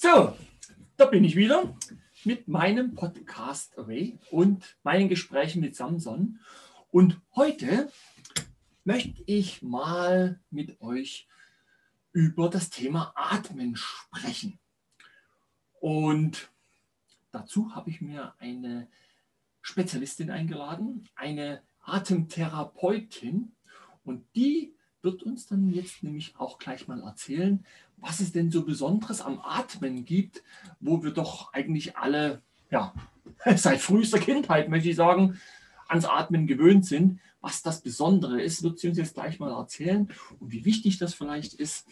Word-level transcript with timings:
So, 0.00 0.32
da 0.96 1.06
bin 1.06 1.24
ich 1.24 1.34
wieder 1.34 1.76
mit 2.22 2.46
meinem 2.46 2.94
Podcast 2.94 3.76
Away 3.76 4.16
und 4.30 4.76
meinen 4.84 5.08
Gesprächen 5.08 5.60
mit 5.60 5.74
Samson. 5.74 6.38
Und 6.92 7.20
heute 7.34 7.90
möchte 8.84 9.24
ich 9.26 9.60
mal 9.60 10.38
mit 10.50 10.80
euch 10.80 11.26
über 12.12 12.48
das 12.48 12.70
Thema 12.70 13.12
Atmen 13.16 13.74
sprechen. 13.74 14.60
Und 15.80 16.48
dazu 17.32 17.74
habe 17.74 17.90
ich 17.90 18.00
mir 18.00 18.36
eine 18.38 18.86
Spezialistin 19.62 20.30
eingeladen, 20.30 21.08
eine 21.16 21.60
Atemtherapeutin. 21.80 23.50
Und 24.04 24.24
die 24.36 24.76
wird 25.02 25.24
uns 25.24 25.46
dann 25.48 25.72
jetzt 25.72 26.04
nämlich 26.04 26.36
auch 26.36 26.60
gleich 26.60 26.86
mal 26.86 27.02
erzählen, 27.02 27.66
was 28.00 28.20
es 28.20 28.32
denn 28.32 28.50
so 28.50 28.64
Besonderes 28.64 29.20
am 29.20 29.40
Atmen 29.40 30.04
gibt, 30.04 30.42
wo 30.80 31.02
wir 31.02 31.10
doch 31.10 31.52
eigentlich 31.52 31.96
alle, 31.96 32.42
ja, 32.70 32.94
seit 33.56 33.80
frühester 33.80 34.18
Kindheit, 34.18 34.68
möchte 34.68 34.90
ich 34.90 34.96
sagen, 34.96 35.38
ans 35.88 36.04
Atmen 36.04 36.46
gewöhnt 36.46 36.86
sind. 36.86 37.20
Was 37.40 37.62
das 37.62 37.80
Besondere 37.80 38.42
ist, 38.42 38.62
wird 38.62 38.78
sie 38.78 38.88
uns 38.88 38.98
jetzt 38.98 39.14
gleich 39.14 39.38
mal 39.38 39.52
erzählen 39.52 40.10
und 40.40 40.52
wie 40.52 40.64
wichtig 40.64 40.98
das 40.98 41.14
vielleicht 41.14 41.54
ist 41.54 41.86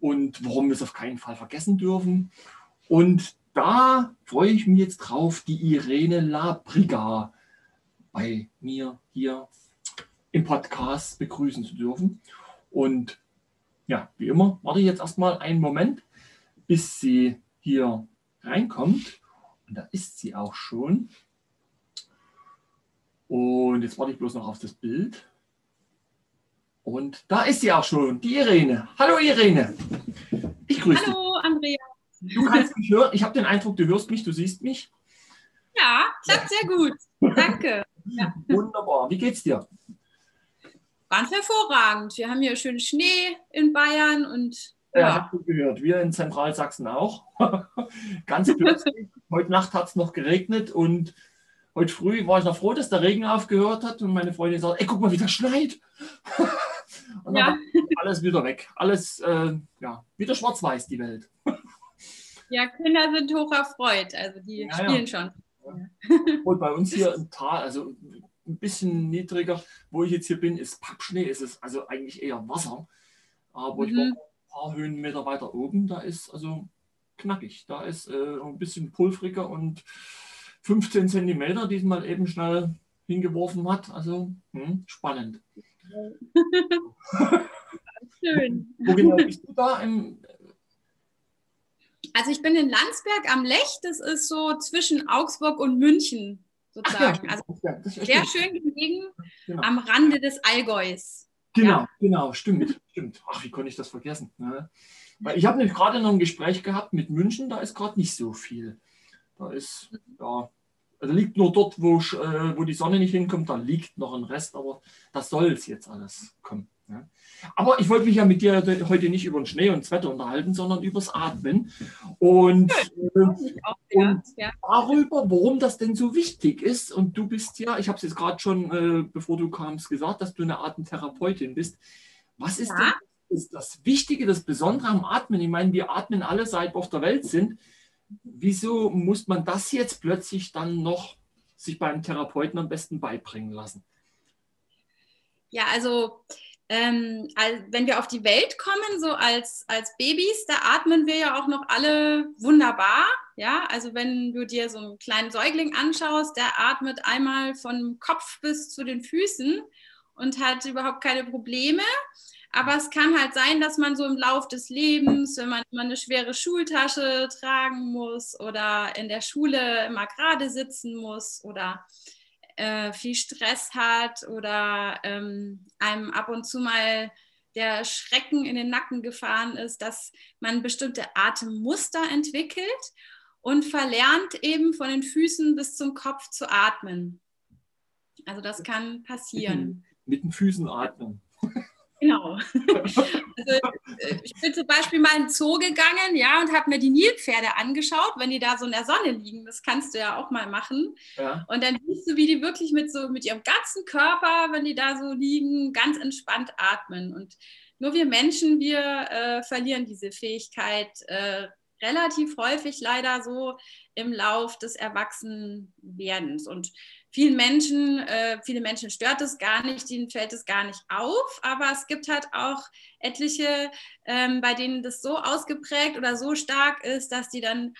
und 0.00 0.44
warum 0.44 0.68
wir 0.68 0.74
es 0.74 0.82
auf 0.82 0.92
keinen 0.92 1.18
Fall 1.18 1.36
vergessen 1.36 1.76
dürfen. 1.76 2.30
Und 2.88 3.34
da 3.52 4.14
freue 4.24 4.50
ich 4.50 4.66
mich 4.66 4.78
jetzt 4.78 4.98
drauf, 4.98 5.42
die 5.46 5.74
Irene 5.74 6.20
Labriga 6.20 7.32
bei 8.12 8.48
mir 8.60 8.98
hier 9.12 9.48
im 10.30 10.44
Podcast 10.44 11.18
begrüßen 11.18 11.64
zu 11.64 11.74
dürfen. 11.74 12.20
Und 12.70 13.18
ja, 13.86 14.10
wie 14.18 14.28
immer, 14.28 14.58
warte 14.62 14.80
ich 14.80 14.86
jetzt 14.86 15.00
erstmal 15.00 15.38
einen 15.38 15.60
Moment, 15.60 16.02
bis 16.66 17.00
sie 17.00 17.40
hier 17.60 18.06
reinkommt. 18.42 19.20
Und 19.68 19.76
da 19.76 19.88
ist 19.92 20.18
sie 20.18 20.34
auch 20.34 20.54
schon. 20.54 21.08
Und 23.28 23.82
jetzt 23.82 23.98
warte 23.98 24.12
ich 24.12 24.18
bloß 24.18 24.34
noch 24.34 24.46
auf 24.46 24.58
das 24.58 24.72
Bild. 24.72 25.28
Und 26.84 27.24
da 27.28 27.42
ist 27.42 27.60
sie 27.60 27.72
auch 27.72 27.82
schon, 27.82 28.20
die 28.20 28.36
Irene. 28.36 28.88
Hallo 28.96 29.18
Irene. 29.18 29.74
Ich 30.68 30.80
grüße 30.80 31.04
dich. 31.04 31.14
Hallo 31.14 31.34
Andrea. 31.42 31.78
Du 32.20 32.44
kannst 32.44 32.76
mich 32.76 32.90
hören. 32.90 33.10
Ich 33.12 33.22
habe 33.22 33.34
den 33.34 33.44
Eindruck, 33.44 33.76
du 33.76 33.86
hörst 33.86 34.10
mich, 34.10 34.22
du 34.22 34.32
siehst 34.32 34.62
mich. 34.62 34.90
Ja, 35.76 36.06
klappt 36.24 36.48
sehr 36.48 36.68
gut. 36.68 36.92
Danke. 37.34 37.84
Ja. 38.04 38.32
Wunderbar. 38.48 39.10
Wie 39.10 39.18
geht's 39.18 39.42
dir? 39.42 39.66
Ganz 41.08 41.30
hervorragend. 41.30 42.16
Wir 42.18 42.28
haben 42.28 42.40
hier 42.40 42.56
schön 42.56 42.80
Schnee 42.80 43.36
in 43.50 43.72
Bayern 43.72 44.26
und. 44.26 44.74
Ja, 44.92 45.00
ja 45.00 45.14
habe 45.14 45.44
gehört. 45.44 45.82
Wir 45.82 46.00
in 46.00 46.12
Zentralsachsen 46.12 46.88
auch. 46.88 47.24
Ganz 48.26 48.52
plötzlich. 48.56 49.08
heute 49.30 49.50
Nacht 49.50 49.72
hat 49.72 49.88
es 49.88 49.96
noch 49.96 50.12
geregnet 50.12 50.72
und 50.72 51.14
heute 51.76 51.92
früh 51.92 52.26
war 52.26 52.40
ich 52.40 52.44
noch 52.44 52.56
froh, 52.56 52.72
dass 52.72 52.88
der 52.88 53.02
Regen 53.02 53.24
aufgehört 53.24 53.84
hat 53.84 54.02
und 54.02 54.12
meine 54.12 54.32
Freundin 54.32 54.60
sagt: 54.60 54.80
Ey, 54.80 54.86
guck 54.86 55.00
mal, 55.00 55.12
wie 55.12 55.16
das 55.16 55.30
schneit. 55.30 55.78
und 57.24 57.34
dann 57.34 57.60
ja. 57.72 57.82
alles 57.98 58.22
wieder 58.22 58.42
weg. 58.42 58.68
Alles, 58.74 59.20
äh, 59.20 59.52
ja, 59.80 60.04
wieder 60.16 60.34
schwarz-weiß, 60.34 60.88
die 60.88 60.98
Welt. 60.98 61.30
ja, 62.50 62.66
Kinder 62.66 63.12
sind 63.14 63.32
hoch 63.32 63.52
erfreut. 63.52 64.12
Also 64.14 64.40
die 64.40 64.66
ja, 64.68 64.74
spielen 64.74 65.06
schon. 65.06 65.30
Und 66.44 66.58
bei 66.58 66.72
uns 66.72 66.92
hier 66.92 67.14
im 67.14 67.30
Tal, 67.30 67.62
also 67.62 67.94
ein 68.46 68.58
bisschen 68.58 69.10
niedriger, 69.10 69.62
wo 69.90 70.04
ich 70.04 70.10
jetzt 70.10 70.26
hier 70.26 70.40
bin, 70.40 70.58
ist 70.58 70.80
Pappschnee, 70.80 71.24
ist 71.24 71.42
es 71.42 71.62
also 71.62 71.88
eigentlich 71.88 72.22
eher 72.22 72.46
Wasser. 72.48 72.88
Aber 73.52 73.86
mhm. 73.86 73.88
ich 73.88 73.96
war 73.96 74.04
ein 74.04 74.16
paar 74.48 74.74
Höhenmeter 74.76 75.26
weiter 75.26 75.54
oben, 75.54 75.86
da 75.86 76.00
ist 76.00 76.30
also 76.30 76.68
knackig. 77.18 77.66
Da 77.66 77.82
ist 77.82 78.08
äh, 78.08 78.40
ein 78.42 78.58
bisschen 78.58 78.92
pulvriger 78.92 79.48
und 79.48 79.82
15 80.62 81.08
Zentimeter 81.08 81.68
diesmal 81.68 82.04
eben 82.06 82.26
schnell 82.26 82.74
hingeworfen 83.06 83.68
hat. 83.70 83.90
Also 83.90 84.32
hm, 84.52 84.84
spannend. 84.86 85.40
Schön. 88.20 88.74
Wo 88.78 88.94
genau 88.94 89.16
bist 89.16 89.46
du 89.46 89.52
da? 89.52 89.80
Im, 89.80 90.18
also 92.12 92.30
ich 92.30 92.42
bin 92.42 92.56
in 92.56 92.68
Landsberg 92.68 93.30
am 93.30 93.44
Lech, 93.44 93.78
das 93.82 94.00
ist 94.00 94.28
so 94.28 94.56
zwischen 94.58 95.08
Augsburg 95.08 95.60
und 95.60 95.78
München 95.78 96.44
sozusagen. 96.76 97.26
Ja, 97.28 97.32
also 97.32 97.58
ja, 97.62 97.82
sehr 97.82 98.24
schön 98.24 98.52
gelegen 98.52 99.06
genau. 99.46 99.62
am 99.62 99.78
Rande 99.78 100.20
des 100.20 100.38
Allgäus. 100.44 101.28
Genau, 101.54 101.80
ja. 101.80 101.88
genau, 101.98 102.32
stimmt, 102.32 102.80
stimmt. 102.90 103.22
Ach, 103.26 103.42
wie 103.42 103.50
konnte 103.50 103.70
ich 103.70 103.76
das 103.76 103.88
vergessen? 103.88 104.30
Ne? 104.36 104.68
Weil 105.18 105.38
ich 105.38 105.46
habe 105.46 105.66
gerade 105.66 106.00
noch 106.00 106.10
ein 106.10 106.18
Gespräch 106.18 106.62
gehabt 106.62 106.92
mit 106.92 107.08
München, 107.08 107.48
da 107.48 107.58
ist 107.58 107.74
gerade 107.74 107.98
nicht 107.98 108.14
so 108.14 108.32
viel. 108.32 108.78
Da 109.38 109.50
ist, 109.50 109.90
ja, 110.20 110.50
also 111.00 111.14
liegt 111.14 111.36
nur 111.36 111.52
dort, 111.52 111.80
wo, 111.80 111.98
äh, 111.98 112.56
wo 112.56 112.64
die 112.64 112.74
Sonne 112.74 112.98
nicht 112.98 113.12
hinkommt, 113.12 113.48
da 113.48 113.56
liegt 113.56 113.96
noch 113.96 114.14
ein 114.14 114.24
Rest, 114.24 114.54
aber 114.54 114.82
das 115.12 115.30
soll 115.30 115.52
es 115.52 115.66
jetzt 115.66 115.88
alles 115.88 116.36
kommen. 116.42 116.68
Ja. 116.88 117.08
Aber 117.56 117.80
ich 117.80 117.88
wollte 117.88 118.06
mich 118.06 118.16
ja 118.16 118.24
mit 118.24 118.42
dir 118.42 118.62
heute 118.88 119.08
nicht 119.08 119.24
über 119.24 119.40
den 119.40 119.46
Schnee 119.46 119.70
und 119.70 119.80
das 119.80 119.90
Wetter 119.90 120.10
unterhalten, 120.10 120.54
sondern 120.54 120.82
übers 120.82 121.12
Atmen. 121.12 121.72
Und, 122.18 122.72
äh, 122.72 123.96
und 123.96 124.22
darüber, 124.62 125.28
warum 125.28 125.58
das 125.58 125.78
denn 125.78 125.96
so 125.96 126.14
wichtig 126.14 126.62
ist. 126.62 126.92
Und 126.92 127.16
du 127.18 127.26
bist 127.26 127.58
ja, 127.58 127.78
ich 127.78 127.88
habe 127.88 127.96
es 127.96 128.02
jetzt 128.02 128.16
gerade 128.16 128.38
schon, 128.38 128.70
äh, 128.70 129.02
bevor 129.02 129.36
du 129.36 129.50
kamst, 129.50 129.88
gesagt, 129.88 130.22
dass 130.22 130.34
du 130.34 130.44
eine 130.44 130.60
Atemtherapeutin 130.60 131.54
bist. 131.54 131.76
Was 132.38 132.58
ist 132.60 132.70
ja. 132.70 132.76
denn 132.76 132.92
ist 133.28 133.54
das 133.54 133.84
Wichtige, 133.84 134.26
das 134.26 134.44
Besondere 134.44 134.88
am 134.88 135.04
Atmen? 135.04 135.40
Ich 135.40 135.48
meine, 135.48 135.72
wir 135.72 135.90
atmen 135.90 136.22
alle, 136.22 136.46
seit 136.46 136.74
wir 136.74 136.78
auf 136.78 136.90
der 136.90 137.00
Welt 137.00 137.24
sind. 137.24 137.58
Wieso 138.22 138.90
muss 138.90 139.26
man 139.26 139.44
das 139.44 139.72
jetzt 139.72 140.00
plötzlich 140.00 140.52
dann 140.52 140.82
noch 140.82 141.16
sich 141.56 141.78
beim 141.78 142.02
Therapeuten 142.02 142.58
am 142.58 142.68
besten 142.68 143.00
beibringen 143.00 143.50
lassen? 143.50 143.82
Ja, 145.50 145.64
also 145.72 146.20
ähm, 146.68 147.28
wenn 147.68 147.86
wir 147.86 147.98
auf 147.98 148.08
die 148.08 148.24
Welt 148.24 148.58
kommen, 148.58 149.00
so 149.00 149.12
als, 149.12 149.64
als 149.68 149.96
Babys, 149.98 150.46
da 150.46 150.54
atmen 150.74 151.06
wir 151.06 151.16
ja 151.16 151.40
auch 151.40 151.46
noch 151.46 151.62
alle 151.68 152.26
wunderbar. 152.38 153.04
Ja, 153.36 153.66
also 153.68 153.94
wenn 153.94 154.32
du 154.32 154.46
dir 154.46 154.68
so 154.68 154.78
einen 154.78 154.98
kleinen 154.98 155.30
Säugling 155.30 155.76
anschaust, 155.76 156.36
der 156.36 156.58
atmet 156.58 157.04
einmal 157.04 157.54
vom 157.54 157.98
Kopf 158.00 158.40
bis 158.40 158.70
zu 158.70 158.82
den 158.82 159.04
Füßen 159.04 159.62
und 160.14 160.40
hat 160.40 160.64
überhaupt 160.64 161.02
keine 161.02 161.24
Probleme. 161.24 161.82
Aber 162.52 162.74
es 162.74 162.90
kann 162.90 163.20
halt 163.20 163.34
sein, 163.34 163.60
dass 163.60 163.76
man 163.76 163.96
so 163.96 164.04
im 164.04 164.16
Lauf 164.16 164.48
des 164.48 164.70
Lebens, 164.70 165.36
wenn 165.36 165.50
man 165.50 165.62
immer 165.70 165.82
eine 165.82 165.96
schwere 165.96 166.32
Schultasche 166.32 167.28
tragen 167.38 167.92
muss 167.92 168.38
oder 168.40 168.96
in 168.96 169.08
der 169.08 169.20
Schule 169.20 169.86
immer 169.86 170.06
gerade 170.06 170.48
sitzen 170.48 170.96
muss 170.96 171.44
oder 171.44 171.84
äh, 172.56 172.92
viel 172.92 173.14
Stress 173.14 173.70
hat 173.74 174.26
oder 174.28 175.00
ähm, 175.04 175.66
einem 175.78 176.10
ab 176.10 176.28
und 176.28 176.44
zu 176.44 176.60
mal 176.60 177.10
der 177.54 177.84
Schrecken 177.84 178.44
in 178.44 178.54
den 178.54 178.68
Nacken 178.68 179.02
gefahren 179.02 179.56
ist, 179.56 179.80
dass 179.80 180.12
man 180.40 180.62
bestimmte 180.62 181.04
Atemmuster 181.14 182.02
entwickelt 182.12 182.66
und 183.40 183.64
verlernt 183.64 184.42
eben 184.42 184.74
von 184.74 184.88
den 184.88 185.02
Füßen 185.02 185.56
bis 185.56 185.76
zum 185.76 185.94
Kopf 185.94 186.28
zu 186.30 186.50
atmen. 186.50 187.20
Also 188.26 188.42
das 188.42 188.62
kann 188.62 189.02
passieren. 189.04 189.58
Mit 189.58 189.68
den, 189.68 189.84
mit 190.06 190.22
den 190.24 190.32
Füßen 190.32 190.68
atmen. 190.68 191.22
Genau. 192.00 192.38
Also, 193.38 193.52
äh, 193.98 194.18
ich 194.22 194.32
bin 194.40 194.54
zum 194.54 194.66
Beispiel 194.66 194.98
mal 194.98 195.14
in 195.14 195.24
den 195.24 195.28
Zoo 195.28 195.58
gegangen, 195.58 196.16
ja, 196.16 196.40
und 196.40 196.52
habe 196.54 196.70
mir 196.70 196.78
die 196.78 196.88
Nilpferde 196.88 197.54
angeschaut, 197.56 198.14
wenn 198.16 198.30
die 198.30 198.38
da 198.38 198.56
so 198.56 198.64
in 198.64 198.72
der 198.72 198.86
Sonne 198.86 199.12
liegen. 199.12 199.44
Das 199.44 199.62
kannst 199.62 199.94
du 199.94 199.98
ja 199.98 200.16
auch 200.16 200.30
mal 200.30 200.46
machen. 200.46 200.94
Ja. 201.16 201.44
Und 201.48 201.62
dann 201.62 201.78
siehst 201.86 202.08
du, 202.08 202.16
wie 202.16 202.26
die 202.26 202.40
wirklich 202.40 202.72
mit 202.72 202.90
so 202.90 203.10
mit 203.10 203.26
ihrem 203.26 203.42
ganzen 203.42 203.84
Körper, 203.84 204.48
wenn 204.52 204.64
die 204.64 204.74
da 204.74 204.96
so 204.96 205.12
liegen, 205.12 205.74
ganz 205.74 205.98
entspannt 205.98 206.50
atmen. 206.56 207.14
Und 207.14 207.36
nur 207.78 207.92
wir 207.92 208.06
Menschen, 208.06 208.58
wir 208.58 208.80
äh, 209.10 209.42
verlieren 209.42 209.84
diese 209.84 210.12
Fähigkeit 210.12 210.90
äh, 211.08 211.48
relativ 211.82 212.36
häufig 212.38 212.80
leider 212.80 213.22
so 213.22 213.58
im 213.94 214.12
Lauf 214.12 214.58
des 214.58 214.76
Erwachsenwerdens. 214.76 216.48
Und 216.48 216.72
vielen 217.16 217.34
Menschen, 217.34 217.98
äh, 218.00 218.38
viele 218.44 218.60
Menschen 218.60 218.90
stört 218.90 219.22
es 219.22 219.38
gar 219.38 219.64
nicht, 219.64 219.88
denen 219.88 220.10
fällt 220.10 220.34
es 220.34 220.44
gar 220.44 220.64
nicht 220.64 220.82
auf, 220.90 221.40
aber 221.40 221.70
es 221.72 221.86
gibt 221.86 222.08
halt 222.08 222.26
auch 222.32 222.62
etliche, 222.98 223.70
ähm, 224.04 224.42
bei 224.42 224.52
denen 224.52 224.82
das 224.82 225.00
so 225.00 225.16
ausgeprägt 225.16 225.96
oder 225.96 226.18
so 226.18 226.34
stark 226.34 226.84
ist, 226.84 227.10
dass 227.10 227.30
die 227.30 227.40
dann 227.40 227.72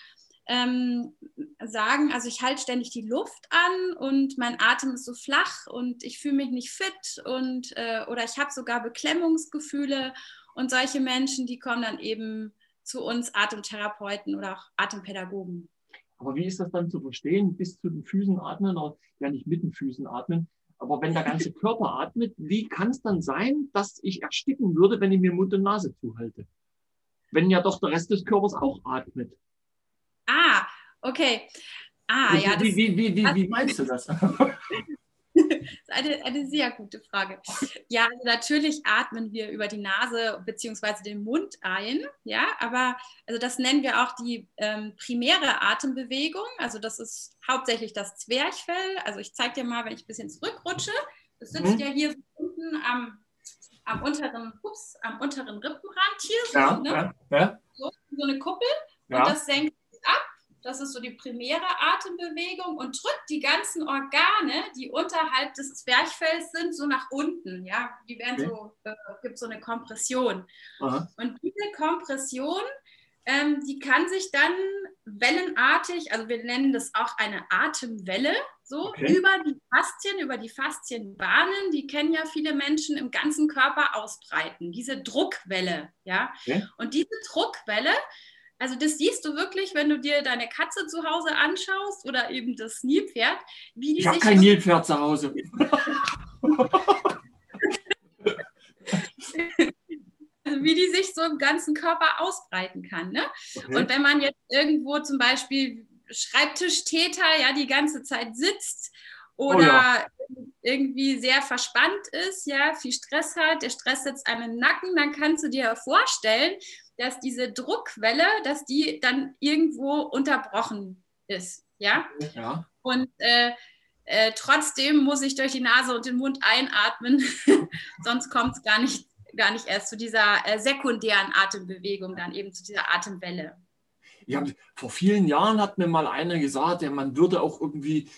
ähm, 0.47 1.15
sagen, 1.63 2.11
also 2.11 2.27
ich 2.27 2.41
halte 2.41 2.63
ständig 2.63 2.89
die 2.89 3.07
Luft 3.07 3.45
an 3.51 3.97
und 3.97 4.39
mein 4.39 4.59
Atem 4.59 4.95
ist 4.95 5.05
so 5.05 5.13
flach 5.13 5.67
und 5.67 6.03
ich 6.03 6.17
fühle 6.17 6.33
mich 6.33 6.49
nicht 6.49 6.71
fit 6.71 7.23
und 7.23 7.77
äh, 7.77 8.05
oder 8.07 8.23
ich 8.23 8.39
habe 8.39 8.51
sogar 8.51 8.81
Beklemmungsgefühle 8.81 10.15
und 10.55 10.71
solche 10.71 10.99
Menschen, 10.99 11.45
die 11.45 11.59
kommen 11.59 11.83
dann 11.83 11.99
eben 11.99 12.55
zu 12.81 13.03
uns 13.03 13.35
Atemtherapeuten 13.35 14.33
oder 14.33 14.53
auch 14.53 14.63
Atempädagogen. 14.77 15.69
Aber 16.17 16.35
wie 16.35 16.45
ist 16.45 16.59
das 16.59 16.71
dann 16.71 16.89
zu 16.89 16.99
verstehen? 17.01 17.55
Bis 17.55 17.79
zu 17.79 17.89
den 17.89 18.03
Füßen 18.03 18.39
atmen 18.39 18.77
oder 18.77 18.97
ja 19.19 19.29
nicht 19.29 19.47
mit 19.47 19.63
den 19.63 19.71
Füßen 19.71 20.07
atmen. 20.07 20.47
Aber 20.79 21.01
wenn 21.01 21.13
der 21.13 21.23
ganze 21.23 21.51
Körper 21.53 21.99
atmet, 21.99 22.33
wie 22.37 22.67
kann 22.67 22.89
es 22.89 23.01
dann 23.01 23.21
sein, 23.21 23.69
dass 23.73 23.99
ich 24.03 24.23
ersticken 24.23 24.75
würde, 24.75 24.99
wenn 24.99 25.11
ich 25.11 25.19
mir 25.19 25.33
Mund 25.33 25.53
und 25.53 25.63
Nase 25.63 25.95
zuhalte? 25.95 26.47
Wenn 27.31 27.49
ja 27.49 27.61
doch 27.61 27.79
der 27.79 27.89
Rest 27.89 28.09
des 28.11 28.25
Körpers 28.25 28.53
auch 28.53 28.79
atmet. 28.85 29.31
Ah, 30.27 30.65
okay. 31.01 31.41
Ah, 32.07 32.33
wie, 32.33 32.43
ja. 32.43 32.59
wie, 32.59 32.75
wie, 32.75 32.97
wie, 32.97 33.15
wie, 33.15 33.35
wie 33.35 33.47
meinst 33.47 33.79
du 33.79 33.85
das? 33.85 34.07
eine, 35.89 36.25
eine 36.25 36.47
sehr 36.47 36.71
gute 36.71 36.99
Frage. 37.01 37.41
Ja, 37.89 38.05
also 38.05 38.25
natürlich 38.25 38.81
atmen 38.85 39.31
wir 39.31 39.49
über 39.49 39.67
die 39.67 39.77
Nase 39.77 40.41
bzw. 40.45 41.03
den 41.03 41.23
Mund 41.23 41.55
ein, 41.61 42.05
ja, 42.23 42.47
aber 42.59 42.97
also 43.25 43.39
das 43.39 43.59
nennen 43.59 43.83
wir 43.83 44.03
auch 44.03 44.15
die 44.15 44.47
ähm, 44.57 44.93
primäre 44.97 45.61
Atembewegung. 45.61 46.47
Also 46.57 46.79
das 46.79 46.99
ist 46.99 47.37
hauptsächlich 47.47 47.93
das 47.93 48.17
Zwerchfell. 48.17 48.97
Also 49.05 49.19
ich 49.19 49.33
zeige 49.33 49.55
dir 49.55 49.63
mal, 49.63 49.85
wenn 49.85 49.93
ich 49.93 50.03
ein 50.03 50.07
bisschen 50.07 50.29
zurückrutsche. 50.29 50.91
Das 51.39 51.51
sitzt 51.51 51.73
mhm. 51.73 51.79
ja 51.79 51.87
hier 51.87 52.15
unten 52.35 52.81
am, 52.85 53.23
am, 53.85 54.03
unteren, 54.03 54.53
ups, 54.63 54.97
am 55.01 55.19
unteren 55.21 55.57
Rippenrand 55.57 56.21
hier. 56.21 56.37
So, 56.51 56.59
ja, 56.59 56.77
ne? 56.77 56.89
ja, 56.89 57.37
ja. 57.37 57.59
So, 57.73 57.91
so 58.11 58.23
eine 58.23 58.39
Kuppel. 58.39 58.67
Und 59.09 59.19
das 59.19 59.45
senkt 59.45 59.76
das 60.67 60.81
ist 60.81 60.91
so 60.91 60.99
die 60.99 61.11
primäre 61.11 61.65
Atembewegung 61.79 62.75
und 62.75 63.01
drückt 63.01 63.29
die 63.29 63.39
ganzen 63.39 63.87
Organe, 63.87 64.65
die 64.75 64.89
unterhalb 64.89 65.53
des 65.53 65.73
Zwerchfells 65.75 66.51
sind, 66.51 66.75
so 66.75 66.85
nach 66.85 67.09
unten. 67.09 67.65
Ja, 67.65 67.97
die 68.09 68.19
werden 68.19 68.45
okay. 68.45 68.49
so, 68.49 68.75
äh, 68.83 68.93
gibt 69.21 69.39
so 69.39 69.45
eine 69.45 69.61
Kompression. 69.61 70.45
Aha. 70.81 71.07
Und 71.15 71.39
diese 71.41 71.71
Kompression, 71.73 72.61
ähm, 73.25 73.61
die 73.65 73.79
kann 73.79 74.09
sich 74.09 74.29
dann 74.31 74.51
wellenartig, 75.05 76.11
also 76.11 76.27
wir 76.27 76.43
nennen 76.43 76.73
das 76.73 76.93
auch 76.93 77.17
eine 77.17 77.45
Atemwelle, 77.49 78.33
so 78.63 78.89
okay. 78.89 79.15
über 79.15 79.29
die 79.45 79.55
Faszien, 79.73 80.19
über 80.19 80.37
die 80.37 80.49
Faszienbahnen, 80.49 81.71
die 81.71 81.87
kennen 81.87 82.11
ja 82.11 82.25
viele 82.25 82.53
Menschen 82.53 82.97
im 82.97 83.09
ganzen 83.09 83.47
Körper 83.47 83.95
ausbreiten. 83.95 84.73
Diese 84.73 85.01
Druckwelle, 85.01 85.93
ja. 86.03 86.33
Okay. 86.41 86.67
Und 86.77 86.93
diese 86.93 87.15
Druckwelle, 87.31 87.93
also 88.59 88.75
das 88.75 88.97
siehst 88.97 89.23
du 89.25 89.35
wirklich, 89.35 89.75
wenn 89.75 89.89
du 89.89 89.99
dir 89.99 90.21
deine 90.23 90.49
Katze 90.49 90.87
zu 90.87 91.03
Hause 91.03 91.35
anschaust 91.35 92.07
oder 92.07 92.31
eben 92.31 92.55
das 92.55 92.83
Nilpferd. 92.83 93.37
Wie 93.75 93.93
die 93.93 93.99
ich 93.99 94.07
habe 94.07 94.19
kein 94.19 94.39
Nilpferd 94.39 94.85
zu 94.85 94.99
Hause. 94.99 95.33
wie 100.45 100.75
die 100.75 100.89
sich 100.89 101.13
so 101.13 101.21
im 101.21 101.37
ganzen 101.37 101.73
Körper 101.73 102.19
ausbreiten 102.21 102.81
kann. 102.83 103.11
Ne? 103.11 103.23
Okay. 103.55 103.75
Und 103.75 103.89
wenn 103.89 104.01
man 104.01 104.21
jetzt 104.21 104.39
irgendwo 104.49 104.99
zum 104.99 105.17
Beispiel 105.17 105.85
Schreibtischtäter 106.09 107.39
ja 107.39 107.53
die 107.53 107.67
ganze 107.67 108.01
Zeit 108.03 108.35
sitzt 108.35 108.93
oder 109.35 109.57
oh 109.57 109.61
ja. 109.61 110.05
irgendwie 110.61 111.19
sehr 111.19 111.41
verspannt 111.41 112.07
ist, 112.29 112.47
ja, 112.47 112.73
viel 112.73 112.93
Stress 112.93 113.35
hat, 113.35 113.61
der 113.61 113.69
Stress 113.69 114.03
sitzt 114.03 114.25
einem 114.25 114.51
im 114.51 114.57
Nacken, 114.57 114.95
dann 114.95 115.11
kannst 115.11 115.43
du 115.43 115.49
dir 115.49 115.75
vorstellen, 115.75 116.57
dass 116.97 117.19
diese 117.19 117.51
Druckwelle, 117.51 118.25
dass 118.43 118.65
die 118.65 118.99
dann 118.99 119.35
irgendwo 119.39 120.01
unterbrochen 120.01 121.03
ist. 121.27 121.65
Ja. 121.77 122.05
ja. 122.35 122.65
Und 122.81 123.09
äh, 123.19 123.51
äh, 124.05 124.31
trotzdem 124.35 125.03
muss 125.03 125.21
ich 125.21 125.35
durch 125.35 125.51
die 125.51 125.59
Nase 125.59 125.95
und 125.95 126.05
den 126.05 126.15
Mund 126.15 126.39
einatmen, 126.41 127.23
sonst 128.03 128.29
kommt 128.29 128.55
es 128.55 128.63
gar 128.63 128.79
nicht, 128.79 129.05
gar 129.35 129.51
nicht 129.51 129.67
erst 129.67 129.89
zu 129.89 129.97
dieser 129.97 130.45
äh, 130.45 130.59
sekundären 130.59 131.33
Atembewegung, 131.33 132.15
dann 132.15 132.33
eben 132.33 132.53
zu 132.53 132.63
dieser 132.63 132.93
Atemwelle. 132.93 133.57
Ja, 134.25 134.43
vor 134.75 134.89
vielen 134.89 135.27
Jahren 135.27 135.61
hat 135.61 135.77
mir 135.77 135.87
mal 135.87 136.07
einer 136.07 136.39
gesagt, 136.39 136.81
ja, 136.81 136.89
man 136.89 137.15
würde 137.15 137.41
auch 137.41 137.61
irgendwie 137.61 138.09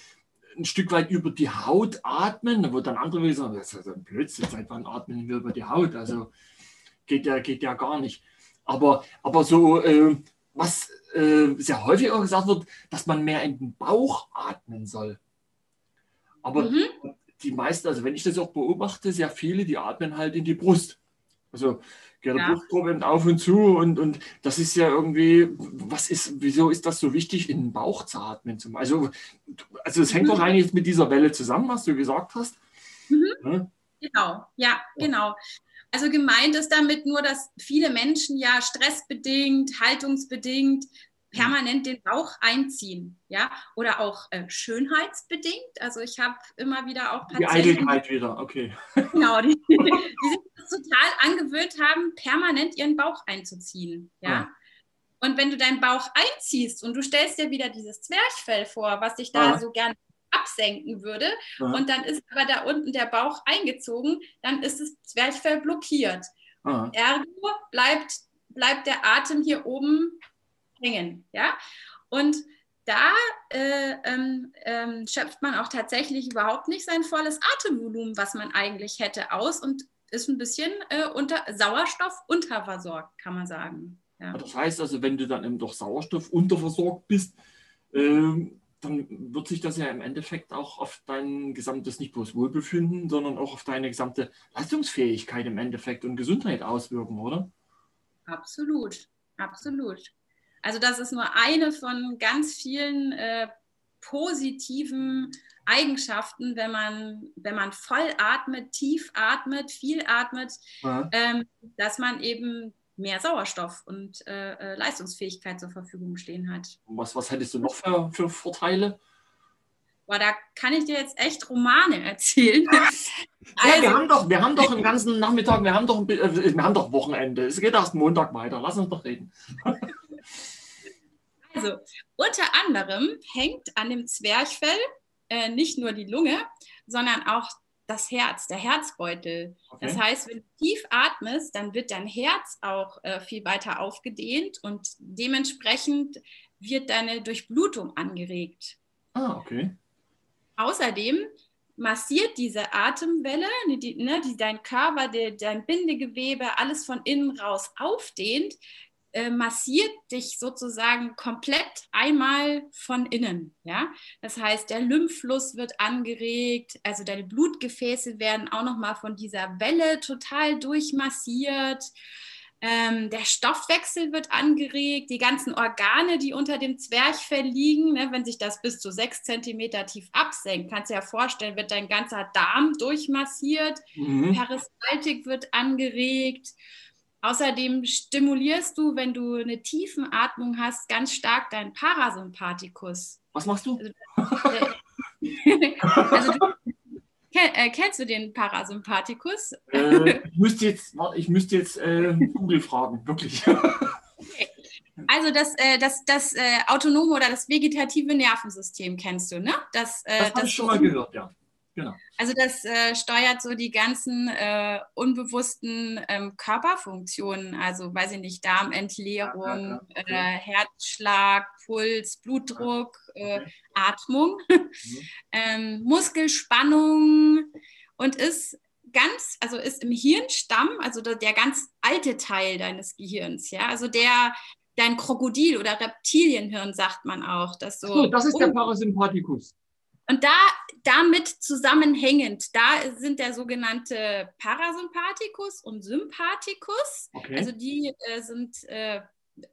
ein 0.57 0.65
Stück 0.65 0.91
weit 0.91 1.11
über 1.11 1.31
die 1.31 1.49
Haut 1.49 1.99
atmen. 2.03 2.63
Da 2.63 2.73
wird 2.73 2.87
dann 2.87 2.97
andere 2.97 3.21
gesagt, 3.21 3.55
das 3.55 3.73
ist 3.73 3.87
ein 3.87 4.03
Blödsinn, 4.03 4.47
seit 4.49 4.69
wann 4.69 4.85
atmen 4.85 5.27
wir 5.27 5.37
über 5.37 5.51
die 5.51 5.63
Haut? 5.63 5.95
Also 5.95 6.31
geht 7.05 7.25
ja, 7.25 7.39
geht 7.39 7.63
ja 7.63 7.73
gar 7.73 7.99
nicht. 7.99 8.23
Aber, 8.69 9.03
aber 9.23 9.43
so, 9.43 9.81
äh, 9.81 10.15
was 10.53 10.91
äh, 11.15 11.55
sehr 11.57 11.85
häufig 11.85 12.11
auch 12.11 12.21
gesagt 12.21 12.45
wird, 12.45 12.67
dass 12.91 13.07
man 13.07 13.23
mehr 13.23 13.41
in 13.41 13.57
den 13.57 13.73
Bauch 13.73 14.27
atmen 14.31 14.85
soll. 14.85 15.17
Aber 16.43 16.69
mhm. 16.69 16.85
die 17.41 17.51
meisten, 17.51 17.87
also 17.87 18.03
wenn 18.03 18.13
ich 18.13 18.21
das 18.21 18.37
auch 18.37 18.51
beobachte, 18.51 19.11
sehr 19.11 19.31
viele, 19.31 19.65
die 19.65 19.79
atmen 19.79 20.17
halt 20.17 20.35
in 20.35 20.45
die 20.45 20.53
Brust. 20.53 20.99
Also 21.51 21.81
der 22.23 22.35
ja. 22.35 22.47
Brustkorb 22.47 23.01
auf 23.01 23.25
und 23.25 23.39
zu 23.39 23.57
und, 23.59 23.97
und 23.97 24.19
das 24.43 24.59
ist 24.59 24.75
ja 24.75 24.87
irgendwie, 24.87 25.49
was 25.57 26.11
ist, 26.11 26.33
wieso 26.39 26.69
ist 26.69 26.85
das 26.85 26.99
so 26.99 27.11
wichtig, 27.11 27.49
in 27.49 27.57
den 27.57 27.73
Bauch 27.73 28.05
zu 28.05 28.19
atmen? 28.19 28.59
Also, 28.75 29.09
also 29.83 30.01
es 30.03 30.13
hängt 30.13 30.27
mhm. 30.27 30.31
wahrscheinlich 30.31 30.73
mit 30.73 30.85
dieser 30.85 31.09
Welle 31.09 31.31
zusammen, 31.31 31.69
was 31.69 31.85
du 31.85 31.95
gesagt 31.95 32.35
hast. 32.35 32.55
Mhm. 33.09 33.33
Ja? 33.43 33.71
Genau, 33.99 34.45
ja, 34.57 34.79
genau. 34.95 35.35
Also 35.91 36.09
gemeint 36.09 36.55
ist 36.55 36.69
damit 36.69 37.05
nur, 37.05 37.21
dass 37.21 37.49
viele 37.59 37.89
Menschen 37.89 38.37
ja 38.37 38.61
stressbedingt, 38.61 39.79
haltungsbedingt 39.79 40.85
permanent 41.31 41.85
den 41.85 42.01
Bauch 42.01 42.31
einziehen, 42.41 43.19
ja, 43.27 43.51
oder 43.75 43.99
auch 43.99 44.27
äh, 44.31 44.49
schönheitsbedingt. 44.49 45.79
Also 45.79 45.99
ich 45.99 46.19
habe 46.19 46.35
immer 46.57 46.85
wieder 46.85 47.13
auch 47.13 47.27
Patienten, 47.27 47.63
die 47.63 47.69
Eitelkeit 47.69 48.09
wieder, 48.09 48.37
okay. 48.39 48.73
Genau, 49.11 49.41
die, 49.41 49.55
die 49.69 49.77
sich 49.77 50.39
das 50.55 50.69
total 50.69 51.09
angewöhnt 51.19 51.75
haben, 51.79 52.13
permanent 52.15 52.77
ihren 52.77 52.95
Bauch 52.95 53.23
einzuziehen, 53.27 54.11
ja. 54.21 54.29
ja. 54.29 54.49
Und 55.21 55.37
wenn 55.37 55.51
du 55.51 55.57
deinen 55.57 55.81
Bauch 55.81 56.09
einziehst 56.13 56.83
und 56.83 56.93
du 56.93 57.03
stellst 57.03 57.37
dir 57.39 57.51
wieder 57.51 57.69
dieses 57.69 58.01
Zwerchfell 58.01 58.65
vor, 58.65 59.01
was 59.01 59.15
dich 59.15 59.31
da 59.33 59.51
ja. 59.51 59.59
so 59.59 59.71
gerne 59.71 59.95
absenken 60.31 61.03
würde 61.03 61.29
Aha. 61.59 61.75
und 61.75 61.89
dann 61.89 62.03
ist 62.03 62.23
aber 62.31 62.45
da 62.45 62.63
unten 62.63 62.91
der 62.91 63.05
Bauch 63.05 63.41
eingezogen, 63.45 64.19
dann 64.41 64.63
ist 64.63 64.79
das 64.79 65.01
Zwerchfell 65.03 65.61
blockiert. 65.61 66.25
Aha. 66.63 66.91
Ergo 66.93 67.49
bleibt, 67.71 68.13
bleibt 68.49 68.87
der 68.87 69.05
Atem 69.05 69.41
hier 69.43 69.65
oben 69.65 70.19
hängen. 70.81 71.25
Ja? 71.31 71.57
Und 72.09 72.35
da 72.85 73.11
äh, 73.49 73.95
ähm, 74.03 74.51
ähm, 74.65 75.05
schöpft 75.07 75.41
man 75.41 75.55
auch 75.55 75.67
tatsächlich 75.67 76.31
überhaupt 76.31 76.67
nicht 76.67 76.85
sein 76.85 77.03
volles 77.03 77.39
Atemvolumen, 77.55 78.17
was 78.17 78.33
man 78.33 78.51
eigentlich 78.51 78.99
hätte, 78.99 79.31
aus 79.31 79.59
und 79.61 79.83
ist 80.11 80.27
ein 80.27 80.39
bisschen 80.39 80.71
äh, 80.89 81.07
unter 81.07 81.45
Sauerstoff 81.53 82.15
unterversorgt, 82.27 83.15
kann 83.19 83.35
man 83.35 83.45
sagen. 83.45 84.01
Ja. 84.19 84.33
Das 84.33 84.55
heißt 84.55 84.81
also, 84.81 85.01
wenn 85.01 85.17
du 85.17 85.27
dann 85.27 85.43
eben 85.43 85.59
durch 85.59 85.73
Sauerstoff 85.75 86.29
unterversorgt 86.29 87.07
bist, 87.07 87.35
ähm, 87.93 88.59
dann 88.81 89.33
wird 89.33 89.47
sich 89.47 89.61
das 89.61 89.77
ja 89.77 89.87
im 89.87 90.01
Endeffekt 90.01 90.53
auch 90.53 90.79
auf 90.79 91.01
dein 91.05 91.53
gesamtes 91.53 91.99
nicht 91.99 92.13
bloß 92.13 92.35
Wohlbefinden, 92.35 93.09
sondern 93.09 93.37
auch 93.37 93.53
auf 93.53 93.63
deine 93.63 93.89
gesamte 93.89 94.31
Leistungsfähigkeit 94.55 95.45
im 95.45 95.57
Endeffekt 95.57 96.05
und 96.05 96.15
Gesundheit 96.15 96.61
auswirken, 96.61 97.19
oder? 97.19 97.51
Absolut, 98.25 99.09
absolut. 99.37 100.01
Also 100.61 100.79
das 100.79 100.99
ist 100.99 101.11
nur 101.11 101.35
eine 101.35 101.71
von 101.71 102.17
ganz 102.19 102.55
vielen 102.55 103.11
äh, 103.13 103.47
positiven 104.01 105.31
Eigenschaften, 105.65 106.55
wenn 106.55 106.71
man, 106.71 107.23
wenn 107.35 107.55
man 107.55 107.71
voll 107.71 108.13
atmet, 108.17 108.71
tief 108.71 109.11
atmet, 109.13 109.71
viel 109.71 110.03
atmet, 110.07 110.53
ähm, 111.11 111.45
dass 111.77 111.99
man 111.99 112.21
eben 112.21 112.73
mehr 112.99 113.19
Sauerstoff 113.19 113.83
und 113.85 114.25
äh, 114.27 114.53
äh, 114.53 114.75
Leistungsfähigkeit 114.75 115.59
zur 115.59 115.71
Verfügung 115.71 116.17
stehen 116.17 116.53
hat. 116.53 116.67
Was, 116.85 117.15
was 117.15 117.31
hättest 117.31 117.53
du 117.53 117.59
noch 117.59 117.73
für, 117.73 118.11
für 118.11 118.29
Vorteile? 118.29 118.99
Boah, 120.05 120.19
da 120.19 120.33
kann 120.55 120.73
ich 120.73 120.85
dir 120.85 120.99
jetzt 120.99 121.17
echt 121.19 121.49
Romane 121.49 122.03
erzählen. 122.03 122.65
Ja, 122.71 122.81
also, 123.55 123.81
wir, 123.81 123.93
haben 123.93 124.07
doch, 124.07 124.29
wir 124.29 124.41
haben 124.41 124.55
doch 124.55 124.73
den 124.73 124.83
ganzen 124.83 125.19
Nachmittag, 125.19 125.63
wir 125.63 125.73
haben 125.73 125.87
doch, 125.87 126.07
äh, 126.09 126.55
wir 126.55 126.63
haben 126.63 126.73
doch 126.73 126.91
Wochenende. 126.91 127.45
Es 127.45 127.59
geht 127.59 127.73
erst 127.73 127.95
Montag 127.95 128.33
weiter. 128.33 128.59
Lass 128.59 128.77
uns 128.77 128.89
doch 128.89 129.03
reden. 129.03 129.31
Also, 131.55 131.77
unter 132.15 132.43
anderem 132.63 133.09
hängt 133.33 133.75
an 133.75 133.89
dem 133.89 134.05
Zwerchfell 134.05 134.77
äh, 135.29 135.49
nicht 135.49 135.79
nur 135.79 135.93
die 135.93 136.05
Lunge, 136.05 136.45
sondern 136.85 137.23
auch 137.27 137.49
das 137.89 138.11
Herz, 138.11 138.47
der 138.47 138.57
Herzbeutel. 138.57 139.55
Okay. 139.69 139.85
Das 139.85 139.97
heißt, 139.97 140.29
wenn 140.29 140.37
du 140.37 140.43
tief 140.59 140.83
atmest, 140.89 141.55
dann 141.55 141.73
wird 141.73 141.91
dein 141.91 142.07
Herz 142.07 142.57
auch 142.61 143.03
äh, 143.03 143.19
viel 143.19 143.43
weiter 143.45 143.79
aufgedehnt 143.79 144.59
und 144.61 144.87
dementsprechend 144.99 146.17
wird 146.59 146.89
deine 146.89 147.21
Durchblutung 147.21 147.95
angeregt. 147.97 148.77
Ah, 149.13 149.37
okay. 149.37 149.75
Außerdem 150.57 151.17
massiert 151.77 152.37
diese 152.37 152.73
Atemwelle, 152.73 153.47
die, 153.77 153.95
ne, 153.95 154.21
die 154.21 154.35
dein 154.37 154.61
Körper, 154.61 155.07
die, 155.07 155.35
dein 155.37 155.65
Bindegewebe, 155.65 156.57
alles 156.59 156.85
von 156.85 157.01
innen 157.05 157.39
raus 157.39 157.71
aufdehnt, 157.77 158.55
äh, 159.11 159.29
massiert 159.29 159.91
dich 160.11 160.37
sozusagen 160.37 161.15
komplett 161.15 161.87
einmal 161.91 162.63
von 162.71 163.05
innen. 163.07 163.55
Ja? 163.63 163.91
Das 164.21 164.37
heißt, 164.37 164.69
der 164.69 164.81
Lymphfluss 164.81 165.55
wird 165.55 165.79
angeregt, 165.79 166.79
also 166.83 167.03
deine 167.03 167.23
Blutgefäße 167.23 168.19
werden 168.19 168.49
auch 168.49 168.63
nochmal 168.63 168.95
von 168.95 169.15
dieser 169.15 169.59
Welle 169.59 169.99
total 169.99 170.59
durchmassiert. 170.59 171.83
Ähm, 172.61 173.09
der 173.09 173.23
Stoffwechsel 173.23 174.11
wird 174.11 174.31
angeregt, 174.31 175.09
die 175.09 175.17
ganzen 175.17 175.53
Organe, 175.53 176.17
die 176.17 176.33
unter 176.33 176.57
dem 176.57 176.77
Zwerchfell 176.77 177.45
liegen, 177.45 177.93
ne, 177.93 178.09
wenn 178.11 178.25
sich 178.25 178.37
das 178.37 178.61
bis 178.61 178.79
zu 178.79 178.91
sechs 178.91 179.23
Zentimeter 179.23 179.85
tief 179.85 180.09
absenkt, 180.11 180.69
kannst 180.69 180.89
du 180.89 180.93
dir 180.93 180.99
ja 180.99 181.05
vorstellen, 181.05 181.55
wird 181.55 181.71
dein 181.71 181.87
ganzer 181.87 182.29
Darm 182.33 182.73
durchmassiert, 182.77 183.79
mhm. 183.95 184.33
Peristaltik 184.35 185.25
wird 185.25 185.53
angeregt, 185.53 186.49
Außerdem 187.21 187.85
stimulierst 187.85 188.77
du, 188.77 188.95
wenn 188.95 189.13
du 189.13 189.35
eine 189.35 189.61
Tiefenatmung 189.61 190.57
hast, 190.57 190.87
ganz 190.87 191.13
stark 191.13 191.49
deinen 191.49 191.73
Parasympathikus. 191.73 193.19
Was 193.33 193.45
machst 193.45 193.65
du? 193.65 193.79
Also, 194.15 194.49
äh, 195.21 195.75
also 195.81 196.31
du, 196.31 196.47
äh, 197.33 197.69
kennst 197.71 197.99
du 197.99 198.05
den 198.05 198.33
Parasympathikus? 198.33 199.53
Äh, 199.71 200.19
ich 200.31 200.37
müsste 200.37 200.65
jetzt, 200.65 200.97
warte, 200.97 201.17
ich 201.17 201.27
müsste 201.27 201.57
jetzt 201.57 201.77
äh, 201.77 202.13
Google 202.33 202.61
fragen, 202.61 203.05
wirklich. 203.05 203.43
Also 205.07 205.31
das, 205.31 205.55
äh, 205.55 205.77
das, 205.77 206.03
das 206.03 206.33
äh, 206.33 206.41
autonome 206.67 207.15
oder 207.15 207.29
das 207.29 207.47
vegetative 207.47 208.13
Nervensystem 208.13 208.97
kennst 208.97 209.31
du, 209.31 209.39
ne? 209.39 209.53
Das, 209.71 210.03
äh, 210.03 210.19
das 210.19 210.33
habe 210.33 210.45
ich 210.45 210.53
schon 210.53 210.65
mal 210.65 210.77
gehört, 210.77 211.15
ja. 211.15 211.33
Genau. 211.79 211.95
Also 212.17 212.33
das 212.35 212.65
äh, 212.65 212.95
steuert 212.95 213.41
so 213.41 213.53
die 213.55 213.71
ganzen 213.71 214.27
äh, 214.27 214.79
unbewussten 214.93 215.99
ähm, 216.07 216.35
Körperfunktionen, 216.37 217.55
also 217.55 217.93
weiß 217.93 218.13
ich 218.13 218.19
nicht, 218.19 218.45
Darmentleerung, 218.45 219.69
ja, 219.69 219.81
okay. 219.89 220.03
äh, 220.07 220.37
Herzschlag, 220.37 221.47
Puls, 221.65 222.17
Blutdruck, 222.17 222.97
äh, 223.15 223.39
okay. 223.39 223.53
Atmung, 223.73 224.37
mhm. 224.49 225.09
ähm, 225.31 225.81
Muskelspannung 225.83 227.45
und 227.97 228.15
ist 228.15 228.59
ganz, 228.91 229.37
also 229.39 229.57
ist 229.57 229.83
im 229.83 229.91
Hirnstamm, 229.91 230.69
also 230.79 231.01
der, 231.01 231.15
der 231.15 231.33
ganz 231.33 231.69
alte 231.81 232.17
Teil 232.17 232.57
deines 232.57 232.95
Gehirns, 232.95 233.51
ja, 233.51 233.67
also 233.67 233.87
der 233.87 234.33
dein 234.79 234.97
Krokodil 234.97 235.57
oder 235.57 235.79
Reptilienhirn 235.79 236.73
sagt 236.73 237.05
man 237.05 237.21
auch, 237.21 237.57
das 237.57 237.79
so. 237.79 237.87
so 237.87 238.07
das 238.07 238.25
ist 238.25 238.37
der 238.37 238.47
Parasympathikus. 238.47 239.53
Und 240.09 240.23
da, 240.23 240.35
damit 240.83 241.27
zusammenhängend, 241.27 242.55
da 242.55 242.91
sind 242.97 243.19
der 243.19 243.33
sogenannte 243.33 244.33
Parasympathikus 244.39 245.61
und 245.61 245.83
Sympathikus. 245.83 247.11
Okay. 247.13 247.37
Also 247.37 247.51
die 247.51 247.93
äh, 248.07 248.21
sind, 248.21 248.63
äh, 248.69 249.01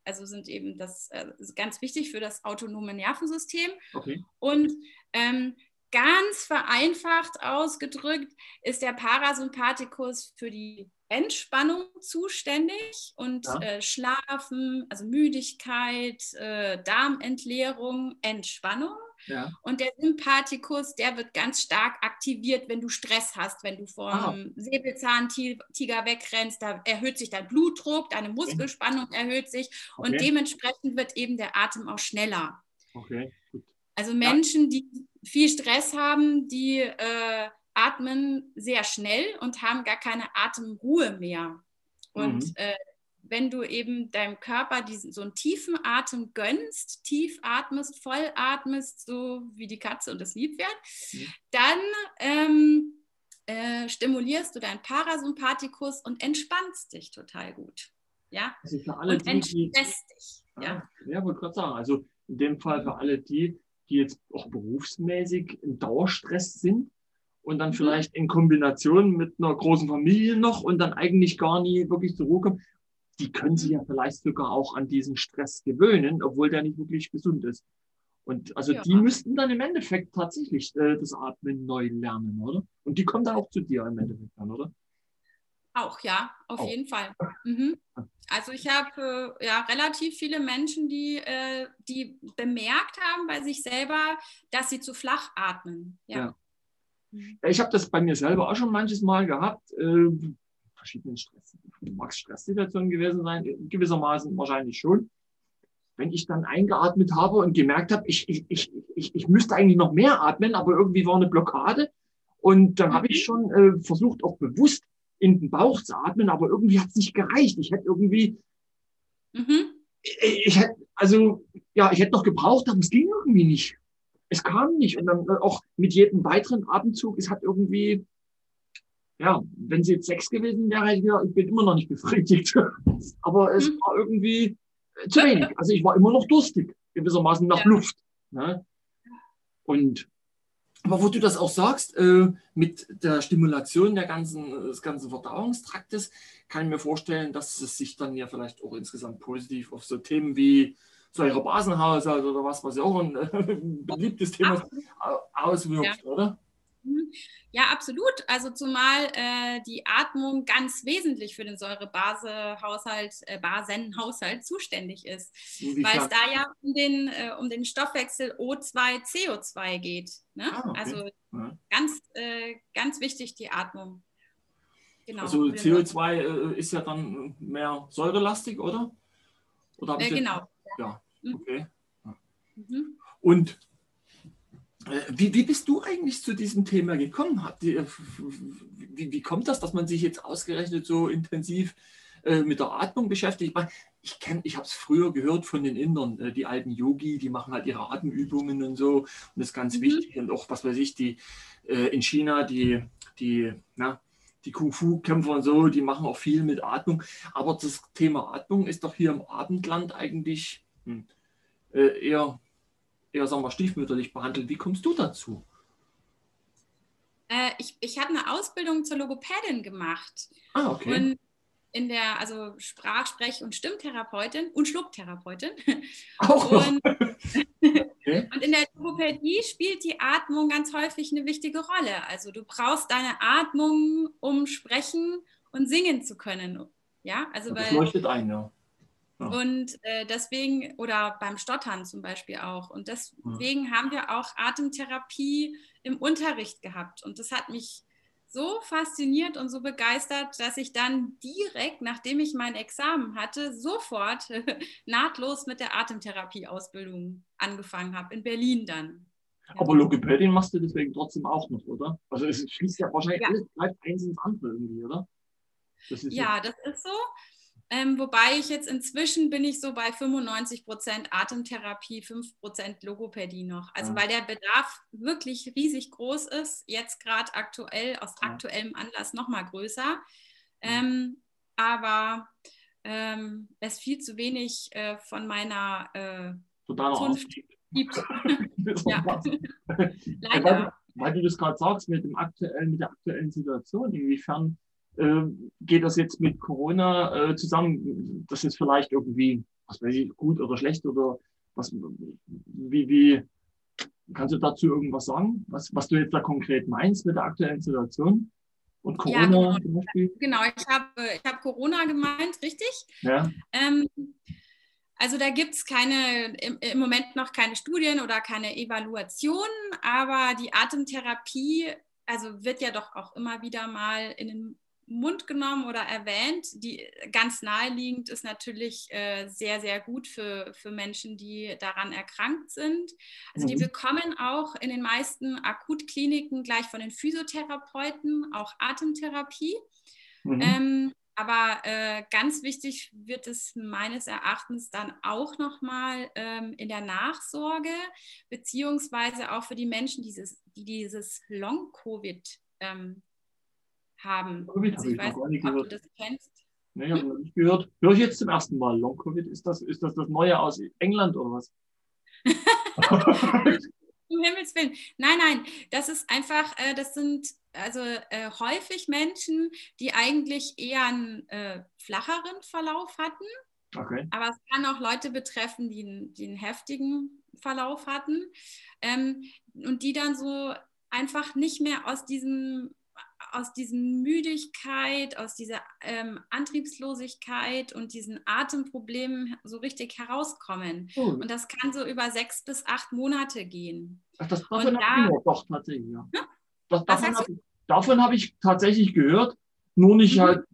also 0.05 0.25
sind 0.25 0.49
eben 0.49 0.79
das 0.79 1.09
äh, 1.11 1.27
ganz 1.55 1.83
wichtig 1.83 2.11
für 2.11 2.21
das 2.21 2.43
autonome 2.43 2.95
Nervensystem. 2.95 3.71
Okay. 3.93 4.25
Und 4.39 4.73
ähm, 5.13 5.57
ganz 5.93 6.45
vereinfacht 6.47 7.43
ausgedrückt 7.43 8.33
ist 8.63 8.81
der 8.81 8.95
Parasympathikus 8.95 10.33
für 10.37 10.51
die 10.51 10.91
Entspannung 11.09 11.85
zuständig 12.01 13.13
und 13.17 13.47
ja. 13.47 13.61
äh, 13.61 13.83
Schlafen, 13.83 14.87
also 14.89 15.05
Müdigkeit, 15.05 16.23
äh, 16.35 16.83
Darmentleerung, 16.83 18.17
Entspannung. 18.23 18.97
Ja. 19.27 19.53
Und 19.63 19.81
der 19.81 19.93
Sympathikus, 19.99 20.95
der 20.95 21.17
wird 21.17 21.35
ganz 21.35 21.63
stark 21.63 21.97
aktiviert, 22.03 22.69
wenn 22.69 22.81
du 22.81 22.89
Stress 22.89 23.37
hast, 23.37 23.65
wenn 23.65 23.77
du 23.77 23.87
vor 23.87 24.13
ah. 24.13 24.31
einem 24.31 24.53
Säbelzahntiger 24.57 26.05
wegrennst, 26.05 26.63
da 26.63 26.83
erhöht 26.85 27.19
sich 27.19 27.31
dein 27.31 27.49
Blutdruck, 27.49 28.11
deine 28.11 28.29
Muskelspannung 28.29 29.11
erhöht 29.13 29.51
sich 29.51 29.69
okay. 29.97 30.11
und 30.11 30.21
dementsprechend 30.21 30.97
wird 30.97 31.17
eben 31.17 31.37
der 31.37 31.57
Atem 31.57 31.89
auch 31.89 31.99
schneller. 31.99 32.63
Okay, 32.95 33.33
gut. 33.53 33.65
Also 33.95 34.15
Menschen, 34.15 34.65
ja. 34.65 34.81
die 34.81 35.07
viel 35.25 35.49
Stress 35.49 35.95
haben, 35.97 36.49
die 36.49 36.81
äh, 36.81 37.49
atmen 37.75 38.53
sehr 38.55 38.85
schnell 38.85 39.25
und 39.41 39.63
haben 39.63 39.85
gar 39.85 39.99
keine 39.99 40.25
Atemruhe 40.35 41.19
mehr. 41.19 41.63
Und 42.13 42.45
mhm. 42.45 42.53
äh, 42.57 42.75
wenn 43.31 43.51
du 43.51 43.63
eben 43.63 44.11
deinem 44.11 44.39
Körper 44.41 44.83
diesen, 44.83 45.13
so 45.13 45.23
einen 45.23 45.35
tiefen 45.35 45.77
Atem 45.83 46.33
gönnst, 46.35 47.05
tief 47.05 47.39
atmest, 47.43 48.03
voll 48.03 48.31
atmest, 48.35 49.07
so 49.07 49.43
wie 49.55 49.67
die 49.67 49.79
Katze 49.79 50.13
und 50.13 50.21
das 50.21 50.35
Liebwert, 50.35 50.77
mhm. 51.13 51.27
dann 51.51 51.79
ähm, 52.21 52.93
äh, 53.47 53.89
stimulierst 53.89 54.55
du 54.57 54.61
deinen 54.61 54.83
Parasympathikus 54.83 56.03
und 56.03 56.23
entspannst 56.23 56.93
dich 56.93 57.11
total 57.11 57.53
gut. 57.55 57.91
Ja? 58.31 58.55
Also 58.63 58.79
für 58.79 58.97
alle 58.99 59.15
und 59.15 59.27
die, 59.27 59.31
entstresst 59.31 60.11
dich. 60.11 60.43
Ja, 60.61 60.89
ja 61.07 61.25
wollte 61.25 61.41
gerade 61.41 61.55
sagen. 61.55 61.73
Also 61.73 62.07
in 62.29 62.39
dem 62.39 62.61
Fall 62.61 62.83
für 62.83 62.97
alle 62.97 63.19
die, 63.19 63.59
die 63.89 63.97
jetzt 63.97 64.21
auch 64.33 64.49
berufsmäßig 64.49 65.63
im 65.63 65.79
Dauerstress 65.79 66.55
sind 66.55 66.91
und 67.43 67.59
dann 67.59 67.71
mhm. 67.71 67.75
vielleicht 67.75 68.15
in 68.15 68.27
Kombination 68.27 69.17
mit 69.17 69.35
einer 69.39 69.55
großen 69.55 69.89
Familie 69.89 70.37
noch 70.37 70.63
und 70.63 70.79
dann 70.79 70.93
eigentlich 70.93 71.39
gar 71.39 71.63
nie 71.63 71.89
wirklich 71.89 72.17
zur 72.17 72.27
Ruhe 72.27 72.41
kommen 72.41 72.63
die 73.19 73.33
können 73.33 73.57
sich 73.57 73.71
ja 73.71 73.83
vielleicht 73.85 74.23
sogar 74.23 74.51
auch 74.51 74.77
an 74.77 74.89
diesen 74.89 75.17
Stress 75.17 75.63
gewöhnen, 75.65 76.23
obwohl 76.23 76.51
der 76.51 76.63
nicht 76.63 76.79
wirklich 76.79 77.11
gesund 77.11 77.45
ist. 77.45 77.65
Und 78.25 78.57
also 78.57 78.73
ja. 78.73 78.83
die 78.83 78.95
müssten 78.95 79.37
dann 79.37 79.51
im 79.51 79.61
Endeffekt 79.61 80.15
tatsächlich 80.15 80.75
äh, 80.75 80.97
das 80.99 81.15
Atmen 81.15 81.65
neu 81.65 81.89
lernen, 81.93 82.41
oder? 82.43 82.67
Und 82.85 82.99
die 82.99 83.05
kommen 83.05 83.25
dann 83.25 83.37
auch 83.37 83.49
zu 83.51 83.61
dir 83.61 83.87
im 83.87 83.99
Endeffekt 83.99 84.33
dann, 84.37 84.51
oder? 84.51 84.73
Auch, 85.75 86.01
ja, 86.01 86.35
auf 86.49 86.61
auch. 86.61 86.69
jeden 86.69 86.89
Fall. 86.89 87.15
Mhm. 87.45 87.79
Also 88.29 88.51
ich 88.51 88.67
habe 88.67 89.37
äh, 89.41 89.47
ja 89.47 89.61
relativ 89.69 90.17
viele 90.17 90.41
Menschen, 90.41 90.89
die, 90.89 91.19
äh, 91.19 91.69
die 91.89 92.19
bemerkt 92.37 92.99
haben 93.01 93.27
bei 93.29 93.43
sich 93.43 93.63
selber, 93.63 94.19
dass 94.51 94.71
sie 94.71 94.81
zu 94.81 94.95
flach 94.95 95.31
atmen. 95.37 95.99
Ja. 96.07 96.19
ja. 96.19 96.37
Mhm. 97.13 97.39
Ich 97.47 97.61
habe 97.61 97.71
das 97.71 97.89
bei 97.89 98.01
mir 98.01 98.17
selber 98.17 98.51
auch 98.51 98.57
schon 98.57 98.73
manches 98.73 99.03
Mal 99.03 99.27
gehabt. 99.27 99.71
Äh, 99.75 100.35
verschiedenen 100.75 101.17
Stress, 101.17 101.57
mag 101.81 102.13
Stresssituationen 102.13 102.91
gewesen 102.91 103.23
sein, 103.23 103.45
gewissermaßen 103.69 104.37
wahrscheinlich 104.37 104.79
schon. 104.79 105.11
Wenn 105.97 106.13
ich 106.13 106.27
dann 106.27 106.45
eingeatmet 106.45 107.13
habe 107.15 107.37
und 107.39 107.55
gemerkt 107.55 107.93
habe, 107.93 108.07
ich, 108.07 108.29
ich, 108.29 108.45
ich, 108.49 108.71
ich, 108.95 109.15
ich 109.15 109.29
müsste 109.29 109.55
eigentlich 109.55 109.79
noch 109.79 109.93
mehr 109.93 110.23
atmen, 110.23 110.55
aber 110.55 110.73
irgendwie 110.73 111.07
war 111.07 111.17
eine 111.17 111.29
Blockade. 111.29 111.91
Und 112.39 112.79
dann 112.79 112.93
habe 112.93 113.07
ich 113.09 113.25
schon 113.25 113.51
äh, 113.51 113.81
versucht, 113.81 114.23
auch 114.23 114.37
bewusst 114.37 114.85
in 115.19 115.41
den 115.41 115.51
Bauch 115.51 115.83
zu 115.83 115.97
atmen, 115.97 116.29
aber 116.29 116.49
irgendwie 116.49 116.79
hat 116.79 116.89
es 116.89 116.97
nicht 116.97 117.15
gereicht. 117.15 117.59
Ich 117.59 117.73
hätte 117.73 117.87
irgendwie, 117.87 118.37
mhm. 119.33 119.73
ich, 120.03 120.47
ich 120.47 120.61
hätte, 120.61 120.77
also, 120.95 121.45
ja, 121.75 121.91
ich 121.93 121.99
hätte 121.99 122.13
noch 122.13 122.23
gebraucht, 122.23 122.69
aber 122.69 122.79
es 122.79 122.91
ging 122.91 123.09
irgendwie 123.09 123.45
nicht. 123.45 123.79
Es 124.29 124.43
kam 124.43 124.77
nicht. 124.77 124.99
Und 124.99 125.07
dann 125.07 125.29
auch 125.41 125.63
mit 125.77 125.95
jedem 125.95 126.25
weiteren 126.25 126.69
Atemzug, 126.69 127.19
es 127.19 127.31
hat 127.31 127.43
irgendwie, 127.43 128.05
ja, 129.19 129.43
wenn 129.57 129.83
sie 129.83 129.95
jetzt 129.95 130.07
sechs 130.07 130.29
gewesen 130.29 130.71
wäre, 130.71 130.95
ich, 130.95 131.05
ich 131.05 131.35
bin 131.35 131.49
immer 131.49 131.65
noch 131.65 131.75
nicht 131.75 131.89
befriedigt. 131.89 132.55
Aber 133.23 133.55
es 133.55 133.71
mhm. 133.71 133.79
war 133.81 133.97
irgendwie 133.99 134.57
äh, 134.97 135.09
zu 135.09 135.21
wenig. 135.21 135.59
Also 135.59 135.73
ich 135.73 135.83
war 135.83 135.97
immer 135.97 136.13
noch 136.13 136.27
durstig, 136.27 136.75
gewissermaßen 136.95 137.47
nach 137.47 137.65
ja. 137.65 137.71
Luft. 137.71 137.97
Ne? 138.31 138.65
Und 139.65 140.09
aber 140.83 141.03
wo 141.03 141.09
du 141.09 141.19
das 141.19 141.37
auch 141.37 141.49
sagst, 141.49 141.97
äh, 141.97 142.29
mit 142.55 142.87
der 142.91 143.21
Stimulation 143.21 143.97
der 143.97 144.07
ganzen, 144.07 144.69
des 144.69 144.83
ganzen 144.83 145.11
Verdauungstraktes, 145.11 146.13
kann 146.49 146.67
ich 146.67 146.71
mir 146.71 146.79
vorstellen, 146.79 147.33
dass 147.33 147.61
es 147.61 147.77
sich 147.77 147.97
dann 147.97 148.15
ja 148.15 148.29
vielleicht 148.29 148.63
auch 148.63 148.73
insgesamt 148.75 149.19
positiv 149.19 149.73
auf 149.73 149.85
so 149.85 149.97
Themen 149.97 150.37
wie 150.37 150.77
Säurebasenhaushalt 151.11 152.25
oder 152.25 152.45
was, 152.45 152.63
was 152.63 152.77
ja 152.77 152.85
auch 152.85 153.01
ein 153.01 153.17
äh, 153.33 153.59
beliebtes 153.61 154.31
Thema 154.33 154.55
ist, 154.55 154.65
auswirkt, 155.35 156.05
ja. 156.05 156.11
oder? 156.11 156.39
Mhm. 156.87 157.13
Ja, 157.51 157.65
absolut. 157.73 158.25
Also 158.29 158.51
zumal 158.51 159.07
äh, 159.15 159.61
die 159.67 159.85
Atmung 159.87 160.45
ganz 160.45 160.85
wesentlich 160.85 161.35
für 161.35 161.45
den 161.45 161.59
Säurebasehaushalt, 161.59 163.15
äh, 163.27 163.39
Basenhaushalt 163.41 164.45
zuständig 164.45 165.07
ist, 165.07 165.35
weil 165.83 165.99
es 165.99 166.09
da 166.09 166.33
ja 166.33 166.47
um 166.63 166.75
den, 166.75 167.09
äh, 167.09 167.33
um 167.39 167.51
den 167.51 167.65
Stoffwechsel 167.65 168.35
O2, 168.39 169.03
CO2 169.05 169.79
geht. 169.79 170.11
Ne? 170.35 170.51
Ah, 170.53 170.69
okay. 170.69 170.81
Also 170.81 170.97
ja. 171.33 171.59
ganz, 171.71 172.01
äh, 172.15 172.55
ganz 172.75 173.01
wichtig 173.01 173.35
die 173.35 173.51
Atmung. 173.51 174.03
Genau. 175.07 175.23
Also 175.23 175.45
CO2 175.45 176.15
äh, 176.15 176.59
ist 176.59 176.73
ja 176.73 176.83
dann 176.83 177.37
mehr 177.41 177.87
säurelastig, 177.91 178.61
oder? 178.61 178.93
oder 179.79 180.01
äh, 180.01 180.09
genau. 180.09 180.49
Ja, 180.79 181.01
mhm. 181.23 181.35
okay. 181.35 181.67
Mhm. 182.55 182.99
Und 183.21 183.59
wie, 185.11 185.35
wie 185.35 185.43
bist 185.43 185.69
du 185.69 185.83
eigentlich 185.83 186.23
zu 186.23 186.35
diesem 186.35 186.65
Thema 186.65 186.97
gekommen? 186.97 187.41
Äh, 187.63 187.85
wie, 188.79 189.13
wie 189.13 189.23
kommt 189.23 189.49
das, 189.49 189.61
dass 189.61 189.73
man 189.73 189.87
sich 189.87 190.03
jetzt 190.03 190.25
ausgerechnet 190.25 190.87
so 190.87 191.09
intensiv 191.09 191.75
äh, 192.25 192.43
mit 192.43 192.61
der 192.61 192.71
Atmung 192.71 193.09
beschäftigt? 193.09 193.57
Ich, 194.03 194.21
kenn, 194.21 194.41
ich 194.45 194.57
habe 194.57 194.67
es 194.67 194.73
früher 194.73 195.13
gehört 195.13 195.45
von 195.45 195.65
den 195.65 195.77
Indern, 195.77 196.33
die 196.35 196.47
alten 196.47 196.71
Yogi, 196.71 197.19
die 197.19 197.31
machen 197.31 197.53
halt 197.53 197.67
ihre 197.67 197.91
Atemübungen 197.91 198.63
und 198.63 198.77
so. 198.77 198.99
Und 198.99 199.09
das 199.35 199.49
ist 199.49 199.55
ganz 199.55 199.79
mhm. 199.79 199.83
wichtig. 199.83 200.17
Und 200.17 200.31
auch, 200.31 200.49
was 200.49 200.65
weiß 200.65 200.77
ich, 200.77 200.95
die 200.95 201.17
in 201.65 202.01
China, 202.01 202.45
die, 202.45 202.85
die, 203.19 203.53
na, 203.75 204.01
die 204.45 204.53
Kung-Fu-Kämpfer 204.53 205.33
und 205.33 205.43
so, 205.43 205.67
die 205.67 205.83
machen 205.83 206.07
auch 206.07 206.17
viel 206.17 206.45
mit 206.45 206.63
Atmung. 206.63 207.03
Aber 207.35 207.59
das 207.61 207.83
Thema 207.95 208.33
Atmung 208.33 208.69
ist 208.69 208.85
doch 208.85 208.95
hier 208.95 209.11
im 209.11 209.23
Abendland 209.23 209.93
eigentlich 209.93 210.65
hm, 210.85 211.07
eher 211.73 212.39
eher 213.17 213.27
sagen 213.27 213.43
wir, 213.43 213.51
stiefmütterlich 213.51 214.13
behandelt. 214.13 214.49
Wie 214.49 214.57
kommst 214.57 214.85
du 214.85 214.95
dazu? 214.95 215.43
Äh, 217.29 217.51
ich, 217.59 217.77
ich 217.81 217.99
habe 217.99 218.11
eine 218.11 218.33
Ausbildung 218.33 218.85
zur 218.85 218.99
Logopädin 218.99 219.63
gemacht. 219.63 220.29
Ah, 220.55 220.71
okay. 220.71 220.95
Und 220.95 221.19
in 221.73 221.89
der, 221.89 222.19
also 222.19 222.55
Sprach-, 222.59 223.07
Sprech- 223.07 223.43
und 223.43 223.55
Stimmtherapeutin 223.55 224.49
und 224.55 224.67
Schlucktherapeutin. 224.67 225.51
Auch 226.19 226.51
und, 226.51 226.81
okay. 226.85 228.29
und 228.33 228.43
in 228.43 228.53
der 228.53 228.67
Logopädie 228.75 229.43
spielt 229.43 229.85
die 229.85 230.01
Atmung 230.01 230.49
ganz 230.49 230.73
häufig 230.73 231.13
eine 231.13 231.27
wichtige 231.27 231.59
Rolle. 231.59 232.07
Also 232.09 232.31
du 232.31 232.45
brauchst 232.45 232.91
deine 232.91 233.21
Atmung, 233.21 234.09
um 234.21 234.47
sprechen 234.47 235.23
und 235.53 235.69
singen 235.69 236.03
zu 236.03 236.17
können 236.17 236.67
Ja, 237.03 237.27
also 237.33 237.53
das 237.53 237.71
weil, 237.71 237.77
leuchtet 237.77 238.07
ein, 238.07 238.29
ja. 238.29 238.51
Ja. 239.19 239.27
Und 239.27 239.79
äh, 239.83 240.05
deswegen, 240.07 240.75
oder 240.77 241.17
beim 241.21 241.39
Stottern 241.39 241.87
zum 241.87 242.03
Beispiel 242.03 242.37
auch. 242.37 242.71
Und 242.71 242.89
deswegen 242.89 243.67
ja. 243.67 243.71
haben 243.71 243.91
wir 243.91 244.11
auch 244.11 244.33
Atemtherapie 244.37 245.57
im 245.83 245.97
Unterricht 245.97 246.61
gehabt. 246.61 247.03
Und 247.05 247.19
das 247.19 247.33
hat 247.33 247.49
mich 247.49 247.83
so 248.29 248.61
fasziniert 248.63 249.37
und 249.37 249.49
so 249.49 249.63
begeistert, 249.63 250.39
dass 250.39 250.57
ich 250.59 250.73
dann 250.73 251.17
direkt, 251.23 251.81
nachdem 251.81 252.21
ich 252.21 252.35
mein 252.35 252.55
Examen 252.55 253.17
hatte, 253.17 253.55
sofort 253.55 254.29
nahtlos 254.87 255.47
mit 255.47 255.61
der 255.61 255.75
Atemtherapie-Ausbildung 255.75 257.25
angefangen 257.39 257.97
habe, 257.97 258.15
in 258.15 258.23
Berlin 258.23 258.67
dann. 258.67 259.07
Aber 259.55 259.75
Logopädin 259.75 260.33
machst 260.33 260.53
du 260.53 260.59
deswegen 260.59 260.93
trotzdem 260.93 261.25
auch 261.25 261.49
noch, 261.51 261.65
oder? 261.67 261.99
Also 262.11 262.27
es 262.27 262.45
schließt 262.51 262.81
ja 262.81 262.93
wahrscheinlich 262.93 263.23
ja. 263.23 263.29
alles, 263.29 263.47
bleibt 263.55 263.79
eins 263.87 264.03
ins 264.03 264.19
andere 264.19 264.49
irgendwie, 264.49 264.85
oder? 264.85 265.09
Das 265.89 266.03
ja, 266.11 266.41
das 266.41 266.55
ist 266.65 266.83
so. 266.83 266.91
Ähm, 267.69 267.99
wobei 267.99 268.39
ich 268.39 268.49
jetzt 268.49 268.69
inzwischen 268.69 269.29
bin 269.29 269.43
ich 269.43 269.61
so 269.61 269.75
bei 269.75 269.91
95 269.91 270.65
Prozent 270.65 271.09
Atemtherapie, 271.11 272.01
5 272.01 272.39
Prozent 272.39 272.83
Logopädie 272.85 273.43
noch. 273.43 273.75
Also 273.75 273.93
ja. 273.93 274.01
weil 274.01 274.09
der 274.09 274.21
Bedarf 274.21 274.81
wirklich 274.93 275.53
riesig 275.57 275.91
groß 275.91 276.29
ist, 276.29 276.63
jetzt 276.69 277.01
gerade 277.01 277.35
aktuell, 277.35 277.97
aus 277.97 278.15
ja. 278.23 278.29
aktuellem 278.29 278.75
Anlass 278.77 279.15
nochmal 279.15 279.47
größer. 279.47 279.99
Ähm, 280.61 281.21
aber 281.57 282.29
ähm, 282.85 283.49
es 283.59 283.81
viel 283.81 283.99
zu 283.99 284.17
wenig 284.17 284.69
äh, 284.71 284.97
von 284.99 285.27
meiner 285.27 285.91
äh, 285.95 286.35
Zunft 286.67 287.35
gibt. 287.73 287.97
ja. 288.87 289.05
Leider. 290.21 290.45
Weil, 290.45 290.73
weil, 290.95 291.13
du 291.15 291.23
das 291.23 291.37
gerade 291.37 291.59
sagst 291.59 291.89
mit, 291.89 292.05
dem 292.05 292.17
aktuellen, 292.17 292.71
mit 292.71 292.81
der 292.81 292.91
aktuellen 292.91 293.33
Situation, 293.33 293.93
inwiefern 293.93 294.57
geht 295.61 295.85
das 295.85 295.97
jetzt 295.97 296.21
mit 296.21 296.41
Corona 296.41 297.31
äh, 297.31 297.37
zusammen? 297.37 298.27
Das 298.29 298.45
ist 298.45 298.57
vielleicht 298.57 298.93
irgendwie, 298.93 299.45
was 299.67 299.83
weiß 299.83 299.95
ich, 299.95 300.11
gut 300.17 300.41
oder 300.41 300.57
schlecht 300.57 300.85
oder 300.87 301.19
was, 301.55 301.73
wie, 301.73 302.89
wie, 302.89 303.23
kannst 304.15 304.35
du 304.35 304.39
dazu 304.39 304.67
irgendwas 304.67 305.07
sagen? 305.07 305.45
Was, 305.49 305.75
was 305.75 305.89
du 305.89 305.97
jetzt 305.97 306.13
da 306.13 306.21
konkret 306.21 306.69
meinst 306.69 307.07
mit 307.07 307.17
der 307.17 307.25
aktuellen 307.25 307.61
Situation? 307.61 308.31
Und 308.83 308.99
Corona 308.99 309.21
ja, 309.21 309.27
genau. 309.27 309.59
zum 309.59 309.75
Beispiel? 309.75 310.15
Genau, 310.21 310.41
ich 310.45 310.67
habe 310.69 310.87
ich 311.15 311.25
hab 311.25 311.41
Corona 311.41 311.85
gemeint, 311.87 312.39
richtig? 312.43 312.87
Ja. 313.01 313.31
Ähm, 313.53 313.89
also 314.97 315.19
da 315.19 315.31
gibt 315.31 315.55
es 315.55 315.65
keine, 315.65 316.37
im, 316.41 316.59
im, 316.61 316.79
Moment 316.79 317.17
noch 317.17 317.33
keine 317.33 317.57
Studien 317.57 318.01
oder 318.01 318.21
keine 318.21 318.57
Evaluationen, 318.57 319.73
aber 319.83 320.35
die 320.41 320.53
Atemtherapie, 320.55 321.67
also 322.07 322.45
wird 322.45 322.61
ja 322.61 322.71
doch 322.71 322.95
auch 322.95 323.17
immer 323.17 323.43
wieder 323.43 323.67
mal 323.67 324.15
in 324.17 324.29
den 324.29 324.59
Mund 324.87 325.27
genommen 325.27 325.67
oder 325.67 325.81
erwähnt. 325.81 326.47
Die 326.55 326.87
ganz 327.13 327.43
naheliegend 327.43 328.09
ist 328.09 328.25
natürlich 328.25 328.87
äh, 328.91 329.29
sehr, 329.29 329.61
sehr 329.61 329.81
gut 329.81 330.07
für, 330.07 330.53
für 330.55 330.71
Menschen, 330.71 331.17
die 331.17 331.57
daran 331.59 331.93
erkrankt 331.93 332.51
sind. 332.51 332.93
Also 333.35 333.47
mhm. 333.47 333.51
die 333.51 333.65
bekommen 333.65 334.17
auch 334.19 334.55
in 334.57 334.71
den 334.71 334.83
meisten 334.83 335.39
Akutkliniken 335.39 336.43
gleich 336.43 336.67
von 336.67 336.81
den 336.81 336.91
Physiotherapeuten 336.91 338.33
auch 338.33 338.53
Atemtherapie. 338.59 339.57
Mhm. 340.23 340.41
Ähm, 340.41 340.93
aber 341.17 341.61
äh, 341.65 342.05
ganz 342.11 342.43
wichtig 342.43 342.91
wird 342.93 343.27
es 343.27 343.57
meines 343.57 344.07
Erachtens 344.07 344.71
dann 344.71 344.93
auch 345.03 345.39
nochmal 345.39 346.11
ähm, 346.15 346.53
in 346.59 346.69
der 346.69 346.83
Nachsorge, 346.83 347.73
beziehungsweise 348.29 349.33
auch 349.33 349.45
für 349.45 349.55
die 349.55 349.65
Menschen, 349.65 350.05
dieses, 350.05 350.43
die 350.55 350.67
dieses 350.67 351.23
Long-Covid 351.29 352.39
ähm, 352.61 353.03
haben. 353.99 354.47
Covid 354.47 354.77
also 354.77 354.89
ich, 354.91 354.99
weiß 354.99 355.17
nicht, 355.29 355.45
ob 355.45 355.55
du 355.55 355.65
das 355.65 355.89
kennst. 355.97 356.31
Nee, 356.75 356.91
habe 356.91 357.05
noch 357.05 357.19
nicht 357.19 357.35
gehört. 357.35 357.71
Höre 357.81 357.93
ich 357.93 357.99
jetzt 357.99 358.19
zum 358.19 358.29
ersten 358.29 358.59
Mal. 358.59 358.79
Long 358.79 358.97
Covid, 358.97 359.27
ist 359.27 359.47
das, 359.47 359.63
ist 359.63 359.83
das 359.83 359.95
das 359.95 360.09
Neue 360.09 360.39
aus 360.39 360.61
England 360.79 361.17
oder 361.17 361.33
was? 361.33 361.51
um 364.09 364.23
Himmels 364.23 364.55
Willen. 364.55 364.75
Nein, 364.99 365.19
nein, 365.19 365.47
das 365.71 365.89
ist 365.89 366.09
einfach, 366.11 366.55
äh, 366.59 366.75
das 366.75 366.95
sind 366.95 367.29
also 367.53 367.81
äh, 367.81 368.31
häufig 368.39 368.89
Menschen, 368.89 369.51
die 369.81 369.95
eigentlich 369.95 370.55
eher 370.59 370.87
einen 370.87 371.29
äh, 371.29 371.63
flacheren 371.79 372.43
Verlauf 372.43 372.97
hatten. 372.99 373.25
Okay. 373.77 374.07
Aber 374.11 374.29
es 374.29 374.37
kann 374.51 374.65
auch 374.67 374.81
Leute 374.81 375.11
betreffen, 375.11 375.69
die, 375.69 376.13
die 376.13 376.27
einen 376.27 376.37
heftigen 376.37 377.23
Verlauf 377.37 377.87
hatten 377.87 378.23
ähm, 378.81 379.25
und 379.55 379.83
die 379.83 379.93
dann 379.93 380.17
so 380.17 380.55
einfach 380.91 381.35
nicht 381.35 381.61
mehr 381.61 381.87
aus 381.87 382.07
diesem 382.07 382.75
aus 383.37 383.53
diesem 383.53 384.03
Müdigkeit, 384.03 385.19
aus 385.19 385.35
dieser 385.35 385.61
ähm, 385.83 386.21
Antriebslosigkeit 386.31 387.73
und 387.73 387.93
diesen 387.93 388.21
Atemproblemen 388.25 389.37
so 389.45 389.59
richtig 389.59 389.99
herauskommen. 389.99 390.91
Oh. 390.97 391.11
Und 391.11 391.31
das 391.31 391.49
kann 391.49 391.73
so 391.73 391.85
über 391.85 392.11
sechs 392.11 392.45
bis 392.45 392.65
acht 392.67 392.93
Monate 392.93 393.45
gehen. 393.45 394.03
Ach, 394.19 394.29
das, 394.29 394.41
davon 394.49 394.79
habe 394.79 395.11
ich 395.17 395.25
doch 395.25 395.47
tatsächlich, 395.47 395.91
ja. 395.91 396.09
Hm? 396.15 396.27
Das, 396.69 396.85
davon 396.85 397.17
habe 397.17 397.39
davon 397.67 398.03
hab 398.03 398.13
ich 398.13 398.37
tatsächlich 398.43 398.95
gehört, 398.95 399.37
nur 399.75 399.97
nicht 399.97 400.17
mhm. 400.17 400.21
halt, 400.21 400.45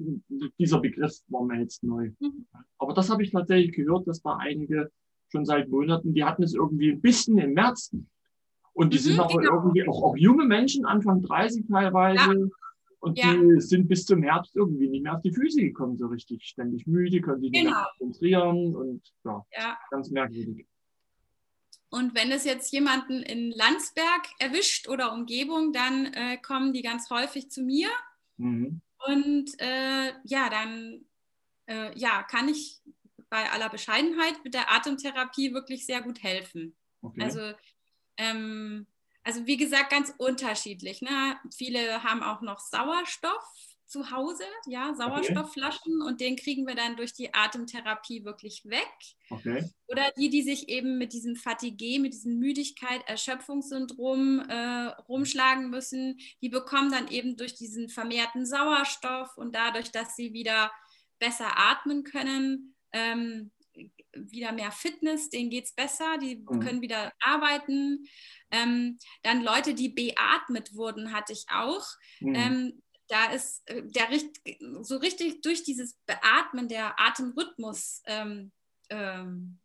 dieser 0.59 0.81
Begriff 0.81 1.21
war 1.29 1.45
mir 1.45 1.61
jetzt 1.61 1.83
neu. 1.85 2.11
Mhm. 2.19 2.47
Aber 2.79 2.93
das 2.95 3.09
habe 3.11 3.23
ich 3.23 3.31
tatsächlich 3.31 3.75
gehört, 3.75 4.07
dass 4.09 4.21
da 4.23 4.37
einige 4.37 4.91
schon 5.31 5.47
seit 5.47 5.69
Monaten, 5.69 6.13
die 6.13 6.25
hatten 6.25 6.43
es 6.43 6.55
irgendwie 6.55 6.91
ein 6.91 7.01
bisschen 7.01 7.39
im 7.39 7.55
März, 7.55 7.93
und 8.75 8.93
die 8.93 8.99
mhm, 8.99 9.03
sind 9.03 9.21
aber 9.21 9.39
genau. 9.39 9.55
irgendwie 9.55 9.87
auch, 9.87 10.03
auch 10.03 10.17
junge 10.17 10.47
Menschen, 10.47 10.85
Anfang 10.85 11.23
30 11.23 11.67
teilweise. 11.69 12.33
Ja. 12.33 12.47
Und 13.03 13.19
ja. 13.19 13.35
die 13.35 13.61
sind 13.61 13.89
bis 13.89 14.07
zum 14.07 14.23
Herbst 14.23 14.55
irgendwie 14.55 14.89
nicht 14.89 15.03
mehr 15.03 15.17
auf 15.17 15.23
die 15.23 15.33
Füße 15.33 15.61
gekommen, 15.61 15.99
so 15.99 16.07
richtig. 16.07 16.45
Ständig 16.45 16.87
müde, 16.87 17.21
können 17.21 17.41
sich 17.41 17.51
genau. 17.51 17.65
nicht 17.65 17.75
mehr 17.75 17.89
konzentrieren 17.99 18.77
und 18.77 19.03
ja, 19.25 19.45
ja, 19.59 19.79
ganz 19.91 20.09
merkwürdig. 20.11 20.69
Und 21.91 22.15
wenn 22.15 22.31
es 22.31 22.45
jetzt 22.45 22.73
jemanden 22.73 23.21
in 23.23 23.51
Landsberg 23.51 24.23
erwischt 24.39 24.89
oder 24.89 25.13
Umgebung, 25.13 25.73
dann 25.73 26.07
äh, 26.15 26.39
kommen 26.39 26.73
die 26.73 26.83
ganz 26.83 27.11
häufig 27.11 27.51
zu 27.51 27.63
mir. 27.63 27.89
Mhm. 28.37 28.81
Und 29.09 29.51
äh, 29.59 30.13
ja, 30.23 30.49
dann 30.49 31.05
äh, 31.67 31.99
ja, 31.99 32.23
kann 32.23 32.49
ich 32.49 32.83
bei 33.29 33.51
aller 33.51 33.69
Bescheidenheit 33.69 34.35
mit 34.45 34.55
der 34.55 34.71
Atemtherapie 34.73 35.53
wirklich 35.53 35.87
sehr 35.87 36.03
gut 36.03 36.23
helfen. 36.23 36.77
Okay. 37.01 37.25
Also 37.25 37.41
ähm, 38.17 38.87
also 39.25 39.47
wie 39.47 39.57
gesagt, 39.57 39.91
ganz 39.91 40.13
unterschiedlich. 40.19 41.03
Ne? 41.03 41.37
Viele 41.55 42.03
haben 42.03 42.23
auch 42.23 42.41
noch 42.41 42.61
Sauerstoff 42.61 43.45
zu 43.93 44.11
Hause, 44.11 44.45
ja, 44.67 44.95
Sauerstoffflaschen 44.95 46.01
okay. 46.01 46.09
und 46.09 46.21
den 46.21 46.37
kriegen 46.37 46.67
wir 46.67 46.75
dann 46.75 46.97
durch 46.97 47.13
die 47.13 47.35
Atemtherapie 47.35 48.25
wirklich 48.25 48.63
weg. 48.65 48.89
Okay. 49.29 49.71
Oder 49.87 50.11
die, 50.17 50.31
die 50.31 50.43
sich 50.43 50.71
eben 50.71 50.97
mit 50.97 51.13
diesem 51.13 51.37
Fatigue, 51.37 52.01
mit 52.01 52.15
diesem 52.15 52.39
Müdigkeit, 52.39 53.03
Erschöpfungssyndrom 53.07 54.41
äh, 54.49 54.87
rumschlagen 55.09 55.69
müssen, 55.69 56.19
die 56.41 56.49
bekommen 56.49 56.91
dann 56.91 57.09
eben 57.09 57.37
durch 57.37 57.55
diesen 57.55 57.91
vermehrten 57.91 58.47
Sauerstoff 58.47 59.37
und 59.37 59.55
dadurch, 59.55 59.91
dass 59.93 60.17
sie 60.17 60.33
wieder 60.33 60.73
besser 61.19 61.59
atmen 61.59 62.03
können, 62.03 62.75
ähm, 62.93 63.51
wieder 64.15 64.53
mehr 64.53 64.73
Fitness, 64.73 65.31
denen 65.31 65.51
geht 65.51 65.65
es 65.65 65.75
besser, 65.75 66.19
die 66.19 66.37
mhm. 66.37 66.61
können 66.61 66.83
wieder 66.83 67.13
arbeiten. 67.21 68.07
Ähm, 68.51 68.99
dann 69.23 69.43
Leute, 69.43 69.75
die 69.75 69.89
beatmet 69.89 70.75
wurden, 70.75 71.13
hatte 71.13 71.33
ich 71.33 71.47
auch. 71.51 71.87
Mhm. 72.21 72.35
Ähm, 72.35 72.83
da 73.09 73.31
ist 73.31 73.69
äh, 73.69 73.83
der 73.85 74.09
so 74.83 74.97
richtig 74.97 75.43
durch 75.43 75.65
dieses 75.65 75.99
Beatmen 76.07 76.69
der 76.69 76.99
Atemrhythmus 76.99 78.03
ähm, 78.07 78.53
ähm, 78.89 79.59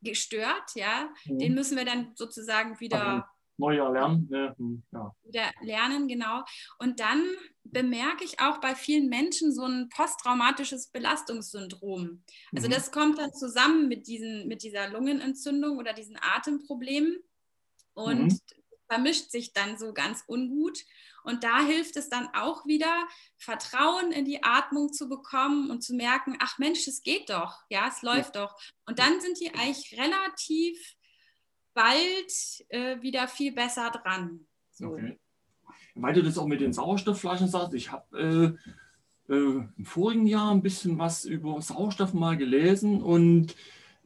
gestört, 0.00 0.74
ja. 0.74 1.10
Mhm. 1.26 1.38
Den 1.38 1.54
müssen 1.54 1.76
wir 1.76 1.84
dann 1.84 2.12
sozusagen 2.14 2.78
wieder 2.80 3.28
neu 3.58 3.76
erlernen. 3.76 4.28
Ne? 4.30 4.54
Ja. 4.92 5.14
Wieder 5.24 5.50
lernen, 5.60 6.08
genau. 6.08 6.42
Und 6.78 7.00
dann 7.00 7.24
bemerke 7.64 8.24
ich 8.24 8.40
auch 8.40 8.58
bei 8.58 8.74
vielen 8.74 9.08
Menschen 9.08 9.52
so 9.52 9.64
ein 9.64 9.88
posttraumatisches 9.90 10.88
Belastungssyndrom. 10.88 12.22
Also 12.54 12.68
mhm. 12.68 12.72
das 12.72 12.90
kommt 12.90 13.18
dann 13.18 13.32
zusammen 13.32 13.88
mit, 13.88 14.06
diesen, 14.06 14.48
mit 14.48 14.62
dieser 14.62 14.88
Lungenentzündung 14.88 15.76
oder 15.76 15.92
diesen 15.92 16.16
Atemproblemen 16.20 17.18
und 17.94 18.32
mhm. 18.32 18.40
vermischt 18.88 19.30
sich 19.30 19.52
dann 19.52 19.76
so 19.76 19.92
ganz 19.92 20.24
ungut. 20.26 20.78
Und 21.24 21.44
da 21.44 21.60
hilft 21.60 21.96
es 21.96 22.08
dann 22.08 22.28
auch 22.32 22.64
wieder, 22.64 23.06
Vertrauen 23.36 24.12
in 24.12 24.24
die 24.24 24.42
Atmung 24.42 24.92
zu 24.92 25.08
bekommen 25.08 25.70
und 25.70 25.82
zu 25.82 25.94
merken, 25.94 26.36
ach 26.40 26.58
Mensch, 26.58 26.86
es 26.86 27.02
geht 27.02 27.28
doch, 27.28 27.58
ja, 27.68 27.88
es 27.88 28.02
läuft 28.02 28.36
ja. 28.36 28.46
doch. 28.46 28.56
Und 28.86 28.98
dann 28.98 29.20
sind 29.20 29.38
die 29.40 29.52
eigentlich 29.52 29.98
relativ 29.98 30.94
bald 31.78 32.64
äh, 32.70 33.00
wieder 33.00 33.28
viel 33.28 33.52
besser 33.52 33.90
dran. 33.90 34.40
So. 34.72 34.94
Okay. 34.94 35.16
Weil 35.94 36.14
du 36.14 36.22
das 36.24 36.38
auch 36.38 36.46
mit 36.46 36.60
den 36.60 36.72
Sauerstoffflaschen 36.72 37.46
sagst, 37.46 37.74
ich 37.74 37.92
habe 37.92 38.58
äh, 39.28 39.32
äh, 39.32 39.62
im 39.76 39.84
vorigen 39.84 40.26
Jahr 40.26 40.50
ein 40.50 40.62
bisschen 40.62 40.98
was 40.98 41.24
über 41.24 41.62
Sauerstoff 41.62 42.14
mal 42.14 42.36
gelesen 42.36 43.00
und 43.00 43.54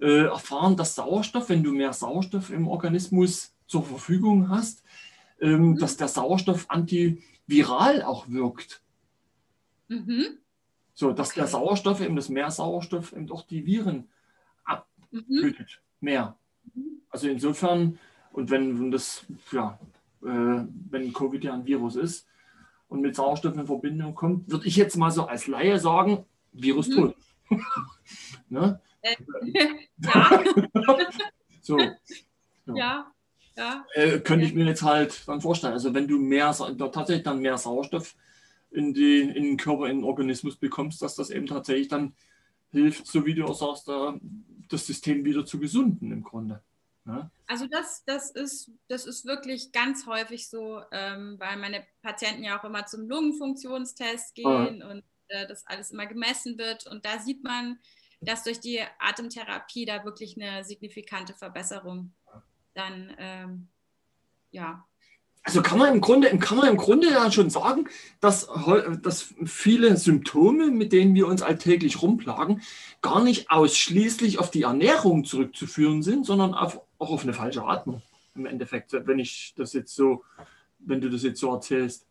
äh, 0.01 0.25
erfahren, 0.25 0.77
dass 0.77 0.95
Sauerstoff, 0.95 1.49
wenn 1.49 1.63
du 1.63 1.73
mehr 1.73 1.95
Sauerstoff 1.95 2.51
im 2.51 2.69
Organismus 2.69 3.55
zur 3.67 3.85
Verfügung 3.85 4.51
hast, 4.51 4.83
ähm, 5.41 5.71
mhm. 5.71 5.79
dass 5.79 5.97
der 5.97 6.09
Sauerstoff 6.09 6.69
antiviral 6.69 8.03
auch 8.03 8.29
wirkt. 8.29 8.83
Mhm. 9.89 10.39
So, 10.93 11.13
dass 11.13 11.31
okay. 11.31 11.41
der 11.41 11.47
Sauerstoff, 11.47 12.03
eben 12.03 12.17
das 12.17 12.29
mehr 12.29 12.51
Sauerstoff, 12.51 13.13
eben 13.13 13.31
auch 13.31 13.47
die 13.47 13.65
Viren 13.65 14.11
abtötet. 14.65 15.81
Mhm. 16.01 16.07
Mehr. 16.07 16.37
Also 17.13 17.29
insofern, 17.29 17.99
und 18.33 18.51
wenn 18.51 18.91
das, 18.91 19.25
ja, 19.53 19.79
äh, 20.23 20.65
wenn 20.91 21.13
Covid 21.13 21.45
ja 21.45 21.55
ein 21.55 21.67
Virus 21.67 21.97
ist 21.97 22.27
und 22.89 23.03
mit 23.03 23.15
Sauerstoff 23.15 23.57
in 23.57 23.67
Verbindung 23.67 24.15
kommt, 24.15 24.51
würde 24.51 24.67
ich 24.67 24.77
jetzt 24.77 24.97
mal 24.97 25.11
so 25.11 25.27
als 25.27 25.47
Laie 25.47 25.79
sagen, 25.79 26.25
Virus 26.53 26.89
mhm. 26.89 26.95
tot. 26.95 27.17
ne? 28.49 28.81
Äh, 29.03 29.17
ja. 29.99 30.43
so. 31.61 31.79
Ja. 31.79 31.95
ja. 32.75 33.13
Ja. 33.57 33.85
Äh, 33.95 34.21
könnte 34.21 34.47
ich 34.47 34.55
mir 34.55 34.65
jetzt 34.65 34.83
halt 34.83 35.29
dann 35.29 35.41
vorstellen. 35.41 35.75
Also 35.75 35.93
wenn 35.93 36.09
du 36.09 36.19
mehr 36.19 36.55
tatsächlich 36.55 37.23
dann 37.23 37.41
mehr 37.41 37.59
Sauerstoff 37.59 38.15
in, 38.71 38.95
die, 38.95 39.21
in 39.21 39.45
den 39.45 39.57
Körper, 39.57 39.87
in 39.87 39.99
den 39.99 40.05
Organismus 40.05 40.57
bekommst, 40.57 41.03
dass 41.03 41.17
das 41.17 41.31
eben 41.31 41.47
tatsächlich 41.47 41.89
dann 41.89 42.15
hilft, 42.71 43.07
so 43.07 43.27
wie 43.27 43.35
du 43.35 43.45
auch 43.45 43.55
sagst, 43.55 43.89
da, 43.89 44.19
das 44.69 44.87
System 44.87 45.25
wieder 45.25 45.45
zu 45.45 45.59
gesunden 45.59 46.11
im 46.13 46.23
Grunde. 46.23 46.63
Ja? 47.07 47.31
Also 47.47 47.67
das, 47.67 48.05
das, 48.05 48.31
ist, 48.31 48.71
das 48.89 49.07
ist 49.07 49.25
wirklich 49.25 49.73
ganz 49.73 50.07
häufig 50.07 50.49
so, 50.49 50.83
ähm, 50.93 51.37
weil 51.39 51.57
meine 51.57 51.85
Patienten 52.03 52.45
ja 52.45 52.59
auch 52.59 52.65
immer 52.65 52.87
zum 52.87 53.09
Lungenfunktionstest 53.09 54.35
gehen 54.35 54.83
ah. 54.83 54.91
und 54.91 55.05
äh, 55.29 55.47
das 55.47 55.67
alles 55.67 55.91
immer 55.91 56.07
gemessen 56.07 56.59
wird. 56.59 56.87
Und 56.87 57.05
da 57.05 57.19
sieht 57.19 57.43
man, 57.43 57.79
dass 58.21 58.45
durch 58.45 58.61
die 58.61 58.81
Atemtherapie 58.99 59.85
da 59.85 60.05
wirklich 60.05 60.41
eine 60.41 60.65
signifikante 60.65 61.35
Verbesserung 61.35 62.15
dann 62.75 63.15
ähm, 63.19 63.69
ja. 64.51 64.87
Also 65.45 65.61
kann 65.61 65.79
man 65.79 65.93
im 65.93 66.01
Grunde, 66.01 66.37
kann 66.39 66.57
man 66.57 66.69
im 66.69 66.77
Grunde 66.77 67.11
ja 67.11 67.31
schon 67.33 67.51
sagen, 67.51 67.89
dass, 68.21 68.49
dass 69.03 69.35
viele 69.45 69.97
Symptome, 69.97 70.71
mit 70.71 70.93
denen 70.93 71.17
wir 71.17 71.27
uns 71.27 71.43
alltäglich 71.43 72.01
rumplagen, 72.01 72.63
gar 73.01 73.25
nicht 73.25 73.51
ausschließlich 73.51 74.39
auf 74.39 74.53
die 74.53 74.63
Ernährung 74.63 75.25
zurückzuführen 75.25 76.03
sind, 76.03 76.27
sondern 76.27 76.55
auf, 76.55 76.81
auch 76.99 77.11
auf 77.11 77.25
eine 77.25 77.35
falsche 77.35 77.65
Atmung. 77.65 78.03
Im 78.37 78.47
Endeffekt, 78.47 78.93
wenn 78.93 79.19
ich 79.19 79.53
das 79.57 79.73
jetzt 79.73 79.97
so, 79.97 80.25
wenn 80.79 81.01
du 81.01 81.11
das 81.11 81.25
jetzt 81.25 81.41
so 81.41 81.53
erzählst. 81.53 82.07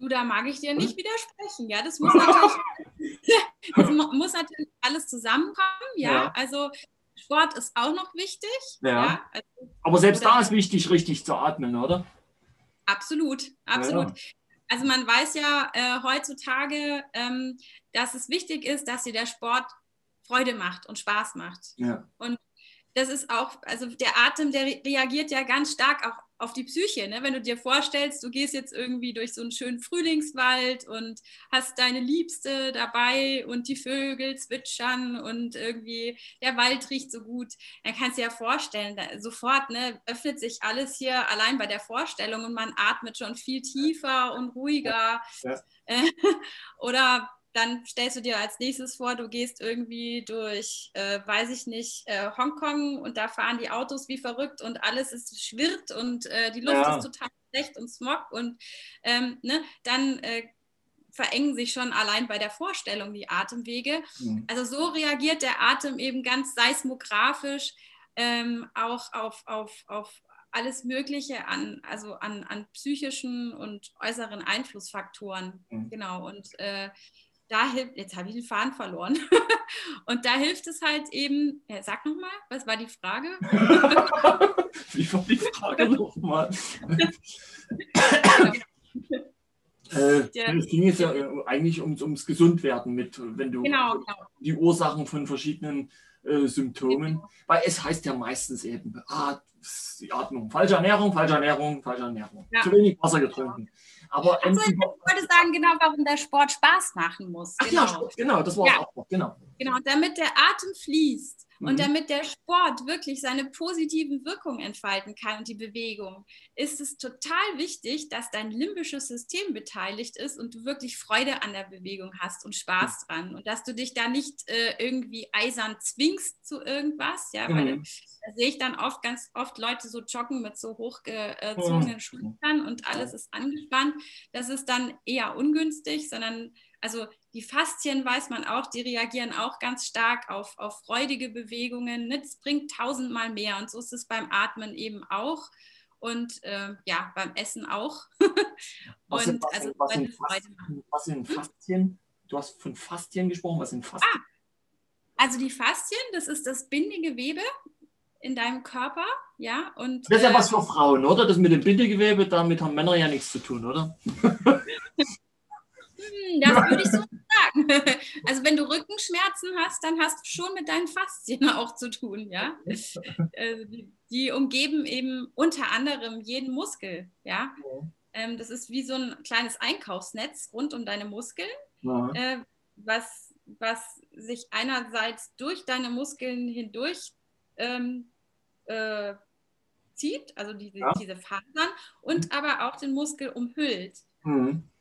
Du, 0.00 0.08
da 0.08 0.24
mag 0.24 0.44
ich 0.48 0.58
dir 0.58 0.74
nicht 0.74 0.96
widersprechen. 0.96 1.70
Ja, 1.70 1.82
das 1.84 2.00
muss 2.00 2.12
natürlich, 2.12 2.52
das 3.76 3.90
muss 4.12 4.32
natürlich 4.32 4.68
alles 4.80 5.06
zusammenkommen. 5.06 5.92
Ja, 5.94 6.12
ja. 6.12 6.32
also 6.34 6.70
Sport 7.14 7.56
ist 7.56 7.70
auch 7.76 7.94
noch 7.94 8.12
wichtig. 8.14 8.50
Ja. 8.80 8.90
ja 8.90 9.20
also, 9.32 9.46
Aber 9.84 9.98
selbst 9.98 10.24
da 10.24 10.40
ist 10.40 10.50
wichtig, 10.50 10.90
richtig 10.90 11.24
zu 11.24 11.36
atmen, 11.36 11.76
oder? 11.76 12.04
Absolut, 12.86 13.50
absolut. 13.64 14.08
Ja. 14.08 14.14
Also 14.68 14.86
man 14.86 15.06
weiß 15.06 15.34
ja 15.34 15.70
äh, 15.74 16.02
heutzutage, 16.02 17.04
ähm, 17.12 17.58
dass 17.92 18.14
es 18.14 18.28
wichtig 18.28 18.64
ist, 18.64 18.88
dass 18.88 19.04
dir 19.04 19.12
der 19.12 19.26
Sport 19.26 19.66
Freude 20.26 20.54
macht 20.54 20.86
und 20.86 20.98
Spaß 20.98 21.34
macht. 21.34 21.74
Ja. 21.76 22.08
Und 22.16 22.38
das 22.94 23.08
ist 23.08 23.30
auch, 23.30 23.56
also 23.62 23.86
der 23.86 24.16
Atem, 24.16 24.52
der 24.52 24.64
reagiert 24.64 25.30
ja 25.30 25.42
ganz 25.42 25.72
stark 25.72 26.06
auch 26.06 26.16
auf 26.42 26.52
die 26.52 26.64
Psyche. 26.64 27.08
Ne? 27.08 27.22
Wenn 27.22 27.34
du 27.34 27.40
dir 27.40 27.56
vorstellst, 27.56 28.22
du 28.22 28.30
gehst 28.30 28.52
jetzt 28.52 28.72
irgendwie 28.72 29.12
durch 29.12 29.32
so 29.32 29.42
einen 29.42 29.52
schönen 29.52 29.78
Frühlingswald 29.78 30.88
und 30.88 31.20
hast 31.52 31.78
deine 31.78 32.00
Liebste 32.00 32.72
dabei 32.72 33.46
und 33.46 33.68
die 33.68 33.76
Vögel 33.76 34.36
zwitschern 34.36 35.20
und 35.20 35.54
irgendwie 35.54 36.18
der 36.42 36.56
Wald 36.56 36.90
riecht 36.90 37.12
so 37.12 37.22
gut, 37.22 37.52
dann 37.84 37.94
kannst 37.94 38.18
du 38.18 38.22
dir 38.22 38.28
ja 38.28 38.34
vorstellen, 38.34 38.98
sofort 39.20 39.70
ne, 39.70 40.00
öffnet 40.06 40.40
sich 40.40 40.58
alles 40.62 40.96
hier 40.96 41.28
allein 41.30 41.58
bei 41.58 41.66
der 41.66 41.80
Vorstellung 41.80 42.44
und 42.44 42.54
man 42.54 42.74
atmet 42.76 43.16
schon 43.16 43.36
viel 43.36 43.62
tiefer 43.62 44.34
und 44.34 44.50
ruhiger. 44.50 45.22
Ja. 45.42 45.62
Oder 46.78 47.30
dann 47.52 47.84
stellst 47.86 48.16
du 48.16 48.22
dir 48.22 48.38
als 48.38 48.58
nächstes 48.58 48.96
vor, 48.96 49.14
du 49.14 49.28
gehst 49.28 49.60
irgendwie 49.60 50.24
durch, 50.24 50.90
äh, 50.94 51.20
weiß 51.24 51.50
ich 51.50 51.66
nicht, 51.66 52.04
äh, 52.06 52.30
Hongkong 52.36 52.98
und 52.98 53.16
da 53.16 53.28
fahren 53.28 53.58
die 53.58 53.70
Autos 53.70 54.08
wie 54.08 54.18
verrückt 54.18 54.62
und 54.62 54.82
alles 54.82 55.12
ist 55.12 55.40
schwirrt 55.40 55.90
und 55.90 56.26
äh, 56.26 56.50
die 56.52 56.60
Luft 56.60 56.76
ja. 56.76 56.96
ist 56.96 57.04
total 57.04 57.28
schlecht 57.50 57.76
und 57.76 57.88
Smog 57.88 58.30
und 58.30 58.62
ähm, 59.02 59.38
ne, 59.42 59.62
dann 59.82 60.18
äh, 60.20 60.48
verengen 61.10 61.54
sich 61.54 61.72
schon 61.72 61.92
allein 61.92 62.26
bei 62.26 62.38
der 62.38 62.50
Vorstellung 62.50 63.12
die 63.12 63.28
Atemwege. 63.28 64.02
Mhm. 64.18 64.46
Also 64.48 64.64
so 64.64 64.86
reagiert 64.86 65.42
der 65.42 65.60
Atem 65.60 65.98
eben 65.98 66.22
ganz 66.22 66.54
seismografisch 66.54 67.74
ähm, 68.16 68.66
auch 68.74 69.12
auf, 69.12 69.42
auf, 69.46 69.84
auf 69.86 70.22
alles 70.50 70.84
Mögliche 70.84 71.46
an, 71.46 71.80
also 71.88 72.14
an, 72.14 72.44
an 72.44 72.66
psychischen 72.72 73.52
und 73.52 73.92
äußeren 74.00 74.42
Einflussfaktoren. 74.42 75.64
Mhm. 75.70 75.90
Genau. 75.90 76.26
Und 76.28 76.48
äh, 76.58 76.90
da 77.52 77.70
hilft, 77.70 77.96
jetzt 77.98 78.16
habe 78.16 78.30
ich 78.30 78.34
den 78.34 78.44
Faden 78.44 78.72
verloren. 78.72 79.18
und 80.06 80.24
da 80.24 80.34
hilft 80.36 80.66
es 80.66 80.80
halt 80.80 81.08
eben, 81.12 81.62
ja, 81.68 81.82
sag 81.82 82.06
nochmal, 82.06 82.30
was 82.48 82.66
war 82.66 82.78
die 82.78 82.86
Frage? 82.86 83.28
Wie 84.92 85.12
war 85.12 85.24
die 85.28 85.36
Frage 85.36 85.88
nochmal? 85.90 86.50
Äh, 89.94 90.30
ja. 90.32 90.54
Es 90.54 90.68
ging 90.68 90.84
jetzt 90.84 91.00
ja 91.00 91.12
äh, 91.12 91.28
eigentlich 91.44 91.82
ums, 91.82 92.00
ums 92.00 92.24
Gesundwerden 92.24 92.94
mit, 92.94 93.20
wenn 93.20 93.52
du 93.52 93.62
genau, 93.62 93.98
genau. 93.98 94.26
die 94.40 94.54
Ursachen 94.54 95.06
von 95.06 95.26
verschiedenen 95.26 95.90
äh, 96.22 96.46
Symptomen, 96.46 97.16
genau. 97.16 97.28
weil 97.46 97.60
es 97.66 97.84
heißt 97.84 98.06
ja 98.06 98.14
meistens 98.14 98.64
eben, 98.64 99.02
ah, 99.08 99.42
die 100.00 100.10
Atmung, 100.10 100.50
falsche 100.50 100.76
Ernährung, 100.76 101.12
falsche 101.12 101.34
Ernährung, 101.34 101.82
falsche 101.82 102.04
Ernährung, 102.04 102.46
ja. 102.50 102.62
zu 102.62 102.72
wenig 102.72 102.96
Wasser 103.02 103.20
getrunken. 103.20 103.68
Aber 104.14 104.44
also, 104.44 104.60
ich 104.60 104.78
wollte 104.78 105.26
sagen, 105.26 105.52
genau, 105.52 105.70
warum 105.80 106.04
der 106.04 106.18
Sport 106.18 106.52
Spaß 106.52 106.94
machen 106.94 107.32
muss. 107.32 107.56
Ach 107.58 107.66
genau. 107.66 107.84
ja, 107.86 108.08
genau, 108.14 108.42
das 108.42 108.56
war 108.58 108.66
ja. 108.66 108.80
auch. 108.80 109.06
Genau. 109.08 109.34
genau, 109.58 109.78
damit 109.84 110.18
der 110.18 110.26
Atem 110.26 110.74
fließt 110.74 111.48
und 111.62 111.74
mhm. 111.74 111.76
damit 111.76 112.10
der 112.10 112.24
Sport 112.24 112.86
wirklich 112.86 113.20
seine 113.20 113.44
positiven 113.46 114.24
Wirkungen 114.24 114.60
entfalten 114.60 115.14
kann 115.14 115.38
und 115.38 115.48
die 115.48 115.54
Bewegung, 115.54 116.26
ist 116.56 116.80
es 116.80 116.96
total 116.96 117.56
wichtig, 117.56 118.08
dass 118.08 118.30
dein 118.30 118.50
limbisches 118.50 119.08
System 119.08 119.54
beteiligt 119.54 120.16
ist 120.16 120.38
und 120.38 120.54
du 120.54 120.64
wirklich 120.64 120.98
Freude 120.98 121.42
an 121.42 121.52
der 121.52 121.64
Bewegung 121.64 122.12
hast 122.18 122.44
und 122.44 122.54
Spaß 122.54 123.06
dran 123.06 123.34
und 123.34 123.46
dass 123.46 123.62
du 123.62 123.74
dich 123.74 123.94
da 123.94 124.08
nicht 124.08 124.48
äh, 124.48 124.74
irgendwie 124.78 125.28
eisern 125.32 125.76
zwingst 125.80 126.44
zu 126.44 126.60
irgendwas, 126.60 127.30
ja, 127.32 127.48
mhm. 127.48 127.54
weil 127.54 127.82
da 128.24 128.32
sehe 128.34 128.48
ich 128.48 128.58
dann 128.58 128.74
oft 128.74 129.02
ganz 129.02 129.30
oft 129.34 129.56
Leute 129.58 129.88
so 129.88 130.00
joggen 130.00 130.42
mit 130.42 130.58
so 130.58 130.76
hochgezogenen 130.76 131.94
mhm. 131.94 132.00
Schultern 132.00 132.66
und 132.66 132.86
alles 132.86 133.14
ist 133.14 133.28
angespannt. 133.32 133.94
Das 134.32 134.48
ist 134.48 134.66
dann 134.66 134.94
eher 135.04 135.36
ungünstig, 135.36 136.08
sondern 136.08 136.52
also 136.80 137.06
die 137.34 137.42
Faszien 137.42 138.04
weiß 138.04 138.30
man 138.30 138.44
auch, 138.44 138.66
die 138.66 138.82
reagieren 138.82 139.32
auch 139.32 139.58
ganz 139.58 139.86
stark 139.86 140.28
auf, 140.28 140.54
auf 140.58 140.82
freudige 140.84 141.30
Bewegungen. 141.30 142.10
Das 142.10 142.36
bringt 142.36 142.70
tausendmal 142.70 143.30
mehr 143.30 143.58
und 143.58 143.70
so 143.70 143.78
ist 143.78 143.92
es 143.92 144.06
beim 144.06 144.28
Atmen 144.30 144.74
eben 144.74 145.02
auch 145.08 145.50
und 145.98 146.42
äh, 146.42 146.74
ja, 146.84 147.12
beim 147.14 147.34
Essen 147.34 147.64
auch. 147.64 148.02
was 149.08 149.24
sind, 149.24 149.42
was, 149.42 149.52
also, 149.52 149.72
was, 149.78 149.92
sind 149.92 150.14
Faszien, 150.14 150.84
was 150.90 151.04
sind 151.04 151.28
Faszien? 151.28 151.98
Du 152.28 152.38
hast 152.38 152.60
von 152.60 152.74
Faszien 152.74 153.28
gesprochen, 153.28 153.60
was 153.60 153.70
sind 153.70 153.86
Faszien? 153.86 154.10
Ah, 154.14 154.20
also 155.16 155.38
die 155.38 155.50
Faszien, 155.50 156.00
das 156.12 156.28
ist 156.28 156.46
das 156.46 156.68
Bindegewebe 156.68 157.42
in 158.20 158.34
deinem 158.36 158.62
Körper, 158.62 159.06
ja. 159.38 159.72
Und, 159.76 160.10
das 160.10 160.18
ist 160.18 160.24
ja 160.24 160.30
äh, 160.30 160.34
was 160.34 160.50
für 160.50 160.62
Frauen, 160.62 161.06
oder? 161.06 161.26
Das 161.26 161.36
mit 161.36 161.52
dem 161.52 161.62
Bindegewebe, 161.62 162.26
damit 162.26 162.60
haben 162.60 162.74
Männer 162.74 162.94
ja 162.96 163.08
nichts 163.08 163.32
zu 163.32 163.38
tun, 163.38 163.64
oder? 163.64 163.96
Hm, 166.22 166.40
das 166.40 166.70
würde 166.70 166.82
ich 166.82 166.90
so 166.90 166.98
sagen. 166.98 167.68
Also 168.28 168.44
wenn 168.44 168.56
du 168.56 168.64
Rückenschmerzen 168.64 169.50
hast, 169.58 169.82
dann 169.82 169.98
hast 169.98 170.20
du 170.20 170.28
schon 170.28 170.54
mit 170.54 170.68
deinen 170.68 170.88
Faszien 170.88 171.48
auch 171.48 171.74
zu 171.74 171.90
tun, 171.90 172.30
ja. 172.30 172.56
Die, 172.66 173.90
die 174.10 174.30
umgeben 174.30 174.84
eben 174.84 175.28
unter 175.34 175.72
anderem 175.72 176.20
jeden 176.20 176.52
Muskel, 176.52 177.10
ja. 177.24 177.54
Ähm, 178.12 178.36
das 178.36 178.50
ist 178.50 178.70
wie 178.70 178.82
so 178.82 178.94
ein 178.94 179.16
kleines 179.24 179.60
Einkaufsnetz 179.60 180.50
rund 180.52 180.74
um 180.74 180.84
deine 180.84 181.06
Muskeln, 181.06 181.48
äh, 182.14 182.38
was, 182.76 183.34
was 183.58 184.00
sich 184.12 184.46
einerseits 184.50 185.34
durch 185.36 185.64
deine 185.64 185.88
Muskeln 185.88 186.48
hindurch 186.48 187.12
ähm, 187.56 188.12
äh, 188.66 189.14
zieht, 189.94 190.36
also 190.36 190.52
diese, 190.52 190.78
ja. 190.78 190.92
diese 191.00 191.16
Fasern, 191.16 191.70
und 192.02 192.26
mhm. 192.26 192.32
aber 192.32 192.68
auch 192.68 192.76
den 192.76 192.92
Muskel 192.92 193.30
umhüllt. 193.30 193.98
Mhm 194.24 194.71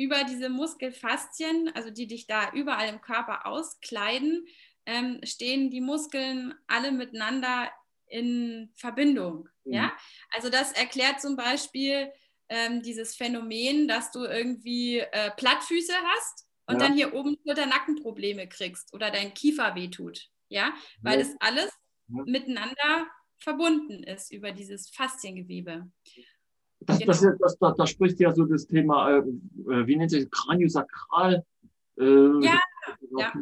über 0.00 0.24
diese 0.24 0.48
Muskelfaszien, 0.48 1.70
also 1.74 1.90
die 1.90 2.06
dich 2.06 2.26
da 2.26 2.50
überall 2.52 2.88
im 2.88 3.02
Körper 3.02 3.44
auskleiden, 3.44 4.46
ähm, 4.86 5.20
stehen 5.24 5.70
die 5.70 5.82
Muskeln 5.82 6.54
alle 6.68 6.90
miteinander 6.90 7.70
in 8.06 8.72
Verbindung. 8.76 9.46
Mhm. 9.64 9.74
Ja? 9.74 9.92
Also 10.30 10.48
das 10.48 10.72
erklärt 10.72 11.20
zum 11.20 11.36
Beispiel 11.36 12.10
ähm, 12.48 12.80
dieses 12.80 13.14
Phänomen, 13.14 13.88
dass 13.88 14.10
du 14.10 14.24
irgendwie 14.24 15.00
äh, 15.00 15.32
Plattfüße 15.36 15.92
hast 16.14 16.46
und 16.66 16.80
ja. 16.80 16.86
dann 16.86 16.94
hier 16.94 17.12
oben 17.12 17.36
Schulter-Nackenprobleme 17.44 18.48
kriegst 18.48 18.94
oder 18.94 19.10
dein 19.10 19.34
Kiefer 19.34 19.74
wehtut. 19.74 20.30
Ja, 20.48 20.72
weil 21.02 21.20
ja. 21.20 21.26
es 21.26 21.36
alles 21.40 21.70
ja. 22.08 22.22
miteinander 22.24 23.06
verbunden 23.38 24.02
ist 24.02 24.32
über 24.32 24.52
dieses 24.52 24.88
Fasziengewebe. 24.88 25.90
Das, 26.80 26.98
genau. 26.98 27.12
das, 27.12 27.20
das, 27.20 27.58
das, 27.58 27.76
das, 27.76 27.90
spricht 27.90 28.20
ja 28.20 28.34
so 28.34 28.44
das 28.44 28.66
Thema, 28.66 29.10
äh, 29.10 29.18
äh 29.18 29.86
wie 29.86 29.96
nennt 29.96 30.10
sich 30.10 30.30
Kraniosakral 30.30 31.44
Äh, 31.98 32.04
ja, 32.44 32.58
ja. 33.18 33.32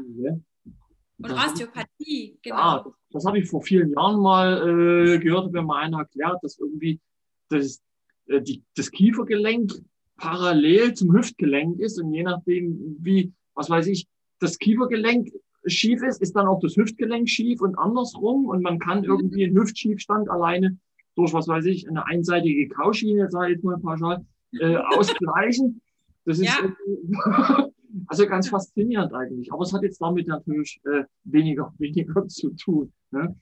Und 1.20 1.30
das 1.30 1.46
Osteopathie, 1.46 2.38
genau. 2.42 2.56
Ja, 2.56 2.82
das, 2.84 2.92
das 3.10 3.24
habe 3.24 3.38
ich 3.38 3.48
vor 3.48 3.62
vielen 3.62 3.92
Jahren 3.92 4.20
mal 4.20 4.68
äh, 4.68 5.18
gehört, 5.18 5.52
wenn 5.52 5.66
mir 5.66 5.76
einer 5.76 5.98
erklärt, 5.98 6.38
dass 6.42 6.58
irgendwie 6.58 7.00
das, 7.48 7.82
äh, 8.26 8.40
die, 8.40 8.62
das 8.76 8.90
Kiefergelenk 8.90 9.72
parallel 10.16 10.94
zum 10.94 11.12
Hüftgelenk 11.12 11.78
ist 11.78 12.00
und 12.00 12.12
je 12.12 12.22
nachdem, 12.22 12.96
wie, 13.00 13.32
was 13.54 13.70
weiß 13.70 13.86
ich, 13.88 14.06
das 14.40 14.58
Kiefergelenk 14.58 15.32
schief 15.66 16.02
ist, 16.02 16.22
ist 16.22 16.34
dann 16.36 16.46
auch 16.46 16.60
das 16.60 16.76
Hüftgelenk 16.76 17.28
schief 17.28 17.60
und 17.60 17.76
andersrum 17.76 18.46
und 18.46 18.62
man 18.62 18.78
kann 18.78 18.98
mhm. 19.00 19.04
irgendwie 19.04 19.44
einen 19.44 19.56
Hüftschiefstand 19.56 20.30
alleine 20.30 20.78
durch, 21.18 21.32
was 21.32 21.48
weiß 21.48 21.64
ich, 21.66 21.88
eine 21.88 22.06
einseitige 22.06 22.68
Kauschiene, 22.68 23.28
sage 23.28 23.48
ich 23.48 23.56
jetzt 23.56 23.64
mal 23.64 23.78
pauschal, 23.78 24.24
äh, 24.52 24.76
ausgleichen. 24.96 25.80
Das 26.24 26.38
ist 26.38 26.46
ja. 26.46 27.68
also 28.06 28.26
ganz 28.26 28.48
faszinierend 28.48 29.12
eigentlich. 29.12 29.52
Aber 29.52 29.64
es 29.64 29.72
hat 29.72 29.82
jetzt 29.82 30.00
damit 30.00 30.28
natürlich 30.28 30.80
äh, 30.84 31.04
weniger, 31.24 31.74
weniger 31.78 32.28
zu 32.28 32.50
tun. 32.50 32.92
Ne? 33.10 33.34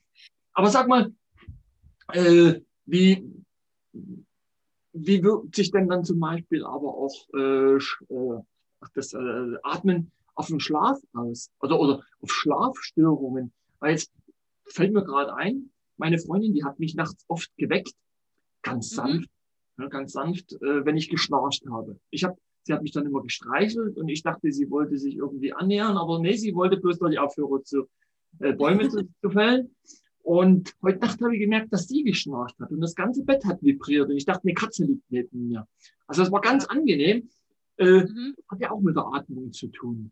Aber 0.53 0.69
sag 0.69 0.87
mal, 0.87 1.13
äh, 2.13 2.61
wie, 2.85 3.23
wie 4.93 5.23
wirkt 5.23 5.55
sich 5.55 5.69
denn 5.69 5.87
dann 5.87 6.03
zum 6.03 6.19
Beispiel 6.19 6.65
aber 6.65 6.95
auch 6.95 7.13
äh, 7.35 7.75
äh 7.75 8.41
das 8.93 9.13
äh, 9.13 9.55
Atmen 9.63 10.11
auf 10.35 10.47
den 10.47 10.59
Schlaf 10.59 10.99
aus 11.13 11.51
oder, 11.59 11.79
oder 11.79 12.01
auf 12.21 12.31
Schlafstörungen? 12.31 13.51
Weil 13.79 13.91
jetzt 13.91 14.11
fällt 14.65 14.93
mir 14.93 15.03
gerade 15.03 15.35
ein, 15.35 15.69
meine 15.97 16.19
Freundin, 16.19 16.53
die 16.53 16.63
hat 16.63 16.79
mich 16.79 16.95
nachts 16.95 17.25
oft 17.27 17.49
geweckt, 17.57 17.93
ganz 18.61 18.91
mhm. 18.91 18.95
sanft, 18.95 19.29
mhm. 19.77 19.89
ganz 19.89 20.11
sanft, 20.13 20.53
äh, 20.53 20.85
wenn 20.85 20.97
ich 20.97 21.09
geschnarcht 21.09 21.63
habe. 21.69 21.99
Ich 22.09 22.23
habe 22.23 22.37
Sie 22.67 22.73
hat 22.73 22.83
mich 22.83 22.91
dann 22.91 23.05
immer 23.05 23.21
gestreichelt 23.21 23.97
und 23.97 24.09
ich 24.09 24.23
dachte, 24.23 24.51
sie 24.51 24.69
wollte 24.69 24.97
sich 24.97 25.15
irgendwie 25.15 25.53
annähern, 25.53 25.95
aber 25.95 26.19
nee, 26.19 26.35
sie 26.35 26.53
wollte 26.53 26.75
bloß 26.75 26.99
noch 26.99 27.09
die 27.09 27.17
Aufhörer 27.17 27.63
zu 27.63 27.87
äh, 28.39 28.51
Bäume 28.51 28.89
zu, 28.89 29.07
zu 29.21 29.29
fällen. 29.29 29.73
Und 30.21 30.75
heute 30.83 30.99
Nacht 30.99 31.21
habe 31.21 31.33
ich 31.33 31.39
gemerkt, 31.39 31.71
dass 31.71 31.87
sie 31.87 32.03
geschnarcht 32.03 32.59
hat 32.59 32.69
und 32.71 32.81
das 32.81 32.93
ganze 32.93 33.23
Bett 33.23 33.45
hat 33.45 33.63
vibriert 33.63 34.09
und 34.09 34.17
ich 34.17 34.25
dachte, 34.25 34.43
eine 34.43 34.53
Katze 34.53 34.83
liegt 34.83 35.09
neben 35.09 35.47
mir. 35.47 35.65
Also 36.07 36.23
das 36.23 36.31
war 36.31 36.41
ganz 36.41 36.65
angenehm. 36.65 37.29
Äh, 37.77 38.01
mhm. 38.01 38.35
Hat 38.49 38.59
ja 38.59 38.71
auch 38.71 38.81
mit 38.81 38.97
der 38.97 39.05
Atmung 39.13 39.53
zu 39.53 39.67
tun. 39.67 40.11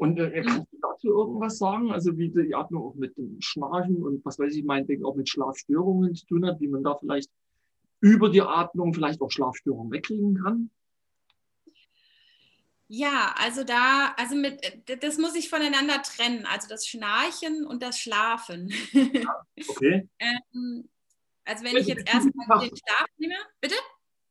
Und 0.00 0.18
äh, 0.18 0.40
mhm. 0.40 0.46
kannst 0.46 0.72
du 0.72 0.78
dazu 0.80 1.08
irgendwas 1.08 1.58
sagen? 1.58 1.92
Also 1.92 2.16
wie 2.16 2.30
die 2.30 2.54
Atmung 2.54 2.84
auch 2.84 2.94
mit 2.94 3.18
dem 3.18 3.36
Schnarchen 3.40 4.02
und 4.02 4.24
was 4.24 4.38
weiß 4.38 4.54
ich, 4.54 4.64
meinetwegen 4.64 5.04
auch 5.04 5.14
mit 5.14 5.28
Schlafstörungen 5.28 6.14
zu 6.14 6.24
tun 6.24 6.46
hat, 6.46 6.58
wie 6.58 6.68
man 6.68 6.82
da 6.82 6.96
vielleicht 6.96 7.30
über 8.00 8.30
die 8.30 8.40
Atmung 8.40 8.94
vielleicht 8.94 9.20
auch 9.20 9.30
Schlafstörungen 9.30 9.92
wegkriegen 9.92 10.42
kann? 10.42 10.70
Ja, 12.88 13.34
also 13.36 13.62
da, 13.62 14.14
also 14.16 14.36
mit, 14.36 14.64
äh, 14.64 14.96
das 14.96 15.18
muss 15.18 15.34
ich 15.34 15.50
voneinander 15.50 16.00
trennen, 16.02 16.46
also 16.46 16.66
das 16.66 16.86
Schnarchen 16.86 17.66
und 17.66 17.82
das 17.82 17.98
Schlafen. 17.98 18.72
Ja, 18.92 19.42
okay. 19.68 20.08
ähm, 20.18 20.88
also 21.44 21.62
wenn 21.62 21.76
ich 21.76 21.88
jetzt 21.88 22.08
erstmal 22.08 22.58
den 22.60 22.74
Schlaf 22.74 23.06
nehme, 23.18 23.36
bitte? 23.60 23.74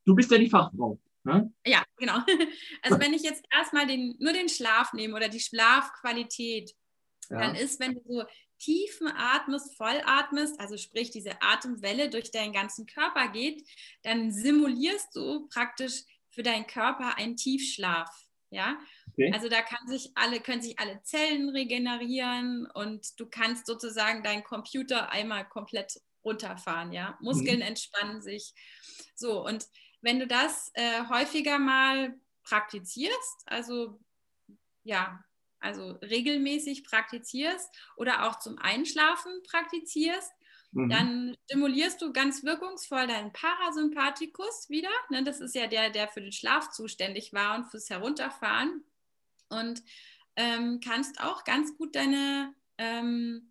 Du 0.03 0.15
bist 0.15 0.32
ja 0.32 0.39
die 0.39 0.49
Fachfrau. 0.49 0.97
Ne? 1.30 1.54
Ja, 1.65 1.84
genau. 1.98 2.20
Also 2.82 3.00
wenn 3.00 3.13
ich 3.13 3.24
jetzt 3.24 3.44
erstmal 3.54 3.88
den, 3.88 4.15
nur 4.20 4.34
den 4.34 4.50
Schlaf 4.50 4.94
nehme 4.94 5.15
oder 5.15 5.30
die 5.30 5.39
Schlafqualität, 5.39 6.74
ja. 7.30 7.39
dann 7.39 7.56
ist, 7.56 7.80
wenn 7.80 7.96
du 7.96 8.02
so 8.06 8.24
tiefen 8.60 9.08
atmest, 9.08 9.76
voll 9.78 10.02
atmest, 10.06 10.60
also 10.60 10.78
sprich 10.78 11.12
diese 11.12 11.42
Atemwelle 11.42 12.10
durch 12.10 12.32
deinen 12.32 12.54
ganzen 12.54 12.86
Körper 12.86 13.30
geht, 13.30 13.68
dann 14.04 14.32
simulierst 14.32 15.15
du 15.15 15.48
praktisch 15.48 16.04
für 16.30 16.44
deinen 16.44 16.68
Körper 16.68 17.18
einen 17.18 17.36
Tiefschlaf. 17.36 18.10
Ja, 18.52 18.80
okay. 19.12 19.32
also 19.32 19.48
da 19.48 19.62
kann 19.62 19.88
sich 19.88 20.12
alle, 20.15 20.39
können 20.39 20.62
sich 20.62 20.80
alle 20.80 21.04
Zellen 21.04 21.50
regenerieren 21.50 22.68
und 22.74 23.20
du 23.20 23.28
kannst 23.28 23.68
sozusagen 23.68 24.24
deinen 24.24 24.44
Computer 24.44 25.12
einmal 25.12 25.48
komplett 25.48 26.02
runterfahren. 26.24 26.92
Ja, 26.92 27.18
Muskeln 27.22 27.58
mhm. 27.58 27.63
entspannen 27.63 28.22
sich. 28.22 28.54
So, 29.15 29.46
und 29.46 29.68
wenn 30.02 30.20
du 30.20 30.28
das 30.28 30.72
äh, 30.74 31.06
häufiger 31.10 31.60
mal 31.60 32.16
praktizierst, 32.44 33.44
also 33.46 34.00
ja, 34.84 35.24
also 35.60 35.92
regelmäßig 36.02 36.84
praktizierst 36.84 37.70
oder 37.96 38.28
auch 38.28 38.40
zum 38.40 38.58
Einschlafen 38.58 39.44
praktizierst, 39.44 40.32
Mhm. 40.72 40.90
Dann 40.90 41.36
stimulierst 41.46 42.02
du 42.02 42.14
ganz 42.14 42.44
wirkungsvoll 42.44 43.08
deinen 43.08 43.34
Parasympathikus 43.34 44.70
wieder. 44.70 44.90
Ne, 45.10 45.24
das 45.24 45.42
ist 45.42 45.56
ja 45.56 45.68
der, 45.68 45.90
der 45.90 46.08
für 46.08 46.22
den 46.22 46.32
Schlaf 46.32 46.70
zuständig 46.70 47.34
war 47.34 47.56
und 47.58 47.66
fürs 47.66 47.90
Herunterfahren. 47.90 48.84
Und 49.50 49.82
ähm, 50.36 50.80
kannst 50.84 51.22
auch 51.22 51.44
ganz 51.44 51.76
gut 51.78 51.96
deine, 51.96 52.54
ähm, 52.78 53.49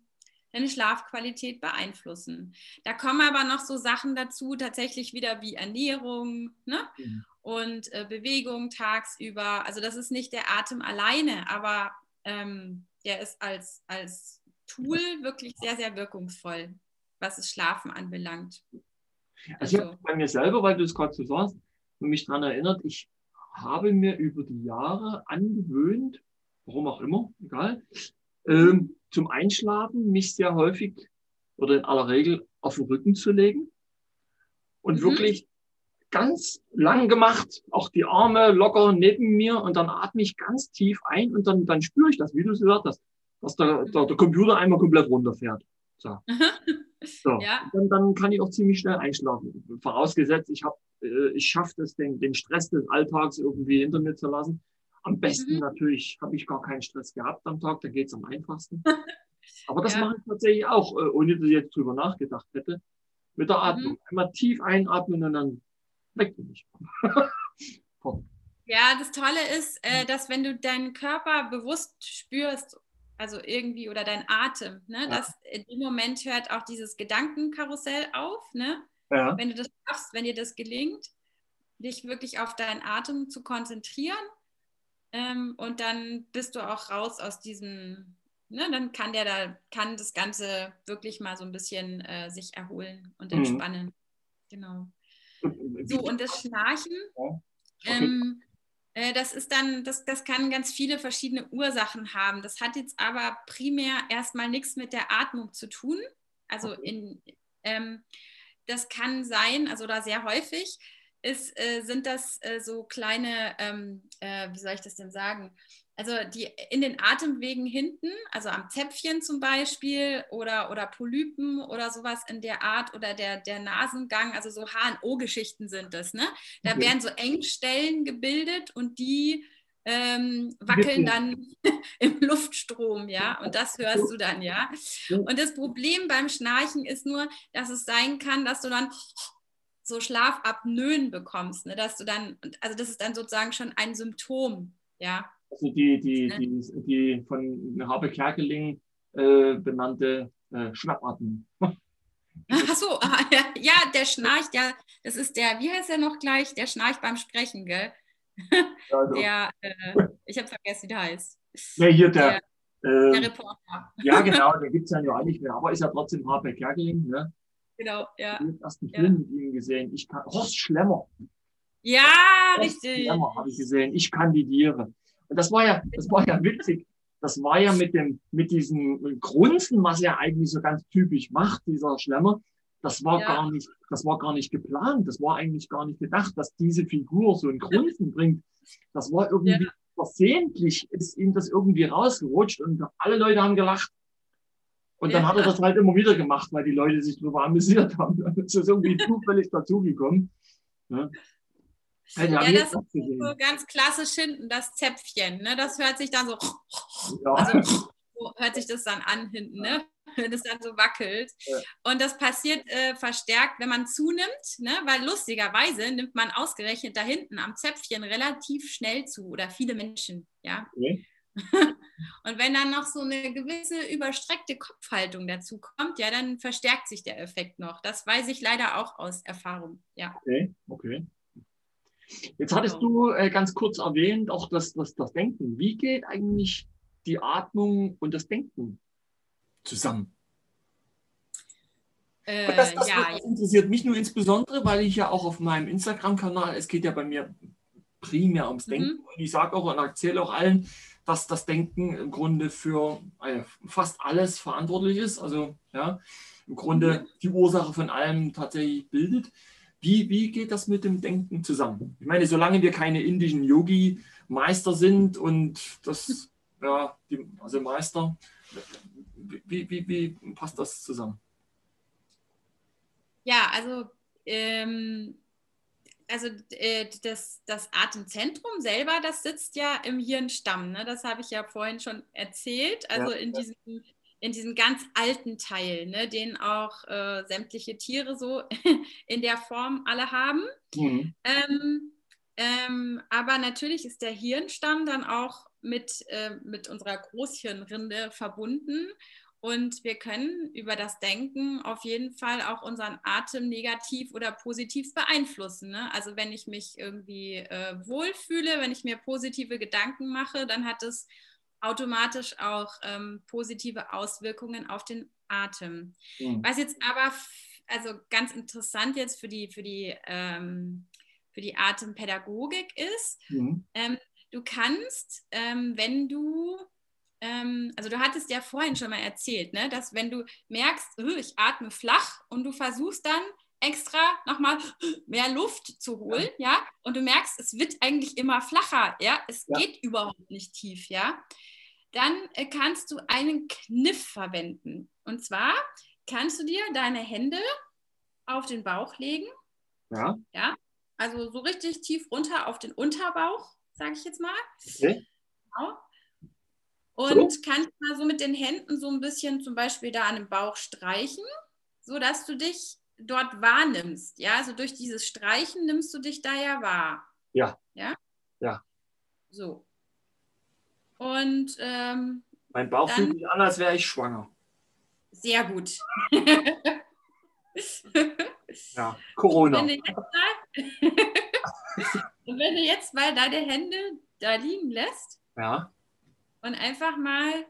deine 0.51 0.69
Schlafqualität 0.69 1.61
beeinflussen. 1.61 2.53
Da 2.83 2.93
kommen 2.93 3.21
aber 3.21 3.43
noch 3.43 3.59
so 3.59 3.77
Sachen 3.77 4.15
dazu, 4.15 4.55
tatsächlich 4.55 5.13
wieder 5.13 5.41
wie 5.41 5.55
Ernährung 5.55 6.51
ne? 6.65 6.79
Mhm. 6.97 7.25
und 7.41 7.93
äh, 7.93 8.05
Bewegung 8.07 8.69
tagsüber. 8.69 9.65
Also 9.65 9.81
das 9.81 9.95
ist 9.95 10.11
nicht 10.11 10.33
der 10.33 10.49
Atem 10.57 10.81
alleine, 10.81 11.49
aber 11.49 11.91
ähm, 12.23 12.85
der 13.05 13.21
ist 13.21 13.41
als, 13.41 13.83
als 13.87 14.41
Tool 14.67 14.99
wirklich 15.21 15.55
sehr, 15.61 15.75
sehr 15.75 15.95
wirkungsvoll 15.95 16.75
was 17.19 17.35
das 17.35 17.49
Schlafen 17.49 17.91
anbelangt. 17.91 18.63
Also, 19.59 19.77
ich 19.77 19.83
habe 19.83 19.97
bei 20.01 20.15
mir 20.15 20.27
selber, 20.27 20.63
weil 20.63 20.77
du 20.77 20.83
es 20.83 20.93
gerade 20.93 21.13
so 21.13 21.23
sagst, 21.23 21.55
mich 21.99 22.25
daran 22.25 22.43
erinnert, 22.43 22.83
ich 22.83 23.09
habe 23.53 23.91
mir 23.93 24.17
über 24.17 24.43
die 24.43 24.63
Jahre 24.63 25.23
angewöhnt, 25.27 26.21
warum 26.65 26.87
auch 26.87 27.01
immer, 27.01 27.31
egal, 27.43 27.83
ähm, 28.47 28.95
zum 29.11 29.27
Einschlafen 29.27 30.11
mich 30.11 30.35
sehr 30.35 30.55
häufig 30.55 30.95
oder 31.57 31.77
in 31.77 31.85
aller 31.85 32.07
Regel 32.07 32.47
auf 32.61 32.75
den 32.75 32.85
Rücken 32.85 33.15
zu 33.15 33.31
legen 33.31 33.71
und 34.81 34.99
mhm. 34.99 35.03
wirklich 35.03 35.47
ganz 36.11 36.61
lang 36.71 37.07
gemacht, 37.07 37.61
auch 37.71 37.89
die 37.89 38.05
Arme 38.05 38.51
locker 38.51 38.93
neben 38.93 39.35
mir 39.35 39.61
und 39.61 39.75
dann 39.75 39.89
atme 39.89 40.21
ich 40.21 40.37
ganz 40.37 40.71
tief 40.71 40.99
ein 41.05 41.35
und 41.35 41.45
dann, 41.45 41.65
dann 41.65 41.81
spüre 41.81 42.09
ich 42.09 42.17
das, 42.17 42.33
wie 42.33 42.43
du 42.43 42.51
es 42.51 42.59
gesagt 42.59 42.85
hast, 42.85 43.01
dass 43.41 43.55
der, 43.55 43.85
der, 43.85 44.05
der 44.05 44.17
Computer 44.17 44.57
einmal 44.57 44.79
komplett 44.79 45.09
runterfährt. 45.09 45.63
So. 45.97 46.17
So, 47.03 47.29
ja. 47.41 47.69
dann, 47.73 47.89
dann 47.89 48.13
kann 48.15 48.31
ich 48.31 48.41
auch 48.41 48.49
ziemlich 48.49 48.79
schnell 48.79 48.95
einschlafen. 48.95 49.63
Vorausgesetzt, 49.81 50.49
ich, 50.49 50.63
hab, 50.63 50.75
äh, 51.01 51.31
ich 51.33 51.47
schaffe 51.47 51.83
es, 51.83 51.95
den, 51.95 52.19
den 52.19 52.33
Stress 52.33 52.69
des 52.69 52.89
Alltags 52.89 53.37
irgendwie 53.37 53.79
hinter 53.79 53.99
mir 53.99 54.15
zu 54.15 54.29
lassen. 54.29 54.61
Am 55.03 55.19
besten 55.19 55.55
mhm. 55.55 55.59
natürlich 55.59 56.17
habe 56.21 56.35
ich 56.35 56.45
gar 56.45 56.61
keinen 56.61 56.81
Stress 56.81 57.13
gehabt 57.13 57.45
am 57.45 57.59
Tag, 57.59 57.81
da 57.81 57.89
geht 57.89 58.07
es 58.07 58.13
am 58.13 58.25
einfachsten. 58.25 58.83
Aber 59.67 59.81
das 59.81 59.93
ja. 59.93 60.01
mache 60.01 60.15
ich 60.17 60.23
tatsächlich 60.27 60.65
auch, 60.65 60.97
äh, 60.97 61.09
ohne 61.09 61.35
dass 61.35 61.45
ich 61.45 61.51
jetzt 61.51 61.75
drüber 61.75 61.93
nachgedacht 61.93 62.47
hätte. 62.53 62.81
Mit 63.35 63.49
der 63.49 63.61
Atmung. 63.61 63.93
Mhm. 63.93 63.99
Einmal 64.09 64.31
tief 64.31 64.61
einatmen 64.61 65.23
und 65.23 65.33
dann 65.33 65.61
weg 66.15 66.35
bin 66.35 66.51
ich. 66.51 66.67
ja, 68.65 68.95
das 68.99 69.11
Tolle 69.11 69.57
ist, 69.57 69.79
äh, 69.81 70.05
dass 70.05 70.29
wenn 70.29 70.43
du 70.43 70.55
deinen 70.55 70.93
Körper 70.93 71.49
bewusst 71.49 71.95
spürst 72.03 72.77
also 73.19 73.37
irgendwie, 73.43 73.89
oder 73.89 74.05
dein 74.05 74.23
Atem, 74.29 74.81
ne? 74.87 75.03
Ja. 75.03 75.07
Das, 75.07 75.33
in 75.51 75.65
dem 75.65 75.79
Moment 75.79 76.23
hört 76.23 76.51
auch 76.51 76.63
dieses 76.63 76.95
Gedankenkarussell 76.95 78.07
auf, 78.13 78.53
ne? 78.53 78.81
Ja. 79.11 79.37
Wenn 79.37 79.49
du 79.49 79.55
das 79.55 79.69
schaffst, 79.85 80.13
wenn 80.13 80.23
dir 80.23 80.33
das 80.33 80.55
gelingt, 80.55 81.05
dich 81.79 82.05
wirklich 82.05 82.39
auf 82.39 82.55
deinen 82.55 82.81
Atem 82.81 83.29
zu 83.29 83.43
konzentrieren 83.43 84.15
ähm, 85.11 85.55
und 85.57 85.79
dann 85.79 86.25
bist 86.31 86.55
du 86.55 86.59
auch 86.59 86.89
raus 86.89 87.19
aus 87.19 87.39
diesem, 87.39 88.15
ne? 88.49 88.69
Dann 88.71 88.91
kann 88.91 89.13
der 89.13 89.25
da, 89.25 89.57
kann 89.71 89.97
das 89.97 90.13
Ganze 90.13 90.73
wirklich 90.85 91.19
mal 91.19 91.35
so 91.37 91.43
ein 91.43 91.51
bisschen 91.51 92.01
äh, 92.01 92.29
sich 92.29 92.55
erholen 92.55 93.13
und 93.17 93.31
mhm. 93.31 93.39
entspannen. 93.39 93.85
Mhm. 93.87 93.93
Genau. 94.49 94.87
So, 95.85 96.01
und 96.01 96.19
das 96.19 96.41
Schnarchen, 96.41 96.97
ja. 97.15 97.41
ähm, 97.85 98.43
äh, 98.93 99.13
das 99.13 99.33
ist 99.33 99.51
dann, 99.51 99.83
das, 99.83 100.05
das 100.05 100.23
kann 100.23 100.49
ganz 100.49 100.73
viele 100.73 100.99
verschiedene 100.99 101.47
Ursachen 101.49 102.13
haben. 102.13 102.41
Das 102.41 102.59
hat 102.59 102.75
jetzt 102.75 102.99
aber 102.99 103.37
primär 103.47 103.93
erstmal 104.09 104.49
nichts 104.49 104.75
mit 104.75 104.93
der 104.93 105.11
Atmung 105.11 105.53
zu 105.53 105.69
tun. 105.69 105.97
Also 106.47 106.73
in, 106.73 107.21
ähm, 107.63 108.03
das 108.67 108.89
kann 108.89 109.23
sein, 109.23 109.67
also 109.67 109.87
da 109.87 110.01
sehr 110.01 110.23
häufig, 110.23 110.77
ist, 111.21 111.59
äh, 111.59 111.81
sind 111.81 112.05
das 112.05 112.39
äh, 112.41 112.59
so 112.59 112.83
kleine, 112.83 113.55
ähm, 113.59 114.03
äh, 114.19 114.49
wie 114.51 114.59
soll 114.59 114.73
ich 114.73 114.81
das 114.81 114.95
denn 114.95 115.11
sagen? 115.11 115.55
also 115.99 116.13
die 116.33 116.47
in 116.69 116.79
den 116.79 116.97
Atemwegen 116.97 117.65
hinten, 117.65 118.09
also 118.31 118.47
am 118.47 118.69
Zäpfchen 118.69 119.21
zum 119.21 119.41
Beispiel 119.41 120.23
oder, 120.29 120.71
oder 120.71 120.87
Polypen 120.87 121.59
oder 121.59 121.91
sowas 121.91 122.21
in 122.29 122.39
der 122.39 122.63
Art 122.63 122.93
oder 122.95 123.13
der, 123.13 123.41
der 123.41 123.59
Nasengang, 123.59 124.31
also 124.31 124.49
so 124.49 124.65
HNO-Geschichten 124.65 125.67
sind 125.67 125.93
das. 125.93 126.13
Ne? 126.13 126.25
Da 126.63 126.71
okay. 126.71 126.83
werden 126.83 127.01
so 127.01 127.09
Engstellen 127.09 128.05
gebildet 128.05 128.71
und 128.75 128.97
die 128.97 129.43
ähm, 129.83 130.55
wackeln 130.61 131.05
dann 131.05 131.47
im 131.99 132.19
Luftstrom, 132.21 133.09
ja, 133.09 133.37
und 133.43 133.55
das 133.55 133.77
hörst 133.77 134.09
du 134.09 134.15
dann, 134.15 134.41
ja. 134.41 134.69
Und 135.09 135.37
das 135.37 135.53
Problem 135.53 136.07
beim 136.07 136.29
Schnarchen 136.29 136.85
ist 136.85 137.05
nur, 137.05 137.27
dass 137.51 137.69
es 137.69 137.83
sein 137.83 138.19
kann, 138.19 138.45
dass 138.45 138.61
du 138.61 138.69
dann 138.69 138.89
so 139.89 139.99
Schlafapnoen 139.99 141.11
bekommst, 141.11 141.65
ne? 141.65 141.75
dass 141.75 141.97
du 141.97 142.05
dann, 142.05 142.37
also 142.61 142.77
das 142.77 142.89
ist 142.89 143.01
dann 143.01 143.13
sozusagen 143.13 143.51
schon 143.51 143.73
ein 143.75 143.95
Symptom, 143.95 144.73
ja, 144.99 145.29
Also 145.51 145.67
die, 145.73 145.99
die, 145.99 146.31
die, 146.39 146.83
die 146.85 147.25
von 147.27 147.77
Habe 147.89 148.09
Kerkeling 148.11 148.81
äh, 149.13 149.55
benannte 149.55 150.31
äh, 150.51 150.73
Schnappatmung. 150.73 151.45
Ach 152.51 152.75
so, 152.75 152.99
ah, 153.01 153.25
ja, 153.31 153.45
ja, 153.57 153.73
der 153.93 154.05
schnarcht, 154.05 154.53
ja, 154.53 154.71
das 155.03 155.15
ist 155.15 155.35
der, 155.35 155.59
wie 155.59 155.69
heißt 155.69 155.89
er 155.89 155.97
noch 155.97 156.19
gleich? 156.19 156.53
Der 156.53 156.67
schnarcht 156.67 157.01
beim 157.01 157.17
Sprechen, 157.17 157.65
gell? 157.65 157.91
Ja, 158.51 158.97
also. 158.97 159.13
Der, 159.15 159.49
äh, 159.61 160.07
ich 160.25 160.37
habe 160.37 160.47
vergessen, 160.47 160.83
wie 160.83 160.87
der 160.87 161.01
heißt. 161.01 161.37
Nee, 161.77 161.93
hier 161.93 162.09
der, 162.09 162.39
der, 162.83 162.91
äh, 162.91 163.11
der 163.11 163.29
Reporter. 163.29 163.93
Ja, 163.97 164.21
genau, 164.21 164.53
der 164.61 164.69
gibt 164.69 164.85
es 164.85 164.91
ja 164.91 165.13
auch 165.13 165.23
nicht 165.23 165.41
mehr, 165.41 165.53
aber 165.53 165.71
ist 165.71 165.81
ja 165.81 165.89
trotzdem 165.89 166.27
Harpe 166.29 166.53
Kerkeling. 166.53 167.07
Ne? 167.07 167.33
Genau, 167.79 168.05
ja. 168.17 168.37
Den 168.39 168.59
ersten 168.61 168.89
Film 168.89 169.05
ja. 169.05 169.19
mit 169.19 169.29
ihm 169.31 169.53
gesehen. 169.53 169.93
Ich 169.93 170.05
kann, 170.09 170.25
Horst 170.25 170.57
Schlemmer. 170.57 171.07
Ja, 171.81 172.03
Horst 172.57 172.83
richtig. 172.83 173.05
Schlemmer 173.05 173.33
habe 173.35 173.49
ich 173.49 173.57
gesehen. 173.57 173.95
Ich 173.95 174.11
kandidiere. 174.11 174.93
Und 175.29 175.37
das 175.37 175.49
war 175.49 175.65
ja, 175.65 175.81
das 175.93 176.11
war 176.11 176.27
ja 176.27 176.43
witzig. 176.43 176.85
Das 177.21 177.41
war 177.41 177.57
ja 177.61 177.71
mit 177.71 177.93
dem, 177.93 178.19
mit 178.31 178.51
diesem 178.51 179.19
Grunzen, 179.21 179.81
was 179.81 180.01
er 180.01 180.19
eigentlich 180.19 180.51
so 180.51 180.59
ganz 180.59 180.85
typisch 180.89 181.31
macht, 181.31 181.61
dieser 181.67 181.97
Schlemmer. 181.97 182.41
Das 182.81 183.01
war 183.05 183.21
ja. 183.21 183.27
gar 183.27 183.49
nicht, 183.49 183.69
das 183.89 184.03
war 184.05 184.19
gar 184.19 184.33
nicht 184.33 184.51
geplant. 184.51 185.07
Das 185.07 185.21
war 185.21 185.37
eigentlich 185.37 185.69
gar 185.69 185.85
nicht 185.85 185.99
gedacht, 185.99 186.33
dass 186.37 186.53
diese 186.55 186.85
Figur 186.85 187.35
so 187.35 187.47
ein 187.47 187.59
Grunzen 187.59 188.11
bringt. 188.11 188.43
Das 188.93 189.09
war 189.13 189.31
irgendwie 189.31 189.63
ja. 189.63 189.71
versehentlich, 189.95 190.85
ist 190.91 191.17
ihm 191.17 191.33
das 191.33 191.47
irgendwie 191.47 191.85
rausgerutscht 191.85 192.59
und 192.59 192.83
alle 192.97 193.15
Leute 193.15 193.41
haben 193.41 193.55
gelacht. 193.55 193.89
Und 194.99 195.13
dann 195.13 195.23
ja. 195.23 195.29
hat 195.29 195.37
er 195.37 195.43
das 195.43 195.59
halt 195.59 195.77
immer 195.77 195.95
wieder 195.95 196.13
gemacht, 196.15 196.49
weil 196.51 196.65
die 196.65 196.71
Leute 196.71 197.01
sich 197.01 197.19
darüber 197.19 197.45
amüsiert 197.45 197.97
haben. 197.97 198.17
Das 198.35 198.53
ist 198.53 198.67
irgendwie 198.67 198.97
zufällig 199.07 199.49
dazugekommen. 199.49 200.29
Ja. 200.89 201.09
Also, 202.15 202.33
ja, 202.33 202.51
das 202.51 202.73
ist 202.73 203.19
so 203.19 203.35
ganz 203.37 203.67
klassisch 203.67 204.15
hinten, 204.15 204.49
das 204.49 204.73
Zäpfchen. 204.73 205.41
Ne? 205.41 205.55
Das 205.55 205.77
hört 205.77 205.97
sich 205.97 206.09
dann 206.09 206.27
so, 206.27 206.37
ja. 207.25 207.33
also, 207.33 207.61
so 207.61 208.33
hört 208.37 208.55
sich 208.55 208.65
das 208.65 208.83
dann 208.83 209.01
an 209.01 209.29
hinten, 209.29 209.61
ne? 209.61 209.85
wenn 210.15 210.33
es 210.33 210.41
dann 210.41 210.59
so 210.61 210.75
wackelt. 210.75 211.31
Ja. 211.45 211.57
Und 211.83 212.01
das 212.01 212.17
passiert 212.17 212.67
äh, 212.67 212.95
verstärkt, 212.95 213.59
wenn 213.59 213.69
man 213.69 213.87
zunimmt, 213.87 214.57
ne? 214.57 214.71
weil 214.85 215.05
lustigerweise 215.05 215.91
nimmt 215.91 216.15
man 216.15 216.31
ausgerechnet 216.31 216.97
da 216.97 217.01
hinten 217.01 217.37
am 217.37 217.55
Zäpfchen 217.55 218.03
relativ 218.03 218.69
schnell 218.69 219.05
zu 219.05 219.27
oder 219.27 219.49
viele 219.49 219.75
Menschen. 219.75 220.27
Ja? 220.41 220.67
Okay. 220.75 221.05
Und 222.23 222.37
wenn 222.37 222.53
dann 222.53 222.71
noch 222.71 222.85
so 222.85 223.01
eine 223.01 223.33
gewisse 223.33 223.91
überstreckte 223.93 224.57
Kopfhaltung 224.57 225.27
dazu 225.27 225.59
kommt, 225.59 225.99
ja, 225.99 226.11
dann 226.11 226.39
verstärkt 226.39 226.87
sich 226.87 227.03
der 227.03 227.19
Effekt 227.19 227.59
noch. 227.59 227.81
Das 227.81 228.05
weiß 228.05 228.27
ich 228.27 228.41
leider 228.41 228.77
auch 228.77 228.99
aus 228.99 229.21
Erfahrung. 229.23 229.81
Ja. 229.95 230.15
Okay, 230.21 230.53
okay. 230.67 231.05
Jetzt 232.37 232.53
hattest 232.55 232.79
genau. 232.79 233.07
du 233.07 233.11
äh, 233.11 233.29
ganz 233.29 233.53
kurz 233.53 233.77
erwähnt, 233.77 234.31
auch 234.31 234.49
das, 234.49 234.73
das, 234.73 234.95
das 234.95 235.13
Denken. 235.13 235.59
Wie 235.59 235.77
geht 235.77 236.05
eigentlich 236.05 236.67
die 237.05 237.21
Atmung 237.21 237.97
und 237.99 238.13
das 238.13 238.27
Denken 238.27 238.79
zusammen? 239.63 240.15
Äh, 242.23 242.55
das, 242.55 242.73
das, 242.73 242.87
ja, 242.87 243.11
das 243.11 243.23
interessiert 243.23 243.69
mich 243.69 243.85
nur 243.85 243.95
insbesondere, 243.95 244.65
weil 244.65 244.81
ich 244.81 244.95
ja 244.95 245.09
auch 245.09 245.25
auf 245.25 245.39
meinem 245.39 245.67
Instagram-Kanal, 245.67 246.55
es 246.55 246.67
geht 246.67 246.85
ja 246.85 246.91
bei 246.91 247.03
mir 247.03 247.33
primär 248.01 248.47
ums 248.47 248.67
mhm. 248.67 248.71
Denken. 248.71 248.93
Mhm. 248.93 249.05
Und 249.05 249.19
ich 249.19 249.31
sage 249.31 249.55
auch 249.55 249.65
und 249.65 249.77
erzähle 249.77 250.21
auch 250.21 250.33
allen, 250.33 250.67
dass 251.09 251.25
das 251.25 251.47
Denken 251.47 251.95
im 251.95 252.11
Grunde 252.11 252.51
für 252.51 253.01
äh, 253.23 253.41
fast 253.65 253.99
alles 253.99 254.37
verantwortlich 254.37 254.97
ist. 254.97 255.17
Also 255.17 255.57
ja, 255.73 255.99
im 256.47 256.55
Grunde 256.55 256.99
mhm. 256.99 257.07
die 257.23 257.29
Ursache 257.29 257.73
von 257.73 257.89
allem 257.89 258.31
tatsächlich 258.31 258.87
bildet. 258.89 259.31
Wie, 259.81 260.07
wie 260.07 260.29
geht 260.29 260.51
das 260.51 260.67
mit 260.67 260.83
dem 260.83 261.01
Denken 261.01 261.43
zusammen? 261.43 261.97
Ich 261.99 262.05
meine, 262.05 262.27
solange 262.27 262.61
wir 262.61 262.69
keine 262.69 263.01
indischen 263.01 263.43
Yogi-Meister 263.43 264.73
sind 264.73 265.17
und 265.17 265.79
das, 265.83 266.29
ja, 266.61 266.95
die, 267.09 267.25
also 267.39 267.59
Meister, 267.59 268.15
wie, 269.15 269.67
wie, 269.67 269.87
wie 269.87 270.09
passt 270.35 270.59
das 270.59 270.83
zusammen? 270.83 271.19
Ja, 273.23 273.49
also 273.51 273.89
ähm, 274.27 275.15
also 276.09 276.27
äh, 276.51 276.87
das, 277.03 277.43
das 277.45 277.69
Atemzentrum 277.71 278.59
selber, 278.59 278.99
das 279.03 279.23
sitzt 279.23 279.55
ja 279.55 279.79
im 279.85 279.99
Hirnstamm. 279.99 280.71
Ne? 280.71 280.83
Das 280.85 281.03
habe 281.03 281.21
ich 281.21 281.29
ja 281.29 281.43
vorhin 281.43 281.79
schon 281.79 282.03
erzählt. 282.13 282.89
Also 282.89 283.11
ja, 283.11 283.17
in, 283.17 283.33
ja. 283.33 283.39
Diesem, 283.39 283.83
in 284.19 284.31
diesem 284.31 284.55
ganz 284.55 284.83
alten 284.95 285.37
Teil, 285.37 285.85
ne? 285.85 286.09
den 286.09 286.35
auch 286.37 286.83
äh, 286.85 287.23
sämtliche 287.27 287.77
Tiere 287.77 288.17
so 288.17 288.43
in 289.07 289.21
der 289.21 289.37
Form 289.37 289.83
alle 289.85 290.11
haben. 290.11 290.43
Mhm. 290.75 291.13
Ähm, 291.23 291.91
ähm, 292.37 293.01
aber 293.09 293.37
natürlich 293.37 293.85
ist 293.85 294.01
der 294.01 294.11
Hirnstamm 294.11 294.85
dann 294.85 295.03
auch 295.03 295.47
mit, 295.61 296.05
äh, 296.07 296.31
mit 296.43 296.69
unserer 296.69 296.97
Großhirnrinde 296.97 298.11
verbunden. 298.11 298.89
Und 299.41 299.85
wir 299.85 299.95
können 299.95 300.51
über 300.53 300.75
das 300.75 300.99
Denken 300.99 301.61
auf 301.61 301.85
jeden 301.85 302.11
Fall 302.11 302.41
auch 302.41 302.61
unseren 302.61 302.99
Atem 303.03 303.47
negativ 303.47 304.13
oder 304.13 304.33
positiv 304.33 304.93
beeinflussen. 304.93 305.69
Ne? 305.69 305.93
Also 305.93 306.17
wenn 306.17 306.33
ich 306.33 306.45
mich 306.45 306.77
irgendwie 306.77 307.35
äh, 307.35 307.75
wohlfühle, 307.85 308.59
wenn 308.59 308.71
ich 308.71 308.83
mir 308.83 308.97
positive 308.97 309.57
Gedanken 309.57 310.09
mache, 310.09 310.45
dann 310.45 310.65
hat 310.65 310.83
es 310.83 311.07
automatisch 311.61 312.37
auch 312.39 312.73
ähm, 312.83 313.23
positive 313.27 313.93
Auswirkungen 313.93 314.69
auf 314.69 314.83
den 314.83 315.09
Atem. 315.29 315.95
Mhm. 316.19 316.43
Was 316.43 316.57
jetzt 316.57 316.77
aber, 316.83 317.13
also 317.67 317.99
ganz 318.09 318.33
interessant 318.33 318.97
jetzt 318.97 319.21
für 319.21 319.29
die, 319.29 319.47
für 319.47 319.63
die, 319.63 319.95
ähm, 320.05 320.87
für 321.31 321.41
die 321.41 321.55
Atempädagogik 321.55 322.73
ist, 322.75 323.21
mhm. 323.29 323.65
ähm, 323.73 323.97
du 324.31 324.43
kannst, 324.43 325.25
ähm, 325.31 325.73
wenn 325.77 326.09
du 326.09 326.57
ähm, 327.21 327.71
also 327.75 327.89
du 327.89 327.99
hattest 327.99 328.29
ja 328.29 328.41
vorhin 328.41 328.75
schon 328.75 328.89
mal 328.89 328.99
erzählt, 328.99 329.53
ne, 329.53 329.69
dass 329.69 329.93
wenn 329.93 330.09
du 330.09 330.23
merkst, 330.47 330.99
ich 331.17 331.33
atme 331.37 331.71
flach 331.71 332.21
und 332.29 332.43
du 332.43 332.51
versuchst 332.51 333.05
dann 333.05 333.21
extra 333.59 333.99
nochmal 334.25 334.57
mehr 335.07 335.29
Luft 335.29 335.81
zu 335.81 335.99
holen, 335.99 336.29
ja. 336.37 336.53
ja, 336.53 336.67
und 336.83 336.95
du 336.95 337.01
merkst, 337.01 337.39
es 337.39 337.53
wird 337.53 337.75
eigentlich 337.81 338.17
immer 338.17 338.41
flacher, 338.41 338.95
ja, 339.01 339.21
es 339.27 339.45
ja. 339.47 339.59
geht 339.59 339.83
überhaupt 339.83 340.29
nicht 340.29 340.53
tief, 340.53 340.87
ja, 340.87 341.21
dann 341.91 342.15
äh, 342.33 342.45
kannst 342.45 342.91
du 342.91 342.97
einen 343.07 343.47
Kniff 343.47 344.05
verwenden. 344.05 344.89
Und 345.03 345.25
zwar 345.25 345.53
kannst 346.07 346.39
du 346.39 346.45
dir 346.45 346.61
deine 346.73 346.99
Hände 346.99 347.39
auf 348.27 348.45
den 348.45 348.63
Bauch 348.63 348.97
legen, 348.97 349.27
ja, 349.89 350.17
ja, 350.33 350.55
also 350.97 351.31
so 351.31 351.39
richtig 351.39 351.81
tief 351.81 352.07
runter 352.11 352.47
auf 352.47 352.59
den 352.59 352.71
Unterbauch, 352.71 353.55
sage 353.73 353.93
ich 353.93 354.03
jetzt 354.05 354.21
mal. 354.21 354.35
Okay. 354.63 355.05
Genau 355.45 355.77
und 356.99 357.31
so. 357.31 357.39
kannst 357.45 357.69
mal 357.79 357.95
so 357.95 358.03
mit 358.03 358.19
den 358.19 358.33
Händen 358.33 358.77
so 358.77 358.89
ein 358.89 358.99
bisschen 358.99 359.39
zum 359.39 359.55
Beispiel 359.55 359.89
da 359.89 360.03
an 360.03 360.15
dem 360.15 360.27
Bauch 360.27 360.57
streichen, 360.57 361.23
sodass 361.79 362.25
du 362.25 362.35
dich 362.35 362.77
dort 362.97 363.41
wahrnimmst. 363.41 364.19
Ja, 364.19 364.35
also 364.35 364.51
durch 364.51 364.73
dieses 364.73 365.07
Streichen 365.07 365.65
nimmst 365.65 365.93
du 365.93 365.99
dich 365.99 366.21
da 366.21 366.33
ja 366.33 366.61
wahr. 366.61 367.07
Ja. 367.31 367.57
Ja? 367.73 367.95
Ja. 368.41 368.65
So. 369.29 369.65
Und 370.97 371.55
ähm, 371.59 372.23
mein 372.49 372.69
Bauch 372.69 372.89
fühlt 372.89 373.13
sich 373.13 373.29
an, 373.29 373.39
als 373.39 373.57
wäre 373.59 373.75
ich 373.75 373.85
schwanger. 373.85 374.29
Sehr 375.11 375.45
gut. 375.45 375.77
ja, 378.73 378.99
Corona. 379.15 379.61
Und 379.61 379.69
wenn, 379.69 379.79
mal, 379.79 380.03
und 382.25 382.39
wenn 382.39 382.55
du 382.55 382.61
jetzt 382.61 382.93
mal 382.93 383.15
deine 383.15 383.37
Hände 383.37 383.77
da 384.19 384.35
liegen 384.35 384.69
lässt, 384.69 385.21
ja 385.37 385.71
und 386.41 386.55
einfach 386.55 386.97
mal 386.97 387.45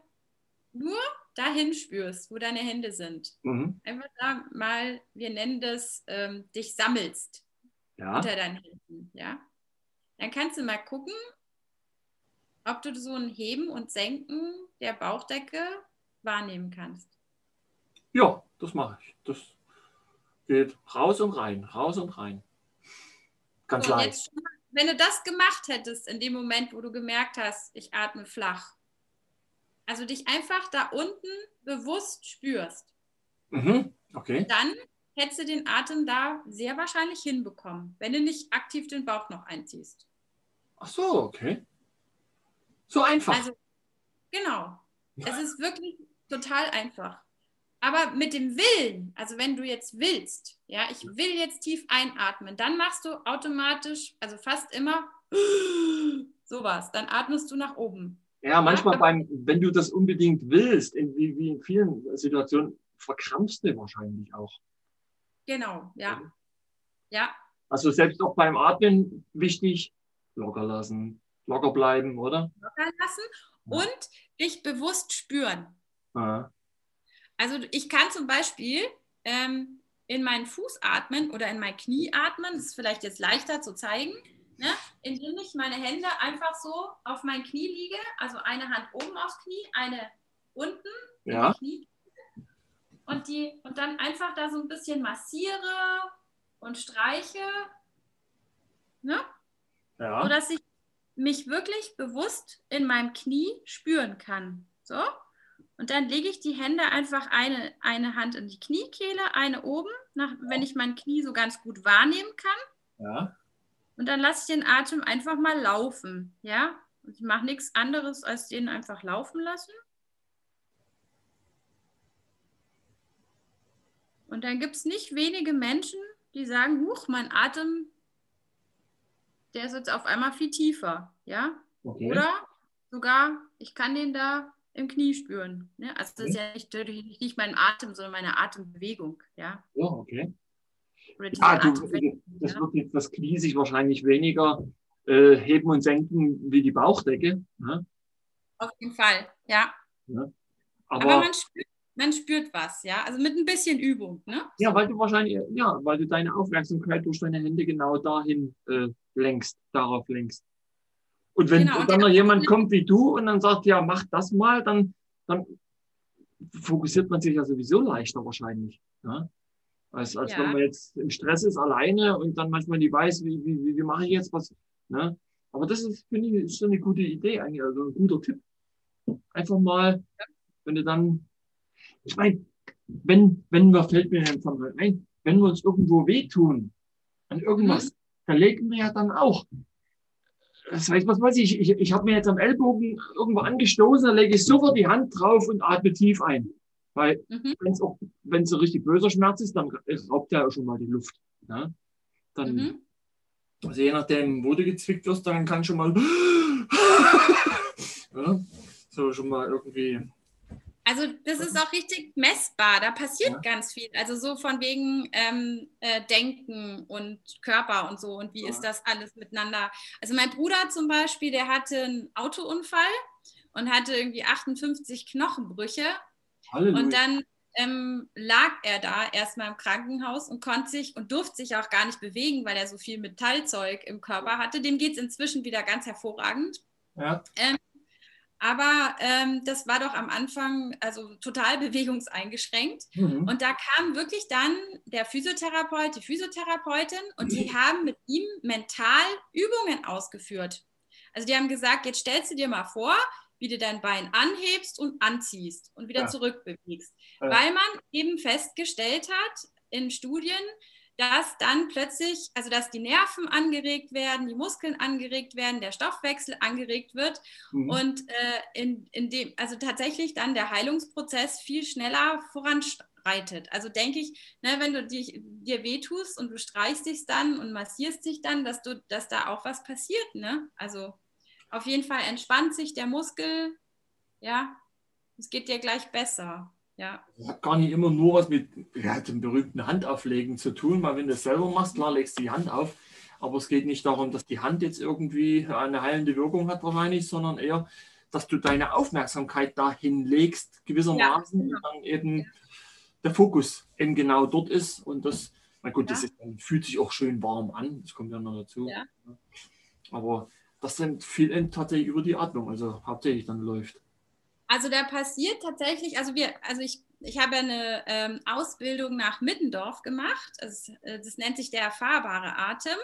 nur 0.72 0.98
dahin 1.34 1.74
spürst, 1.74 2.30
wo 2.30 2.38
deine 2.38 2.60
Hände 2.60 2.92
sind. 2.92 3.32
Mhm. 3.42 3.80
Einfach 3.84 4.08
da 4.18 4.44
mal, 4.52 5.00
wir 5.14 5.30
nennen 5.30 5.60
das, 5.60 6.04
ähm, 6.06 6.50
dich 6.52 6.74
sammelst 6.74 7.44
ja. 7.96 8.16
unter 8.16 8.36
deinen 8.36 8.56
Händen. 8.56 9.10
Ja? 9.14 9.40
Dann 10.18 10.30
kannst 10.30 10.58
du 10.58 10.62
mal 10.62 10.78
gucken, 10.78 11.14
ob 12.64 12.82
du 12.82 12.94
so 12.94 13.14
ein 13.14 13.28
Heben 13.30 13.68
und 13.68 13.90
Senken 13.90 14.54
der 14.80 14.92
Bauchdecke 14.92 15.62
wahrnehmen 16.22 16.70
kannst. 16.70 17.08
Ja, 18.12 18.42
das 18.58 18.74
mache 18.74 18.98
ich. 19.02 19.14
Das 19.24 19.38
geht 20.46 20.76
raus 20.94 21.20
und 21.20 21.32
rein, 21.32 21.64
raus 21.64 21.96
und 21.96 22.10
rein. 22.18 22.42
Ganz 23.66 23.86
so, 23.86 23.92
leicht. 23.92 24.30
wenn 24.72 24.88
du 24.88 24.96
das 24.96 25.22
gemacht 25.22 25.68
hättest 25.68 26.08
in 26.08 26.18
dem 26.20 26.32
Moment, 26.32 26.72
wo 26.72 26.80
du 26.80 26.90
gemerkt 26.90 27.36
hast, 27.36 27.70
ich 27.74 27.94
atme 27.94 28.26
flach, 28.26 28.74
also 29.86 30.04
dich 30.04 30.28
einfach 30.28 30.68
da 30.70 30.88
unten 30.88 31.28
bewusst 31.62 32.26
spürst. 32.26 32.94
Mhm. 33.50 33.94
Okay. 34.14 34.46
Dann 34.48 34.74
hättest 35.16 35.40
du 35.40 35.44
den 35.44 35.66
Atem 35.66 36.06
da 36.06 36.42
sehr 36.46 36.76
wahrscheinlich 36.76 37.20
hinbekommen, 37.20 37.96
wenn 37.98 38.12
du 38.12 38.20
nicht 38.20 38.52
aktiv 38.52 38.88
den 38.88 39.04
Bauch 39.04 39.28
noch 39.30 39.44
einziehst. 39.46 40.06
Ach 40.76 40.86
so, 40.86 41.22
okay. 41.22 41.64
So 42.88 43.02
einfach. 43.02 43.36
Also, 43.36 43.56
genau. 44.30 44.78
Es 45.16 45.38
ist 45.38 45.58
wirklich 45.58 45.96
total 46.28 46.70
einfach. 46.70 47.20
Aber 47.80 48.10
mit 48.12 48.34
dem 48.34 48.56
Willen, 48.56 49.12
also 49.16 49.38
wenn 49.38 49.56
du 49.56 49.64
jetzt 49.64 49.98
willst, 49.98 50.58
ja, 50.66 50.88
ich 50.90 51.04
will 51.04 51.34
jetzt 51.34 51.60
tief 51.60 51.84
einatmen, 51.88 52.56
dann 52.56 52.76
machst 52.76 53.04
du 53.04 53.14
automatisch, 53.24 54.14
also 54.20 54.36
fast 54.36 54.72
immer 54.74 55.10
sowas, 56.44 56.92
dann 56.92 57.08
atmest 57.08 57.50
du 57.50 57.56
nach 57.56 57.76
oben. 57.76 58.22
Ja, 58.42 58.62
manchmal 58.62 58.98
beim, 58.98 59.28
wenn 59.30 59.60
du 59.60 59.70
das 59.70 59.90
unbedingt 59.90 60.42
willst, 60.48 60.94
in, 60.94 61.14
wie, 61.14 61.36
wie 61.36 61.48
in 61.50 61.62
vielen 61.62 62.16
Situationen, 62.16 62.78
verkrampfst 62.96 63.60
du 63.62 63.76
wahrscheinlich 63.76 64.32
auch. 64.34 64.52
Genau, 65.46 65.92
ja. 65.94 66.20
Ja. 67.10 67.34
Also 67.68 67.90
selbst 67.90 68.20
auch 68.20 68.34
beim 68.34 68.56
Atmen 68.56 69.24
wichtig, 69.32 69.92
locker 70.36 70.64
lassen, 70.64 71.20
locker 71.46 71.72
bleiben, 71.72 72.18
oder? 72.18 72.50
Locker 72.60 72.90
lassen 72.98 73.22
und 73.64 74.08
dich 74.40 74.62
bewusst 74.62 75.12
spüren. 75.12 75.66
Aha. 76.14 76.52
Also 77.36 77.58
ich 77.70 77.88
kann 77.88 78.10
zum 78.10 78.26
Beispiel 78.26 78.80
ähm, 79.24 79.80
in 80.06 80.22
meinen 80.22 80.46
Fuß 80.46 80.80
atmen 80.82 81.30
oder 81.30 81.48
in 81.48 81.58
mein 81.58 81.76
Knie 81.76 82.12
atmen. 82.12 82.52
Das 82.54 82.66
ist 82.66 82.74
vielleicht 82.74 83.02
jetzt 83.02 83.18
leichter 83.18 83.62
zu 83.62 83.74
zeigen, 83.74 84.12
ne? 84.60 84.68
indem 85.02 85.38
ich 85.38 85.54
meine 85.54 85.74
Hände 85.74 86.06
einfach 86.20 86.54
so 86.54 86.90
auf 87.04 87.24
mein 87.24 87.42
Knie 87.42 87.66
liege. 87.66 87.96
Also 88.18 88.38
eine 88.38 88.68
Hand 88.68 88.88
oben 88.92 89.16
aufs 89.16 89.38
Knie, 89.42 89.66
eine 89.72 90.10
unten 90.52 90.88
ja. 91.24 91.54
und, 93.06 93.28
die, 93.28 93.60
und 93.64 93.78
dann 93.78 93.98
einfach 93.98 94.34
da 94.34 94.50
so 94.50 94.60
ein 94.60 94.68
bisschen 94.68 95.02
massiere 95.02 96.02
und 96.58 96.76
streiche. 96.76 97.46
Ne? 99.02 99.20
Ja. 99.98 100.22
Sodass 100.22 100.50
ich 100.50 100.60
mich 101.14 101.46
wirklich 101.46 101.96
bewusst 101.96 102.62
in 102.68 102.86
meinem 102.86 103.12
Knie 103.12 103.50
spüren 103.64 104.18
kann. 104.18 104.66
So. 104.82 105.00
Und 105.78 105.88
dann 105.88 106.08
lege 106.08 106.28
ich 106.28 106.40
die 106.40 106.52
Hände 106.52 106.84
einfach 106.84 107.28
eine, 107.30 107.72
eine 107.80 108.14
Hand 108.14 108.34
in 108.34 108.48
die 108.48 108.60
Kniekehle, 108.60 109.34
eine 109.34 109.62
oben, 109.62 109.90
nach, 110.14 110.32
wenn 110.40 110.62
ich 110.62 110.74
mein 110.74 110.94
Knie 110.94 111.22
so 111.22 111.32
ganz 111.32 111.62
gut 111.62 111.84
wahrnehmen 111.84 112.30
kann. 112.36 113.06
Ja. 113.06 113.36
Und 114.00 114.06
dann 114.06 114.20
lasse 114.20 114.50
ich 114.50 114.56
den 114.58 114.66
Atem 114.66 115.02
einfach 115.02 115.38
mal 115.38 115.60
laufen. 115.60 116.34
Ja. 116.40 116.74
Und 117.02 117.16
ich 117.16 117.20
mache 117.20 117.44
nichts 117.44 117.74
anderes, 117.74 118.24
als 118.24 118.48
den 118.48 118.66
einfach 118.70 119.02
laufen 119.02 119.42
lassen. 119.42 119.72
Und 124.26 124.42
dann 124.42 124.58
gibt 124.58 124.74
es 124.74 124.86
nicht 124.86 125.14
wenige 125.14 125.52
Menschen, 125.52 126.00
die 126.32 126.46
sagen, 126.46 126.80
huch, 126.86 127.08
mein 127.08 127.30
Atem, 127.30 127.88
der 129.52 129.66
ist 129.66 129.74
jetzt 129.74 129.92
auf 129.92 130.06
einmal 130.06 130.32
viel 130.32 130.50
tiefer. 130.50 131.12
Ja. 131.26 131.60
Okay. 131.84 132.10
Oder 132.10 132.30
sogar, 132.90 133.36
ich 133.58 133.74
kann 133.74 133.94
den 133.94 134.14
da 134.14 134.50
im 134.72 134.88
Knie 134.88 135.12
spüren. 135.12 135.68
Ne? 135.76 135.94
Also 135.98 136.14
das 136.16 136.30
ist 136.30 136.36
ja 136.36 136.54
nicht, 136.54 137.20
nicht 137.20 137.36
mein 137.36 137.54
Atem, 137.54 137.94
sondern 137.94 138.12
meine 138.12 138.38
Atembewegung. 138.38 139.22
Ja, 139.36 139.62
ja 139.74 139.84
okay. 139.84 140.32
Ja, 141.20 141.58
du, 141.58 141.72
das 141.72 141.90
wird 142.56 142.74
jetzt 142.74 142.94
das 142.94 143.10
Knie 143.10 143.38
sich 143.38 143.54
wahrscheinlich 143.54 144.04
weniger 144.04 144.66
äh, 145.06 145.36
heben 145.36 145.68
und 145.68 145.82
senken 145.82 146.50
wie 146.50 146.62
die 146.62 146.72
Bauchdecke. 146.72 147.44
Ne? 147.58 147.86
Auf 148.58 148.70
jeden 148.78 148.94
Fall, 148.94 149.28
ja. 149.46 149.72
ja. 150.06 150.32
Aber, 150.88 151.04
Aber 151.04 151.18
man, 151.20 151.34
spürt, 151.34 151.66
man, 151.94 152.12
spürt, 152.12 152.54
was, 152.54 152.82
ja. 152.82 153.04
Also 153.04 153.20
mit 153.20 153.36
ein 153.36 153.44
bisschen 153.44 153.78
Übung. 153.78 154.22
Ne? 154.26 154.42
Ja, 154.58 154.74
weil 154.74 154.88
du 154.88 154.98
wahrscheinlich, 154.98 155.38
ja, 155.50 155.78
weil 155.82 155.98
du 155.98 156.06
deine 156.06 156.34
Aufmerksamkeit 156.34 157.04
durch 157.06 157.20
deine 157.20 157.38
Hände 157.38 157.64
genau 157.64 157.96
dahin 157.98 158.54
äh, 158.68 158.88
lenkst, 159.14 159.58
darauf 159.72 160.08
lenkst. 160.08 160.44
Und 161.34 161.50
wenn 161.50 161.66
genau, 161.66 161.84
dann 161.84 162.00
noch 162.00 162.08
jemand 162.08 162.46
kommt 162.46 162.70
wie 162.70 162.84
du 162.84 163.16
und 163.16 163.26
dann 163.26 163.40
sagt, 163.40 163.66
ja, 163.66 163.80
mach 163.80 164.04
das 164.10 164.32
mal, 164.32 164.62
dann, 164.62 164.94
dann 165.26 165.46
fokussiert 166.60 167.08
man 167.08 167.20
sich 167.20 167.34
ja 167.34 167.44
sowieso 167.44 167.80
leichter 167.80 168.24
wahrscheinlich. 168.24 168.80
Ja? 169.04 169.28
Als, 169.92 170.16
als 170.16 170.32
ja. 170.32 170.38
wenn 170.38 170.52
man 170.52 170.62
jetzt 170.62 170.96
im 170.96 171.10
Stress 171.10 171.42
ist 171.42 171.56
alleine 171.56 172.16
und 172.16 172.38
dann 172.38 172.50
manchmal 172.50 172.78
nicht 172.78 172.92
weiß, 172.92 173.24
wie, 173.24 173.44
wie, 173.44 173.64
wie, 173.64 173.76
wie 173.76 173.82
mache 173.82 174.04
ich 174.04 174.12
jetzt 174.12 174.32
was. 174.32 174.54
Ne? 174.88 175.16
Aber 175.52 175.66
das 175.66 175.82
ist, 175.82 176.06
finde 176.08 176.28
ich, 176.28 176.34
ist 176.34 176.62
eine 176.62 176.78
gute 176.78 177.02
Idee 177.02 177.40
eigentlich, 177.40 177.62
also 177.62 177.88
ein 177.88 177.94
guter 177.94 178.20
Tipp. 178.20 178.40
Einfach 179.32 179.58
mal, 179.58 180.02
wenn 180.64 180.74
du 180.76 180.84
dann, 180.84 181.26
ich 182.04 182.16
meine, 182.16 182.44
wenn, 182.86 183.44
wenn 183.50 183.70
wir, 183.70 183.82
fällt 183.84 184.10
mir 184.10 184.20
einfach 184.20 184.56
mal 184.56 184.72
ein, 184.78 185.06
wenn 185.24 185.38
wir 185.38 185.46
uns 185.46 185.64
irgendwo 185.64 186.06
wehtun 186.06 186.72
an 187.28 187.40
irgendwas, 187.40 187.86
mhm. 187.86 187.96
da 188.26 188.32
legen 188.34 188.70
wir 188.70 188.78
ja 188.78 188.92
dann 188.92 189.10
auch 189.10 189.44
das 190.70 190.88
heißt, 190.88 191.06
was 191.06 191.20
weiß 191.20 191.36
ich, 191.38 191.58
ich, 191.58 191.70
ich 191.70 191.92
habe 191.92 192.04
mir 192.04 192.16
jetzt 192.16 192.28
am 192.28 192.38
Ellbogen 192.38 193.00
irgendwo 193.16 193.40
angestoßen, 193.40 194.06
dann 194.06 194.16
lege 194.16 194.34
ich 194.34 194.44
sofort 194.44 194.76
die 194.76 194.86
Hand 194.86 195.12
drauf 195.18 195.48
und 195.48 195.62
atme 195.62 195.92
tief 195.92 196.22
ein. 196.22 196.50
Weil 197.00 197.24
mhm. 197.28 197.54
wenn 198.24 198.42
es 198.42 198.50
so 198.50 198.58
richtig 198.58 198.84
böser 198.84 199.08
Schmerz 199.08 199.40
ist, 199.40 199.56
dann 199.56 199.70
raubt 200.10 200.32
ja 200.32 200.46
auch 200.46 200.50
schon 200.50 200.66
mal 200.66 200.76
die 200.76 200.84
Luft. 200.84 201.18
Ja? 201.48 201.72
Dann, 202.34 202.54
mhm. 202.54 202.82
also 203.64 203.80
je 203.80 203.90
nachdem, 203.90 204.44
wo 204.44 204.54
du 204.54 204.64
gezwickt 204.64 205.06
wirst, 205.06 205.26
dann 205.26 205.46
kann 205.46 205.64
schon 205.64 205.78
mal 205.78 205.94
ja, 208.14 208.38
so 208.90 209.14
schon 209.14 209.30
mal 209.30 209.48
irgendwie 209.48 209.98
also 210.84 211.06
das 211.24 211.40
ist 211.40 211.58
auch 211.58 211.72
richtig 211.72 212.12
messbar, 212.16 212.80
da 212.80 212.90
passiert 212.90 213.30
ja. 213.30 213.38
ganz 213.38 213.72
viel. 213.72 213.88
Also 213.94 214.16
so 214.16 214.36
von 214.36 214.60
wegen 214.60 215.08
ähm, 215.12 215.68
äh, 215.78 216.02
Denken 216.10 216.84
und 216.88 217.20
Körper 217.42 217.88
und 217.88 218.00
so 218.00 218.18
und 218.18 218.34
wie 218.34 218.42
ja. 218.42 218.50
ist 218.50 218.60
das 218.60 218.84
alles 218.84 219.14
miteinander. 219.14 219.70
Also 220.02 220.14
mein 220.14 220.30
Bruder 220.30 220.68
zum 220.68 220.88
Beispiel, 220.88 221.30
der 221.30 221.48
hatte 221.48 221.84
einen 221.84 222.10
Autounfall 222.14 222.80
und 223.52 223.70
hatte 223.70 223.94
irgendwie 223.94 224.24
58 224.24 225.06
Knochenbrüche. 225.06 225.84
Halleluja. 226.52 226.82
Und 226.82 226.92
dann 226.92 227.22
ähm, 227.56 228.10
lag 228.14 228.52
er 228.62 228.78
da 228.78 229.08
erstmal 229.12 229.48
im 229.48 229.56
Krankenhaus 229.56 230.28
und 230.28 230.42
konnte 230.42 230.70
sich 230.70 230.96
und 230.96 231.10
durfte 231.12 231.36
sich 231.36 231.56
auch 231.56 231.68
gar 231.70 231.86
nicht 231.86 232.00
bewegen, 232.00 232.44
weil 232.44 232.56
er 232.56 232.66
so 232.66 232.78
viel 232.78 232.98
Metallzeug 232.98 233.84
im 233.84 234.00
Körper 234.00 234.38
hatte. 234.38 234.60
Dem 234.60 234.78
geht 234.78 234.92
es 234.92 234.98
inzwischen 234.98 235.44
wieder 235.44 235.62
ganz 235.62 235.86
hervorragend. 235.86 236.58
Ja. 236.96 237.22
Ähm, 237.36 237.56
aber 238.42 238.96
ähm, 239.00 239.42
das 239.44 239.66
war 239.66 239.80
doch 239.80 239.92
am 239.92 240.08
Anfang 240.08 240.74
also 240.80 241.14
total 241.16 241.58
bewegungseingeschränkt. 241.58 242.84
Mhm. 242.94 243.28
Und 243.28 243.42
da 243.42 243.54
kam 243.54 243.94
wirklich 243.94 244.28
dann 244.28 244.56
der 244.86 245.04
Physiotherapeut, 245.04 245.96
die 245.96 246.02
Physiotherapeutin 246.02 246.98
und 247.18 247.32
die 247.32 247.52
haben 247.52 247.84
mit 247.84 247.98
ihm 248.06 248.26
mental 248.42 249.04
Übungen 249.34 249.84
ausgeführt. 249.84 250.62
Also 251.12 251.26
die 251.26 251.36
haben 251.36 251.48
gesagt, 251.48 251.84
jetzt 251.84 252.00
stellst 252.00 252.30
du 252.30 252.34
dir 252.34 252.48
mal 252.48 252.64
vor, 252.64 252.96
wie 253.40 253.48
du 253.48 253.58
dein 253.58 253.80
Bein 253.80 254.10
anhebst 254.12 254.78
und 254.78 255.02
anziehst 255.02 255.72
und 255.74 255.88
wieder 255.88 256.02
ja. 256.02 256.06
zurückbewegst. 256.06 256.94
Ja. 257.20 257.30
Weil 257.30 257.52
man 257.52 257.80
eben 257.90 258.18
festgestellt 258.18 259.08
hat 259.10 259.40
in 259.70 259.90
Studien, 259.90 260.38
dass 261.00 261.38
dann 261.38 261.68
plötzlich, 261.68 262.30
also 262.34 262.50
dass 262.50 262.70
die 262.70 262.78
Nerven 262.78 263.26
angeregt 263.26 263.92
werden, 263.92 264.28
die 264.28 264.34
Muskeln 264.34 264.78
angeregt 264.78 265.34
werden, 265.34 265.62
der 265.62 265.72
Stoffwechsel 265.72 266.36
angeregt 266.40 266.94
wird 266.94 267.18
mhm. 267.52 267.70
und 267.70 268.00
äh, 268.08 268.60
in, 268.60 268.86
in 268.92 269.08
dem, 269.08 269.32
also 269.38 269.56
tatsächlich 269.56 270.12
dann 270.12 270.34
der 270.34 270.50
Heilungsprozess 270.50 271.40
viel 271.40 271.64
schneller 271.64 272.20
voranschreitet. 272.32 273.50
Also 273.50 273.70
denke 273.70 273.98
ich, 273.98 274.36
ne, 274.42 274.56
wenn 274.58 274.74
du 274.74 274.86
dich, 274.86 275.18
dir 275.22 275.64
wehtust 275.64 276.18
und 276.18 276.28
du 276.28 276.36
streichst 276.36 276.84
dich 276.84 277.06
dann 277.06 277.38
und 277.38 277.52
massierst 277.52 278.04
dich 278.04 278.20
dann, 278.20 278.44
dass 278.44 278.60
du, 278.60 278.82
dass 278.88 279.08
da 279.08 279.28
auch 279.28 279.46
was 279.46 279.64
passiert, 279.64 280.14
ne? 280.14 280.48
Also 280.56 280.92
auf 281.50 281.66
jeden 281.66 281.84
Fall 281.84 282.00
entspannt 282.08 282.54
sich 282.54 282.74
der 282.74 282.86
Muskel, 282.86 283.56
ja, 284.20 284.56
es 285.18 285.30
geht 285.30 285.48
dir 285.48 285.58
gleich 285.58 285.90
besser. 285.90 286.52
Ja. 286.76 287.04
Das 287.18 287.28
hat 287.28 287.42
gar 287.42 287.58
nicht 287.58 287.72
immer 287.72 287.90
nur 287.90 288.14
was 288.14 288.28
mit 288.28 288.48
ja, 288.74 289.00
dem 289.00 289.20
berühmten 289.20 289.66
Handauflegen 289.66 290.38
zu 290.38 290.52
tun, 290.52 290.82
weil 290.82 290.96
wenn 290.96 291.08
du 291.08 291.12
es 291.12 291.24
selber 291.24 291.50
machst, 291.50 291.74
klar 291.74 291.92
legst 291.92 292.18
du 292.18 292.22
die 292.22 292.30
Hand 292.30 292.50
auf, 292.50 292.74
aber 293.18 293.36
es 293.36 293.48
geht 293.48 293.66
nicht 293.66 293.84
darum, 293.84 294.10
dass 294.10 294.24
die 294.24 294.38
Hand 294.38 294.62
jetzt 294.62 294.80
irgendwie 294.80 295.46
eine 295.46 295.82
heilende 295.82 296.16
Wirkung 296.16 296.48
hat 296.48 296.62
wahrscheinlich, 296.62 297.06
sondern 297.06 297.36
eher, 297.36 297.68
dass 298.10 298.26
du 298.28 298.38
deine 298.38 298.72
Aufmerksamkeit 298.72 299.58
dahin 299.58 300.06
legst, 300.06 300.64
gewissermaßen, 300.64 301.40
ja, 301.40 301.46
genau. 301.46 301.56
und 301.56 301.64
dann 301.64 301.84
eben 301.84 302.18
ja. 302.20 302.24
der 303.04 303.14
Fokus 303.14 303.68
eben 303.76 303.94
genau 303.94 304.24
dort 304.24 304.48
ist 304.48 304.80
und 304.80 305.04
das, 305.04 305.32
na 305.62 305.70
gut, 305.70 305.90
ja. 305.90 305.94
das 305.94 306.04
ist, 306.04 306.14
fühlt 306.38 306.64
sich 306.64 306.78
auch 306.78 306.92
schön 306.92 307.22
warm 307.22 307.50
an, 307.50 307.82
das 307.82 307.92
kommt 307.92 308.10
ja 308.10 308.18
noch 308.18 308.38
dazu. 308.40 308.70
Aber 309.90 310.30
das 310.60 310.76
sind 310.76 311.02
viel 311.04 311.50
tatsächlich 311.50 311.88
über 311.88 312.02
die 312.02 312.16
Atmung, 312.16 312.50
also 312.50 312.84
hauptsächlich 312.84 313.24
dann 313.24 313.40
läuft. 313.40 313.76
Also 314.46 314.68
da 314.68 314.82
passiert 314.84 315.42
tatsächlich, 315.42 315.96
also 315.98 316.14
wir, 316.14 316.34
also 316.44 316.60
ich, 316.60 316.82
ich 316.98 317.18
habe 317.18 317.36
eine 317.36 317.84
ähm, 317.86 318.20
Ausbildung 318.26 318.96
nach 318.96 319.20
Middendorf 319.20 319.82
gemacht. 319.82 320.32
Das, 320.38 320.68
äh, 320.82 320.98
das, 320.98 321.18
nennt 321.18 321.36
sich 321.36 321.50
der 321.50 321.62
erfahrbare 321.62 322.36
Atem. 322.36 322.76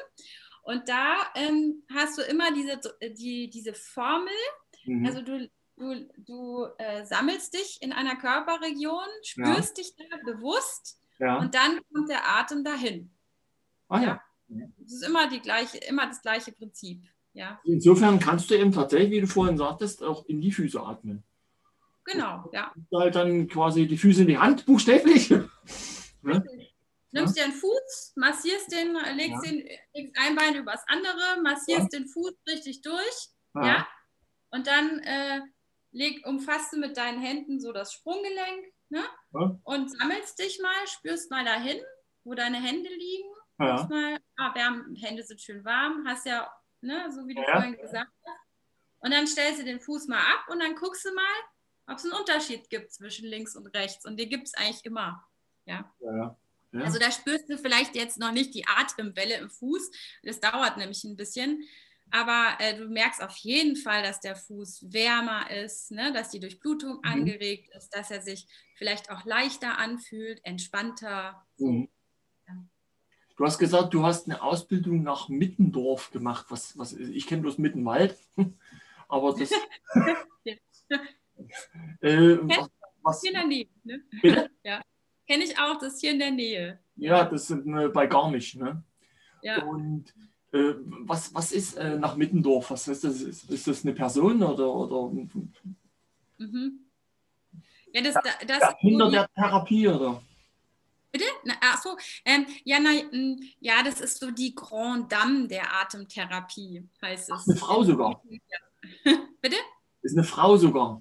Und 0.62 0.88
da 0.88 1.16
ähm, 1.34 1.82
hast 1.92 2.18
du 2.18 2.22
immer 2.22 2.52
diese, 2.52 2.80
die, 3.14 3.50
diese 3.50 3.74
Formel. 3.74 4.32
Mhm. 4.84 5.06
Also 5.06 5.22
du, 5.22 5.50
du, 5.76 6.08
du 6.18 6.66
äh, 6.78 7.04
sammelst 7.04 7.54
dich 7.54 7.82
in 7.82 7.92
einer 7.92 8.16
Körperregion, 8.16 9.06
spürst 9.22 9.76
ja. 9.76 9.82
dich 9.82 9.96
da 9.96 10.16
bewusst 10.24 11.00
ja. 11.18 11.36
und 11.38 11.54
dann 11.54 11.80
kommt 11.92 12.08
der 12.08 12.26
Atem 12.28 12.64
dahin. 12.64 13.10
Ah 13.88 14.00
ja. 14.00 14.22
ja. 14.48 14.66
Das 14.78 14.92
ist 14.92 15.02
immer, 15.04 15.28
die 15.28 15.40
gleiche, 15.40 15.78
immer 15.78 16.06
das 16.06 16.22
gleiche 16.22 16.52
Prinzip. 16.52 17.02
Ja. 17.36 17.60
Insofern 17.64 18.18
kannst 18.18 18.50
du 18.50 18.54
eben 18.54 18.72
tatsächlich, 18.72 19.10
wie 19.10 19.20
du 19.20 19.26
vorhin 19.26 19.58
sagtest, 19.58 20.02
auch 20.02 20.24
in 20.26 20.40
die 20.40 20.52
Füße 20.52 20.80
atmen. 20.80 21.22
Genau, 22.04 22.48
ja. 22.52 22.72
Halt 22.94 23.14
dann 23.14 23.46
quasi 23.46 23.86
die 23.86 23.98
Füße 23.98 24.22
in 24.22 24.28
die 24.28 24.38
Hand, 24.38 24.64
buchstäblich. 24.64 25.30
ne? 26.22 26.44
Nimmst 27.12 27.36
dir 27.36 27.44
einen 27.44 27.52
Fuß, 27.52 28.14
massierst 28.16 28.72
den, 28.72 28.94
legst, 29.16 29.44
ja. 29.44 29.50
den, 29.50 29.68
legst 29.94 30.16
ein 30.18 30.34
Bein 30.34 30.54
übers 30.54 30.82
andere, 30.86 31.42
massierst 31.42 31.92
ja. 31.92 31.98
den 31.98 32.08
Fuß 32.08 32.32
richtig 32.48 32.80
durch 32.82 33.28
Ja. 33.54 33.66
ja? 33.66 33.88
Und 34.50 34.66
dann 34.66 35.00
äh, 35.00 35.40
leg, 35.92 36.26
umfasst 36.26 36.72
du 36.72 36.78
mit 36.78 36.96
deinen 36.96 37.20
Händen 37.20 37.60
so 37.60 37.72
das 37.72 37.92
Sprunggelenk 37.92 38.72
ne? 38.88 39.04
Ja. 39.34 39.58
und 39.64 39.90
sammelst 39.90 40.38
dich 40.38 40.58
mal, 40.62 40.86
spürst 40.86 41.30
mal 41.30 41.44
dahin, 41.44 41.78
wo 42.24 42.34
deine 42.34 42.62
Hände 42.62 42.88
liegen. 42.88 43.28
Ja. 43.58 43.86
Mal, 43.90 44.18
ah, 44.36 44.54
Hände 45.00 45.22
sind 45.22 45.40
schön 45.40 45.64
warm, 45.64 46.04
hast 46.06 46.26
ja, 46.26 46.50
ne, 46.86 47.10
so 47.12 47.26
wie 47.26 47.34
du 47.34 47.42
vorhin 47.42 47.76
gesagt 47.76 48.10
hast. 48.24 48.40
Und 49.00 49.10
dann 49.12 49.26
stellst 49.26 49.60
du 49.60 49.64
den 49.64 49.80
Fuß 49.80 50.08
mal 50.08 50.18
ab 50.18 50.46
und 50.48 50.60
dann 50.60 50.74
guckst 50.74 51.04
du 51.04 51.12
mal, 51.14 51.24
ob 51.86 51.98
es 51.98 52.04
einen 52.04 52.14
Unterschied 52.14 52.68
gibt 52.70 52.92
zwischen 52.92 53.26
links 53.26 53.54
und 53.54 53.66
rechts. 53.68 54.04
Und 54.04 54.18
den 54.18 54.28
gibt 54.28 54.48
es 54.48 54.54
eigentlich 54.54 54.84
immer. 54.84 55.24
Ja. 55.66 55.92
ja. 56.00 56.36
Ja. 56.72 56.80
Also 56.82 56.98
da 56.98 57.10
spürst 57.10 57.48
du 57.48 57.58
vielleicht 57.58 57.94
jetzt 57.94 58.18
noch 58.18 58.32
nicht 58.32 58.54
die 58.54 58.66
Atemwelle 58.66 59.36
im 59.36 59.50
Fuß. 59.50 59.90
Das 60.22 60.40
dauert 60.40 60.76
nämlich 60.76 61.04
ein 61.04 61.16
bisschen. 61.16 61.62
Aber 62.10 62.56
äh, 62.60 62.76
du 62.76 62.88
merkst 62.88 63.22
auf 63.22 63.36
jeden 63.38 63.76
Fall, 63.76 64.02
dass 64.02 64.20
der 64.20 64.36
Fuß 64.36 64.92
wärmer 64.92 65.50
ist, 65.50 65.90
ne? 65.90 66.12
dass 66.12 66.30
die 66.30 66.40
Durchblutung 66.40 66.98
mhm. 66.98 67.04
angeregt 67.04 67.68
ist, 67.74 67.90
dass 67.90 68.10
er 68.10 68.22
sich 68.22 68.46
vielleicht 68.76 69.10
auch 69.10 69.24
leichter 69.24 69.78
anfühlt, 69.78 70.44
entspannter. 70.44 71.46
Mhm. 71.58 71.88
Du 73.36 73.44
hast 73.44 73.58
gesagt, 73.58 73.92
du 73.92 74.02
hast 74.02 74.26
eine 74.26 74.42
Ausbildung 74.42 75.02
nach 75.02 75.28
Mittendorf 75.28 76.10
gemacht. 76.10 76.46
Was, 76.48 76.76
was, 76.78 76.94
ich 76.94 77.26
kenne 77.26 77.42
bloß 77.42 77.58
Mittenwald, 77.58 78.16
aber 79.08 79.34
das. 79.34 79.50
äh, 82.00 82.38
was, 82.40 82.70
was, 83.02 83.20
hier 83.20 83.32
in 83.32 83.36
der 83.36 83.46
Nähe. 83.46 83.68
Ne? 83.84 84.50
ja. 84.64 84.80
Kenne 85.26 85.44
ich 85.44 85.58
auch, 85.58 85.78
das 85.78 85.94
ist 85.94 86.00
hier 86.00 86.12
in 86.12 86.18
der 86.18 86.30
Nähe. 86.30 86.78
Ja, 86.96 87.24
das 87.24 87.48
sind 87.48 87.66
äh, 87.76 87.88
bei 87.88 88.06
Garmisch. 88.06 88.54
Ne? 88.54 88.82
Ja. 89.42 89.62
Und 89.64 90.14
äh, 90.52 90.74
was, 91.04 91.34
was 91.34 91.52
ist 91.52 91.76
äh, 91.76 91.98
nach 91.98 92.16
Mittendorf? 92.16 92.70
Was 92.70 92.88
ist 92.88 93.04
das? 93.04 93.20
Ist, 93.20 93.50
ist 93.50 93.66
das 93.66 93.84
eine 93.84 93.92
Person 93.92 94.42
oder? 94.42 94.72
oder 94.72 95.12
mhm. 96.38 96.80
Ja, 97.92 98.00
das, 98.00 98.14
das, 98.14 98.46
das 98.46 98.74
hinter 98.78 99.10
der 99.10 99.28
Therapie 99.34 99.88
oder? 99.88 100.22
Bitte? 101.16 101.56
Achso, 101.62 101.96
ähm, 102.26 102.46
ja, 102.64 102.78
na, 102.78 102.90
ja, 103.60 103.82
das 103.82 104.00
ist 104.02 104.20
so 104.20 104.30
die 104.30 104.54
Grand 104.54 105.10
Dame 105.10 105.48
der 105.48 105.72
Atemtherapie, 105.80 106.86
heißt 107.00 107.30
es. 107.30 107.34
Ach, 107.34 107.46
eine 107.46 107.56
Frau 107.56 107.82
sogar. 107.82 108.22
Bitte? 109.40 109.56
Ist 110.02 110.16
eine 110.16 110.24
Frau 110.24 110.56
sogar. 110.58 111.00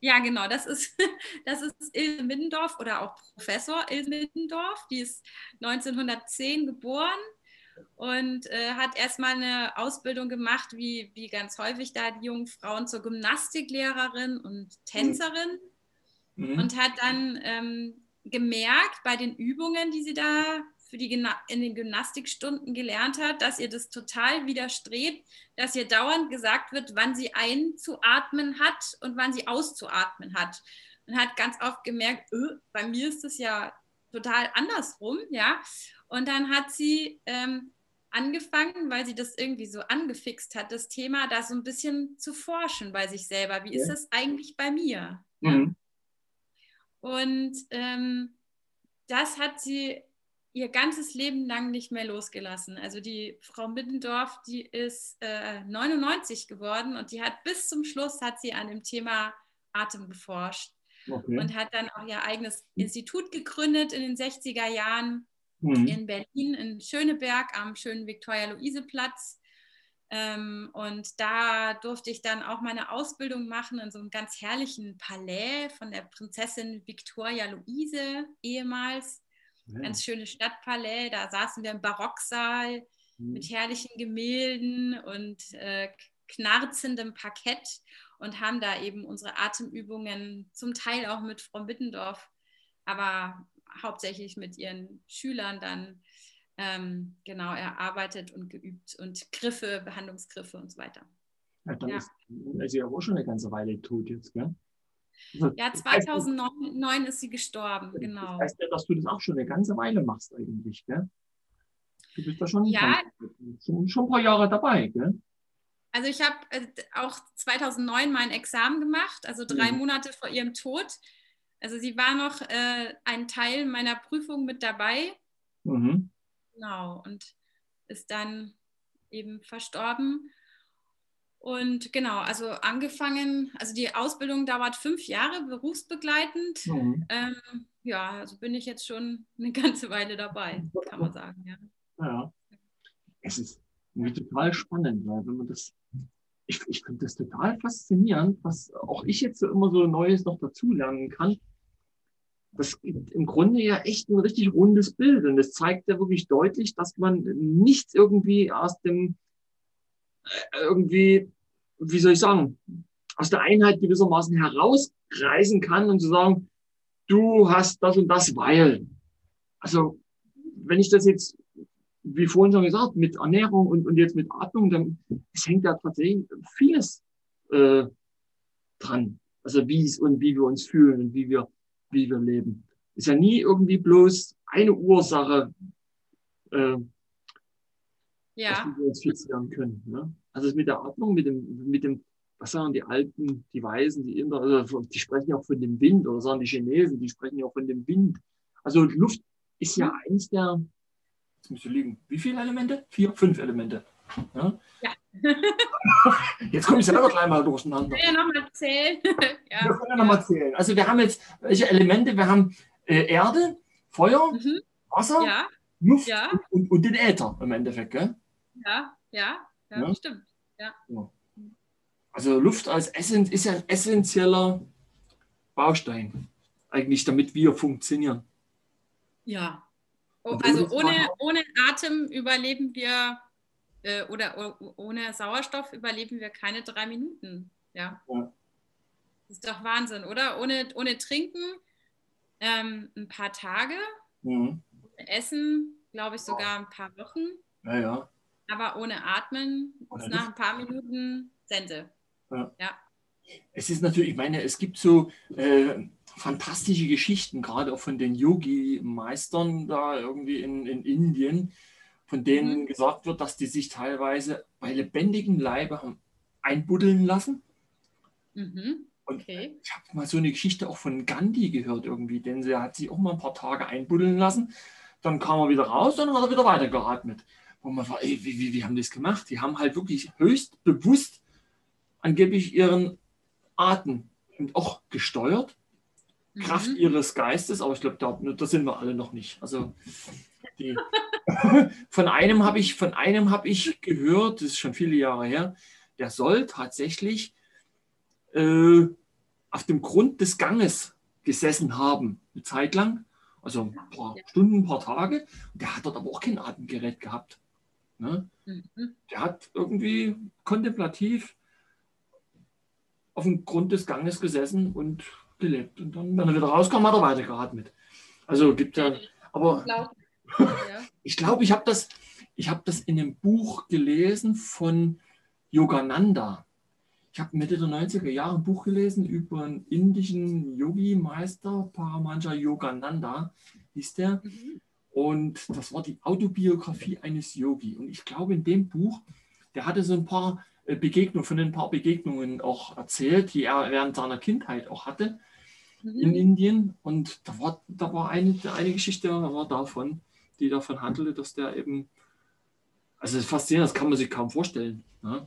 Ja, 0.00 0.20
genau, 0.20 0.46
das 0.48 0.66
ist, 0.66 0.96
das 1.44 1.62
ist 1.62 1.74
Ilse 1.92 2.22
Middendorf 2.22 2.78
oder 2.78 3.02
auch 3.02 3.16
Professor 3.34 3.84
Ilse 3.90 4.10
Middendorf. 4.10 4.86
Die 4.90 5.00
ist 5.00 5.24
1910 5.60 6.66
geboren 6.66 7.08
und 7.96 8.46
äh, 8.46 8.74
hat 8.74 8.96
erstmal 8.96 9.32
eine 9.32 9.76
Ausbildung 9.76 10.28
gemacht, 10.28 10.68
wie, 10.74 11.10
wie 11.14 11.26
ganz 11.26 11.58
häufig 11.58 11.92
da 11.92 12.12
die 12.12 12.26
jungen 12.26 12.46
Frauen 12.46 12.86
zur 12.86 13.02
Gymnastiklehrerin 13.02 14.38
und 14.38 14.68
Tänzerin 14.86 15.58
mhm. 16.36 16.60
und 16.60 16.76
hat 16.76 16.92
dann 17.00 17.40
ähm, 17.42 18.02
gemerkt 18.24 19.00
bei 19.04 19.16
den 19.16 19.36
Übungen, 19.36 19.90
die 19.90 20.02
sie 20.02 20.14
da 20.14 20.62
für 20.92 20.98
die 20.98 21.10
in 21.10 21.62
den 21.62 21.74
Gymnastikstunden 21.74 22.74
gelernt 22.74 23.18
hat, 23.18 23.40
dass 23.40 23.58
ihr 23.58 23.70
das 23.70 23.88
total 23.88 24.46
widerstrebt, 24.46 25.26
dass 25.56 25.74
ihr 25.74 25.88
dauernd 25.88 26.30
gesagt 26.30 26.72
wird, 26.72 26.94
wann 26.94 27.14
sie 27.14 27.32
einzuatmen 27.34 28.60
hat 28.60 28.98
und 29.00 29.16
wann 29.16 29.32
sie 29.32 29.48
auszuatmen 29.48 30.34
hat. 30.34 30.62
Und 31.06 31.16
hat 31.16 31.34
ganz 31.36 31.56
oft 31.62 31.82
gemerkt, 31.84 32.30
öh, 32.34 32.58
bei 32.72 32.86
mir 32.86 33.08
ist 33.08 33.24
das 33.24 33.38
ja 33.38 33.72
total 34.12 34.50
andersrum, 34.52 35.18
ja. 35.30 35.62
Und 36.08 36.28
dann 36.28 36.50
hat 36.50 36.70
sie 36.70 37.22
ähm, 37.24 37.72
angefangen, 38.10 38.90
weil 38.90 39.06
sie 39.06 39.14
das 39.14 39.36
irgendwie 39.38 39.66
so 39.66 39.80
angefixt 39.80 40.54
hat, 40.54 40.72
das 40.72 40.88
Thema 40.88 41.26
da 41.26 41.42
so 41.42 41.54
ein 41.54 41.64
bisschen 41.64 42.18
zu 42.18 42.34
forschen 42.34 42.92
bei 42.92 43.06
sich 43.06 43.26
selber. 43.26 43.64
Wie 43.64 43.74
ja. 43.74 43.80
ist 43.80 43.88
das 43.88 44.08
eigentlich 44.10 44.56
bei 44.58 44.70
mir? 44.70 45.24
Mhm. 45.40 45.74
Und 47.02 47.56
ähm, 47.70 48.36
das 49.08 49.38
hat 49.38 49.60
sie 49.60 50.00
ihr 50.54 50.68
ganzes 50.68 51.14
Leben 51.14 51.46
lang 51.46 51.70
nicht 51.70 51.92
mehr 51.92 52.04
losgelassen. 52.04 52.78
Also 52.78 53.00
die 53.00 53.38
Frau 53.40 53.68
Middendorf, 53.68 54.38
die 54.46 54.62
ist 54.62 55.16
äh, 55.20 55.64
99 55.64 56.46
geworden 56.46 56.96
und 56.96 57.10
die 57.10 57.22
hat 57.22 57.42
bis 57.42 57.68
zum 57.68 57.84
Schluss 57.84 58.20
hat 58.20 58.40
sie 58.40 58.52
an 58.52 58.68
dem 58.68 58.84
Thema 58.84 59.34
Atem 59.72 60.08
geforscht 60.08 60.72
okay. 61.10 61.38
und 61.38 61.56
hat 61.56 61.74
dann 61.74 61.90
auch 61.90 62.06
ihr 62.06 62.22
eigenes 62.22 62.64
Institut 62.76 63.32
gegründet 63.32 63.92
in 63.92 64.02
den 64.02 64.16
60er 64.16 64.68
Jahren 64.68 65.26
mhm. 65.60 65.86
in 65.86 66.06
Berlin, 66.06 66.54
in 66.54 66.80
Schöneberg 66.80 67.58
am 67.58 67.74
schönen 67.74 68.06
Viktoria-Luise-Platz. 68.06 69.40
Ähm, 70.14 70.68
und 70.74 71.18
da 71.18 71.72
durfte 71.72 72.10
ich 72.10 72.20
dann 72.20 72.42
auch 72.42 72.60
meine 72.60 72.92
Ausbildung 72.92 73.48
machen 73.48 73.78
in 73.78 73.90
so 73.90 73.98
einem 73.98 74.10
ganz 74.10 74.42
herrlichen 74.42 74.98
Palais 74.98 75.70
von 75.78 75.90
der 75.90 76.02
Prinzessin 76.02 76.86
Victoria 76.86 77.46
Luise 77.46 78.26
ehemals. 78.42 79.22
Ja. 79.64 79.80
Ganz 79.80 80.04
schönes 80.04 80.28
Stadtpalais. 80.28 81.08
Da 81.08 81.30
saßen 81.30 81.62
wir 81.62 81.70
im 81.70 81.80
Barocksaal 81.80 82.86
mhm. 83.16 83.32
mit 83.32 83.48
herrlichen 83.48 83.88
Gemälden 83.96 84.98
und 84.98 85.54
äh, 85.54 85.88
knarzendem 86.28 87.14
Parkett 87.14 87.66
und 88.18 88.38
haben 88.38 88.60
da 88.60 88.82
eben 88.82 89.06
unsere 89.06 89.38
Atemübungen 89.38 90.50
zum 90.52 90.74
Teil 90.74 91.06
auch 91.06 91.22
mit 91.22 91.40
Frau 91.40 91.64
Mittendorf, 91.64 92.28
aber 92.84 93.46
hauptsächlich 93.82 94.36
mit 94.36 94.58
ihren 94.58 95.02
Schülern 95.06 95.58
dann 95.58 96.02
ähm, 96.62 97.16
genau 97.24 97.54
erarbeitet 97.54 98.32
und 98.32 98.48
geübt 98.48 98.96
und 99.00 99.30
Griffe, 99.32 99.82
Behandlungsgriffe 99.84 100.56
und 100.56 100.70
so 100.70 100.78
weiter. 100.78 101.02
Ja, 101.64 101.74
dann 101.76 101.88
ja. 101.88 101.96
ist, 101.96 102.10
sie 102.66 102.78
ja 102.78 102.86
auch 102.86 103.00
schon 103.00 103.16
eine 103.16 103.26
ganze 103.26 103.50
Weile 103.50 103.80
tot 103.80 104.08
jetzt, 104.08 104.32
gell? 104.32 104.54
Also, 105.34 105.52
ja, 105.56 105.72
2009 105.72 107.06
ist 107.06 107.20
sie 107.20 107.30
gestorben, 107.30 107.92
genau. 107.94 108.38
Das 108.38 108.40
heißt 108.40 108.60
ja, 108.60 108.68
dass 108.70 108.86
du 108.86 108.94
das 108.94 109.06
auch 109.06 109.20
schon 109.20 109.38
eine 109.38 109.46
ganze 109.46 109.76
Weile 109.76 110.02
machst 110.02 110.34
eigentlich, 110.34 110.84
gell? 110.86 111.08
Du 112.16 112.24
bist 112.24 112.40
da 112.40 112.46
schon, 112.46 112.64
ja, 112.66 113.00
schon, 113.64 113.88
schon 113.88 114.04
ein 114.04 114.10
paar 114.10 114.20
Jahre 114.20 114.48
dabei, 114.48 114.88
gell? 114.88 115.20
Also 115.92 116.08
ich 116.08 116.20
habe 116.22 116.36
äh, 116.50 116.66
auch 116.94 117.18
2009 117.36 118.12
mein 118.12 118.30
Examen 118.30 118.80
gemacht, 118.80 119.26
also 119.26 119.44
drei 119.44 119.72
mhm. 119.72 119.78
Monate 119.78 120.12
vor 120.12 120.28
ihrem 120.28 120.54
Tod. 120.54 120.86
Also 121.60 121.78
sie 121.78 121.96
war 121.96 122.14
noch 122.14 122.40
äh, 122.42 122.94
ein 123.04 123.28
Teil 123.28 123.66
meiner 123.66 123.96
Prüfung 123.96 124.44
mit 124.44 124.62
dabei. 124.62 125.12
Mhm. 125.64 126.10
Genau, 126.54 127.02
und 127.04 127.34
ist 127.88 128.10
dann 128.10 128.54
eben 129.10 129.40
verstorben. 129.42 130.30
Und 131.38 131.92
genau, 131.92 132.20
also 132.20 132.50
angefangen, 132.50 133.50
also 133.58 133.74
die 133.74 133.94
Ausbildung 133.94 134.46
dauert 134.46 134.76
fünf 134.76 135.08
Jahre 135.08 135.42
berufsbegleitend. 135.44 136.66
Mhm. 136.66 137.04
Ähm, 137.08 137.66
ja, 137.82 138.10
also 138.12 138.38
bin 138.38 138.54
ich 138.54 138.64
jetzt 138.64 138.86
schon 138.86 139.26
eine 139.38 139.50
ganze 139.52 139.90
Weile 139.90 140.16
dabei, 140.16 140.64
kann 140.88 141.00
man 141.00 141.12
sagen. 141.12 141.44
Ja, 141.44 142.06
ja. 142.06 142.32
es 143.22 143.38
ist 143.38 143.60
total 144.14 144.54
spannend, 144.54 145.04
weil 145.04 145.26
wenn 145.26 145.36
man 145.36 145.48
das, 145.48 145.74
ich, 146.46 146.60
ich 146.68 146.84
finde 146.84 147.04
das 147.04 147.16
total 147.16 147.58
faszinierend, 147.58 148.38
was 148.44 148.72
auch 148.74 149.02
ich 149.04 149.20
jetzt 149.20 149.40
so 149.40 149.48
immer 149.50 149.70
so 149.70 149.86
Neues 149.86 150.24
noch 150.24 150.38
dazulernen 150.38 151.10
kann. 151.10 151.40
Das 152.52 152.80
gibt 152.80 153.10
im 153.12 153.26
Grunde 153.26 153.62
ja 153.62 153.78
echt 153.78 154.08
ein 154.10 154.18
richtig 154.18 154.52
rundes 154.52 154.92
Bild 154.92 155.24
und 155.24 155.36
das 155.36 155.52
zeigt 155.52 155.88
ja 155.88 155.98
wirklich 155.98 156.28
deutlich, 156.28 156.74
dass 156.74 156.96
man 156.98 157.22
nichts 157.22 157.94
irgendwie 157.94 158.52
aus 158.52 158.80
dem 158.82 159.16
irgendwie, 160.60 161.30
wie 161.78 161.98
soll 161.98 162.12
ich 162.12 162.20
sagen, 162.20 162.58
aus 163.16 163.30
der 163.30 163.40
Einheit 163.40 163.80
gewissermaßen 163.80 164.36
herausreißen 164.36 165.60
kann 165.60 165.90
und 165.90 166.00
zu 166.00 166.08
sagen, 166.08 166.48
du 167.08 167.50
hast 167.50 167.82
das 167.82 167.96
und 167.96 168.08
das, 168.08 168.34
weil. 168.36 168.86
Also, 169.60 169.98
wenn 170.56 170.80
ich 170.80 170.90
das 170.90 171.06
jetzt, 171.06 171.36
wie 172.02 172.26
vorhin 172.26 172.52
schon 172.52 172.64
gesagt, 172.64 172.96
mit 172.96 173.16
Ernährung 173.16 173.66
und, 173.66 173.86
und 173.86 173.96
jetzt 173.96 174.16
mit 174.16 174.28
Atmung, 174.30 174.70
dann 174.70 174.98
es 175.32 175.46
hängt 175.46 175.64
da 175.64 175.74
tatsächlich 175.74 176.26
vieles 176.56 177.02
äh, 177.50 177.84
dran. 178.78 179.18
Also 179.44 179.66
wie 179.68 179.84
es 179.84 179.98
und 179.98 180.20
wie 180.20 180.34
wir 180.34 180.44
uns 180.44 180.66
fühlen 180.66 181.00
und 181.00 181.14
wie 181.14 181.28
wir, 181.28 181.48
wie 181.92 182.08
wir 182.08 182.18
leben. 182.18 182.64
Ist 182.94 183.06
ja 183.06 183.14
nie 183.14 183.40
irgendwie 183.40 183.78
bloß 183.78 184.36
eine 184.46 184.72
Ursache, 184.72 185.54
äh, 186.50 186.76
ja. 188.34 188.50
dass 188.50 188.76
wir 188.76 188.86
uns 188.86 189.02
fixieren 189.02 189.50
können. 189.50 189.82
Ne? 189.86 190.12
Also 190.32 190.54
mit 190.54 190.66
der 190.66 190.80
Atmung, 190.80 191.14
mit 191.14 191.26
dem, 191.26 191.70
mit 191.70 191.84
dem, 191.84 192.04
was 192.38 192.52
sagen 192.52 192.72
die 192.72 192.82
Alten, 192.82 193.44
die 193.52 193.62
Weisen, 193.62 194.04
die 194.04 194.18
Inder, 194.18 194.40
also 194.40 194.80
die 194.80 194.98
sprechen 194.98 195.30
ja 195.30 195.36
auch 195.36 195.44
von 195.44 195.60
dem 195.60 195.80
Wind, 195.80 196.06
oder 196.06 196.20
sagen 196.20 196.40
die 196.40 196.46
Chinesen, 196.46 196.98
die 196.98 197.08
sprechen 197.08 197.38
ja 197.38 197.46
auch 197.46 197.52
von 197.52 197.66
dem 197.66 197.86
Wind. 197.86 198.18
Also 198.64 198.82
Luft 198.82 199.22
ist 199.58 199.76
ja 199.76 199.92
eins 200.06 200.28
der, 200.28 200.60
jetzt 201.36 201.50
müsste 201.50 201.68
liegen, 201.68 202.00
wie 202.08 202.18
viele 202.18 202.40
Elemente? 202.40 202.86
Vier, 202.90 203.12
fünf 203.12 203.38
Elemente. 203.38 203.84
Ja. 204.34 204.60
ja. 204.82 204.92
jetzt 206.50 206.66
komme 206.66 206.80
ich 206.80 206.86
selber 206.86 207.08
gleich 207.08 207.26
mal 207.26 207.44
durcheinander. 207.44 207.96
Ich 207.96 208.02
will 208.02 208.14
ja 208.14 208.22
nochmal 208.22 208.52
zählen. 208.52 208.98
ja. 209.50 209.64
Wir 209.64 209.74
können 209.74 209.90
ja 209.90 209.96
nochmal 209.96 210.24
zählen. 210.24 210.54
Also 210.54 210.74
wir 210.74 210.86
haben 210.86 211.00
jetzt, 211.00 211.20
welche 211.40 211.68
Elemente? 211.68 212.16
Wir 212.16 212.26
haben 212.26 212.56
äh, 212.86 213.06
Erde, 213.06 213.58
Feuer, 213.90 214.32
mhm. 214.32 214.60
Wasser, 214.90 215.22
ja. 215.24 215.48
Luft 215.80 216.08
ja. 216.08 216.30
Und, 216.50 216.70
und, 216.70 216.82
den 216.82 216.94
Äther 216.94 217.36
im 217.40 217.52
Endeffekt, 217.52 217.90
gell? 217.90 218.14
Ja, 218.64 218.96
ja, 219.10 219.36
ja, 219.70 219.94
stimmt. 219.94 220.22
Also 222.12 222.38
Luft 222.38 222.68
als 222.68 222.88
Essenz 222.88 223.30
ist 223.30 223.44
ja 223.44 223.52
ein 223.52 223.64
essentieller 223.68 224.60
Baustein, 225.54 226.28
eigentlich, 226.68 227.04
damit 227.04 227.34
wir 227.34 227.54
funktionieren. 227.54 228.22
Ja. 229.24 229.66
Oh, 230.22 230.38
also 230.42 230.68
ohne, 230.70 231.08
ohne 231.18 231.42
Atem 231.68 232.06
überleben 232.06 232.74
wir 232.74 233.18
äh, 233.82 234.04
oder 234.04 234.58
ohne 234.76 235.12
Sauerstoff 235.12 235.72
überleben 235.72 236.20
wir 236.20 236.30
keine 236.30 236.62
drei 236.62 236.86
Minuten. 236.86 237.50
Ja. 237.74 238.02
ja. 238.08 238.32
Das 239.28 239.38
ist 239.38 239.48
doch 239.48 239.64
Wahnsinn, 239.64 240.04
oder? 240.04 240.40
Ohne, 240.40 240.68
ohne 240.74 240.98
Trinken 240.98 241.42
ähm, 242.40 242.90
ein 242.96 243.08
paar 243.08 243.32
Tage, 243.32 243.74
mhm. 244.22 244.62
Essen, 244.96 245.76
glaube 245.92 246.16
ich, 246.16 246.22
sogar 246.22 246.58
ein 246.58 246.68
paar 246.68 246.96
Wochen. 246.96 247.26
Ja, 247.64 247.78
ja. 247.78 248.08
Aber 248.50 248.76
ohne 248.76 249.04
Atmen 249.04 249.74
ohne 249.88 250.08
nach 250.08 250.28
ein 250.28 250.34
paar 250.34 250.56
Minuten 250.56 251.30
Sense. 251.46 251.88
Ja. 252.30 252.54
ja. 252.58 252.70
Es 253.52 253.70
ist 253.70 253.82
natürlich, 253.82 254.10
ich 254.10 254.16
meine, 254.16 254.42
es 254.42 254.58
gibt 254.58 254.76
so 254.76 255.10
äh, 255.36 255.86
fantastische 256.16 256.88
Geschichten, 256.88 257.40
gerade 257.40 257.72
auch 257.72 257.78
von 257.78 257.98
den 257.98 258.14
Yogi-Meistern 258.14 259.68
da 259.68 259.98
irgendwie 259.98 260.42
in, 260.42 260.66
in 260.66 260.84
Indien, 260.84 261.52
von 262.12 262.24
denen 262.24 262.60
mhm. 262.60 262.66
gesagt 262.66 263.06
wird, 263.06 263.22
dass 263.22 263.38
die 263.38 263.46
sich 263.46 263.70
teilweise 263.70 264.44
bei 264.60 264.70
lebendigem 264.70 265.40
Leibe 265.40 265.80
haben 265.80 265.98
einbuddeln 266.42 267.06
lassen. 267.06 267.40
Mhm. 268.34 268.84
Okay. 269.06 269.58
ich 269.62 269.74
habe 269.74 269.84
mal 269.94 270.06
so 270.06 270.18
eine 270.18 270.30
Geschichte 270.30 270.68
auch 270.68 270.76
von 270.76 271.06
Gandhi 271.06 271.48
gehört 271.48 271.86
irgendwie, 271.86 272.20
denn 272.20 272.42
sie 272.42 272.54
hat 272.54 272.76
sich 272.76 272.90
auch 272.90 272.98
mal 272.98 273.12
ein 273.12 273.18
paar 273.18 273.32
Tage 273.32 273.64
einbuddeln 273.64 274.18
lassen. 274.18 274.52
Dann 275.00 275.20
kam 275.20 275.40
er 275.40 275.48
wieder 275.48 275.62
raus 275.62 275.98
und 275.98 276.08
dann 276.08 276.14
hat 276.14 276.24
er 276.24 276.30
wieder 276.30 276.44
weitergeatmet. 276.44 277.24
Wo 277.62 277.70
man 277.70 277.88
war, 277.88 278.02
ey, 278.02 278.22
wie, 278.22 278.38
wie, 278.38 278.52
wie 278.52 278.62
haben 278.62 278.76
die 278.76 278.82
das 278.82 278.90
gemacht? 278.90 279.30
Die 279.30 279.40
haben 279.40 279.58
halt 279.58 279.74
wirklich 279.74 280.12
höchst 280.18 280.62
bewusst 280.64 281.22
angeblich 282.00 282.54
ihren 282.54 282.98
Atem 283.56 284.10
auch 284.52 284.82
gesteuert. 284.90 285.56
Mhm. 286.34 286.42
Kraft 286.42 286.68
ihres 286.68 287.14
Geistes, 287.14 287.60
aber 287.60 287.74
ich 287.74 287.80
glaube, 287.80 287.96
da, 287.98 288.18
da, 288.32 288.46
sind 288.46 288.64
wir 288.64 288.78
alle 288.78 288.94
noch 288.94 289.12
nicht. 289.12 289.42
Also 289.42 289.74
die, 290.58 290.76
von 291.90 292.08
einem 292.08 292.44
habe 292.44 292.58
ich, 292.58 292.74
von 292.74 292.94
einem 292.94 293.30
habe 293.30 293.48
ich 293.48 293.80
gehört, 293.80 294.40
das 294.40 294.48
ist 294.48 294.58
schon 294.58 294.74
viele 294.74 294.96
Jahre 294.96 295.26
her, 295.26 295.54
der 295.98 296.10
soll 296.10 296.46
tatsächlich 296.46 297.34
äh, 298.32 298.86
auf 299.50 299.64
dem 299.64 299.82
Grund 299.82 300.20
des 300.20 300.38
Ganges 300.38 300.94
gesessen 301.24 301.76
haben, 301.76 302.20
eine 302.34 302.42
Zeit 302.42 302.74
lang, 302.74 303.04
also 303.42 303.62
ein 303.62 303.90
paar 303.90 304.16
Stunden, 304.28 304.60
ein 304.60 304.66
paar 304.66 304.80
Tage. 304.80 305.26
Der 305.54 305.76
hat 305.76 305.84
dort 305.84 305.96
aber 305.96 306.10
auch 306.10 306.20
kein 306.20 306.38
Atemgerät 306.38 307.00
gehabt. 307.00 307.38
Ne? 307.98 308.28
Mhm. 308.46 308.96
Der 309.10 309.20
hat 309.20 309.50
irgendwie 309.52 310.16
kontemplativ 310.44 311.36
auf 313.14 313.24
dem 313.24 313.44
Grund 313.44 313.72
des 313.72 313.86
Ganges 313.86 314.20
gesessen 314.20 314.72
und 314.72 315.04
gelebt. 315.42 315.80
Und 315.80 315.94
dann, 315.94 316.16
wenn 316.16 316.28
er 316.28 316.34
wieder 316.34 316.46
rauskam, 316.46 316.86
hat 316.86 316.94
er 316.94 317.02
weiter 317.02 317.22
geatmet. 317.22 317.72
Also 318.26 318.54
gibt 318.54 318.78
ja, 318.78 318.94
aber 319.32 319.64
ich 321.02 321.16
glaube, 321.16 321.44
ich 321.44 321.52
habe 321.52 321.62
das, 321.66 321.88
ich 322.34 322.48
habe 322.48 322.62
das 322.64 322.80
in 322.80 322.98
einem 322.98 323.16
Buch 323.16 323.68
gelesen 323.68 324.34
von 324.34 325.00
Yogananda. 325.50 326.46
Ich 327.12 327.20
habe 327.20 327.36
Mitte 327.36 327.58
der 327.58 327.68
90er 327.68 328.08
Jahre 328.08 328.36
ein 328.36 328.44
Buch 328.44 328.64
gelesen 328.64 329.04
über 329.04 329.44
einen 329.44 329.66
indischen 329.66 330.56
Yogi-Meister, 330.56 331.68
Paramanja 331.74 332.32
Yogananda 332.32 333.34
hieß 333.74 333.94
der. 333.94 334.22
Mhm. 334.24 334.60
Und 334.90 335.40
das 335.48 335.72
war 335.72 335.82
die 335.82 335.98
Autobiografie 336.02 336.98
eines 336.98 337.34
Yogi. 337.34 337.76
Und 337.76 337.90
ich 337.90 338.04
glaube, 338.04 338.34
in 338.34 338.44
dem 338.44 338.68
Buch, 338.68 339.02
der 339.54 339.66
hatte 339.66 339.82
so 339.82 339.94
ein 339.94 340.06
paar 340.06 340.44
äh, 340.64 340.76
Begegnungen, 340.76 341.24
von 341.24 341.38
ein 341.38 341.52
paar 341.52 341.70
Begegnungen 341.70 342.40
auch 342.40 342.76
erzählt, 342.76 343.34
die 343.34 343.44
er 343.44 343.70
während 343.70 343.96
seiner 343.96 344.18
Kindheit 344.18 344.68
auch 344.68 344.86
hatte 344.86 345.18
mhm. 345.82 346.00
in 346.00 346.14
Indien. 346.14 346.78
Und 346.82 347.26
da 347.28 347.38
war, 347.38 347.62
da 347.68 347.92
war 347.92 348.10
eine, 348.10 348.38
eine 348.54 348.72
Geschichte 348.72 349.10
war 349.10 349.48
davon, 349.48 350.00
die 350.40 350.48
davon 350.48 350.80
handelte, 350.80 351.14
dass 351.14 351.34
der 351.34 351.56
eben, 351.56 351.88
also 352.98 353.16
das 353.16 353.24
ist 353.24 353.30
faszinierend, 353.30 353.70
das 353.70 353.74
kann 353.74 353.88
man 353.88 353.96
sich 353.96 354.10
kaum 354.10 354.30
vorstellen. 354.30 354.84
Ne? 355.02 355.26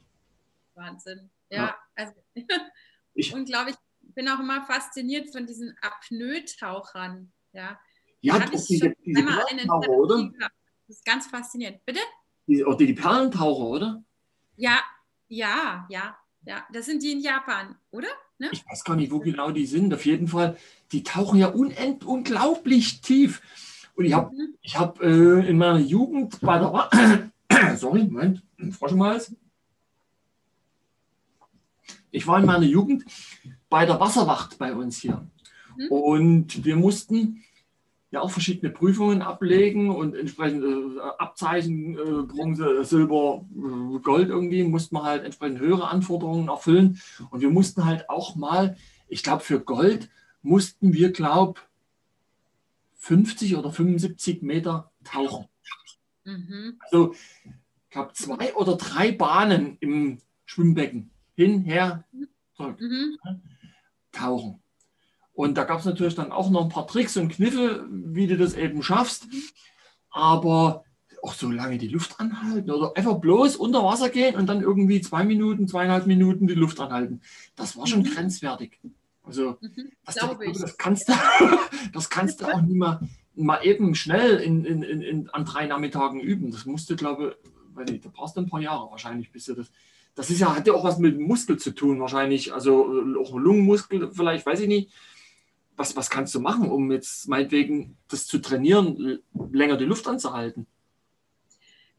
Wahnsinn. 0.74 1.30
Ja, 1.50 1.58
ja. 1.58 1.76
also 1.96 2.14
ich, 3.14 3.34
unglaublich. 3.34 3.76
Ich 4.02 4.14
bin 4.14 4.30
auch 4.30 4.40
immer 4.40 4.66
fasziniert 4.66 5.32
von 5.32 5.46
diesen 5.46 5.76
Apnoe-Tauchern. 5.82 7.32
Ja, 7.54 7.80
ja 8.22 8.40
doch, 8.40 8.50
diese, 8.50 8.96
diese 9.06 9.24
Perlentaucher, 9.24 9.90
oder? 9.90 10.32
Das 10.88 10.98
ist 10.98 11.06
ganz 11.06 11.28
faszinierend. 11.28 11.84
Bitte? 11.86 12.00
Die, 12.48 12.64
oder 12.64 12.78
die 12.78 12.94
Perlentaucher, 12.94 13.66
oder? 13.66 14.04
Ja, 14.56 14.80
ja, 15.28 15.86
ja, 15.90 16.18
ja. 16.46 16.64
Das 16.72 16.86
sind 16.86 17.04
die 17.04 17.12
in 17.12 17.20
Japan, 17.20 17.76
oder? 17.92 18.08
Ne? 18.38 18.50
Ich 18.52 18.66
weiß 18.68 18.84
gar 18.84 18.96
nicht, 18.96 19.12
wo 19.12 19.20
genau 19.20 19.52
die 19.52 19.66
sind. 19.66 19.94
Auf 19.94 20.06
jeden 20.06 20.28
Fall, 20.28 20.58
die 20.92 21.04
tauchen 21.04 21.40
ja 21.40 21.48
unend, 21.48 22.04
unglaublich 22.04 23.02
tief. 23.02 23.42
Und 23.96 24.06
ich 24.06 24.14
habe 24.14 24.36
mhm. 24.36 24.56
hab, 24.74 25.02
äh, 25.02 25.48
in 25.48 25.58
meiner 25.58 25.80
Jugend 25.80 26.40
bei 26.42 26.60
der 26.60 27.32
Sorry, 27.78 28.04
Moment, 28.04 28.44
Frosch 28.72 28.92
im 28.92 29.04
Hals. 29.04 29.36
Ich 32.12 32.28
war 32.28 32.40
in 32.40 32.46
meiner 32.46 32.66
Jugend 32.66 33.06
bei 33.70 33.86
der 33.86 34.00
Wasserwacht 34.00 34.58
bei 34.58 34.74
uns 34.74 34.98
hier. 34.98 35.28
Mhm. 35.78 35.88
Und 35.88 36.66
wir 36.66 36.76
mussten 36.76 37.44
ja 38.16 38.22
auch 38.22 38.32
verschiedene 38.32 38.72
Prüfungen 38.72 39.22
ablegen 39.22 39.90
und 39.90 40.16
entsprechende 40.16 40.68
äh, 40.68 41.22
Abzeichen, 41.22 41.98
äh, 41.98 42.24
Bronze, 42.24 42.84
Silber, 42.84 43.46
äh, 43.54 44.00
Gold 44.00 44.30
irgendwie, 44.30 44.64
mussten 44.64 44.96
wir 44.96 45.04
halt 45.04 45.24
entsprechend 45.24 45.60
höhere 45.60 45.90
Anforderungen 45.90 46.48
erfüllen. 46.48 47.00
Und 47.30 47.42
wir 47.42 47.50
mussten 47.50 47.86
halt 47.86 48.10
auch 48.10 48.36
mal, 48.36 48.78
ich 49.10 49.22
glaube, 49.22 49.44
für 49.44 49.60
Gold 49.60 50.10
mussten 50.42 50.94
wir, 50.94 51.12
glaube 51.12 51.60
50 52.96 53.58
oder 53.58 53.72
75 53.72 54.42
Meter 54.42 54.92
tauchen. 55.04 55.46
Mhm. 56.24 56.80
Also, 56.80 57.14
ich 57.44 57.90
glaube, 57.92 58.14
zwei 58.14 58.56
oder 58.56 58.78
drei 58.78 59.12
Bahnen 59.12 59.78
im 59.82 60.20
Schwimmbecken. 60.46 61.12
Hin, 61.36 61.64
her, 61.64 62.06
zurück. 62.56 62.80
Mhm. 62.80 63.18
Tauchen. 64.12 64.62
Und 65.36 65.58
da 65.58 65.66
gab 65.66 65.80
es 65.80 65.86
natürlich 65.86 66.16
dann 66.16 66.32
auch 66.32 66.50
noch 66.50 66.64
ein 66.64 66.70
paar 66.70 66.88
Tricks 66.88 67.18
und 67.18 67.30
Kniffe, 67.30 67.86
wie 67.92 68.26
du 68.26 68.38
das 68.38 68.54
eben 68.54 68.82
schaffst. 68.82 69.28
Aber 70.10 70.86
auch 71.22 71.34
so 71.34 71.52
lange 71.52 71.78
die 71.78 71.90
Luft 71.90 72.20
anhalten 72.20 72.72
oder 72.72 72.96
einfach 72.96 73.16
bloß 73.16 73.58
unter 73.58 73.84
Wasser 73.84 74.10
gehen 74.10 74.36
und 74.36 74.48
dann 74.48 74.62
irgendwie 74.62 75.02
zwei 75.02 75.26
Minuten, 75.26 75.68
zweieinhalb 75.68 76.08
Minuten 76.08 76.48
die 76.48 76.54
Luft 76.54 76.80
anhalten. 76.80 77.20
Das 77.56 77.76
war 77.76 77.86
schon 77.86 78.02
mhm. 78.02 78.14
grenzwertig. 78.14 78.80
Also 79.24 79.58
mhm, 79.60 79.92
das, 80.06 80.16
das, 80.62 80.78
kannst 80.78 81.10
du, 81.10 81.14
das 81.94 82.10
kannst 82.10 82.40
du 82.40 82.46
auch 82.46 82.62
nicht 82.62 82.76
mal, 82.76 83.02
mal 83.36 83.66
eben 83.66 83.94
schnell 83.96 84.38
in, 84.38 84.64
in, 84.64 84.84
in, 84.84 85.30
an 85.32 85.44
drei 85.44 85.66
Nachmittagen 85.66 86.22
üben. 86.22 86.52
Das 86.52 86.66
musst 86.66 86.90
du, 86.90 86.96
glaube 86.96 87.36
ich, 87.90 88.02
da 88.02 88.10
brauchst 88.14 88.38
du 88.38 88.42
ein 88.42 88.50
paar 88.50 88.62
Jahre 88.62 88.90
wahrscheinlich, 88.90 89.32
bis 89.32 89.46
du 89.46 89.56
das. 89.56 89.70
Das 90.14 90.30
ist 90.30 90.40
ja, 90.40 90.56
hat 90.56 90.66
ja 90.66 90.74
auch 90.74 90.86
was 90.86 90.98
mit 90.98 91.16
dem 91.16 91.24
Muskel 91.24 91.58
zu 91.58 91.72
tun, 91.72 92.00
wahrscheinlich. 92.00 92.54
Also 92.54 93.04
auch 93.20 93.36
Lungenmuskel, 93.36 94.12
vielleicht, 94.14 94.46
weiß 94.46 94.62
ich 94.62 94.70
nicht 94.70 94.92
was, 95.76 95.96
was 95.96 96.10
kannst 96.10 96.34
du 96.36 96.40
machen, 96.40 96.70
um 96.70 96.92
jetzt 96.92 97.28
meinetwegen 97.28 97.98
das 98.08 98.28
zu 98.28 98.40
trainieren, 98.40 99.20
länger 99.52 99.78
die 99.78 99.86
Luft 99.86 100.08
anzuhalten? 100.08 100.68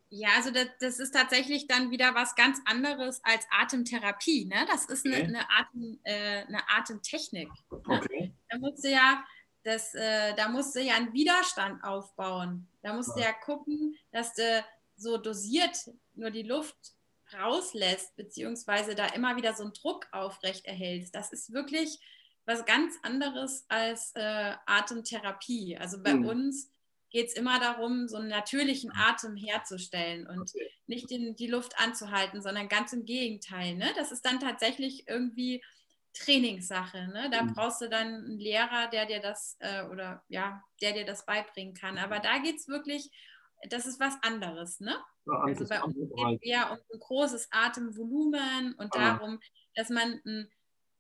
Ja, 0.09 0.29
also 0.37 0.51
das, 0.51 0.69
das, 0.81 0.99
ist 1.01 1.13
tatsächlich 1.13 1.67
dann 1.67 1.91
wieder 1.91 2.15
was 2.15 2.35
ganz 2.37 2.61
anderes 2.65 3.21
als 3.25 3.45
Atemtherapie. 3.51 4.47
Ne? 4.47 4.67
Das 4.71 4.87
ist 4.87 5.05
eine, 5.05 5.17
okay. 5.17 5.25
eine, 5.25 5.51
Atem, 5.51 6.01
äh, 6.05 6.45
eine 6.47 6.69
Atemtechnik. 6.69 7.49
Ne? 7.71 7.81
Okay. 7.87 8.33
Da 8.49 8.59
musst 8.59 8.85
du 8.85 8.91
ja, 8.91 9.25
das, 9.65 9.95
äh, 9.95 10.35
da 10.37 10.49
musst 10.49 10.77
du 10.77 10.81
ja 10.81 10.95
einen 10.95 11.13
Widerstand 11.13 11.83
aufbauen. 11.83 12.69
Da 12.83 12.95
musst 12.95 13.11
ja. 13.11 13.15
du 13.15 13.21
ja 13.23 13.33
gucken, 13.33 13.97
dass 14.13 14.33
du 14.35 14.65
so 14.97 15.19
dosiert 15.19 15.77
nur 16.15 16.31
die 16.31 16.45
Luft 16.45 16.77
rauslässt, 17.35 18.15
beziehungsweise 18.17 18.95
da 18.95 19.07
immer 19.07 19.37
wieder 19.37 19.55
so 19.55 19.65
einen 19.65 19.73
Druck 19.73 20.07
aufrecht 20.13 20.67
erhältst. 20.67 21.15
Das 21.15 21.33
ist 21.33 21.53
wirklich 21.53 21.99
was 22.47 22.65
ganz 22.65 22.95
anderes 23.03 23.67
als 23.69 24.13
äh, 24.15 24.55
Atemtherapie. 24.67 25.77
Also 25.77 26.03
bei 26.03 26.15
mhm. 26.15 26.27
uns 26.27 26.71
geht 27.11 27.29
es 27.29 27.35
immer 27.35 27.59
darum, 27.61 28.09
so 28.09 28.17
einen 28.17 28.29
natürlichen 28.29 28.93
Atem 28.95 29.37
herzustellen 29.37 30.27
und 30.27 30.41
okay. 30.41 30.71
nicht 30.87 31.11
in 31.11 31.35
die 31.37 31.47
Luft 31.49 31.79
anzuhalten, 31.79 32.43
sondern 32.43 32.69
ganz 32.69 32.93
im 32.93 33.05
Gegenteil. 33.05 33.75
Ne? 33.75 33.91
Das 33.97 34.13
ist 34.13 34.25
dann 34.25 34.41
tatsächlich 34.41 35.09
irgendwie 35.09 35.63
Trainingssache. 36.15 37.09
Ne? 37.09 37.29
Da 37.31 37.43
mhm. 37.43 37.55
brauchst 37.55 37.81
du 37.81 37.89
dann 37.89 38.07
einen 38.07 38.39
Lehrer, 38.39 38.89
der 38.89 39.07
dir 39.07 39.21
das 39.21 39.57
äh, 39.61 39.85
oder 39.85 40.23
ja, 40.29 40.63
der 40.81 40.93
dir 40.93 41.05
das 41.05 41.27
beibringen 41.27 41.75
kann. 41.75 41.99
Aber 41.99 42.21
da 42.21 42.39
geht 42.39 42.57
es 42.57 42.69
wirklich, 42.69 43.11
das 43.71 43.87
ist 43.87 44.01
was 44.01 44.15
anderes. 44.23 44.81
Ne? 44.81 44.97
Ja, 45.27 45.41
also 45.41 45.67
bei 45.67 45.83
uns 45.83 45.95
geht 45.95 46.11
es 46.13 46.43
eher 46.43 46.71
um 46.71 46.79
ein 46.93 47.01
großes 47.01 47.49
Atemvolumen 47.51 48.75
und 48.75 48.95
ah. 48.95 48.99
darum, 48.99 49.41
dass 49.75 49.91
man 49.91 50.21
ein 50.25 50.51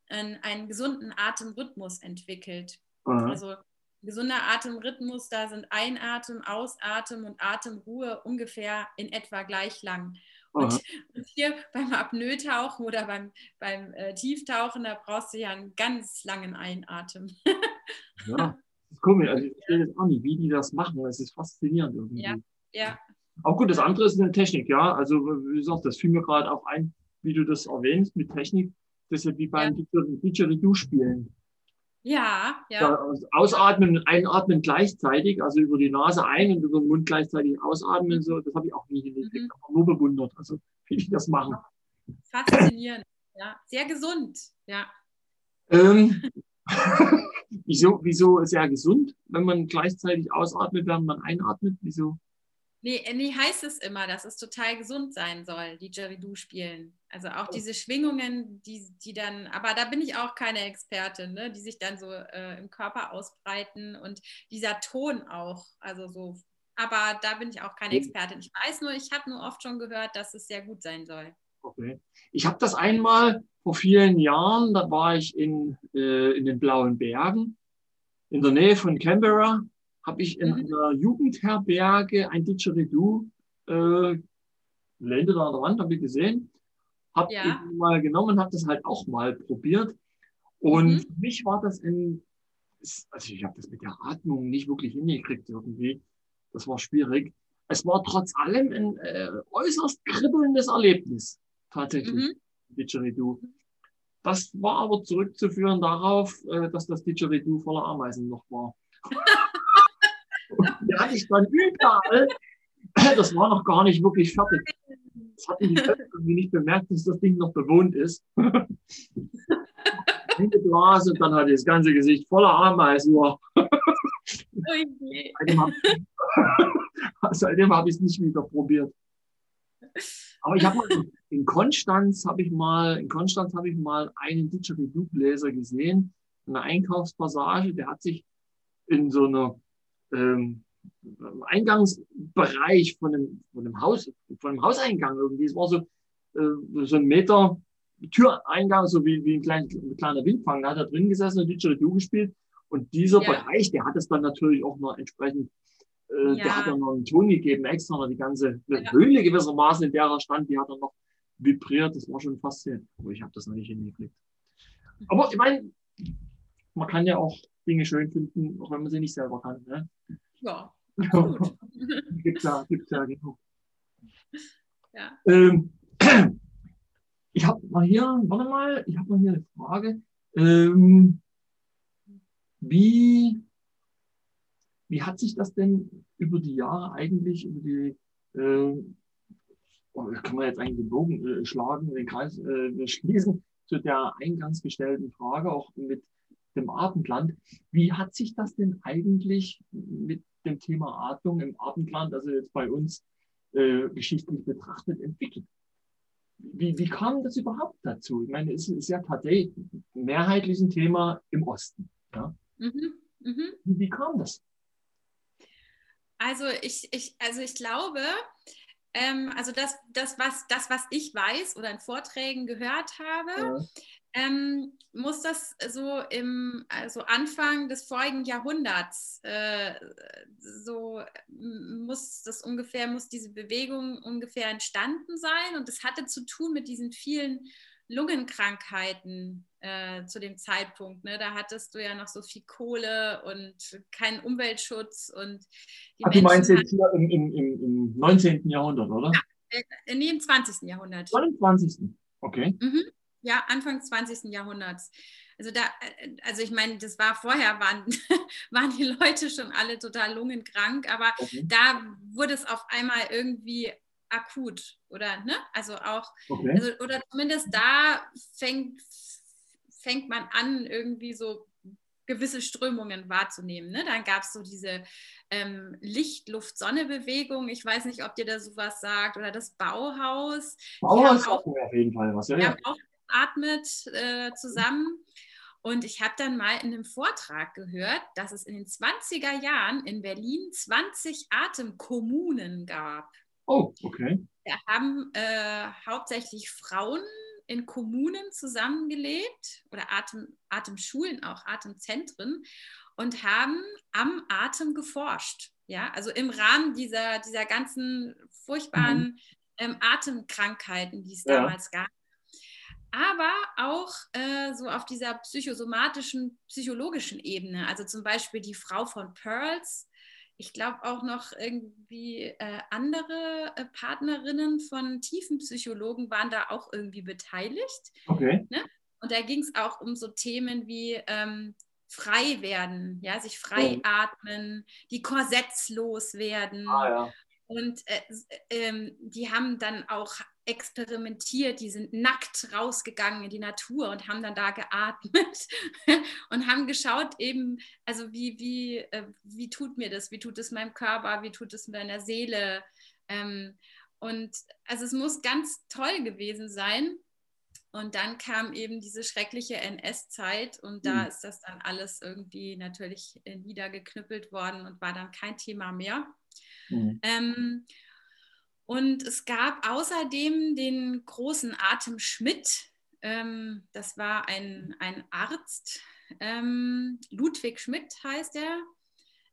einen, 0.08 0.38
einen 0.42 0.68
gesunden 0.68 1.12
Atemrhythmus 1.16 2.02
entwickelt. 2.02 2.78
Mhm. 3.04 3.24
Also 3.24 3.54
gesunder 4.02 4.36
Atemrhythmus, 4.54 5.28
da 5.28 5.48
sind 5.48 5.66
Einatmen, 5.70 6.42
Ausatmen 6.42 7.24
und 7.24 7.36
Atemruhe 7.38 8.22
ungefähr 8.24 8.86
in 8.96 9.12
etwa 9.12 9.42
gleich 9.42 9.82
lang. 9.82 10.14
Und, 10.52 10.72
und, 11.14 11.26
hier 11.34 11.54
beim 11.74 11.92
Apnoe-Tauchen 11.92 12.86
oder 12.86 13.06
beim, 13.06 13.32
beim 13.58 13.92
äh, 13.94 14.14
Tieftauchen, 14.14 14.84
da 14.84 14.98
brauchst 15.04 15.34
du 15.34 15.38
ja 15.38 15.50
einen 15.50 15.74
ganz 15.76 16.24
langen 16.24 16.54
Einatmen. 16.54 17.36
ja, 18.26 18.36
das 18.36 18.56
ist 18.90 19.02
komisch. 19.02 19.28
Also 19.28 19.44
ich 19.44 19.52
verstehe 19.52 19.78
jetzt 19.78 19.98
auch 19.98 20.06
nicht, 20.06 20.22
wie 20.22 20.36
die 20.36 20.48
das 20.48 20.72
machen. 20.72 21.04
Es 21.06 21.20
ist 21.20 21.34
faszinierend 21.34 21.94
irgendwie. 21.94 22.22
Ja, 22.22 22.36
ja. 22.72 22.98
Auch 23.42 23.56
gut, 23.56 23.68
das 23.68 23.78
andere 23.78 24.06
ist 24.06 24.18
eine 24.18 24.32
Technik, 24.32 24.68
ja. 24.68 24.94
Also 24.94 25.16
wie 25.16 25.58
gesagt, 25.58 25.84
das 25.84 25.98
fiel 25.98 26.10
mir 26.10 26.22
gerade 26.22 26.50
auch 26.50 26.64
ein, 26.66 26.94
wie 27.22 27.34
du 27.34 27.44
das 27.44 27.66
erwähnst 27.66 28.16
mit 28.16 28.30
Technik. 28.32 28.72
Das 29.10 29.20
ist 29.20 29.24
ja 29.24 29.38
wie 29.38 29.46
beim 29.46 29.76
ja. 29.76 30.02
Didgeridoo-Spielen. 30.22 31.32
Ja, 32.02 32.64
ja. 32.70 33.04
Ausatmen 33.32 33.98
und 33.98 34.06
einatmen 34.06 34.62
gleichzeitig, 34.62 35.42
also 35.42 35.60
über 35.60 35.76
die 35.76 35.90
Nase 35.90 36.24
ein 36.24 36.56
und 36.56 36.62
über 36.62 36.78
den 36.78 36.86
Mund 36.86 37.06
gleichzeitig 37.06 37.60
ausatmen, 37.60 38.22
so, 38.22 38.38
das 38.38 38.54
habe 38.54 38.68
ich 38.68 38.74
auch 38.74 38.88
nie 38.88 39.02
hingekriegt, 39.02 39.52
mhm. 39.68 39.74
nur 39.74 39.86
bewundert. 39.86 40.32
Also 40.36 40.58
wie 40.86 40.96
die 40.96 41.10
das 41.10 41.26
machen. 41.26 41.56
Faszinierend, 42.30 43.04
ja. 43.34 43.56
Sehr 43.66 43.86
gesund, 43.86 44.38
ja. 44.66 44.86
Ähm, 45.68 46.22
wieso, 47.64 47.98
wieso 48.04 48.44
sehr 48.44 48.68
gesund, 48.68 49.16
wenn 49.26 49.42
man 49.42 49.66
gleichzeitig 49.66 50.32
ausatmet, 50.32 50.86
während 50.86 51.06
man 51.06 51.20
einatmet? 51.22 51.76
Wieso? 51.80 52.18
Nee, 52.82 53.04
nee, 53.14 53.32
heißt 53.32 53.64
es 53.64 53.78
immer, 53.78 54.06
dass 54.06 54.24
es 54.24 54.36
total 54.36 54.76
gesund 54.76 55.14
sein 55.14 55.44
soll, 55.44 55.76
die 55.78 55.90
Didgeridoo 55.90 56.34
spielen. 56.34 56.96
Also 57.08 57.28
auch 57.28 57.48
diese 57.48 57.74
Schwingungen, 57.74 58.62
die, 58.62 58.86
die 59.04 59.12
dann, 59.12 59.46
aber 59.48 59.74
da 59.74 59.86
bin 59.86 60.02
ich 60.02 60.16
auch 60.16 60.34
keine 60.34 60.60
Expertin, 60.60 61.32
ne, 61.32 61.50
die 61.50 61.60
sich 61.60 61.78
dann 61.78 61.98
so 61.98 62.12
äh, 62.12 62.58
im 62.58 62.70
Körper 62.70 63.12
ausbreiten 63.12 63.96
und 63.96 64.20
dieser 64.50 64.78
Ton 64.80 65.22
auch, 65.22 65.64
also 65.80 66.06
so, 66.08 66.36
aber 66.76 67.18
da 67.22 67.34
bin 67.38 67.48
ich 67.48 67.62
auch 67.62 67.74
keine 67.74 67.94
Expertin. 67.94 68.40
Ich 68.40 68.52
weiß 68.64 68.82
nur, 68.82 68.92
ich 68.92 69.10
habe 69.10 69.30
nur 69.30 69.40
oft 69.40 69.62
schon 69.62 69.78
gehört, 69.78 70.14
dass 70.14 70.34
es 70.34 70.46
sehr 70.46 70.62
gut 70.62 70.82
sein 70.82 71.06
soll. 71.06 71.34
Okay. 71.62 71.98
Ich 72.32 72.46
habe 72.46 72.58
das 72.60 72.74
einmal 72.74 73.42
vor 73.62 73.74
vielen 73.74 74.18
Jahren, 74.18 74.74
da 74.74 74.88
war 74.90 75.16
ich 75.16 75.36
in, 75.36 75.76
äh, 75.94 76.36
in 76.36 76.44
den 76.44 76.60
Blauen 76.60 76.98
Bergen, 76.98 77.56
in 78.30 78.42
der 78.42 78.52
Nähe 78.52 78.76
von 78.76 78.98
Canberra 78.98 79.62
habe 80.06 80.22
ich 80.22 80.40
in 80.40 80.50
mhm. 80.50 80.54
einer 80.54 80.92
Jugendherberge 80.92 82.30
ein 82.30 82.44
Didgeridoo 82.44 83.26
äh, 83.66 84.16
Lände 84.98 85.34
an 85.34 85.52
der 85.52 85.60
Wand, 85.60 85.80
habe 85.80 85.94
ich 85.94 86.00
gesehen. 86.00 86.50
Habe 87.14 87.32
ja. 87.32 87.62
mal 87.74 88.00
genommen, 88.00 88.38
habe 88.38 88.50
das 88.52 88.66
halt 88.66 88.84
auch 88.84 89.06
mal 89.06 89.34
probiert. 89.34 89.94
Und 90.60 90.94
mhm. 90.94 91.00
für 91.00 91.20
mich 91.20 91.44
war 91.44 91.60
das 91.60 91.82
ein, 91.82 92.22
also 93.10 93.32
ich 93.32 93.42
habe 93.42 93.54
das 93.56 93.68
mit 93.68 93.82
der 93.82 93.96
Atmung 94.02 94.48
nicht 94.48 94.68
wirklich 94.68 94.94
hingekriegt 94.94 95.48
irgendwie. 95.48 96.00
Das 96.52 96.68
war 96.68 96.78
schwierig. 96.78 97.34
Es 97.68 97.84
war 97.84 98.02
trotz 98.04 98.32
allem 98.36 98.72
ein 98.72 98.96
äh, 98.98 99.30
äußerst 99.50 100.04
kribbelndes 100.04 100.68
Erlebnis, 100.68 101.40
tatsächlich, 101.70 102.14
mhm. 102.14 102.34
Didgeridoo. 102.68 103.40
Das 104.22 104.50
war 104.54 104.78
aber 104.78 105.02
zurückzuführen 105.02 105.80
darauf, 105.80 106.32
äh, 106.48 106.70
dass 106.70 106.86
das 106.86 107.02
Didgeridoo 107.02 107.58
voller 107.58 107.84
Ameisen 107.84 108.28
noch 108.28 108.44
war. 108.50 108.74
die 110.80 110.94
hatte 110.96 111.14
ich 111.14 111.28
dann 111.28 111.46
überall. 111.46 112.28
Das 113.14 113.34
war 113.34 113.50
noch 113.50 113.62
gar 113.62 113.84
nicht 113.84 114.02
wirklich 114.02 114.32
fertig. 114.32 114.62
Das 115.36 115.48
hatten 115.48 115.68
die 115.68 115.74
irgendwie 115.74 116.34
nicht 116.34 116.50
bemerkt, 116.50 116.90
dass 116.90 117.04
das 117.04 117.20
Ding 117.20 117.36
noch 117.36 117.52
bewohnt 117.52 117.94
ist. 117.94 118.24
Eingeblasen 120.38 121.12
und 121.12 121.20
dann 121.20 121.34
hatte 121.34 121.52
das 121.52 121.66
ganze 121.66 121.92
Gesicht 121.92 122.26
voller 122.28 122.48
Ameisen. 122.48 123.14
Seitdem 127.32 127.72
habe 127.72 127.90
ich 127.90 127.96
es 127.96 128.00
nicht 128.00 128.18
wieder 128.20 128.42
probiert. 128.42 128.90
Aber 130.40 130.56
ich 130.56 130.64
habe 130.64 130.76
mal 130.76 130.88
in 131.30 131.44
Konstanz 131.44 132.24
habe 132.26 132.42
ich 132.42 132.50
mal 132.50 132.98
in 132.98 133.08
Konstanz 133.08 133.54
habe 133.54 133.68
ich 133.68 133.76
mal 133.76 134.10
einen 134.16 134.48
Didgeridoo-Bläser 134.48 135.52
gesehen, 135.52 136.14
eine 136.46 136.62
Einkaufspassage. 136.62 137.74
Der 137.74 137.88
hat 137.88 138.00
sich 138.02 138.24
in 138.86 139.10
so 139.10 139.26
einer 139.26 139.60
ähm, 140.12 140.62
Eingangsbereich 141.46 142.96
von 142.98 143.14
einem, 143.14 143.42
von 143.52 143.66
einem 143.66 143.80
Haus, 143.80 144.10
von 144.40 144.50
einem 144.50 144.62
Hauseingang 144.62 145.16
irgendwie. 145.16 145.44
Es 145.44 145.54
war 145.54 145.68
so, 145.68 145.78
äh, 146.34 146.86
so 146.86 146.96
ein 146.96 147.04
Meter 147.04 147.60
Türeingang, 148.10 148.86
so 148.86 149.04
wie, 149.04 149.24
wie 149.24 149.34
ein, 149.34 149.42
klein, 149.42 149.68
ein 149.72 149.96
kleiner 149.96 150.24
Windfang. 150.24 150.62
Da 150.62 150.70
hat 150.70 150.76
er 150.76 150.86
drin 150.86 151.08
gesessen 151.08 151.40
und 151.40 151.48
Didgeridoo 151.48 151.94
gespielt. 151.94 152.34
Und 152.68 152.92
dieser 152.92 153.22
ja. 153.22 153.32
Bereich, 153.32 153.70
der 153.70 153.84
hat 153.84 153.96
es 153.96 154.08
dann 154.08 154.22
natürlich 154.22 154.64
auch 154.64 154.78
noch 154.78 154.98
entsprechend, 154.98 155.50
äh, 156.10 156.28
ja. 156.28 156.34
der 156.34 156.56
hat 156.56 156.66
dann 156.66 156.80
noch 156.80 156.94
einen 156.94 157.04
Ton 157.04 157.28
gegeben, 157.28 157.64
extra 157.64 157.96
noch 157.96 158.08
die 158.08 158.16
ganze 158.16 158.60
ja. 158.66 158.92
Höhle 158.92 159.22
gewissermaßen, 159.22 159.86
in 159.86 159.92
der 159.92 160.04
er 160.04 160.20
stand, 160.20 160.48
die 160.50 160.58
hat 160.58 160.68
dann 160.68 160.80
noch 160.80 160.92
vibriert. 161.38 161.94
Das 161.96 162.10
war 162.10 162.20
schon 162.20 162.38
faszinierend. 162.38 162.88
Aber 162.98 163.10
ich 163.10 163.22
habe 163.22 163.32
das 163.34 163.46
noch 163.46 163.54
nicht 163.54 163.68
hingekriegt. 163.68 164.14
Aber 165.08 165.28
ich 165.30 165.36
meine, 165.36 165.70
man 166.74 166.88
kann 166.88 167.06
ja 167.06 167.16
auch 167.16 167.36
Dinge 167.66 167.84
schön 167.84 168.10
finden, 168.10 168.60
auch 168.60 168.70
wenn 168.70 168.82
man 168.82 168.90
sie 168.90 169.00
nicht 169.00 169.14
selber 169.14 169.40
kann. 169.40 169.64
Ne? 169.66 169.88
Ja. 170.40 170.72
gibt 172.22 172.42
ja, 172.42 172.64
gibt's 172.68 172.90
ja 172.90 173.04
genug. 173.04 173.38
Ja. 174.94 175.12
Ähm, 175.26 175.70
ich 177.32 177.46
habe 177.46 177.66
mal 177.68 177.84
hier, 177.84 178.02
warte 178.02 178.48
mal, 178.48 178.84
ich 178.86 178.96
habe 178.96 179.10
mal 179.10 179.18
hier 179.18 179.32
eine 179.32 179.44
Frage. 179.56 180.02
Ähm, 180.36 181.20
wie, 182.60 183.42
wie 184.88 185.02
hat 185.02 185.18
sich 185.18 185.34
das 185.34 185.52
denn 185.54 186.04
über 186.18 186.40
die 186.40 186.54
Jahre 186.54 186.92
eigentlich, 186.92 187.46
über 187.46 187.60
die, 187.60 187.96
äh, 188.38 188.76
kann 190.22 190.36
man 190.36 190.46
jetzt 190.46 190.58
eigentlich 190.58 190.76
den 190.76 190.88
Bogen 190.88 191.26
äh, 191.26 191.44
schlagen, 191.44 191.94
den 191.94 192.06
Kreis 192.06 192.38
äh, 192.38 192.86
schließen 192.86 193.42
zu 193.66 193.78
der 193.78 194.12
eingangs 194.20 194.62
gestellten 194.62 195.10
Frage, 195.12 195.50
auch 195.50 195.74
mit 195.76 196.02
dem 196.56 196.70
Abendland. 196.70 197.34
Wie 197.70 197.92
hat 197.92 198.14
sich 198.14 198.34
das 198.34 198.54
denn 198.56 198.80
eigentlich 198.82 199.60
mit 199.70 200.24
dem 200.44 200.58
Thema 200.58 201.10
Atmung 201.10 201.40
im 201.40 201.58
Abendland, 201.60 202.14
also 202.14 202.30
jetzt 202.30 202.52
bei 202.52 202.70
uns 202.70 203.04
äh, 203.52 203.88
geschichtlich 203.90 204.44
betrachtet, 204.44 205.00
entwickelt? 205.00 205.46
Wie, 206.38 206.76
wie 206.76 206.88
kam 206.88 207.22
das 207.22 207.36
überhaupt 207.36 207.78
dazu? 207.82 208.22
Ich 208.22 208.28
meine, 208.28 208.52
es 208.52 208.68
ist 208.68 208.88
ja 208.88 209.00
tatsächlich 209.02 209.52
mehrheitlich 209.94 210.60
ein 210.60 210.70
Thema 210.70 211.20
im 211.30 211.42
Osten. 211.44 211.88
Ja? 212.14 212.34
Mhm, 212.58 212.92
mh. 213.20 213.52
wie, 213.64 213.78
wie 213.78 213.88
kam 213.88 214.18
das? 214.18 214.42
Also 216.18 216.44
ich, 216.62 216.88
ich, 216.92 217.14
also 217.18 217.40
ich 217.40 217.54
glaube, 217.54 218.00
ähm, 218.94 219.30
also 219.36 219.52
das, 219.52 219.76
das, 219.92 220.18
was, 220.18 220.46
das, 220.48 220.70
was 220.70 220.82
ich 220.90 221.14
weiß 221.14 221.56
oder 221.56 221.70
in 221.70 221.78
Vorträgen 221.78 222.46
gehört 222.46 222.98
habe, 222.98 223.30
ja 223.40 223.66
ähm, 224.16 224.72
muss 224.92 225.20
das 225.20 225.54
so 225.68 226.00
im 226.10 226.64
also 226.68 227.00
Anfang 227.02 227.68
des 227.68 227.84
vorigen 227.84 228.24
Jahrhunderts 228.24 229.20
äh, 229.22 229.74
so 230.38 231.02
muss 231.28 232.22
das 232.22 232.42
ungefähr 232.42 232.86
muss 232.86 233.08
diese 233.08 233.30
Bewegung 233.30 233.98
ungefähr 234.02 234.48
entstanden 234.48 235.18
sein 235.18 235.58
und 235.58 235.68
es 235.68 235.84
hatte 235.84 236.06
zu 236.06 236.24
tun 236.24 236.54
mit 236.54 236.66
diesen 236.66 236.92
vielen 236.92 237.46
Lungenkrankheiten 237.88 239.46
äh, 239.60 240.06
zu 240.06 240.18
dem 240.18 240.36
Zeitpunkt. 240.38 241.04
Ne? 241.04 241.18
Da 241.18 241.34
hattest 241.34 241.72
du 241.72 241.80
ja 241.80 241.94
noch 241.94 242.08
so 242.08 242.20
viel 242.20 242.42
Kohle 242.44 243.22
und 243.24 243.54
keinen 243.92 244.18
Umweltschutz 244.24 245.12
und 245.14 245.44
Ach, 246.02 246.10
du 246.10 246.20
meinst 246.20 246.50
jetzt 246.50 246.70
hier 246.70 246.90
im, 246.94 247.08
im, 247.08 247.32
im, 247.32 247.94
19. 247.96 248.50
Jahrhundert, 248.50 248.90
oder? 248.90 249.12
Ja, 249.52 249.60
äh, 249.84 249.94
nee, 249.94 250.08
im 250.08 250.18
20. 250.18 250.68
Jahrhundert. 250.68 251.08
20. 251.08 251.90
Okay. 252.20 252.56
Mhm 252.60 252.90
ja, 253.26 253.44
Anfang 253.48 253.82
20. 253.82 254.32
Jahrhunderts. 254.32 254.90
Also 255.36 255.50
da, 255.50 255.62
äh, 256.00 256.16
also 256.22 256.42
ich 256.42 256.52
meine, 256.52 256.78
das 256.78 256.98
war 256.98 257.14
vorher, 257.16 257.58
waren, 257.58 257.84
waren 258.50 258.74
die 258.76 258.84
Leute 258.84 259.28
schon 259.28 259.50
alle 259.52 259.78
total 259.78 260.14
lungenkrank, 260.14 260.90
aber 260.90 261.12
okay. 261.18 261.44
da 261.44 261.82
wurde 262.12 262.34
es 262.34 262.46
auf 262.46 262.64
einmal 262.68 263.00
irgendwie 263.10 263.72
akut, 264.08 264.78
oder? 264.88 265.24
Ne? 265.24 265.34
Also 265.52 265.74
auch, 265.74 266.12
okay. 266.28 266.52
also, 266.52 266.70
oder 266.78 267.02
zumindest 267.10 267.48
da 267.52 268.00
fängt, 268.36 268.80
fängt 269.80 270.08
man 270.08 270.28
an, 270.32 270.64
irgendwie 270.64 271.12
so 271.12 271.48
gewisse 272.06 272.40
Strömungen 272.40 273.08
wahrzunehmen. 273.08 273.72
Ne? 273.72 273.84
Dann 273.84 274.04
gab 274.04 274.22
es 274.22 274.32
so 274.32 274.40
diese 274.40 274.84
ähm, 275.30 275.76
Licht-Luft-Sonne-Bewegung. 275.80 277.48
Ich 277.48 277.64
weiß 277.64 277.86
nicht, 277.86 278.04
ob 278.04 278.14
dir 278.14 278.24
da 278.24 278.38
sowas 278.38 278.80
sagt. 278.80 279.16
Oder 279.16 279.32
das 279.32 279.50
Bauhaus. 279.50 280.56
Bauhaus 280.80 281.26
mir 281.46 281.62
auf 281.64 281.72
jeden 281.72 281.92
Fall 281.92 282.14
was. 282.14 282.28
Ja, 282.28 282.38
ja. 282.38 282.56
auch 282.62 282.76
atmet 283.08 283.66
äh, 283.92 284.32
zusammen. 284.34 285.04
Und 285.62 285.84
ich 285.84 286.00
habe 286.00 286.14
dann 286.16 286.36
mal 286.36 286.56
in 286.62 286.72
einem 286.72 286.84
Vortrag 286.84 287.54
gehört, 287.54 288.02
dass 288.14 288.30
es 288.30 288.44
in 288.44 288.54
den 288.54 288.66
20er 288.66 289.42
Jahren 289.42 289.84
in 289.84 290.00
Berlin 290.00 290.52
20 290.52 291.26
Atemkommunen 291.30 292.66
gab. 292.66 293.10
Oh, 293.46 293.74
okay. 293.82 294.24
Da 294.44 294.54
haben 294.68 295.10
äh, 295.12 295.68
hauptsächlich 295.86 296.50
Frauen 296.50 297.02
in 297.48 297.66
Kommunen 297.66 298.30
zusammengelebt 298.32 299.64
oder 299.72 299.92
Atem, 299.92 300.36
Atemschulen, 300.50 301.24
auch 301.24 301.44
Atemzentren 301.46 302.44
und 302.96 303.24
haben 303.24 303.60
am 303.92 304.24
Atem 304.28 304.74
geforscht. 304.74 305.50
Ja, 305.68 305.90
also 305.94 306.10
im 306.10 306.30
Rahmen 306.30 306.74
dieser, 306.74 307.18
dieser 307.18 307.44
ganzen 307.44 308.14
furchtbaren 308.44 308.98
mhm 308.98 309.18
ähm, 309.58 309.76
Atemkrankheiten, 309.80 311.02
die 311.02 311.12
es 311.12 311.24
ja. 311.24 311.36
damals 311.36 311.70
gab. 311.70 311.88
Aber 312.90 313.32
auch 313.56 313.92
äh, 314.12 314.54
so 314.54 314.68
auf 314.68 314.84
dieser 314.84 315.14
psychosomatischen, 315.14 316.38
psychologischen 316.48 317.18
Ebene. 317.20 317.66
Also 317.68 317.84
zum 317.84 318.02
Beispiel 318.02 318.40
die 318.40 318.54
Frau 318.54 318.86
von 318.86 319.12
Pearls. 319.14 319.88
Ich 320.38 320.52
glaube 320.52 320.78
auch 320.82 321.02
noch 321.02 321.32
irgendwie 321.38 322.24
äh, 322.24 322.60
andere 322.70 323.52
äh, 323.56 323.64
Partnerinnen 323.66 324.60
von 324.60 325.00
Tiefenpsychologen 325.00 326.10
waren 326.10 326.30
da 326.30 326.46
auch 326.50 326.72
irgendwie 326.72 327.02
beteiligt. 327.02 327.92
Okay. 328.06 328.46
Ne? 328.50 328.64
Und 329.00 329.12
da 329.12 329.20
ging 329.22 329.40
es 329.40 329.54
auch 329.54 329.80
um 329.80 329.96
so 329.96 330.08
Themen 330.08 330.66
wie 330.66 331.00
ähm, 331.06 331.54
frei 331.88 332.40
werden, 332.42 332.98
ja, 333.02 333.20
sich 333.20 333.38
frei 333.38 333.80
atmen, 333.82 334.66
die 334.90 335.02
Korsetts 335.02 335.68
loswerden. 335.68 336.68
Ah, 336.68 336.88
ja. 336.88 337.12
Und 337.46 337.80
äh, 337.86 338.00
äh, 338.48 338.92
die 339.00 339.30
haben 339.30 339.58
dann 339.58 339.88
auch 339.88 340.14
experimentiert, 340.46 341.60
die 341.60 341.70
sind 341.70 341.92
nackt 341.92 342.52
rausgegangen 342.52 343.24
in 343.24 343.30
die 343.30 343.38
Natur 343.38 343.90
und 343.90 344.08
haben 344.08 344.22
dann 344.22 344.34
da 344.34 344.52
geatmet 344.52 345.48
und 346.30 346.46
haben 346.46 346.66
geschaut 346.66 347.14
eben, 347.18 347.58
also 347.84 348.12
wie, 348.12 348.38
wie, 348.38 348.78
äh, 348.78 349.06
wie 349.24 349.50
tut 349.50 349.76
mir 349.76 349.90
das, 349.90 350.10
wie 350.10 350.18
tut 350.18 350.38
es 350.38 350.52
meinem 350.52 350.72
Körper, 350.72 351.22
wie 351.22 351.32
tut 351.32 351.52
es 351.52 351.68
meiner 351.68 352.00
Seele. 352.00 352.64
Ähm, 353.08 353.58
und 353.98 354.36
also 354.66 354.84
es 354.84 354.92
muss 354.92 355.20
ganz 355.22 355.66
toll 355.68 356.04
gewesen 356.04 356.48
sein. 356.48 356.96
Und 357.72 357.94
dann 357.94 358.16
kam 358.16 358.54
eben 358.54 358.80
diese 358.80 359.04
schreckliche 359.04 359.56
NS-Zeit 359.56 360.58
und 360.62 360.86
da 360.86 361.02
mhm. 361.02 361.08
ist 361.08 361.20
das 361.20 361.40
dann 361.40 361.60
alles 361.60 362.00
irgendwie 362.00 362.56
natürlich 362.56 363.20
äh, 363.24 363.36
niedergeknüppelt 363.36 364.32
worden 364.32 364.64
und 364.64 364.80
war 364.80 364.94
dann 364.94 365.10
kein 365.10 365.36
Thema 365.36 365.72
mehr. 365.72 366.06
Mhm. 366.70 367.00
Ähm, 367.02 367.66
und 368.66 369.02
es 369.04 369.24
gab 369.24 369.68
außerdem 369.68 370.56
den 370.56 371.04
großen 371.06 371.56
Atem 371.58 371.98
Schmidt. 371.98 372.66
Ähm, 373.00 373.66
das 373.72 373.96
war 373.96 374.28
ein, 374.28 374.74
ein 374.80 375.04
Arzt. 375.10 375.80
Ähm, 376.20 377.00
Ludwig 377.10 377.60
Schmidt 377.60 377.92
heißt 378.02 378.36
er. 378.36 378.58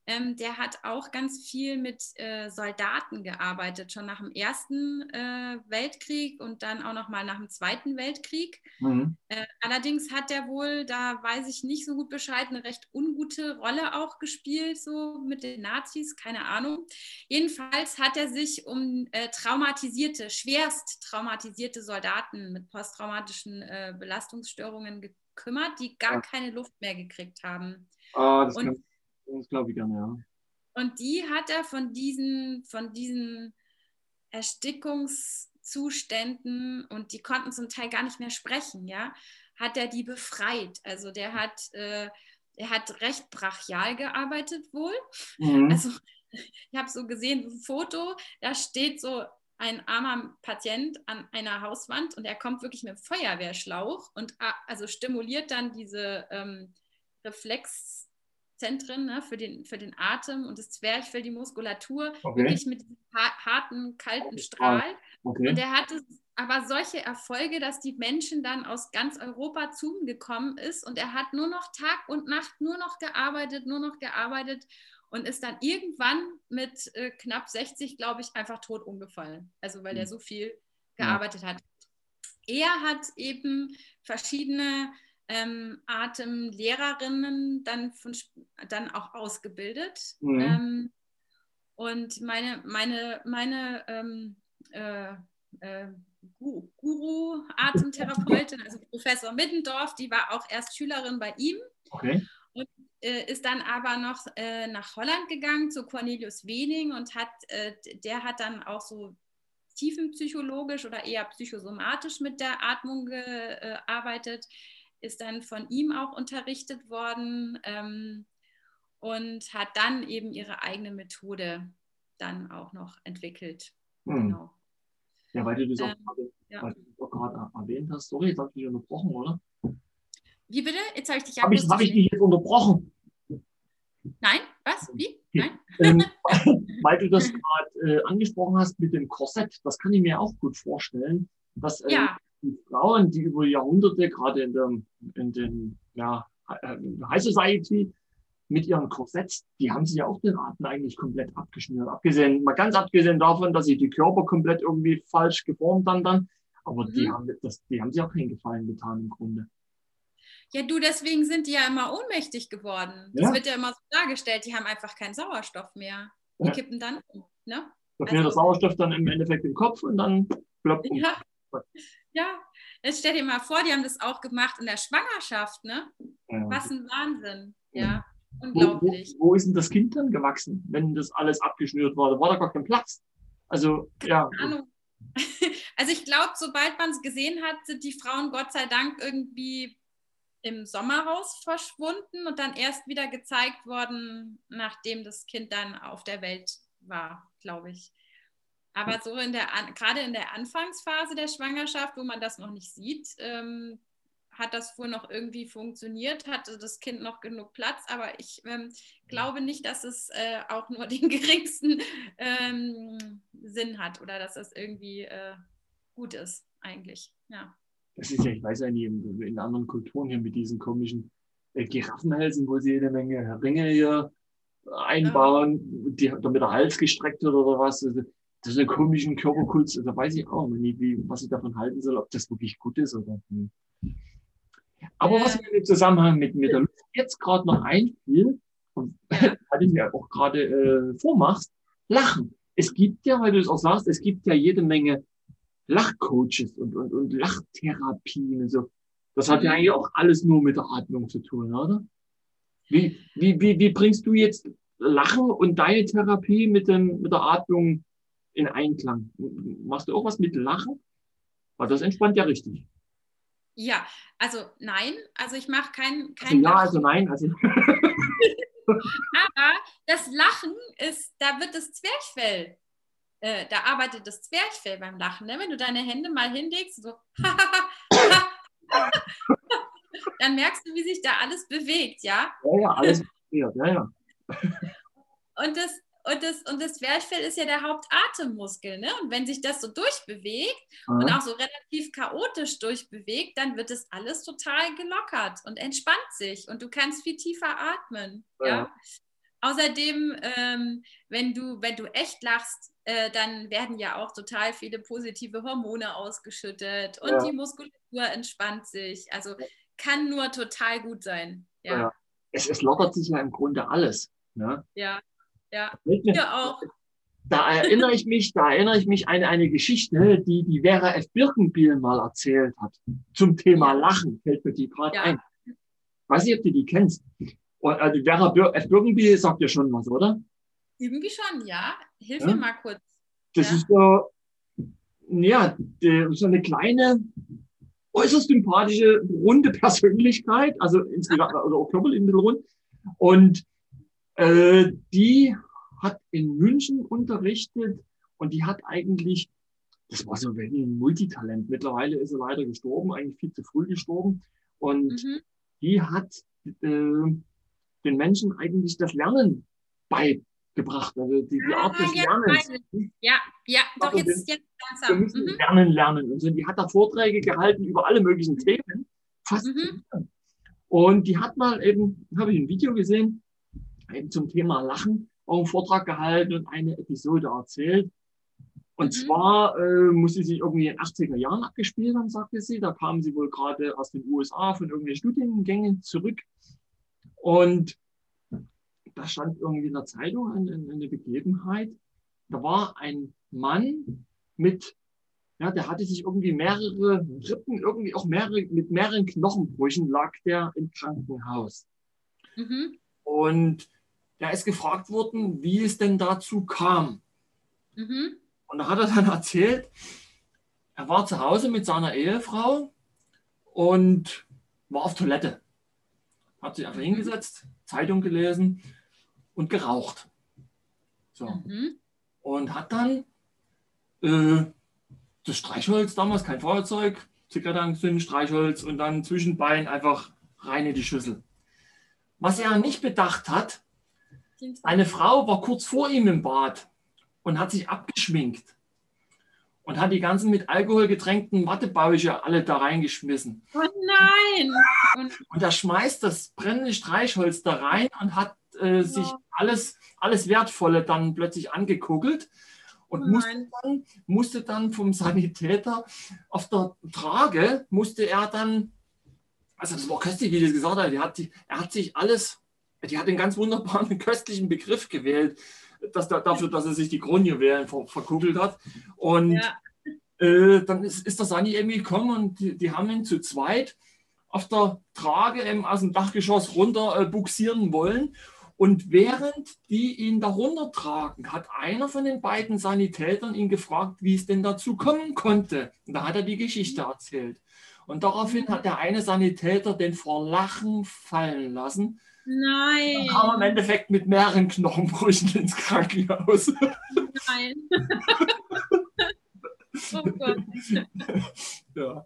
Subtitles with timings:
[0.06, 5.60] Ähm, der hat auch ganz viel mit äh, Soldaten gearbeitet, schon nach dem Ersten äh,
[5.68, 8.62] Weltkrieg und dann auch noch mal nach dem Zweiten Weltkrieg.
[8.80, 9.16] Mhm.
[9.30, 13.58] Äh, allerdings hat er wohl, da weiß ich nicht so gut Bescheid, eine recht ungute
[13.58, 16.86] Rolle auch gespielt, so mit den Nazis, keine Ahnung.
[17.30, 25.80] Jedenfalls hat er sich um äh, traumatisierte, schwerst traumatisierte Soldaten mit posttraumatischen äh, Belastungsstörungen gekümmert,
[25.80, 26.22] die gar ja.
[26.22, 27.89] keine Luft mehr gekriegt haben.
[28.14, 28.84] Ah, das und,
[29.26, 30.16] das glaube ich gerne, ja.
[30.76, 33.56] Und die hat er von diesen, von diesen
[34.32, 39.14] Erstickungszuständen und die konnten zum Teil gar nicht mehr sprechen, ja,
[39.56, 40.80] hat er die befreit.
[40.84, 42.10] Also der hat, äh,
[42.58, 44.96] der hat recht brachial gearbeitet wohl.
[45.38, 45.70] Mhm.
[45.70, 45.92] Also
[46.32, 49.24] ich habe so gesehen, ein Foto, da steht so
[49.58, 54.34] ein armer Patient an einer Hauswand und er kommt wirklich mit dem Feuerwehrschlauch und
[54.68, 56.74] also stimuliert dann diese ähm,
[57.24, 58.03] Reflex
[58.64, 62.43] Zentren ne, für, den, für den Atem und das Zwerchfell, die Muskulatur, okay.
[62.43, 64.95] wirklich mit diesem harten, kalten Strahl.
[65.26, 65.49] Okay.
[65.49, 66.01] Und er hatte
[66.38, 70.97] aber solche Erfolge, dass die Menschen dann aus ganz Europa zu ihm gekommen ist und
[70.97, 74.66] er hat nur noch Tag und Nacht nur noch gearbeitet, nur noch gearbeitet
[75.09, 79.51] und ist dann irgendwann mit äh, knapp 60, glaube ich, einfach tot umgefallen.
[79.59, 80.09] Also weil er hm.
[80.09, 80.53] so viel
[80.95, 81.57] gearbeitet hat.
[82.47, 84.93] Er hat eben verschiedene
[85.28, 88.16] ähm, Atemlehrerinnen dann, von,
[88.70, 90.16] dann auch ausgebildet.
[90.20, 90.40] Mhm.
[90.40, 90.92] Ähm,
[91.76, 94.36] und meine, meine, meine ähm,
[94.72, 95.14] äh,
[95.60, 95.88] äh,
[96.78, 101.58] Guru-Atemtherapeutin, also Professor Middendorf, die war auch erst Schülerin bei ihm.
[101.90, 102.26] Okay.
[102.54, 102.68] Und
[103.02, 107.74] äh, ist dann aber noch äh, nach Holland gegangen zu Cornelius Wening und hat, äh,
[108.04, 109.16] der hat dann auch so
[109.76, 114.48] tiefenpsychologisch oder eher psychosomatisch mit der Atmung gearbeitet
[115.04, 118.26] ist dann von ihm auch unterrichtet worden ähm,
[118.99, 121.70] und hat dann eben ihre eigene Methode
[122.18, 123.74] dann auch noch entwickelt.
[124.06, 124.30] Hm.
[124.30, 124.54] Genau.
[125.34, 126.18] Ja, weil du das ähm, auch
[126.49, 126.74] ja.
[127.10, 128.10] gerade erwähnt hast.
[128.10, 129.39] Sorry, jetzt habe ich dich unterbrochen, oder?
[130.47, 130.78] Wie bitte?
[130.95, 132.91] Jetzt habe ich dich Habe ich, hab ich dich jetzt unterbrochen?
[134.20, 134.89] Nein, was?
[134.93, 135.20] Wie?
[135.34, 135.60] Nein?
[135.80, 136.04] Ähm,
[136.84, 140.34] weil du das gerade äh, angesprochen hast mit dem Korsett, das kann ich mir auch
[140.39, 144.70] gut vorstellen, dass äh, ja die Frauen, die über Jahrhunderte, gerade in, der,
[145.16, 147.91] in den ja, High Society,
[148.50, 151.88] mit ihren Korsetts, die haben sich ja auch den Atem eigentlich komplett abgeschnürt.
[151.88, 156.30] Abgesehen, mal ganz abgesehen davon, dass sie die Körper komplett irgendwie falsch geformt haben dann.
[156.66, 156.94] Aber mhm.
[156.94, 159.48] die, haben, das, die haben sich auch keinen Gefallen getan im Grunde.
[160.52, 163.12] Ja, du, deswegen sind die ja immer ohnmächtig geworden.
[163.14, 163.34] Das ja.
[163.34, 166.12] wird ja immer so dargestellt, die haben einfach keinen Sauerstoff mehr.
[166.39, 166.52] Die ja.
[166.52, 167.24] kippen dann um.
[167.46, 167.66] Ne?
[167.98, 170.28] Da also, der Sauerstoff dann im Endeffekt im Kopf und dann
[170.62, 171.16] ploppt ja.
[172.14, 172.39] Ja,
[172.84, 175.91] jetzt stell dir mal vor, die haben das auch gemacht in der Schwangerschaft, ne?
[176.30, 176.49] Ja.
[176.49, 177.55] Was ein Wahnsinn.
[177.72, 178.05] Ja,
[178.39, 179.16] unglaublich.
[179.18, 182.11] Wo, wo, wo, ist denn das Kind dann gewachsen, wenn das alles abgeschnürt war?
[182.11, 183.03] Da war da gar kein Platz.
[183.47, 184.30] Also, ja.
[184.39, 184.72] Ahnung.
[185.76, 189.76] Also ich glaube, sobald man es gesehen hat, sind die Frauen Gott sei Dank irgendwie
[190.43, 196.22] im Sommerhaus verschwunden und dann erst wieder gezeigt worden, nachdem das Kind dann auf der
[196.22, 196.51] Welt
[196.82, 197.91] war, glaube ich.
[198.74, 202.74] Aber so in der, gerade in der Anfangsphase der Schwangerschaft, wo man das noch nicht
[202.74, 203.80] sieht, ähm,
[204.32, 208.72] hat das wohl noch irgendwie funktioniert, hatte das Kind noch genug Platz, aber ich ähm,
[209.08, 211.82] glaube nicht, dass es äh, auch nur den geringsten
[212.18, 215.34] ähm, Sinn hat oder dass das irgendwie äh,
[215.96, 217.14] gut ist, eigentlich.
[217.30, 217.56] Ja.
[217.96, 221.12] Das ist ja, ich weiß ja nicht, in, in anderen Kulturen hier mit diesen komischen
[221.54, 224.12] äh, Giraffenhälsen, wo sie jede Menge Ringe hier
[224.66, 227.86] einbauen, die, damit der Hals gestreckt wird oder was.
[227.86, 228.02] Also,
[228.44, 231.82] das ist eine komische Körperkultur, da weiß ich auch nicht, wie, was ich davon halten
[231.82, 233.52] soll, ob das wirklich gut ist oder nicht.
[234.98, 238.39] Aber was mir im Zusammenhang mit, mit der Luft jetzt gerade noch einfiel,
[238.74, 239.20] und was
[239.60, 241.54] du mir auch gerade äh, vormachst,
[241.88, 242.36] Lachen.
[242.56, 245.04] Es gibt ja, weil du es auch sagst, es gibt ja jede Menge
[245.68, 248.70] Lachcoaches und, und, und Lachtherapien und so.
[249.16, 249.56] Das hat ja mhm.
[249.56, 251.84] eigentlich auch alles nur mit der Atmung zu tun, oder?
[252.70, 257.22] Wie, wie, wie, wie bringst du jetzt Lachen und deine Therapie mit, dem, mit der
[257.22, 257.84] Atmung
[258.34, 259.12] in Einklang?
[259.18, 260.84] Machst du auch was mit Lachen?
[261.58, 262.66] Weil das entspannt ja richtig.
[263.56, 263.86] Ja,
[264.18, 266.38] also nein, also ich mache kein, kein.
[266.38, 267.28] Also ja, also nein, also.
[268.66, 269.54] Aber
[269.86, 272.58] das Lachen ist, da wird das Zwerchfell,
[273.20, 275.28] äh, da arbeitet das Zwerchfell beim Lachen.
[275.28, 275.38] Ne?
[275.38, 276.94] Wenn du deine Hände mal hinlegst, so,
[280.20, 282.34] dann merkst du, wie sich da alles bewegt, ja?
[282.44, 283.92] Ja, ja, alles bewegt, ja, ja.
[285.46, 288.78] Und das, und das, und das Zwerchfell ist ja der Hauptatemmuskel.
[288.78, 288.89] Ne?
[289.01, 290.97] Und wenn sich das so durchbewegt Aha.
[290.97, 296.47] und auch so relativ chaotisch durchbewegt, dann wird das alles total gelockert und entspannt sich.
[296.49, 298.26] Und du kannst viel tiefer atmen.
[298.41, 298.47] Ja.
[298.47, 298.72] ja?
[299.39, 304.80] Außerdem, ähm, wenn, du, wenn du echt lachst, äh, dann werden ja auch total viele
[304.80, 307.24] positive Hormone ausgeschüttet und ja.
[307.24, 309.12] die Muskulatur entspannt sich.
[309.12, 309.36] Also
[309.78, 311.47] kann nur total gut sein.
[311.64, 311.78] Ja.
[311.78, 311.93] ja.
[312.32, 314.12] Es, es lockert sich ja im Grunde alles.
[314.34, 314.66] Ne?
[314.76, 315.01] Ja.
[315.54, 316.64] Ja, wir auch.
[317.26, 321.06] Da erinnere ich mich, da erinnere ich mich an eine Geschichte, die die Vera F.
[321.14, 322.76] Birkenbiel mal erzählt hat.
[323.14, 325.04] Zum Thema Lachen fällt mir die gerade ja.
[325.04, 325.20] ein.
[326.08, 327.04] Weiß nicht, ob du die kennst.
[327.60, 328.68] Und, also Vera F.
[328.68, 330.20] Birkenbiel sagt ja schon was, oder?
[330.80, 331.76] Irgendwie schon, ja.
[331.99, 332.28] Hilf ja?
[332.28, 332.82] mir mal kurz.
[333.36, 333.56] Das ja.
[333.56, 334.10] ist so,
[335.08, 335.56] ja,
[336.10, 336.99] so eine kleine,
[337.93, 342.45] äußerst sympathische, runde Persönlichkeit, also insgesamt, also auch körperlich ein bisschen rund.
[342.97, 343.45] Und
[344.16, 345.36] äh, die
[345.82, 347.84] hat in München unterrichtet
[348.18, 349.30] und die hat eigentlich,
[349.89, 351.49] das war so ein Multitalent.
[351.49, 354.24] Mittlerweile ist er leider gestorben, eigentlich viel zu früh gestorben.
[354.59, 355.20] Und mhm.
[355.61, 356.09] die hat
[356.45, 359.45] äh, den Menschen eigentlich das Lernen
[359.89, 362.51] beigebracht, also die, die Art des ja, Lernens.
[363.01, 364.89] Ja, ja, doch also jetzt, jetzt langsam.
[364.89, 365.38] Wir müssen mhm.
[365.38, 366.11] lernen, lernen.
[366.11, 368.86] Und so, die hat da Vorträge gehalten über alle möglichen Themen.
[369.28, 369.47] Fast.
[369.47, 369.84] Mhm.
[370.70, 373.23] Und die hat mal eben, habe ich ein Video gesehen,
[373.94, 377.91] eben zum Thema Lachen auch einen Vortrag gehalten und eine Episode erzählt.
[378.76, 379.06] Und mhm.
[379.06, 382.60] zwar äh, muss sie sich irgendwie in den 80er Jahren abgespielt haben, sagte sie.
[382.60, 386.20] Da kamen sie wohl gerade aus den USA von irgendwelchen Studiengängen zurück.
[387.16, 387.78] Und
[388.96, 391.72] da stand irgendwie in der Zeitung eine, eine Begebenheit.
[392.30, 394.06] Da war ein Mann
[394.38, 394.76] mit,
[395.39, 400.52] ja, der hatte sich irgendwie mehrere Rippen, irgendwie auch mehrere, mit mehreren Knochenbrüchen lag der
[400.56, 401.68] im Krankenhaus.
[402.36, 402.78] Mhm.
[403.04, 403.68] Und
[404.24, 407.02] da ist gefragt worden, wie es denn dazu kam.
[407.76, 408.16] Mhm.
[408.48, 409.70] Und da hat er dann erzählt,
[410.76, 412.74] er war zu Hause mit seiner Ehefrau
[413.44, 414.26] und
[414.70, 415.42] war auf Toilette.
[416.42, 418.62] Hat sich einfach hingesetzt, Zeitung gelesen
[419.34, 420.08] und geraucht.
[421.12, 421.28] So.
[421.28, 421.80] Mhm.
[422.22, 423.04] Und hat dann
[424.02, 424.46] äh,
[425.26, 426.98] das Streichholz damals, kein Feuerzeug,
[427.28, 431.24] Zigarette Streichholz und dann zwischen Beinen einfach rein in die Schüssel.
[432.20, 433.64] Was er nicht bedacht hat,
[434.64, 436.68] eine Frau war kurz vor ihm im Bad
[437.24, 438.56] und hat sich abgeschminkt
[439.64, 443.44] und hat die ganzen mit Alkohol getränkten Wattebäuche alle da reingeschmissen.
[443.54, 444.52] Oh nein!
[444.96, 448.84] Und, und er schmeißt das brennende Streichholz da rein und hat äh, oh.
[448.84, 452.30] sich alles, alles Wertvolle dann plötzlich angekuggelt
[452.89, 455.86] und oh musste dann, musste dann vom Sanitäter
[456.30, 458.74] auf der Trage, musste er dann
[459.64, 460.91] also das war köstlich, wie das gesagt hat.
[460.91, 461.18] Er hat,
[461.48, 462.41] er hat sich alles,
[462.90, 465.40] die hat einen ganz wunderbaren, köstlichen Begriff gewählt,
[465.94, 468.58] dass, dafür, dass er sich die Kronjuwelen ver, verkugelt hat.
[468.96, 470.26] Und ja.
[470.26, 473.76] äh, dann ist, ist der Sani irgendwie gekommen und die, die, haben ihn zu zweit
[474.30, 478.16] auf der Trage eben aus dem Dachgeschoss runter äh, buxieren wollen.
[478.56, 484.16] Und während die ihn da runtertragen, hat einer von den beiden Sanitätern ihn gefragt, wie
[484.16, 485.72] es denn dazu kommen konnte.
[485.88, 487.42] Und da hat er die Geschichte erzählt.
[487.88, 492.00] Und daraufhin hat der eine Sanitäter den vor Lachen fallen lassen.
[492.26, 492.96] Nein.
[492.96, 496.52] Dann kam er im Endeffekt mit mehreren Knochenbrüchen ins Krankenhaus.
[497.28, 497.56] Nein.
[499.94, 500.38] oh Gott.
[501.76, 502.06] Ja.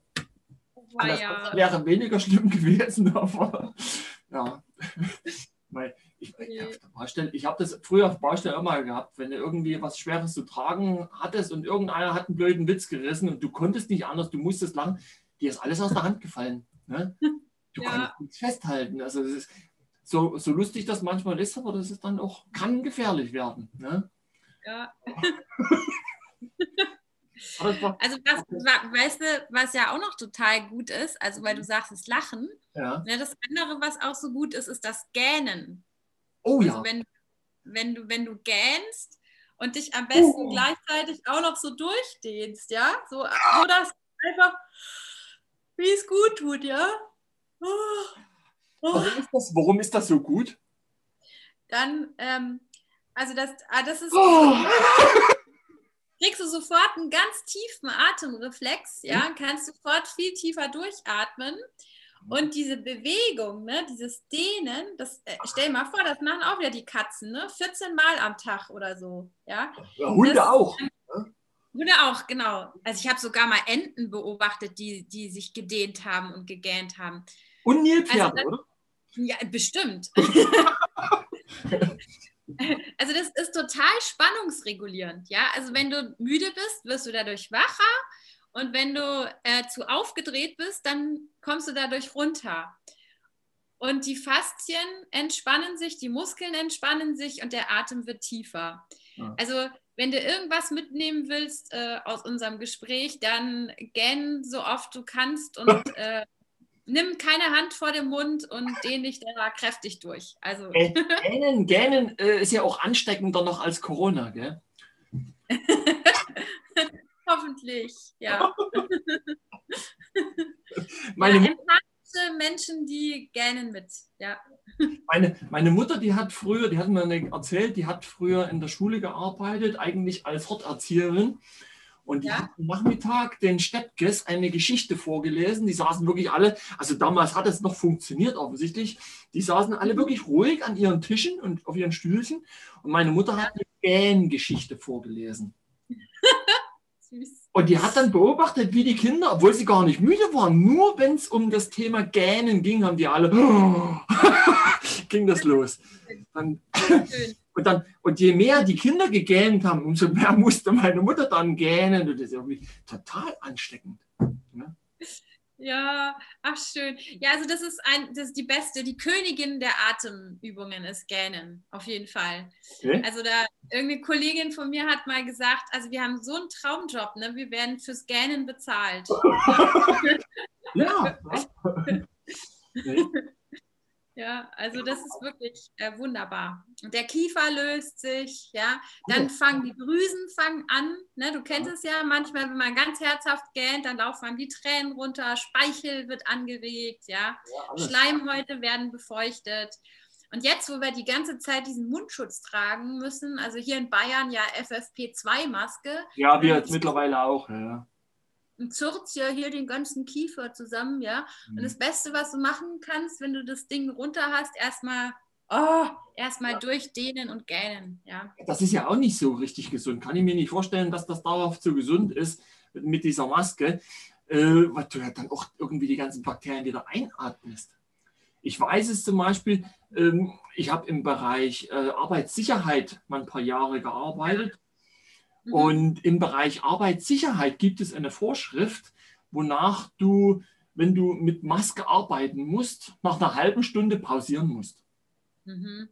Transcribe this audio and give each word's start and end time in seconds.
Oh, 0.76 0.86
das 1.00 1.20
ja. 1.20 1.52
wäre 1.54 1.86
weniger 1.86 2.20
schlimm 2.20 2.50
gewesen, 2.50 3.08
aber 3.16 3.74
ja. 4.32 4.64
Ich, 6.20 6.20
ich, 6.20 6.34
ich 7.34 7.46
habe 7.46 7.56
das 7.60 7.80
früher 7.84 8.08
auf 8.08 8.20
Baustelle 8.20 8.56
immer 8.56 8.82
gehabt, 8.82 9.18
wenn 9.18 9.30
du 9.30 9.38
irgendwie 9.38 9.80
was 9.82 10.00
Schweres 10.00 10.34
zu 10.34 10.44
tragen 10.44 11.08
hattest 11.12 11.52
und 11.52 11.66
irgendeiner 11.66 12.14
hat 12.14 12.30
einen 12.30 12.38
blöden 12.38 12.68
Witz 12.68 12.88
gerissen 12.88 13.30
und 13.30 13.44
du 13.44 13.50
konntest 13.50 13.90
nicht 13.90 14.06
anders, 14.06 14.32
du 14.32 14.40
musstest 14.40 14.76
lang, 14.76 15.00
dir 15.40 15.50
ist 15.50 15.60
alles 15.60 15.82
aus 15.82 15.94
der 15.94 16.04
Hand 16.04 16.22
gefallen. 16.22 16.66
Ne? 16.88 17.16
Du 17.74 17.82
ja. 17.84 17.90
kannst 17.90 18.20
nichts 18.20 18.38
festhalten. 18.38 19.02
Also 19.02 19.22
es 19.22 19.32
ist 19.32 19.50
so, 20.08 20.38
so 20.38 20.54
lustig 20.54 20.86
das 20.86 21.02
manchmal 21.02 21.38
ist, 21.38 21.58
aber 21.58 21.74
das 21.74 21.92
ist 21.92 22.02
dann 22.02 22.18
auch, 22.18 22.46
kann 22.54 22.82
gefährlich 22.82 23.34
werden. 23.34 23.70
Ne? 23.78 24.10
Ja. 24.66 24.94
Also 28.00 28.18
was, 28.26 28.44
weißt 28.50 29.22
du, 29.22 29.48
was 29.52 29.74
ja 29.74 29.94
auch 29.94 30.00
noch 30.00 30.16
total 30.16 30.68
gut 30.70 30.90
ist, 30.90 31.22
also 31.22 31.44
weil 31.44 31.56
du 31.56 31.64
sagst, 31.64 31.92
das 31.92 32.08
Lachen. 32.08 32.50
Ja. 32.74 33.04
ja. 33.06 33.18
Das 33.18 33.38
andere, 33.48 33.80
was 33.80 34.02
auch 34.02 34.16
so 34.16 34.32
gut 34.32 34.56
ist, 34.56 34.68
ist 34.68 34.84
das 34.84 35.06
Gähnen. 35.14 35.86
Oh 36.42 36.62
ja. 36.62 36.72
Also 36.72 36.84
wenn, 36.84 37.04
wenn, 37.64 37.94
du, 37.94 38.10
wenn 38.10 38.26
du 38.26 38.38
gähnst 38.38 39.20
und 39.58 39.76
dich 39.76 39.94
am 39.94 40.08
besten 40.08 40.34
oh. 40.36 40.50
gleichzeitig 40.50 41.28
auch 41.28 41.42
noch 41.42 41.56
so 41.58 41.76
durchdehnst, 41.76 42.72
ja, 42.72 42.96
so, 43.08 43.18
so 43.18 43.68
dass 43.68 43.92
einfach, 44.28 44.56
wie 45.76 45.92
es 45.92 46.08
gut 46.08 46.40
tut, 46.40 46.64
ja. 46.64 46.90
Oh. 47.62 48.20
Oh. 48.82 48.94
Warum, 48.94 49.18
ist 49.18 49.30
das, 49.32 49.56
warum 49.56 49.80
ist 49.80 49.94
das 49.94 50.08
so 50.08 50.20
gut? 50.20 50.58
Dann, 51.68 52.14
ähm, 52.18 52.60
also 53.14 53.34
das, 53.34 53.50
ah, 53.70 53.84
das 53.84 54.02
ist. 54.02 54.14
Oh. 54.14 54.54
Kriegst 56.20 56.40
du 56.40 56.48
sofort 56.48 56.96
einen 56.96 57.12
ganz 57.12 57.44
tiefen 57.46 57.90
Atemreflex, 57.90 59.02
ja, 59.04 59.30
mhm. 59.30 59.36
kannst 59.36 59.68
sofort 59.68 60.08
viel 60.08 60.34
tiefer 60.34 60.68
durchatmen. 60.68 61.56
Und 62.30 62.56
diese 62.56 62.78
Bewegung, 62.78 63.64
ne, 63.64 63.86
dieses 63.90 64.28
Dehnen, 64.28 64.98
das 64.98 65.22
äh, 65.26 65.38
stell 65.46 65.68
dir 65.68 65.74
mal 65.74 65.86
vor, 65.86 66.04
das 66.04 66.20
machen 66.20 66.42
auch 66.44 66.60
wieder 66.60 66.72
die 66.72 66.84
Katzen, 66.84 67.32
ne? 67.32 67.48
14 67.50 67.96
Mal 67.96 68.20
am 68.20 68.36
Tag 68.38 68.70
oder 68.70 68.98
so. 68.98 69.30
Ja, 69.46 69.72
ja 69.96 70.10
Hunde 70.10 70.34
das, 70.34 70.48
auch. 70.48 70.78
Ne? 70.80 70.90
Hunde 71.74 71.94
auch, 72.02 72.28
genau. 72.28 72.74
Also 72.84 73.02
ich 73.02 73.08
habe 73.08 73.20
sogar 73.20 73.48
mal 73.48 73.60
Enten 73.68 74.10
beobachtet, 74.10 74.78
die, 74.78 75.08
die 75.08 75.30
sich 75.30 75.54
gedehnt 75.54 76.04
haben 76.04 76.34
und 76.34 76.48
gegähnt 76.48 76.98
haben. 76.98 77.24
Und 77.68 77.84
Nilpferde, 77.84 78.38
also 78.38 78.48
oder? 78.48 78.66
Ja, 79.18 79.36
bestimmt. 79.52 80.10
also 82.98 83.14
das 83.14 83.30
ist 83.36 83.52
total 83.52 83.92
spannungsregulierend, 84.00 85.30
ja. 85.30 85.52
Also 85.54 85.74
wenn 85.74 85.90
du 85.90 86.16
müde 86.18 86.50
bist, 86.56 86.86
wirst 86.86 87.08
du 87.08 87.12
dadurch 87.12 87.52
wacher 87.52 87.84
und 88.54 88.72
wenn 88.72 88.96
du 88.96 89.36
äh, 89.44 89.68
zu 89.68 89.86
aufgedreht 89.90 90.56
bist, 90.56 90.86
dann 90.86 91.28
kommst 91.42 91.68
du 91.68 91.74
dadurch 91.74 92.16
runter. 92.16 92.74
Und 93.80 94.06
die 94.06 94.16
Faszien 94.16 94.88
entspannen 95.12 95.78
sich, 95.78 95.98
die 95.98 96.08
Muskeln 96.08 96.54
entspannen 96.54 97.18
sich 97.18 97.44
und 97.44 97.52
der 97.52 97.70
Atem 97.70 98.08
wird 98.08 98.22
tiefer. 98.22 98.88
Ja. 99.18 99.36
Also 99.38 99.70
wenn 99.98 100.12
du 100.12 100.20
irgendwas 100.20 100.72
mitnehmen 100.72 101.28
willst 101.28 101.74
äh, 101.74 102.00
aus 102.06 102.24
unserem 102.24 102.60
Gespräch, 102.60 103.20
dann 103.20 103.74
gähn 103.94 104.46
so 104.46 104.64
oft 104.64 104.96
du 104.96 105.04
kannst 105.04 105.58
und 105.58 105.70
äh, 105.98 106.26
nimm 106.88 107.18
keine 107.18 107.56
Hand 107.56 107.74
vor 107.74 107.92
dem 107.92 108.08
Mund 108.08 108.50
und 108.50 108.76
dehn 108.84 109.04
dich 109.04 109.20
da 109.20 109.50
kräftig 109.52 110.00
durch. 110.00 110.36
Also. 110.42 110.72
Äh, 110.74 110.94
gähnen, 111.24 111.68
gähnen 111.68 112.18
äh, 112.18 112.42
ist 112.42 112.52
ja 112.52 112.64
auch 112.64 112.80
ansteckender 112.80 113.44
noch 113.44 113.62
als 113.62 113.82
Corona, 113.82 114.32
gell? 114.32 114.62
Hoffentlich, 117.30 117.94
ja. 118.20 118.54
Meine 121.16 121.46
ja, 121.46 121.54
Menschen, 122.38 122.86
die 122.86 123.30
gähnen 123.34 123.72
mit, 123.72 123.92
ja. 124.18 124.38
Meine, 125.08 125.36
meine 125.50 125.72
Mutter, 125.72 125.98
die 125.98 126.14
hat 126.14 126.32
früher, 126.32 126.70
die 126.70 126.78
hat 126.78 126.88
mir 126.88 127.04
erzählt, 127.32 127.76
die 127.76 127.86
hat 127.86 128.06
früher 128.06 128.48
in 128.50 128.62
der 128.62 128.70
Schule 128.70 129.02
gearbeitet, 129.02 129.78
eigentlich 129.78 130.26
als 130.26 130.50
Horterzieherin. 130.50 131.40
Und 132.08 132.24
die 132.24 132.30
ja. 132.30 132.38
hat 132.38 132.52
am 132.58 132.68
Nachmittag 132.68 133.38
den 133.42 133.60
Steppkes 133.60 134.28
eine 134.28 134.50
Geschichte 134.50 134.96
vorgelesen. 134.96 135.68
Die 135.68 135.74
saßen 135.74 136.08
wirklich 136.08 136.32
alle, 136.32 136.56
also 136.78 136.96
damals 136.96 137.36
hat 137.36 137.48
es 137.48 137.60
noch 137.60 137.76
funktioniert 137.76 138.38
offensichtlich. 138.38 138.98
Die 139.34 139.42
saßen 139.42 139.74
alle 139.74 139.94
mhm. 139.94 139.98
wirklich 139.98 140.26
ruhig 140.26 140.64
an 140.64 140.78
ihren 140.78 141.02
Tischen 141.02 141.38
und 141.42 141.68
auf 141.68 141.76
ihren 141.76 141.92
Stühlchen. 141.92 142.46
Und 142.82 142.92
meine 142.92 143.12
Mutter 143.12 143.36
hat 143.36 143.52
eine 143.54 143.64
Gähn-Geschichte 143.82 144.78
vorgelesen. 144.78 145.54
Und 147.54 147.70
die 147.70 147.80
hat 147.80 147.96
dann 147.96 148.12
beobachtet, 148.12 148.74
wie 148.74 148.84
die 148.84 148.96
Kinder, 148.96 149.34
obwohl 149.34 149.54
sie 149.54 149.66
gar 149.66 149.84
nicht 149.84 150.00
müde 150.00 150.32
waren, 150.32 150.62
nur 150.62 151.00
wenn 151.00 151.16
es 151.16 151.28
um 151.28 151.50
das 151.50 151.70
Thema 151.70 152.04
Gähnen 152.04 152.62
ging, 152.62 152.84
haben 152.84 152.98
die 152.98 153.08
alle, 153.08 153.32
ging 155.10 155.26
das 155.26 155.44
los. 155.44 155.80
Dann, 156.34 156.62
und, 157.58 157.66
dann, 157.66 157.84
und 158.04 158.20
je 158.20 158.34
mehr 158.34 158.64
die 158.64 158.76
Kinder 158.76 159.10
gegähnt 159.10 159.66
haben, 159.66 159.84
umso 159.84 160.10
mehr 160.10 160.32
musste 160.38 160.72
meine 160.72 161.02
Mutter 161.02 161.26
dann 161.26 161.56
gähnen. 161.56 162.08
Und 162.08 162.20
das 162.20 162.28
ist 162.28 162.34
irgendwie 162.34 162.68
total 162.86 163.36
ansteckend. 163.42 164.00
Ne? 164.54 164.76
Ja, 165.58 166.16
ach 166.44 166.56
schön. 166.56 167.00
Ja, 167.20 167.32
also 167.32 167.50
das 167.50 167.64
ist 167.64 167.82
ein, 167.84 168.14
das 168.14 168.26
ist 168.26 168.38
die 168.38 168.44
beste, 168.44 168.84
die 168.84 168.96
Königin 168.96 169.60
der 169.60 169.72
Atemübungen 169.90 170.84
ist 170.84 171.08
Gähnen, 171.08 171.66
auf 171.72 171.86
jeden 171.88 172.06
Fall. 172.06 172.48
Okay. 172.78 173.02
Also 173.04 173.24
da 173.24 173.46
irgendeine 173.72 174.02
Kollegin 174.02 174.52
von 174.52 174.70
mir 174.70 174.86
hat 174.86 175.08
mal 175.08 175.26
gesagt, 175.26 175.64
also 175.72 175.90
wir 175.90 176.04
haben 176.04 176.22
so 176.22 176.36
einen 176.36 176.50
Traumjob, 176.50 177.16
ne? 177.16 177.34
Wir 177.34 177.50
werden 177.50 177.80
fürs 177.80 178.06
Gähnen 178.06 178.46
bezahlt. 178.46 179.10
ja. 180.76 181.18
ja. 181.26 182.04
Ja, 184.18 184.50
also 184.56 184.82
das 184.82 184.98
ist 184.98 185.22
wirklich 185.22 185.70
äh, 185.78 185.96
wunderbar. 186.00 186.66
Und 186.84 186.92
der 186.92 187.04
Kiefer 187.04 187.52
löst 187.52 188.00
sich, 188.00 188.50
ja. 188.52 188.82
Dann 189.06 189.30
fangen 189.30 189.64
die 189.64 189.76
Drüsen 189.76 190.30
fangen 190.36 190.66
an. 190.70 190.98
Ne? 191.14 191.32
Du 191.32 191.44
kennst 191.44 191.72
es 191.72 191.84
ja 191.84 192.04
manchmal, 192.04 192.50
wenn 192.50 192.58
man 192.58 192.74
ganz 192.74 193.00
herzhaft 193.00 193.46
gähnt, 193.54 193.86
dann 193.86 193.98
laufen 193.98 194.36
die 194.36 194.48
Tränen 194.48 194.94
runter, 194.94 195.38
Speichel 195.38 196.08
wird 196.08 196.28
angeregt, 196.28 197.04
ja. 197.06 197.38
ja 197.46 197.78
Schleimhäute 197.78 198.60
werden 198.60 198.92
befeuchtet. 198.92 199.76
Und 200.34 200.44
jetzt, 200.44 200.68
wo 200.68 200.82
wir 200.82 200.92
die 200.92 201.06
ganze 201.06 201.38
Zeit 201.38 201.68
diesen 201.68 201.88
Mundschutz 201.88 202.42
tragen 202.42 202.98
müssen, 202.98 203.38
also 203.38 203.60
hier 203.60 203.78
in 203.78 203.92
Bayern 203.92 204.32
ja 204.32 204.42
FFP2-Maske. 204.56 205.96
Ja, 206.16 206.42
wir 206.42 206.56
jetzt 206.56 206.72
mittlerweile 206.72 207.22
auch, 207.22 207.48
ja 207.50 207.86
und 208.58 208.74
zurzt 208.74 209.16
ja 209.16 209.28
hier 209.28 209.50
den 209.52 209.68
ganzen 209.68 210.06
Kiefer 210.06 210.54
zusammen, 210.54 211.02
ja. 211.02 211.26
Und 211.50 211.64
das 211.64 211.76
mhm. 211.76 211.80
Beste, 211.80 212.14
was 212.14 212.32
du 212.32 212.38
machen 212.38 212.80
kannst, 212.82 213.22
wenn 213.22 213.34
du 213.34 213.44
das 213.44 213.68
Ding 213.68 213.90
runter 213.90 214.32
hast, 214.32 214.52
erstmal 214.60 215.12
oh, 215.50 215.86
erstmal 216.16 216.54
ja. 216.54 216.60
durchdehnen 216.60 217.30
und 217.30 217.48
gähnen, 217.48 218.02
ja. 218.06 218.34
Das 218.46 218.62
ist 218.62 218.72
ja 218.72 218.88
auch 218.88 218.96
nicht 218.96 219.18
so 219.18 219.34
richtig 219.34 219.72
gesund. 219.72 220.02
Kann 220.02 220.16
ich 220.16 220.24
mir 220.24 220.36
nicht 220.36 220.50
vorstellen, 220.50 220.92
dass 220.92 221.06
das 221.06 221.24
dauerhaft 221.24 221.62
so 221.62 221.74
gesund 221.74 222.12
ist 222.12 222.42
mit 222.74 223.04
dieser 223.04 223.28
Maske, 223.28 223.80
äh, 224.28 224.38
weil 224.38 224.88
du 224.92 225.00
ja 225.00 225.12
dann 225.12 225.30
auch 225.32 225.46
irgendwie 225.58 225.88
die 225.88 225.96
ganzen 225.96 226.24
Bakterien 226.24 226.66
wieder 226.66 226.88
einatmest. 226.88 227.72
Ich 228.42 228.60
weiß 228.60 228.90
es 228.90 229.04
zum 229.04 229.18
Beispiel, 229.18 229.66
ähm, 229.96 230.32
ich 230.56 230.72
habe 230.72 230.88
im 230.88 231.04
Bereich 231.04 231.70
äh, 231.72 231.90
Arbeitssicherheit 231.90 233.02
mal 233.08 233.22
ein 233.22 233.26
paar 233.26 233.42
Jahre 233.42 233.82
gearbeitet 233.82 234.58
Mhm. 235.48 235.54
Und 235.54 236.06
im 236.06 236.20
Bereich 236.20 236.64
Arbeitssicherheit 236.64 237.58
gibt 237.58 237.82
es 237.82 237.94
eine 237.94 238.12
Vorschrift, 238.12 238.94
wonach 239.32 239.90
du, 239.98 240.44
wenn 240.76 240.94
du 240.94 241.14
mit 241.14 241.44
Maske 241.44 241.88
arbeiten 241.88 242.46
musst, 242.46 242.94
nach 243.02 243.20
einer 243.20 243.36
halben 243.36 243.64
Stunde 243.64 243.98
pausieren 243.98 244.48
musst. 244.48 244.84
Mhm. 245.46 245.88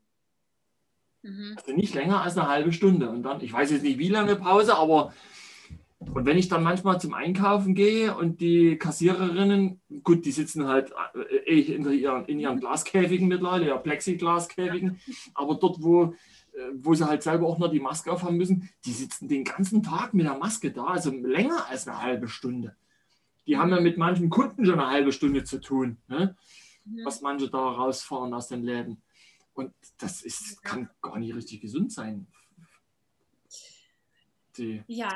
Mhm. 1.23 1.55
Also 1.57 1.73
nicht 1.73 1.93
länger 1.93 2.21
als 2.21 2.37
eine 2.37 2.49
halbe 2.49 2.73
Stunde. 2.73 3.09
Und 3.09 3.23
dann, 3.23 3.41
ich 3.41 3.53
weiß 3.53 3.71
jetzt 3.71 3.83
nicht, 3.83 3.97
wie 3.97 4.09
lange 4.09 4.35
Pause, 4.35 4.77
aber 4.77 5.13
und 5.97 6.25
wenn 6.25 6.37
ich 6.37 6.49
dann 6.49 6.61
manchmal 6.61 6.99
zum 6.99 7.13
Einkaufen 7.13 7.73
gehe 7.73 8.15
und 8.15 8.39
die 8.39 8.77
Kassiererinnen, 8.77 9.81
gut, 10.03 10.25
die 10.25 10.31
sitzen 10.31 10.67
halt 10.67 10.93
äh, 11.39 11.59
in, 11.59 11.89
ihren, 11.91 12.25
in 12.25 12.39
ihren 12.39 12.59
Glaskäfigen 12.59 13.27
mittlerweile, 13.27 13.67
ja, 13.67 13.77
Plexiglaskäfigen, 13.77 14.99
aber 15.33 15.55
dort, 15.55 15.81
wo 15.81 16.13
wo 16.73 16.93
sie 16.93 17.07
halt 17.07 17.23
selber 17.23 17.47
auch 17.47 17.57
noch 17.57 17.69
die 17.69 17.79
Maske 17.79 18.11
aufhaben 18.11 18.37
müssen, 18.37 18.69
die 18.85 18.91
sitzen 18.91 19.27
den 19.27 19.43
ganzen 19.43 19.83
Tag 19.83 20.13
mit 20.13 20.25
der 20.25 20.37
Maske 20.37 20.71
da, 20.71 20.85
also 20.85 21.11
länger 21.11 21.67
als 21.67 21.87
eine 21.87 22.01
halbe 22.01 22.27
Stunde. 22.27 22.75
Die 23.47 23.57
haben 23.57 23.71
ja 23.71 23.79
mit 23.79 23.97
manchen 23.97 24.29
Kunden 24.29 24.65
schon 24.65 24.79
eine 24.79 24.89
halbe 24.89 25.11
Stunde 25.11 25.43
zu 25.43 25.59
tun, 25.59 25.97
ne? 26.07 26.35
ja. 26.85 27.05
was 27.05 27.21
manche 27.21 27.49
da 27.49 27.57
rausfahren 27.57 28.33
aus 28.33 28.47
den 28.47 28.63
Läden. 28.63 29.01
Und 29.53 29.73
das 29.97 30.21
ist, 30.21 30.63
kann 30.63 30.89
gar 31.01 31.17
nicht 31.19 31.35
richtig 31.35 31.61
gesund 31.61 31.91
sein. 31.91 32.27
Die. 34.57 34.83
Ja. 34.87 35.11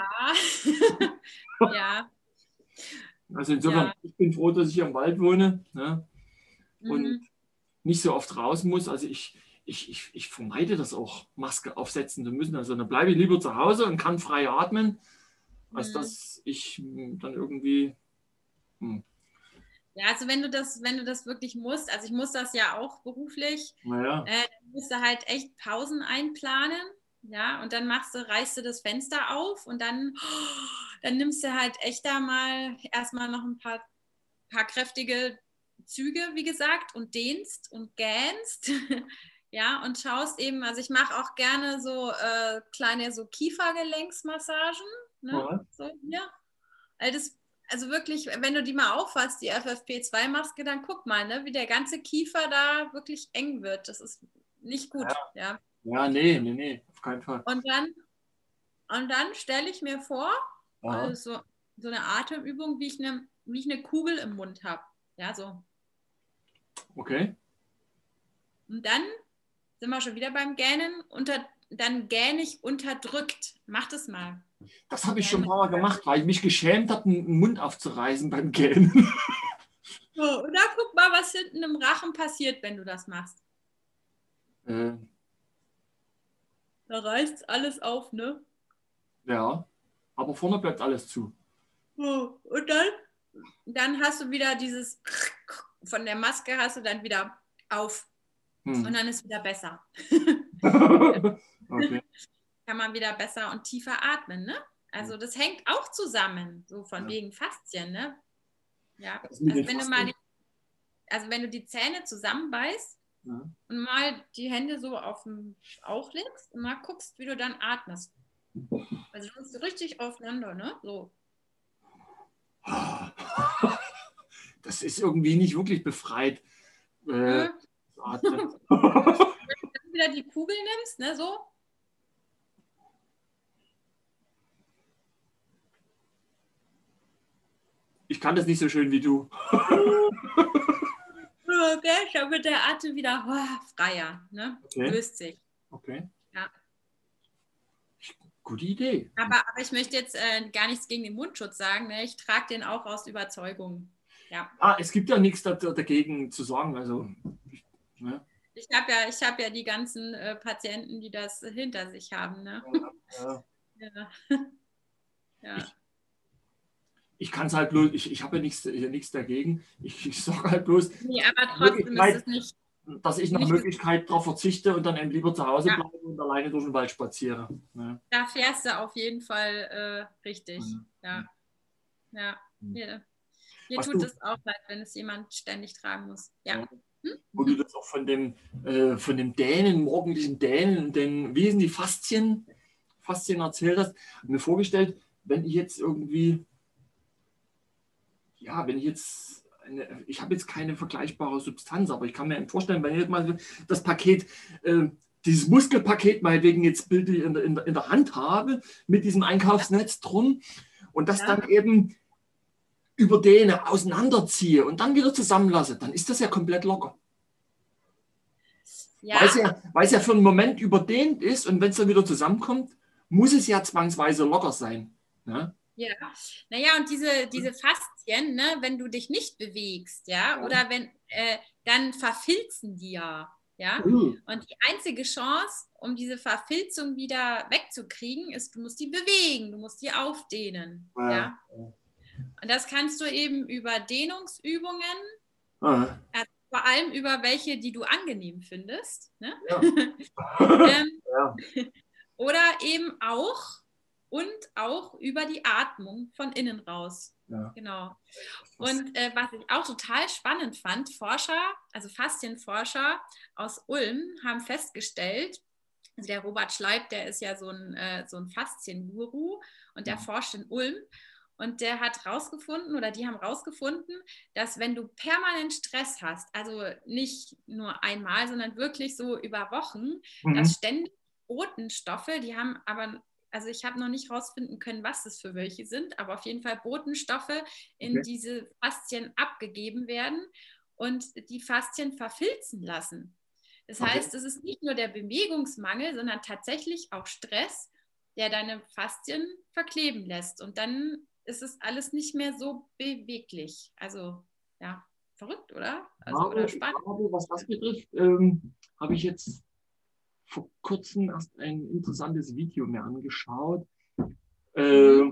ja. 1.60 2.10
Also 3.34 3.54
insofern, 3.54 3.88
ja. 3.88 3.94
ich 4.02 4.16
bin 4.16 4.34
froh, 4.34 4.52
dass 4.52 4.70
ich 4.70 4.76
hier 4.76 4.86
im 4.86 4.94
Wald 4.94 5.20
wohne 5.20 5.64
ne? 5.74 6.08
und 6.82 7.04
mhm. 7.04 7.28
nicht 7.84 8.02
so 8.02 8.14
oft 8.14 8.36
raus 8.36 8.64
muss. 8.64 8.88
Also 8.88 9.08
ich, 9.08 9.38
ich, 9.70 9.90
ich, 9.90 10.10
ich 10.14 10.30
vermeide 10.30 10.76
das 10.76 10.94
auch, 10.94 11.28
Maske 11.36 11.78
aufsetzen 11.78 12.26
zu 12.26 12.32
müssen. 12.32 12.56
Also 12.56 12.76
dann 12.76 12.90
bleibe 12.90 13.12
ich 13.12 13.18
lieber 13.18 13.40
zu 13.40 13.56
Hause 13.56 13.86
und 13.86 13.98
kann 13.98 14.18
frei 14.18 14.50
atmen, 14.50 15.00
als 15.74 15.90
mhm. 15.90 15.94
dass 15.94 16.42
ich 16.44 16.78
hm, 16.78 17.20
dann 17.20 17.34
irgendwie. 17.34 17.96
Hm. 18.80 19.04
Ja, 19.94 20.08
also 20.08 20.28
wenn 20.28 20.42
du 20.42 20.50
das, 20.50 20.82
wenn 20.82 20.98
du 20.98 21.04
das 21.04 21.26
wirklich 21.26 21.56
musst, 21.56 21.92
also 21.94 22.06
ich 22.06 22.12
muss 22.12 22.32
das 22.32 22.54
ja 22.54 22.80
auch 22.80 23.02
beruflich, 23.02 23.76
naja. 23.84 24.24
äh, 24.28 24.48
musst 24.72 24.92
du 24.92 25.00
halt 25.02 25.28
echt 25.28 25.56
Pausen 25.58 26.02
einplanen. 26.02 26.82
Ja, 27.24 27.62
und 27.62 27.74
dann 27.74 27.86
machst 27.86 28.16
du, 28.16 28.28
reißt 28.28 28.58
du 28.58 28.64
das 28.64 28.82
Fenster 28.82 29.36
auf 29.36 29.68
und 29.68 29.82
dann, 29.82 30.14
dann 31.04 31.18
nimmst 31.18 31.44
du 31.44 31.54
halt 31.54 31.76
echt 31.82 32.06
da 32.06 32.20
mal 32.20 32.78
erstmal 32.92 33.30
noch 33.30 33.44
ein 33.44 33.58
paar, 33.60 33.84
paar 34.50 34.66
kräftige 34.66 35.38
Züge, 35.86 36.22
wie 36.34 36.44
gesagt, 36.44 36.96
und 36.96 37.14
dehnst 37.14 37.72
und 37.72 37.96
gähnst. 37.96 38.72
Ja, 39.52 39.84
und 39.84 39.98
schaust 39.98 40.40
eben, 40.40 40.64
also 40.64 40.80
ich 40.80 40.90
mache 40.90 41.16
auch 41.16 41.34
gerne 41.36 41.82
so 41.82 42.12
äh, 42.12 42.62
kleine 42.72 43.12
so 43.12 43.26
Kiefergelenksmassagen. 43.26 44.86
Ne? 45.22 45.66
So 45.72 45.90
hier. 46.02 46.22
Weil 47.00 47.12
das, 47.12 47.36
also 47.70 47.90
wirklich, 47.90 48.28
wenn 48.28 48.54
du 48.54 48.62
die 48.62 48.74
mal 48.74 48.94
auffasst, 48.94 49.42
die 49.42 49.52
FFP2-Maske, 49.52 50.64
dann 50.64 50.84
guck 50.84 51.06
mal, 51.06 51.28
ne, 51.28 51.46
wie 51.46 51.52
der 51.52 51.66
ganze 51.66 52.02
Kiefer 52.02 52.48
da 52.50 52.94
wirklich 52.94 53.30
eng 53.34 53.64
wird. 53.64 53.88
Das 53.88 54.02
ist 54.02 54.22
nicht 54.62 54.92
gut. 54.92 55.08
Ja, 55.08 55.16
ja. 55.34 55.60
ja 55.84 56.08
nee, 56.10 56.40
nee, 56.40 56.54
nee, 56.54 56.84
auf 56.92 57.02
keinen 57.02 57.24
Fall. 57.24 57.42
Und 57.46 57.68
dann, 57.68 57.96
und 58.90 59.10
dann 59.10 59.34
stelle 59.34 59.70
ich 59.70 59.82
mir 59.82 60.02
vor, 60.02 60.30
also 60.82 61.42
so 61.78 61.88
eine 61.88 62.02
Atemübung, 62.02 62.80
wie 62.80 62.88
ich 62.88 63.00
eine, 63.00 63.28
wie 63.46 63.60
ich 63.60 63.72
eine 63.72 63.82
Kugel 63.82 64.18
im 64.20 64.36
Mund 64.36 64.64
habe. 64.64 64.82
Ja, 65.18 65.34
so. 65.34 65.64
Okay. 66.96 67.36
Und 68.68 68.86
dann 68.86 69.02
sind 69.80 69.90
wir 69.90 70.02
schon 70.02 70.16
wieder 70.16 70.32
beim 70.32 70.56
Gähnen. 70.56 71.02
Unter, 71.10 71.46
dann 71.70 72.08
gähne 72.10 72.42
ich 72.42 72.64
unterdrückt. 72.64 73.56
Mach 73.66 73.88
das 73.88 74.08
mal. 74.08 74.42
Das 74.90 75.06
habe 75.06 75.20
ich 75.20 75.30
schon 75.30 75.44
ein 75.44 75.48
paar 75.48 75.58
Mal 75.58 75.70
gemacht, 75.70 76.02
weil 76.06 76.20
ich 76.20 76.26
mich 76.26 76.42
geschämt 76.42 76.92
habe, 76.92 77.10
den 77.10 77.40
Mund 77.40 77.60
aufzureißen 77.60 78.30
beim 78.30 78.52
Gähnen. 78.52 79.14
So, 80.16 80.44
und 80.44 80.54
dann 80.54 80.66
guck 80.76 80.94
mal, 80.96 81.10
was 81.14 81.32
hinten 81.32 81.64
im 81.64 81.78
Rachen 81.78 82.12
passiert, 82.12 82.62
wenn 82.62 82.76
du 82.76 82.84
das 82.84 83.08
machst. 83.08 83.42
Äh. 84.66 84.92
Da 86.90 87.00
reißt 87.00 87.50
alles 87.50 87.82
auf, 87.82 88.12
ne? 88.12 88.44
Ja, 89.24 89.66
aber 90.18 90.36
vorne 90.36 90.60
bleibt 90.60 90.82
alles 90.82 91.08
zu. 91.08 91.34
So, 91.96 92.38
und 92.44 92.70
dann, 92.70 92.88
dann 93.66 94.02
hast 94.02 94.22
du 94.22 94.30
wieder 94.30 94.56
dieses 94.56 95.02
von 95.84 96.06
der 96.06 96.16
Maske 96.16 96.58
hast 96.58 96.78
du 96.78 96.82
dann 96.82 97.04
wieder 97.04 97.38
auf. 97.70 98.08
Hm. 98.76 98.86
Und 98.86 98.94
dann 98.94 99.08
ist 99.08 99.24
wieder 99.24 99.40
besser. 99.40 99.84
okay. 101.70 102.02
Kann 102.66 102.78
man 102.78 102.94
wieder 102.94 103.14
besser 103.14 103.52
und 103.52 103.64
tiefer 103.64 104.04
atmen, 104.04 104.46
ne? 104.46 104.56
Also 104.92 105.18
das 105.18 105.38
hängt 105.38 105.62
auch 105.68 105.92
zusammen, 105.92 106.66
so 106.68 106.84
von 106.84 107.04
ja. 107.04 107.10
wegen 107.10 107.32
Faszien, 107.32 107.92
ne? 107.92 108.16
Ja. 108.98 109.22
Also 109.24 109.46
wenn 109.46 109.80
du 109.80 109.88
mal 109.88 110.06
die, 110.06 110.16
also 111.10 111.30
wenn 111.30 111.42
du 111.42 111.50
die 111.50 111.66
Zähne 111.66 112.04
zusammenbeißt 112.04 112.98
ja. 113.24 113.50
und 113.68 113.78
mal 113.78 114.26
die 114.36 114.52
Hände 114.52 114.80
so 114.80 114.98
auf 114.98 115.24
dem 115.24 115.56
Bauch 115.82 116.12
legst 116.14 116.52
und 116.54 116.62
mal 116.62 116.82
guckst, 116.84 117.18
wie 117.18 117.26
du 117.26 117.36
dann 117.36 117.56
atmest. 117.60 118.14
Also 119.12 119.28
du 119.30 119.40
bist 119.40 119.62
richtig 119.64 120.00
aufeinander, 120.00 120.54
ne? 120.54 120.76
So. 120.84 121.12
Das 124.62 124.84
ist 124.84 125.00
irgendwie 125.00 125.36
nicht 125.36 125.56
wirklich 125.56 125.84
befreit. 125.84 126.44
Äh, 127.08 127.46
ja. 127.46 127.54
Wenn 128.20 128.50
du 129.84 129.94
wieder 129.94 130.10
die 130.10 130.24
Kugel 130.24 130.56
nimmst, 130.56 131.00
ne, 131.00 131.16
so. 131.16 131.40
Ich 138.08 138.20
kann 138.20 138.36
das 138.36 138.48
nicht 138.48 138.60
so 138.60 138.68
schön 138.68 138.92
wie 138.92 139.00
du. 139.00 139.30
okay, 139.52 139.68
schon 142.12 142.32
wird 142.32 142.46
der 142.46 142.68
Atem 142.68 142.96
wieder 142.96 143.24
oh, 143.28 143.46
freier, 143.76 144.28
ne? 144.32 144.58
Okay. 144.66 144.90
Löst 144.90 145.18
sich. 145.18 145.40
Okay. 145.70 146.10
Ja. 146.34 146.50
Gute 148.44 148.66
Idee. 148.66 149.12
Aber, 149.16 149.36
aber 149.36 149.62
ich 149.62 149.72
möchte 149.72 149.96
jetzt 149.96 150.16
äh, 150.16 150.50
gar 150.50 150.68
nichts 150.68 150.88
gegen 150.88 151.04
den 151.04 151.14
Mundschutz 151.14 151.58
sagen. 151.58 151.88
Ne? 151.88 152.04
Ich 152.04 152.18
trage 152.18 152.48
den 152.50 152.64
auch 152.64 152.88
aus 152.88 153.06
Überzeugung. 153.06 153.92
Ja. 154.32 154.50
Ah, 154.58 154.76
es 154.80 154.92
gibt 154.92 155.10
ja 155.10 155.20
nichts 155.20 155.44
dagegen 155.44 156.32
zu 156.32 156.44
sagen. 156.44 156.76
Also, 156.76 157.08
ne? 158.02 158.26
Ich 158.54 158.68
habe 158.74 158.92
ja, 158.92 159.28
hab 159.28 159.40
ja 159.40 159.50
die 159.50 159.64
ganzen 159.64 160.14
äh, 160.14 160.36
Patienten, 160.36 161.00
die 161.00 161.12
das 161.12 161.40
hinter 161.40 161.90
sich 161.90 162.12
haben. 162.12 162.44
Ne? 162.44 162.64
Ja. 163.18 163.44
ja. 163.76 164.10
ja. 165.42 165.58
Ich, 165.58 165.76
ich 167.20 167.32
kann 167.32 167.48
es 167.48 167.54
halt 167.54 167.70
bloß, 167.70 167.92
ich, 167.94 168.12
ich 168.12 168.24
habe 168.24 168.38
ja 168.38 168.42
nichts, 168.42 168.66
nichts 168.66 169.12
dagegen. 169.12 169.64
Ich, 169.82 170.06
ich 170.06 170.24
sage 170.24 170.52
halt 170.52 170.66
bloß. 170.66 171.02
Nee, 171.04 171.24
aber 171.24 171.48
trotzdem 171.56 171.98
ist 171.98 172.16
es 172.16 172.26
nicht 172.26 172.56
dass 173.02 173.20
ich 173.20 173.32
nach 173.32 173.48
Möglichkeit 173.48 174.10
darauf 174.10 174.24
verzichte 174.24 174.76
und 174.76 174.86
dann 174.86 174.98
eben 174.98 175.12
lieber 175.12 175.34
zu 175.34 175.46
Hause 175.46 175.70
ja. 175.70 175.76
bleibe 175.76 175.98
und 175.98 176.20
alleine 176.20 176.50
durch 176.50 176.64
den 176.64 176.74
Wald 176.74 176.92
spaziere. 176.92 177.48
Ja. 177.74 178.02
Da 178.10 178.26
fährst 178.26 178.66
du 178.66 178.78
auf 178.78 178.96
jeden 178.96 179.22
Fall 179.22 180.10
äh, 180.24 180.28
richtig. 180.28 180.64
Ja. 181.02 181.26
Ja. 182.12 182.38
Mir, 182.60 183.04
mir 183.70 183.82
tut 183.82 184.04
es 184.04 184.20
auch 184.22 184.38
leid, 184.44 184.62
wenn 184.68 184.82
es 184.82 184.94
jemand 184.96 185.34
ständig 185.34 185.74
tragen 185.74 186.08
muss. 186.08 186.32
Ja. 186.44 186.68
Hm? 187.02 187.12
Wo 187.34 187.44
du 187.44 187.56
das 187.56 187.74
auch 187.76 187.86
von 187.86 188.06
dem, 188.06 188.34
äh, 188.64 188.98
von 188.98 189.18
dem 189.18 189.36
Dänen, 189.36 189.84
morgendlichen 189.84 190.40
Dänen, 190.40 190.92
den, 190.92 191.36
wie 191.36 191.50
sind 191.50 191.60
die 191.60 191.70
Faszien, 191.70 192.46
Faszien 193.00 193.40
erzählt 193.40 193.78
hast, 193.78 193.96
mir 194.24 194.40
vorgestellt, 194.40 195.00
wenn 195.24 195.46
ich 195.46 195.54
jetzt 195.54 195.80
irgendwie, 195.80 196.46
ja, 198.38 198.68
wenn 198.68 198.78
ich 198.78 198.84
jetzt 198.84 199.46
eine, 199.66 200.04
ich 200.08 200.22
habe 200.22 200.34
jetzt 200.34 200.48
keine 200.48 200.76
vergleichbare 200.76 201.40
Substanz, 201.40 201.92
aber 201.92 202.06
ich 202.06 202.14
kann 202.14 202.28
mir 202.28 202.48
vorstellen, 202.48 202.84
wenn 202.84 202.94
ich 202.94 203.02
jetzt 203.02 203.10
mal 203.10 203.38
das 203.68 203.84
Paket, 203.84 204.26
äh, 204.64 204.90
dieses 205.26 205.48
Muskelpaket 205.48 206.24
meinetwegen 206.24 206.64
jetzt 206.64 206.90
bildlich 206.90 207.24
in, 207.24 207.36
in, 207.36 207.58
in, 207.58 207.74
der 207.74 207.90
Hand 207.90 208.16
habe, 208.16 208.62
mit 208.88 209.04
diesem 209.04 209.24
Einkaufsnetz 209.24 210.00
drum 210.00 210.42
und 210.92 211.10
das 211.10 211.20
ja. 211.20 211.36
dann 211.36 211.50
eben 211.50 211.96
über 213.00 213.22
den 213.22 213.50
auseinanderziehe 213.52 214.66
und 214.66 214.82
dann 214.82 214.94
wieder 214.94 215.14
zusammenlasse, 215.14 215.78
dann 215.78 215.94
ist 215.94 216.10
das 216.10 216.20
ja 216.20 216.28
komplett 216.28 216.66
locker. 216.66 217.00
Ja. 219.02 219.22
Weil, 219.22 219.28
es 219.30 219.36
ja, 219.36 219.62
weil 219.72 219.86
es 219.86 219.92
ja 219.92 220.02
für 220.02 220.12
einen 220.12 220.22
Moment 220.22 220.60
überdehnt 220.60 221.24
ist 221.24 221.48
und 221.48 221.62
wenn 221.62 221.70
es 221.70 221.78
dann 221.78 221.88
wieder 221.88 222.04
zusammenkommt, 222.04 222.76
muss 223.08 223.32
es 223.32 223.48
ja 223.48 223.64
zwangsweise 223.64 224.26
locker 224.26 224.52
sein. 224.52 224.94
Ne? 225.24 225.56
Ja, 225.78 225.94
naja, 226.50 226.72
und 226.78 226.90
diese, 226.90 227.28
diese 227.32 227.54
Faszien, 227.54 228.36
ne, 228.36 228.58
wenn 228.60 228.78
du 228.78 228.90
dich 228.90 229.10
nicht 229.10 229.38
bewegst, 229.38 230.10
ja, 230.10 230.44
oder 230.44 230.70
wenn, 230.70 230.90
äh, 231.08 231.38
dann 231.64 231.94
verfilzen 231.94 232.76
die 232.76 232.92
ja. 232.92 233.32
Ja? 233.56 233.82
Mhm. 233.86 234.22
Und 234.26 234.50
die 234.50 234.56
einzige 234.70 235.04
Chance, 235.04 235.68
um 235.80 235.96
diese 235.96 236.18
Verfilzung 236.18 236.98
wieder 236.98 237.46
wegzukriegen, 237.50 238.34
ist, 238.34 238.56
du 238.56 238.62
musst 238.62 238.80
die 238.80 238.88
bewegen, 238.88 239.52
du 239.52 239.58
musst 239.58 239.82
die 239.82 239.92
aufdehnen. 239.92 240.92
Ja. 240.98 241.12
ja? 241.12 241.40
Und 242.42 242.50
das 242.50 242.68
kannst 242.68 243.02
du 243.02 243.06
eben 243.06 243.48
über 243.48 243.80
Dehnungsübungen, 243.80 244.84
also 245.62 246.32
vor 246.50 246.66
allem 246.66 246.92
über 246.92 247.22
welche, 247.22 247.58
die 247.58 247.72
du 247.72 247.84
angenehm 247.84 248.42
findest. 248.42 249.12
Ne? 249.20 249.34
Ja. 249.50 249.62
ähm, 250.40 251.02
ja. 251.12 251.36
Oder 252.18 252.42
eben 252.64 252.98
auch 253.02 253.60
und 254.10 254.34
auch 254.56 254.96
über 254.96 255.26
die 255.26 255.46
Atmung 255.46 256.12
von 256.16 256.32
innen 256.34 256.60
raus. 256.62 257.16
Ja. 257.28 257.52
Genau. 257.56 257.96
Und 258.58 258.98
äh, 258.98 259.12
was 259.14 259.32
ich 259.34 259.46
auch 259.50 259.66
total 259.66 260.10
spannend 260.10 260.58
fand, 260.58 260.92
Forscher, 260.96 261.40
also 261.72 261.90
Faszienforscher 261.90 263.00
aus 263.36 263.64
Ulm 263.68 264.02
haben 264.24 264.42
festgestellt, 264.42 265.40
also 265.96 266.08
der 266.08 266.22
Robert 266.22 266.52
Schleib, 266.52 266.90
der 266.90 267.08
ist 267.08 267.22
ja 267.22 267.36
so 267.36 267.50
ein, 267.50 267.76
äh, 267.76 268.08
so 268.08 268.18
ein 268.18 268.30
Faszienguru 268.30 269.42
und 269.76 269.86
der 269.86 269.96
ja. 269.96 270.00
forscht 270.00 270.34
in 270.34 270.46
Ulm. 270.46 270.76
Und 271.40 271.62
der 271.62 271.80
hat 271.80 272.06
rausgefunden 272.06 272.76
oder 272.76 272.92
die 272.92 273.08
haben 273.08 273.16
rausgefunden, 273.16 273.96
dass 274.34 274.60
wenn 274.60 274.76
du 274.76 274.90
permanent 274.90 275.54
Stress 275.54 276.02
hast, 276.02 276.28
also 276.34 276.64
nicht 276.86 277.38
nur 277.48 277.82
einmal, 277.82 278.28
sondern 278.28 278.58
wirklich 278.58 278.98
so 278.98 279.18
über 279.18 279.50
Wochen, 279.50 280.02
mhm. 280.24 280.34
dass 280.36 280.56
ständig 280.56 280.94
Botenstoffe, 281.28 282.12
die 282.22 282.36
haben 282.36 282.60
aber 282.66 283.02
also 283.32 283.48
ich 283.48 283.64
habe 283.64 283.80
noch 283.80 283.90
nicht 283.90 284.10
herausfinden 284.10 284.60
können, 284.60 284.84
was 284.84 285.04
das 285.04 285.22
für 285.22 285.36
welche 285.36 285.66
sind, 285.66 285.98
aber 286.00 286.16
auf 286.16 286.26
jeden 286.26 286.42
Fall 286.42 286.60
Botenstoffe 286.64 287.44
in 287.78 288.00
okay. 288.00 288.02
diese 288.02 288.50
Faszien 288.60 289.14
abgegeben 289.16 289.88
werden 289.88 290.26
und 290.76 291.06
die 291.30 291.40
Faszien 291.40 291.94
verfilzen 291.94 292.64
lassen. 292.64 293.16
Das 293.68 293.82
okay. 293.82 293.92
heißt, 293.92 294.16
es 294.16 294.24
ist 294.24 294.44
nicht 294.44 294.64
nur 294.64 294.74
der 294.74 294.88
Bewegungsmangel, 294.88 295.96
sondern 295.96 296.24
tatsächlich 296.24 296.88
auch 296.90 297.06
Stress, 297.06 297.70
der 298.18 298.30
deine 298.30 298.62
Faszien 298.74 299.28
verkleben 299.54 300.06
lässt. 300.08 300.42
Und 300.42 300.58
dann 300.58 301.08
ist 301.30 301.44
es 301.44 301.58
alles 301.62 301.94
nicht 301.94 302.16
mehr 302.16 302.34
so 302.38 302.68
beweglich. 302.78 303.72
Also 303.78 304.26
ja, 304.60 304.84
verrückt, 305.14 305.54
oder? 305.54 305.88
Also, 306.00 306.20
aber, 306.20 306.30
oder 306.32 306.48
spannend. 306.48 306.80
Aber 306.86 307.12
was 307.12 307.28
das 307.28 307.46
betrifft, 307.46 307.88
ähm, 307.94 308.54
habe 308.80 308.96
ich 308.96 309.04
jetzt 309.04 309.44
vor 310.26 310.50
kurzem 310.62 311.10
erst 311.10 311.38
ein 311.40 311.70
interessantes 311.70 312.36
Video 312.36 312.66
mir 312.66 312.84
angeschaut. 312.84 313.68
Äh, 314.54 315.04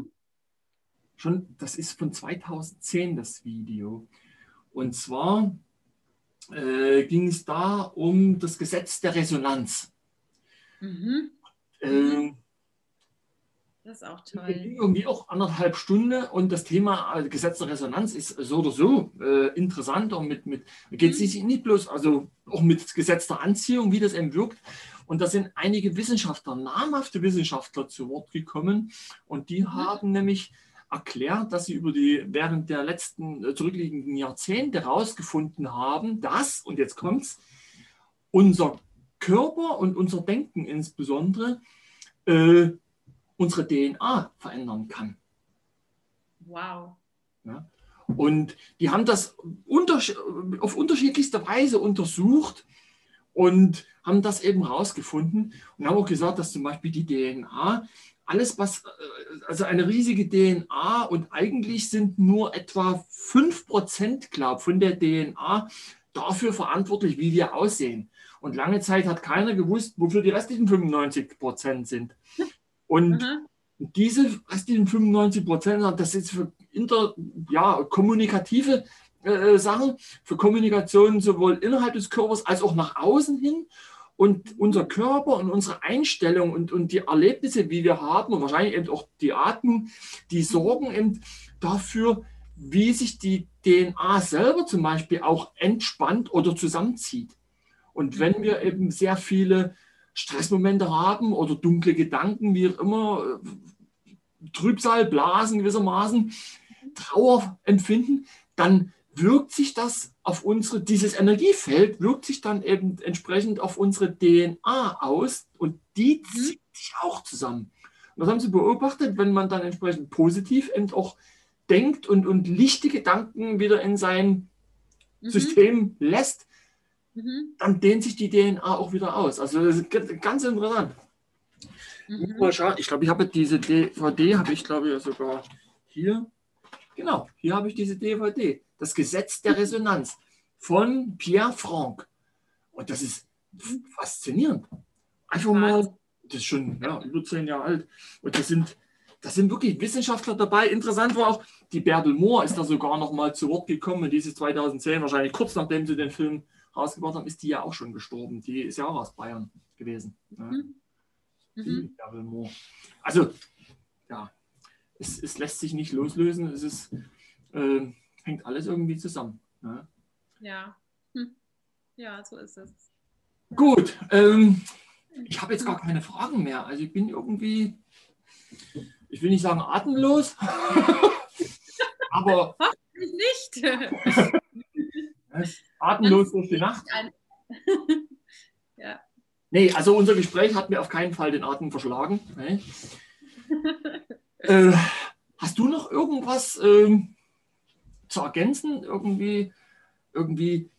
schon, 1.16 1.56
das 1.58 1.76
ist 1.78 1.98
von 1.98 2.12
2010 2.12 3.16
das 3.16 3.46
Video. 3.46 4.08
Und 4.72 4.94
zwar 4.94 5.56
äh, 6.52 7.06
ging 7.06 7.28
es 7.28 7.46
da 7.46 7.82
um 7.82 8.40
das 8.40 8.58
Gesetz 8.58 9.00
der 9.02 9.16
Resonanz. 9.16 9.94
Mhm. 10.80 11.32
Äh, 11.80 12.32
das 13.88 14.02
ist 14.02 14.08
auch 14.08 14.20
toll. 14.20 14.50
Irgendwie 14.50 15.06
auch 15.06 15.30
anderthalb 15.30 15.78
Stunden 15.78 16.26
und 16.26 16.52
das 16.52 16.66
Thema 16.66 17.10
also 17.10 17.30
Gesetz 17.30 17.60
der 17.60 17.70
Resonanz 17.70 18.16
ist 18.16 18.30
so 18.30 18.58
oder 18.58 18.72
so 18.72 19.14
äh, 19.22 19.48
interessant 19.56 20.12
und 20.12 20.28
mit, 20.28 20.46
mit 20.46 20.66
geht 20.92 21.14
es 21.14 21.36
mhm. 21.36 21.48
nicht 21.48 21.64
bloß, 21.64 21.88
also 21.88 22.28
auch 22.46 22.62
mit 22.62 22.94
Gesetz 22.94 23.28
der 23.28 23.42
Anziehung, 23.42 23.94
wie 23.94 24.02
das 24.02 24.14
eben 24.14 24.34
wirkt. 24.34 24.58
Und 25.06 25.22
da 25.22 25.28
sind 25.28 25.52
einige 25.56 25.96
Wissenschaftler, 25.96 26.56
namhafte 26.56 27.22
Wissenschaftler 27.22 27.88
zu 27.88 28.10
Wort 28.10 28.30
gekommen 28.32 28.92
und 29.26 29.48
die 29.50 29.62
mhm. 29.62 29.74
haben 29.74 30.12
nämlich 30.12 30.52
erklärt, 30.92 31.54
dass 31.54 31.68
sie 31.68 31.74
über 31.74 31.94
die 31.94 32.26
während 32.28 32.70
der 32.70 32.84
letzten 32.84 33.46
äh, 33.46 33.56
zurückliegenden 33.56 34.18
Jahrzehnte 34.18 34.82
herausgefunden 34.82 35.74
haben, 35.74 36.20
dass, 36.20 36.60
und 36.60 36.78
jetzt 36.78 36.98
kommt's, 36.98 37.40
unser 38.32 38.82
Körper 39.20 39.80
und 39.80 39.96
unser 39.96 40.20
Denken 40.20 40.68
insbesondere 40.68 41.62
äh, 42.26 42.72
unsere 43.38 43.68
DNA 43.68 44.32
verändern 44.38 44.88
kann. 44.88 45.18
Wow. 46.42 46.96
Ja. 47.44 47.66
Und 48.16 48.56
die 48.80 48.90
haben 48.90 49.06
das 49.06 49.36
unters 49.66 50.16
auf 50.60 50.76
unterschiedlichste 50.76 51.46
Weise 51.46 51.80
untersucht 51.80 52.66
und 53.34 53.86
haben 54.04 54.22
das 54.22 54.42
eben 54.42 54.66
herausgefunden 54.66 55.54
und 55.78 55.88
haben 55.88 55.98
auch 55.98 56.08
gesagt, 56.08 56.40
dass 56.40 56.54
zum 56.54 56.64
Beispiel 56.64 56.92
die 56.92 57.06
DNA, 57.06 57.88
alles 58.26 58.58
was, 58.58 58.84
äh, 58.86 59.46
also 59.48 59.66
eine 59.66 59.88
riesige 59.88 60.30
DNA 60.30 61.04
und 61.04 61.28
eigentlich 61.32 61.90
sind 61.90 62.18
nur 62.18 62.56
etwa 62.56 63.06
5%, 63.12 64.32
glaube 64.32 64.62
von 64.62 64.80
der 64.80 64.98
DNA 64.98 65.68
dafür 66.14 66.54
verantwortlich, 66.54 67.18
wie 67.18 67.34
wir 67.34 67.54
aussehen. 67.54 68.10
Und 68.40 68.56
lange 68.56 68.80
Zeit 68.80 69.06
hat 69.06 69.24
keiner 69.24 69.54
gewusst, 69.54 69.96
wofür 69.98 70.22
die 70.22 70.30
restlichen 70.30 70.68
95 70.68 71.38
Prozent 71.38 71.88
sind. 71.88 72.16
Und 72.88 73.22
mhm. 73.22 73.46
diese 73.78 74.40
restlichen 74.50 74.88
95 74.88 75.46
Prozent, 75.46 76.00
das 76.00 76.16
ist 76.16 76.32
für 76.32 76.52
inter, 76.72 77.14
ja, 77.50 77.84
kommunikative 77.84 78.86
äh, 79.24 79.58
Sachen, 79.58 79.98
für 80.24 80.38
Kommunikation 80.38 81.22
sowohl 81.22 81.56
innerhalb 81.56 81.94
des 81.94 82.10
Körpers 82.10 82.46
als 82.46 82.62
auch 82.62 82.76
nach 82.76 82.96
außen 82.96 83.38
hin. 83.40 83.68
Und 84.16 84.58
unser 84.58 84.86
Körper 84.86 85.38
und 85.38 85.52
unsere 85.52 85.84
Einstellung 85.84 86.52
und, 86.52 86.72
und 86.72 86.92
die 86.92 87.00
Erlebnisse, 87.00 87.70
wie 87.70 87.84
wir 87.84 88.02
haben, 88.02 88.34
und 88.34 88.42
wahrscheinlich 88.42 88.74
eben 88.74 88.90
auch 88.90 89.08
die 89.22 89.34
Atmung, 89.34 89.90
die 90.32 90.42
sorgen 90.42 90.92
eben 90.92 91.22
dafür, 91.60 92.24
wie 92.56 92.94
sich 92.94 93.20
die 93.20 93.48
DNA 93.64 94.22
selber 94.22 94.66
zum 94.66 94.82
Beispiel 94.82 95.22
auch 95.22 95.52
entspannt 95.56 96.34
oder 96.34 96.56
zusammenzieht. 96.56 97.30
Und 97.94 98.18
wenn 98.18 98.42
wir 98.42 98.64
eben 98.64 98.90
sehr 98.90 99.18
viele 99.18 99.76
Stressmomente 100.18 100.90
haben 100.90 101.32
oder 101.32 101.54
dunkle 101.54 101.94
Gedanken, 101.94 102.56
wie 102.56 102.70
auch 102.70 102.80
immer, 102.80 103.40
Trübsal, 104.52 105.06
Blasen 105.06 105.60
gewissermaßen, 105.60 106.34
Trauer 106.96 107.60
empfinden, 107.64 108.26
dann 108.56 108.94
wirkt 109.14 109.52
sich 109.52 109.76
das 109.76 110.16
auf 110.24 110.44
unsere, 110.44 110.82
dieses 110.82 111.14
Energiefeld 111.20 112.02
wirkt 112.02 112.26
sich 112.26 112.42
dann 112.42 112.64
eben 112.64 112.98
entsprechend 113.00 113.60
auf 113.60 113.78
unsere 113.78 114.18
DNA 114.18 114.98
aus 115.02 115.48
und 115.56 115.80
die 115.96 116.24
mhm. 116.24 116.40
zieht 116.40 116.62
sich 116.74 116.94
auch 117.02 117.22
zusammen. 117.22 117.70
Und 118.16 118.22
das 118.22 118.30
haben 118.30 118.40
sie 118.40 118.50
beobachtet, 118.50 119.20
wenn 119.20 119.32
man 119.32 119.50
dann 119.50 119.62
entsprechend 119.62 120.10
positiv 120.10 120.72
eben 120.76 120.92
auch 120.94 121.16
denkt 121.70 122.08
und, 122.08 122.26
und 122.26 122.48
lichte 122.48 122.90
Gedanken 122.90 123.60
wieder 123.60 123.84
in 123.84 123.98
sein 123.98 124.50
mhm. 125.22 125.30
System 125.30 125.96
lässt, 126.00 126.47
mhm. 127.24 127.56
dann 127.58 127.80
dehnt 127.80 128.04
sich 128.04 128.16
die 128.16 128.30
DNA 128.30 128.64
auch 128.64 128.94
wieder 128.94 129.16
aus. 129.16 129.40
Also 129.40 129.66
das 129.66 129.78
ist 129.78 129.90
ganz 129.90 130.44
interessant. 130.44 130.96
Mhm. 132.08 132.36
Mal 132.40 132.54
schauen. 132.54 132.76
Ich 132.78 132.88
glaube, 132.88 133.04
ich 133.04 133.10
habe 133.10 133.26
diese 133.26 133.60
DVD, 133.60 134.38
habe 134.38 134.54
ich 134.54 134.64
glaube 134.64 134.94
ich 134.94 135.04
sogar 135.04 135.44
hier. 135.88 136.26
Genau, 136.96 137.28
hier 137.38 137.56
habe 137.56 137.68
ich 137.68 137.76
diese 137.76 137.98
DVD. 137.98 138.62
Das 138.80 138.94
Gesetz 138.94 139.42
der 139.42 139.58
Resonanz 139.58 140.18
von 140.58 141.18
Pierre 141.18 141.54
Franck. 141.54 142.08
Und 142.72 142.90
das 142.90 143.02
ist 143.02 143.28
faszinierend. 143.96 144.66
Einfach 145.28 145.54
mal, 145.54 145.94
das 146.24 146.36
ist 146.36 146.46
schon 146.46 146.80
ja, 146.82 147.02
über 147.04 147.24
zehn 147.24 147.48
Jahre 147.48 147.64
alt. 147.64 147.88
Und 148.22 148.38
das 148.38 148.48
sind, 148.48 148.78
das 149.22 149.36
sind 149.36 149.50
wirklich 149.50 149.80
Wissenschaftler 149.82 150.36
dabei. 150.36 150.68
Interessant 150.68 151.16
war 151.16 151.28
auch, 151.28 151.44
die 151.72 151.80
Bärbel 151.80 152.14
Mohr 152.14 152.44
ist 152.44 152.58
da 152.58 152.64
sogar 152.64 152.98
noch 152.98 153.12
mal 153.12 153.36
zu 153.36 153.50
Wort 153.50 153.68
gekommen. 153.68 154.10
Dieses 154.10 154.36
2010, 154.36 155.02
wahrscheinlich 155.02 155.34
kurz 155.34 155.56
nachdem 155.56 155.86
sie 155.86 155.96
den 155.96 156.12
Film 156.12 156.44
rausgebracht 156.78 157.16
haben, 157.16 157.28
ist 157.28 157.44
die 157.44 157.50
ja 157.50 157.64
auch 157.64 157.74
schon 157.74 157.94
gestorben. 157.94 158.42
Die 158.42 158.62
ist 158.62 158.78
ja 158.78 158.86
auch 158.86 158.96
aus 158.96 159.14
Bayern 159.14 159.52
gewesen. 159.78 160.18
Ne? 160.30 160.66
Mhm. 161.56 161.96
Mhm. 162.02 162.50
Also, 163.02 163.34
ja, 164.10 164.32
es, 165.00 165.22
es, 165.22 165.38
lässt 165.38 165.60
sich 165.60 165.74
nicht 165.74 165.92
loslösen. 165.92 166.48
Es 166.48 166.64
ist, 166.64 166.94
äh, 167.54 167.88
hängt 168.24 168.46
alles 168.46 168.68
irgendwie 168.68 168.98
zusammen. 168.98 169.40
Ne? 169.62 169.88
Ja. 170.40 170.76
Hm. 171.14 171.36
Ja, 171.96 172.24
so 172.24 172.38
ist 172.38 172.58
es. 172.58 172.92
Gut. 173.56 173.98
Ähm, 174.12 174.62
ich 175.26 175.42
habe 175.42 175.54
jetzt 175.54 175.66
gar 175.66 175.80
keine 175.80 176.02
Fragen 176.02 176.44
mehr. 176.44 176.66
Also 176.66 176.84
ich 176.84 176.94
bin 176.94 177.10
irgendwie, 177.10 177.76
ich 179.10 179.22
will 179.22 179.32
nicht 179.32 179.42
sagen 179.42 179.62
atemlos, 179.62 180.36
aber. 182.12 182.56
Hoffentlich 182.60 183.14
nicht. 183.14 184.42
Atemlos 185.80 186.32
durch 186.32 186.50
die 186.50 186.58
Nacht. 186.58 186.86
ja. 188.78 189.00
Nee, 189.50 189.72
also 189.72 189.96
unser 189.96 190.16
Gespräch 190.16 190.56
hat 190.56 190.70
mir 190.70 190.82
auf 190.82 190.90
keinen 190.90 191.14
Fall 191.14 191.32
den 191.32 191.44
Atem 191.44 191.72
verschlagen. 191.72 192.20
Nee. 192.36 192.60
äh, 194.40 194.74
hast 195.38 195.58
du 195.58 195.68
noch 195.68 195.90
irgendwas 195.92 196.60
ähm, 196.62 197.16
zu 198.10 198.22
ergänzen? 198.22 198.84
Irgendwie, 198.84 199.54
irgendwie 200.14 200.70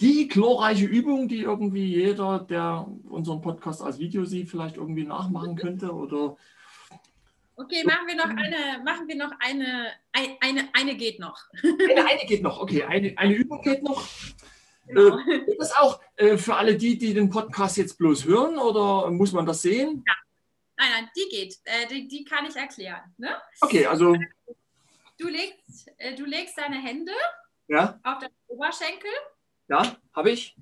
die 0.00 0.28
glorreiche 0.28 0.86
Übung, 0.86 1.28
die 1.28 1.40
irgendwie 1.40 1.84
jeder, 1.84 2.40
der 2.40 2.86
unseren 3.08 3.40
Podcast 3.40 3.82
als 3.82 3.98
Video 3.98 4.24
sieht, 4.24 4.50
vielleicht 4.50 4.76
irgendwie 4.76 5.04
nachmachen 5.04 5.56
könnte? 5.56 5.92
Oder 5.92 6.36
Okay, 7.60 7.84
machen 7.84 8.06
wir 8.06 8.16
noch 8.16 8.30
eine, 8.30 8.82
machen 8.82 9.06
wir 9.06 9.16
noch 9.16 9.32
eine, 9.38 9.92
eine, 10.12 10.68
eine 10.72 10.96
geht 10.96 11.18
noch. 11.18 11.38
Eine, 11.62 12.06
eine 12.06 12.26
geht 12.26 12.42
noch, 12.42 12.58
okay, 12.58 12.84
eine, 12.84 13.12
eine 13.18 13.34
Übung 13.34 13.60
geht 13.60 13.82
noch. 13.82 14.02
Genau. 14.86 15.18
Äh, 15.18 15.56
das 15.58 15.76
auch 15.76 16.00
äh, 16.16 16.38
für 16.38 16.56
alle 16.56 16.76
die, 16.76 16.96
die 16.96 17.12
den 17.12 17.28
Podcast 17.28 17.76
jetzt 17.76 17.98
bloß 17.98 18.24
hören 18.24 18.56
oder 18.58 19.10
muss 19.10 19.32
man 19.32 19.44
das 19.44 19.60
sehen? 19.60 20.02
Ja. 20.06 20.14
Nein, 20.78 20.88
nein, 20.90 21.10
die 21.14 21.28
geht. 21.28 21.58
Äh, 21.64 21.86
die, 21.86 22.08
die, 22.08 22.24
kann 22.24 22.46
ich 22.46 22.56
erklären. 22.56 23.14
Ne? 23.18 23.36
Okay, 23.60 23.84
also. 23.84 24.16
Du 25.18 25.28
legst, 25.28 25.92
äh, 25.98 26.14
du 26.14 26.24
legst 26.24 26.56
deine 26.56 26.80
Hände 26.80 27.12
ja? 27.68 28.00
auf 28.02 28.20
deinen 28.20 28.32
Oberschenkel. 28.46 29.10
Ja, 29.68 29.96
habe 30.14 30.30
ich. 30.30 30.56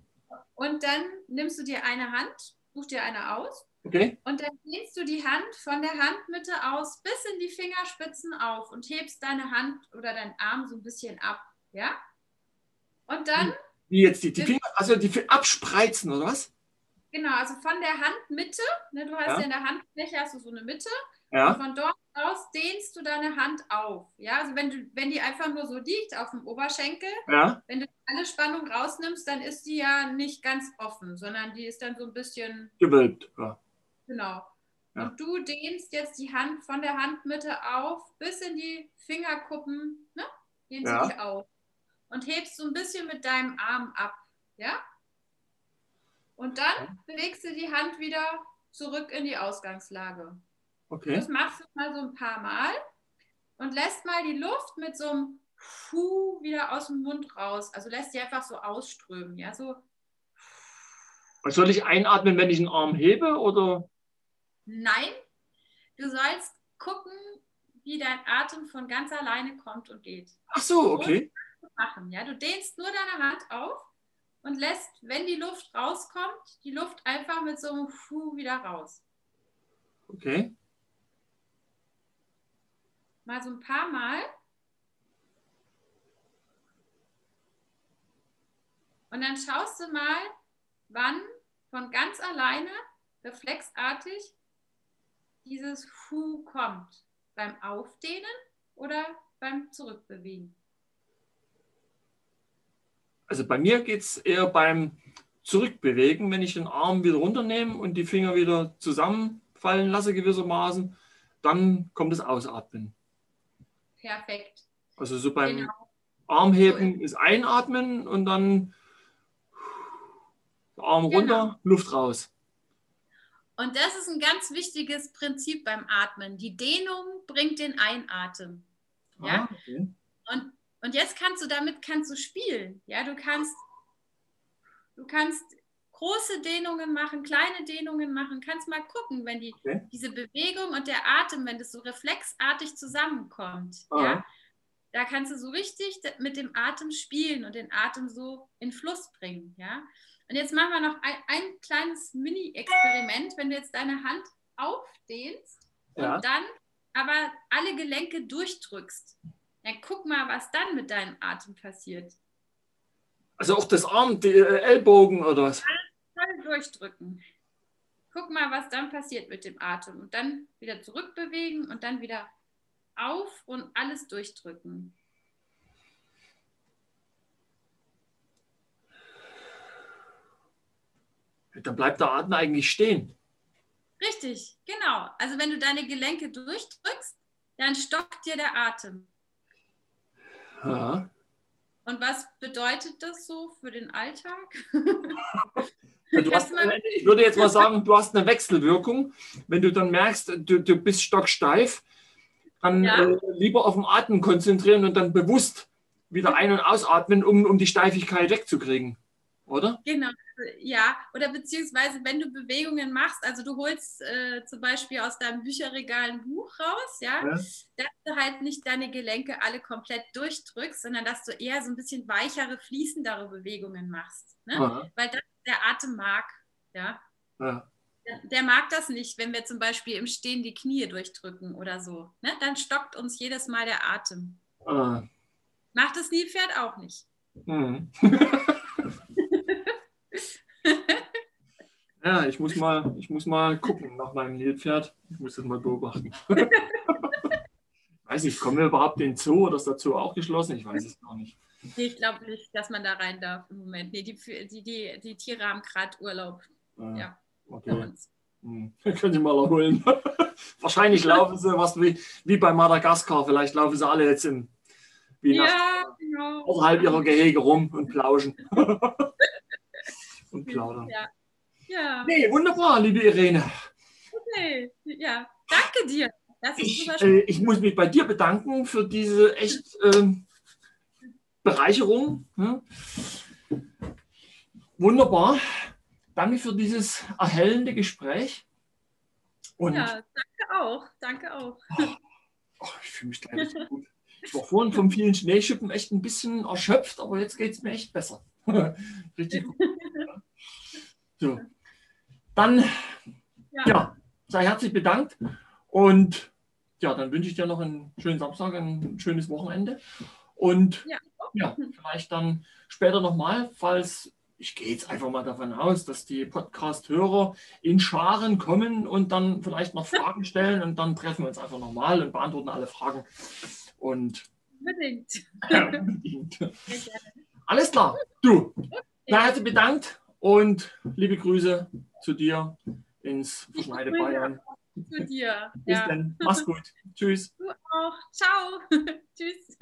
Und 0.57 0.83
dann 0.83 1.05
nimmst 1.29 1.61
du 1.61 1.63
dir 1.63 1.85
eine 1.85 2.11
Hand, 2.11 2.57
such 2.75 2.87
dir 2.87 3.05
eine 3.05 3.37
aus 3.37 3.68
Okay. 3.85 4.19
Und 4.25 4.41
dann 4.41 4.59
lehnst 4.65 4.97
du 4.97 5.05
die 5.05 5.25
Hand 5.25 5.55
von 5.57 5.81
der 5.81 5.93
Handmitte 5.93 6.53
aus 6.73 7.01
bis 7.03 7.25
in 7.33 7.41
die 7.41 7.49
Fingerspitzen 7.49 8.35
auf 8.35 8.71
und 8.71 8.85
hebst 8.89 9.23
deine 9.23 9.51
Hand 9.51 9.79
oder 9.93 10.13
deinen 10.13 10.35
Arm 10.39 10.67
so 10.67 10.77
ein 10.77 10.83
bisschen 10.83 11.19
ab. 11.21 11.41
Ja? 11.73 11.91
Und 13.07 13.29
dann. 13.29 13.55
Wie 13.89 14.03
jetzt 14.03 14.23
die, 14.23 14.33
die 14.33 14.43
Finger, 14.43 14.61
also 14.75 14.97
die 14.97 15.29
abspreizen 15.29 16.13
oder 16.13 16.27
was? 16.27 16.53
Genau, 17.11 17.35
also 17.37 17.55
von 17.55 17.81
der 17.81 17.99
Handmitte, 17.99 18.63
ne, 18.93 19.07
du 19.07 19.17
hast 19.17 19.29
ja. 19.29 19.39
ja 19.39 19.45
in 19.45 19.51
der 19.51 19.65
Handfläche 19.65 20.17
hast 20.19 20.35
du 20.35 20.41
so 20.41 20.51
eine 20.51 20.63
Mitte. 20.63 20.91
Ja. 21.31 21.53
Und 21.53 21.63
von 21.63 21.75
dort 21.75 21.97
aus 22.15 22.51
dehnst 22.51 22.97
du 22.97 23.03
deine 23.03 23.37
Hand 23.37 23.63
auf. 23.71 24.09
Ja, 24.19 24.41
also 24.41 24.55
wenn, 24.55 24.71
du, 24.71 24.91
wenn 24.95 25.11
die 25.11 25.21
einfach 25.21 25.49
nur 25.49 25.67
so 25.67 25.79
liegt 25.79 26.17
auf 26.17 26.31
dem 26.31 26.47
Oberschenkel, 26.47 27.09
ja. 27.29 27.63
wenn 27.67 27.81
du 27.81 27.87
alle 28.07 28.27
Spannung 28.27 28.71
rausnimmst, 28.71 29.27
dann 29.27 29.41
ist 29.41 29.65
die 29.65 29.77
ja 29.77 30.13
nicht 30.13 30.43
ganz 30.43 30.71
offen, 30.79 31.17
sondern 31.17 31.55
die 31.55 31.67
ist 31.67 31.81
dann 31.81 31.97
so 31.97 32.05
ein 32.05 32.13
bisschen 32.13 32.71
gewölbt. 32.79 33.31
Ja. 33.39 33.59
Genau. 34.09 34.43
Ja. 34.95 35.03
Und 35.03 35.21
du 35.21 35.39
dehnst 35.45 35.93
jetzt 35.93 36.19
die 36.19 36.33
Hand 36.33 36.65
von 36.65 36.83
der 36.83 37.01
Handmitte 37.01 37.63
auf 37.63 38.03
bis 38.19 38.41
in 38.41 38.57
die 38.57 38.91
Fingerkuppen, 38.97 40.11
ne? 40.15 40.25
Dehnst 40.71 40.91
ja. 40.91 41.07
dich 41.07 41.21
auf. 41.21 41.47
Und 42.09 42.27
hebst 42.27 42.57
so 42.57 42.67
ein 42.67 42.73
bisschen 42.73 43.07
mit 43.07 43.25
deinem 43.25 43.57
Arm 43.59 43.93
ab. 43.95 44.15
Ja? 44.57 44.83
Und 46.37 46.59
dann 46.59 46.99
bewegst 47.07 47.45
du 47.45 47.55
die 47.55 47.73
Hand 47.73 47.99
wieder 47.99 48.25
zurück 48.73 49.13
in 49.13 49.25
die 49.25 49.37
Ausgangslage. 49.37 50.37
Okay. 50.89 51.15
Das 51.15 51.29
machst 51.29 51.61
du 51.61 51.65
mal 51.75 51.95
so 51.95 52.01
ein 52.01 52.15
paar 52.15 52.41
Mal 52.41 52.73
und 53.59 53.75
lässt 53.75 54.07
mal 54.07 54.25
die 54.25 54.39
Luft 54.39 54.79
mit 54.79 54.97
so 54.97 55.11
einem 55.11 55.41
Fu 55.55 56.41
wieder 56.43 56.73
aus 56.73 56.87
dem 56.87 57.03
Mund 57.03 57.37
raus. 57.37 57.73
Also 57.75 57.91
lässt 57.91 58.15
die 58.15 58.21
einfach 58.21 58.43
so 58.43 58.57
ausströmen. 58.57 59.37
Ja, 59.37 59.53
so. 59.53 59.77
Soll 61.45 61.69
ich 61.71 61.85
einatmen, 61.85 62.39
wenn 62.39 62.51
ich 62.51 62.59
einen 62.59 62.69
Arm 62.69 62.95
hebe 62.95 63.39
oder? 63.39 63.89
Nein, 64.71 65.15
du 65.97 66.11
sollst 66.11 66.55
gucken, 66.77 67.13
wie 67.85 67.99
dein 67.99 68.21
Atem 68.27 68.69
von 68.69 68.87
ganz 68.87 69.11
alleine 69.13 69.57
kommt 69.57 69.89
und 69.89 70.03
geht. 70.03 70.31
Ach 70.49 70.61
so, 70.61 70.93
okay. 70.93 71.33
Machen, 71.79 72.13
ja? 72.13 72.23
Du 72.23 72.37
dehnst 72.37 72.77
nur 72.77 72.87
deine 72.87 73.25
Hand 73.25 73.43
auf 73.49 73.83
und 74.43 74.59
lässt, 74.59 74.91
wenn 75.01 75.27
die 75.27 75.37
Luft 75.37 75.75
rauskommt, 75.75 76.63
die 76.65 76.73
Luft 76.73 77.01
einfach 77.07 77.41
mit 77.41 77.59
so 77.59 77.71
einem 77.71 77.89
Fu 77.89 78.37
wieder 78.37 78.59
raus. 78.59 79.03
Okay. 80.07 80.55
Mal 83.25 83.43
so 83.43 83.49
ein 83.49 83.61
paar 83.61 83.89
Mal. 83.89 84.23
Und 89.09 89.23
dann 89.23 89.37
schaust 89.39 89.81
du 89.81 89.91
mal, 89.91 90.19
wann 90.89 91.23
von 91.71 91.91
ganz 91.91 92.21
alleine, 92.21 92.71
reflexartig, 93.25 94.35
dieses 95.49 95.85
Fu 95.85 96.45
kommt. 96.45 97.05
Beim 97.35 97.55
Aufdehnen 97.63 98.25
oder 98.75 99.05
beim 99.41 99.71
Zurückbewegen? 99.71 100.55
Also 103.27 103.47
bei 103.47 103.59
mir 103.59 103.83
geht 103.83 104.01
es 104.01 104.19
eher 104.19 104.47
beim 104.47 104.93
Zurückbewegen, 105.43 106.31
wenn 106.31 106.43
ich 106.43 106.55
den 106.55 106.67
Arm 106.67 107.05
wieder 107.05 107.17
runternehme 107.17 107.77
und 107.77 107.95
die 107.95 108.05
Finger 108.05 108.35
wieder 108.35 108.75
zusammenfallen 108.79 109.91
lasse 109.91 110.15
gewissermaßen, 110.15 110.97
dann 111.43 111.91
kommt 111.95 112.13
das 112.13 112.21
Ausatmen. 112.21 112.95
Perfekt. 114.01 114.65
Also 114.97 115.19
so 115.19 115.33
beim 115.33 115.57
genau. 115.57 115.73
Armheben 116.27 117.01
ist 117.01 117.15
Einatmen 117.15 118.07
und 118.07 118.25
dann 118.25 118.75
Arm 120.77 121.11
genau. 121.11 121.19
runter, 121.19 121.61
Luft 121.63 121.93
raus. 121.93 122.31
Und 123.59 123.75
das 123.75 123.97
ist 123.97 124.09
ein 124.09 124.21
ganz 124.21 124.53
wichtiges 124.53 125.13
Prinzip 125.13 125.65
beim 125.65 125.85
Atmen. 125.89 126.39
Die 126.39 126.57
Dehnung 126.57 127.27
bringt 127.27 127.59
den 127.59 127.77
Einatmen. 127.77 128.65
Ja? 129.21 129.43
Ah, 129.43 129.49
okay. 129.53 129.89
und, 130.33 130.53
und 130.81 130.95
jetzt 130.95 131.19
kannst 131.19 131.43
du 131.43 131.49
damit 131.49 131.83
kannst 131.83 132.09
du 132.09 132.15
spielen. 132.15 132.81
Ja, 132.87 133.03
du 133.03 133.17
kannst, 133.17 133.53
du 134.95 135.05
kannst 135.09 135.43
große 135.91 136.41
Dehnungen 136.43 136.93
machen, 136.93 137.25
kleine 137.25 137.65
Dehnungen 137.65 138.15
machen. 138.15 138.41
Kannst 138.41 138.69
mal 138.69 138.87
gucken, 138.87 139.27
wenn 139.27 139.41
die, 139.41 139.53
okay. 139.53 139.81
diese 139.91 140.13
Bewegung 140.13 140.69
und 140.69 140.87
der 140.87 141.05
Atem, 141.05 141.45
wenn 141.45 141.59
das 141.59 141.73
so 141.73 141.81
reflexartig 141.81 142.77
zusammenkommt. 142.77 143.77
Ah. 143.91 144.03
Ja, 144.05 144.25
da 144.93 145.05
kannst 145.05 145.33
du 145.33 145.37
so 145.37 145.51
richtig 145.51 146.01
mit 146.21 146.37
dem 146.37 146.55
Atem 146.55 146.93
spielen 146.93 147.45
und 147.45 147.57
den 147.57 147.73
Atem 147.73 148.09
so 148.09 148.49
in 148.61 148.71
Fluss 148.71 149.11
bringen. 149.19 149.57
Ja, 149.59 149.83
und 150.31 150.37
jetzt 150.37 150.53
machen 150.53 150.71
wir 150.71 150.81
noch 150.81 151.03
ein, 151.03 151.15
ein 151.27 151.61
kleines 151.63 152.13
Mini-Experiment, 152.15 153.35
wenn 153.37 153.51
du 153.51 153.57
jetzt 153.57 153.75
deine 153.75 154.03
Hand 154.05 154.25
aufdehnst 154.57 155.67
ja. 155.97 156.17
und 156.17 156.25
dann 156.25 156.45
aber 156.93 157.33
alle 157.51 157.77
Gelenke 157.77 158.27
durchdrückst. 158.27 159.19
Dann 159.63 159.81
guck 159.81 160.05
mal, 160.05 160.29
was 160.29 160.51
dann 160.51 160.75
mit 160.75 160.91
deinem 160.91 161.17
Atem 161.21 161.55
passiert. 161.55 162.13
Also 163.37 163.57
auch 163.57 163.65
das 163.65 163.85
Arm, 163.85 164.21
die 164.21 164.29
äh, 164.29 164.61
Ellbogen 164.61 165.25
oder 165.25 165.45
was? 165.45 165.61
Voll 165.61 166.43
durchdrücken. 166.43 167.23
Guck 168.13 168.31
mal, 168.31 168.51
was 168.51 168.69
dann 168.69 168.91
passiert 168.91 169.29
mit 169.29 169.45
dem 169.45 169.61
Atem. 169.61 170.01
Und 170.01 170.13
dann 170.13 170.49
wieder 170.59 170.83
zurückbewegen 170.83 171.71
und 171.71 171.85
dann 171.85 172.01
wieder 172.01 172.29
auf 172.97 173.43
und 173.47 173.71
alles 173.75 174.09
durchdrücken. 174.09 174.93
Dann 181.63 181.77
bleibt 181.77 182.01
der 182.01 182.11
Atem 182.11 182.33
eigentlich 182.33 182.71
stehen. 182.71 183.15
Richtig, 184.01 184.57
genau. 184.67 185.09
Also 185.19 185.39
wenn 185.39 185.51
du 185.51 185.59
deine 185.59 185.87
Gelenke 185.87 186.31
durchdrückst, 186.31 187.17
dann 187.57 187.75
stockt 187.75 188.25
dir 188.27 188.37
der 188.37 188.57
Atem. 188.57 189.07
Ja. 190.65 191.11
Und 191.85 192.01
was 192.01 192.27
bedeutet 192.39 193.03
das 193.03 193.27
so 193.27 193.51
für 193.61 193.71
den 193.71 193.91
Alltag? 193.93 194.37
Hast, 196.33 196.53
ich 196.97 197.05
würde 197.05 197.21
jetzt 197.21 197.37
mal 197.37 197.51
sagen, 197.51 197.85
du 197.85 197.95
hast 197.95 198.17
eine 198.17 198.25
Wechselwirkung. 198.25 199.13
Wenn 199.47 199.61
du 199.61 199.71
dann 199.71 199.91
merkst, 199.91 200.33
du, 200.39 200.59
du 200.59 200.77
bist 200.77 201.03
stocksteif, 201.03 201.83
dann 202.63 202.83
ja. 202.83 203.05
äh, 203.05 203.19
lieber 203.35 203.67
auf 203.67 203.75
den 203.75 203.85
Atem 203.85 204.23
konzentrieren 204.23 204.87
und 204.87 204.95
dann 204.95 205.13
bewusst 205.13 205.69
wieder 206.09 206.35
ein- 206.35 206.53
und 206.53 206.61
ausatmen, 206.61 207.23
um, 207.23 207.45
um 207.45 207.59
die 207.59 207.67
Steifigkeit 207.67 208.31
wegzukriegen 208.31 208.97
oder? 209.49 209.81
Genau, 209.85 210.09
ja. 210.59 210.97
Oder 211.15 211.33
beziehungsweise, 211.33 212.01
wenn 212.05 212.21
du 212.21 212.31
Bewegungen 212.31 212.93
machst, 212.93 213.25
also 213.25 213.43
du 213.43 213.57
holst 213.57 214.01
äh, 214.03 214.45
zum 214.47 214.61
Beispiel 214.61 215.01
aus 215.01 215.19
deinem 215.19 215.43
Bücherregal 215.43 216.11
ein 216.11 216.23
Buch 216.23 216.51
raus, 216.59 216.99
ja, 217.01 217.25
ja, 217.25 217.31
dass 217.31 217.87
du 218.05 218.17
halt 218.17 218.43
nicht 218.43 218.67
deine 218.67 218.91
Gelenke 218.91 219.43
alle 219.43 219.61
komplett 219.61 220.05
durchdrückst, 220.15 220.83
sondern 220.83 221.05
dass 221.05 221.25
du 221.25 221.33
eher 221.33 221.63
so 221.63 221.71
ein 221.71 221.77
bisschen 221.77 222.07
weichere, 222.09 222.59
fließendere 222.59 223.29
Bewegungen 223.29 223.91
machst. 223.91 224.37
Ne? 224.47 224.91
Weil 224.95 225.09
das 225.09 225.21
der 225.47 225.67
Atem 225.67 225.97
mag, 225.97 226.25
ja. 226.75 227.01
ja. 227.39 227.71
Der, 228.07 228.21
der 228.25 228.43
mag 228.43 228.69
das 228.71 228.89
nicht, 228.89 229.19
wenn 229.19 229.33
wir 229.33 229.45
zum 229.45 229.59
Beispiel 229.59 229.97
im 229.97 230.07
Stehen 230.07 230.43
die 230.43 230.55
Knie 230.55 230.87
durchdrücken 230.87 231.55
oder 231.55 231.81
so. 231.81 232.11
Ne? 232.21 232.31
Dann 232.41 232.57
stockt 232.57 232.97
uns 232.97 233.19
jedes 233.19 233.49
Mal 233.49 233.67
der 233.67 233.85
Atem. 233.91 234.39
Ah. 234.67 235.03
Macht 235.73 235.97
das 235.97 236.11
Nilpferd 236.11 236.59
auch 236.59 236.77
nicht. 236.77 237.07
Mhm. 237.47 237.91
Ja, 242.05 242.27
ich 242.27 242.39
muss 242.39 242.57
mal, 242.57 242.95
ich 242.99 243.11
muss 243.11 243.27
mal 243.27 243.59
gucken 243.59 243.97
nach 243.97 244.13
meinem 244.15 244.37
Nilpferd. 244.37 244.95
Ich 245.11 245.19
muss 245.19 245.37
das 245.37 245.45
mal 245.45 245.59
beobachten. 245.59 246.13
weiß 248.05 248.25
nicht, 248.25 248.41
kommen 248.41 248.59
wir 248.59 248.67
überhaupt 248.67 249.01
in 249.01 249.11
den 249.11 249.17
Zoo 249.17 249.47
oder 249.47 249.57
ist 249.57 249.67
der 249.67 249.79
Zoo 249.79 249.95
auch 249.95 250.15
geschlossen? 250.15 250.57
Ich 250.57 250.65
weiß 250.65 250.85
es 250.85 251.01
gar 251.01 251.15
nicht. 251.17 251.37
ich 251.77 251.97
glaube 251.97 252.25
nicht, 252.25 252.55
dass 252.55 252.71
man 252.71 252.83
da 252.83 252.95
rein 252.95 253.21
darf 253.21 253.51
im 253.51 253.59
Moment. 253.59 253.93
Nee, 253.93 254.03
die, 254.03 254.15
die, 254.15 254.63
die, 254.63 255.01
die 255.03 255.17
Tiere 255.17 255.45
haben 255.45 255.63
gerade 255.63 255.97
Urlaub. 256.01 256.43
Ah, 256.79 256.95
ja, 256.97 257.19
okay. 257.49 257.93
Hm. 258.43 258.73
Können 258.83 259.13
Sie 259.13 259.19
mal 259.19 259.37
erholen. 259.37 259.85
Wahrscheinlich 260.61 261.05
laufen 261.05 261.37
sie 261.37 261.57
was 261.57 261.81
wie, 261.81 261.99
wie 262.25 262.37
bei 262.37 262.53
Madagaskar. 262.53 263.27
Vielleicht 263.27 263.55
laufen 263.55 263.77
sie 263.77 263.89
alle 263.89 264.09
jetzt 264.09 264.25
im, 264.25 264.49
wie 265.21 265.35
ja, 265.35 265.45
nach, 265.45 265.99
genau. 265.99 266.45
außerhalb 266.45 266.83
ihrer 266.83 267.03
Gehege 267.03 267.41
rum 267.41 267.69
und 267.73 267.89
plauschen. 267.89 268.37
und 270.31 270.45
plaudern. 270.47 270.89
Ja. 270.89 271.09
Ja. 271.69 272.05
Nee, 272.07 272.31
wunderbar, 272.31 272.81
liebe 272.81 273.01
Irene. 273.01 273.45
Okay, 274.11 274.73
ja, 274.85 275.29
danke 275.49 275.87
dir. 275.87 276.11
Ich, 276.57 276.89
äh, 277.01 277.21
ich, 277.21 277.41
muss 277.41 277.61
mich 277.61 277.75
bei 277.75 277.87
dir 277.87 278.05
bedanken 278.05 278.65
für 278.65 278.89
diese 278.89 279.37
echt 279.37 279.77
äh, 279.83 280.15
Bereicherung. 281.43 282.27
Ja. 282.37 282.63
Wunderbar. 284.79 285.39
Danke 286.15 286.39
für 286.39 286.55
dieses 286.55 287.05
erhellende 287.19 287.75
Gespräch. 287.75 288.47
Und 289.57 289.75
ja, 289.75 289.87
danke 289.87 290.61
auch. 290.61 290.87
Danke 291.01 291.35
auch. 291.35 291.59
Oh, 291.79 291.85
oh, 292.61 292.69
ich 292.83 292.91
fühle 292.91 293.09
mich 293.11 293.21
gleich 293.21 293.51
so 293.51 293.59
gut. 293.67 293.87
Ich 294.23 294.35
war 294.35 294.45
vorhin 294.45 294.73
von 294.73 294.91
vielen 294.91 295.15
Schneeschippen 295.15 295.71
echt 295.71 295.93
ein 295.93 296.03
bisschen 296.03 296.45
erschöpft, 296.45 297.01
aber 297.01 297.19
jetzt 297.19 297.37
geht 297.37 297.53
es 297.53 297.63
mir 297.63 297.71
echt 297.71 297.93
besser. 297.93 298.25
Richtig 299.19 299.45
gut. 299.45 299.57
So. 301.21 301.41
Dann, 302.39 302.63
ja. 303.51 303.63
ja, 303.67 303.97
sei 304.29 304.47
herzlich 304.47 304.73
bedankt 304.73 305.19
und 305.67 306.31
ja, 306.79 306.95
dann 306.95 307.11
wünsche 307.11 307.29
ich 307.29 307.35
dir 307.35 307.47
noch 307.47 307.59
einen 307.59 307.93
schönen 307.99 308.21
Samstag, 308.21 308.55
ein 308.55 309.01
schönes 309.01 309.29
Wochenende 309.29 309.81
und 310.37 310.87
ja, 310.87 310.99
ja 311.33 311.57
vielleicht 311.73 312.13
dann 312.13 312.45
später 312.69 313.01
nochmal, 313.01 313.51
falls 313.55 314.13
ich 314.37 314.55
gehe 314.55 314.69
jetzt 314.69 314.89
einfach 314.89 315.11
mal 315.11 315.25
davon 315.25 315.53
aus, 315.53 315.85
dass 315.85 316.05
die 316.05 316.27
Podcast-Hörer 316.27 317.35
in 317.61 317.81
Scharen 317.81 318.39
kommen 318.39 318.87
und 318.87 319.11
dann 319.11 319.43
vielleicht 319.43 319.75
noch 319.75 319.87
Fragen 319.87 320.25
stellen 320.25 320.63
und 320.63 320.79
dann 320.79 320.95
treffen 320.95 321.25
wir 321.25 321.29
uns 321.31 321.39
einfach 321.39 321.59
nochmal 321.59 322.01
und 322.03 322.13
beantworten 322.13 322.51
alle 322.51 322.69
Fragen. 322.69 323.03
Und 323.79 324.23
unbedingt. 324.61 325.27
Ja, 325.51 325.67
unbedingt. 325.67 326.39
Alles 327.47 327.73
klar. 327.73 327.97
Du, 328.23 328.53
okay. 328.55 328.79
herzlich 329.07 329.43
bedankt 329.43 330.01
und 330.21 330.77
liebe 330.97 331.17
Grüße 331.17 331.71
zu 332.03 332.13
dir 332.15 332.57
ins 333.03 333.49
verschneite 333.53 333.91
Bayern. 333.91 334.41
Zu 334.91 335.05
dir. 335.05 335.53
Bis 335.65 335.79
ja. 335.79 335.89
dann. 335.89 336.17
Mach's 336.21 336.45
gut. 336.45 336.73
Tschüss. 336.95 337.35
Du 337.37 337.51
auch. 337.51 337.95
Ciao. 338.13 338.61
Tschüss. 339.17 339.59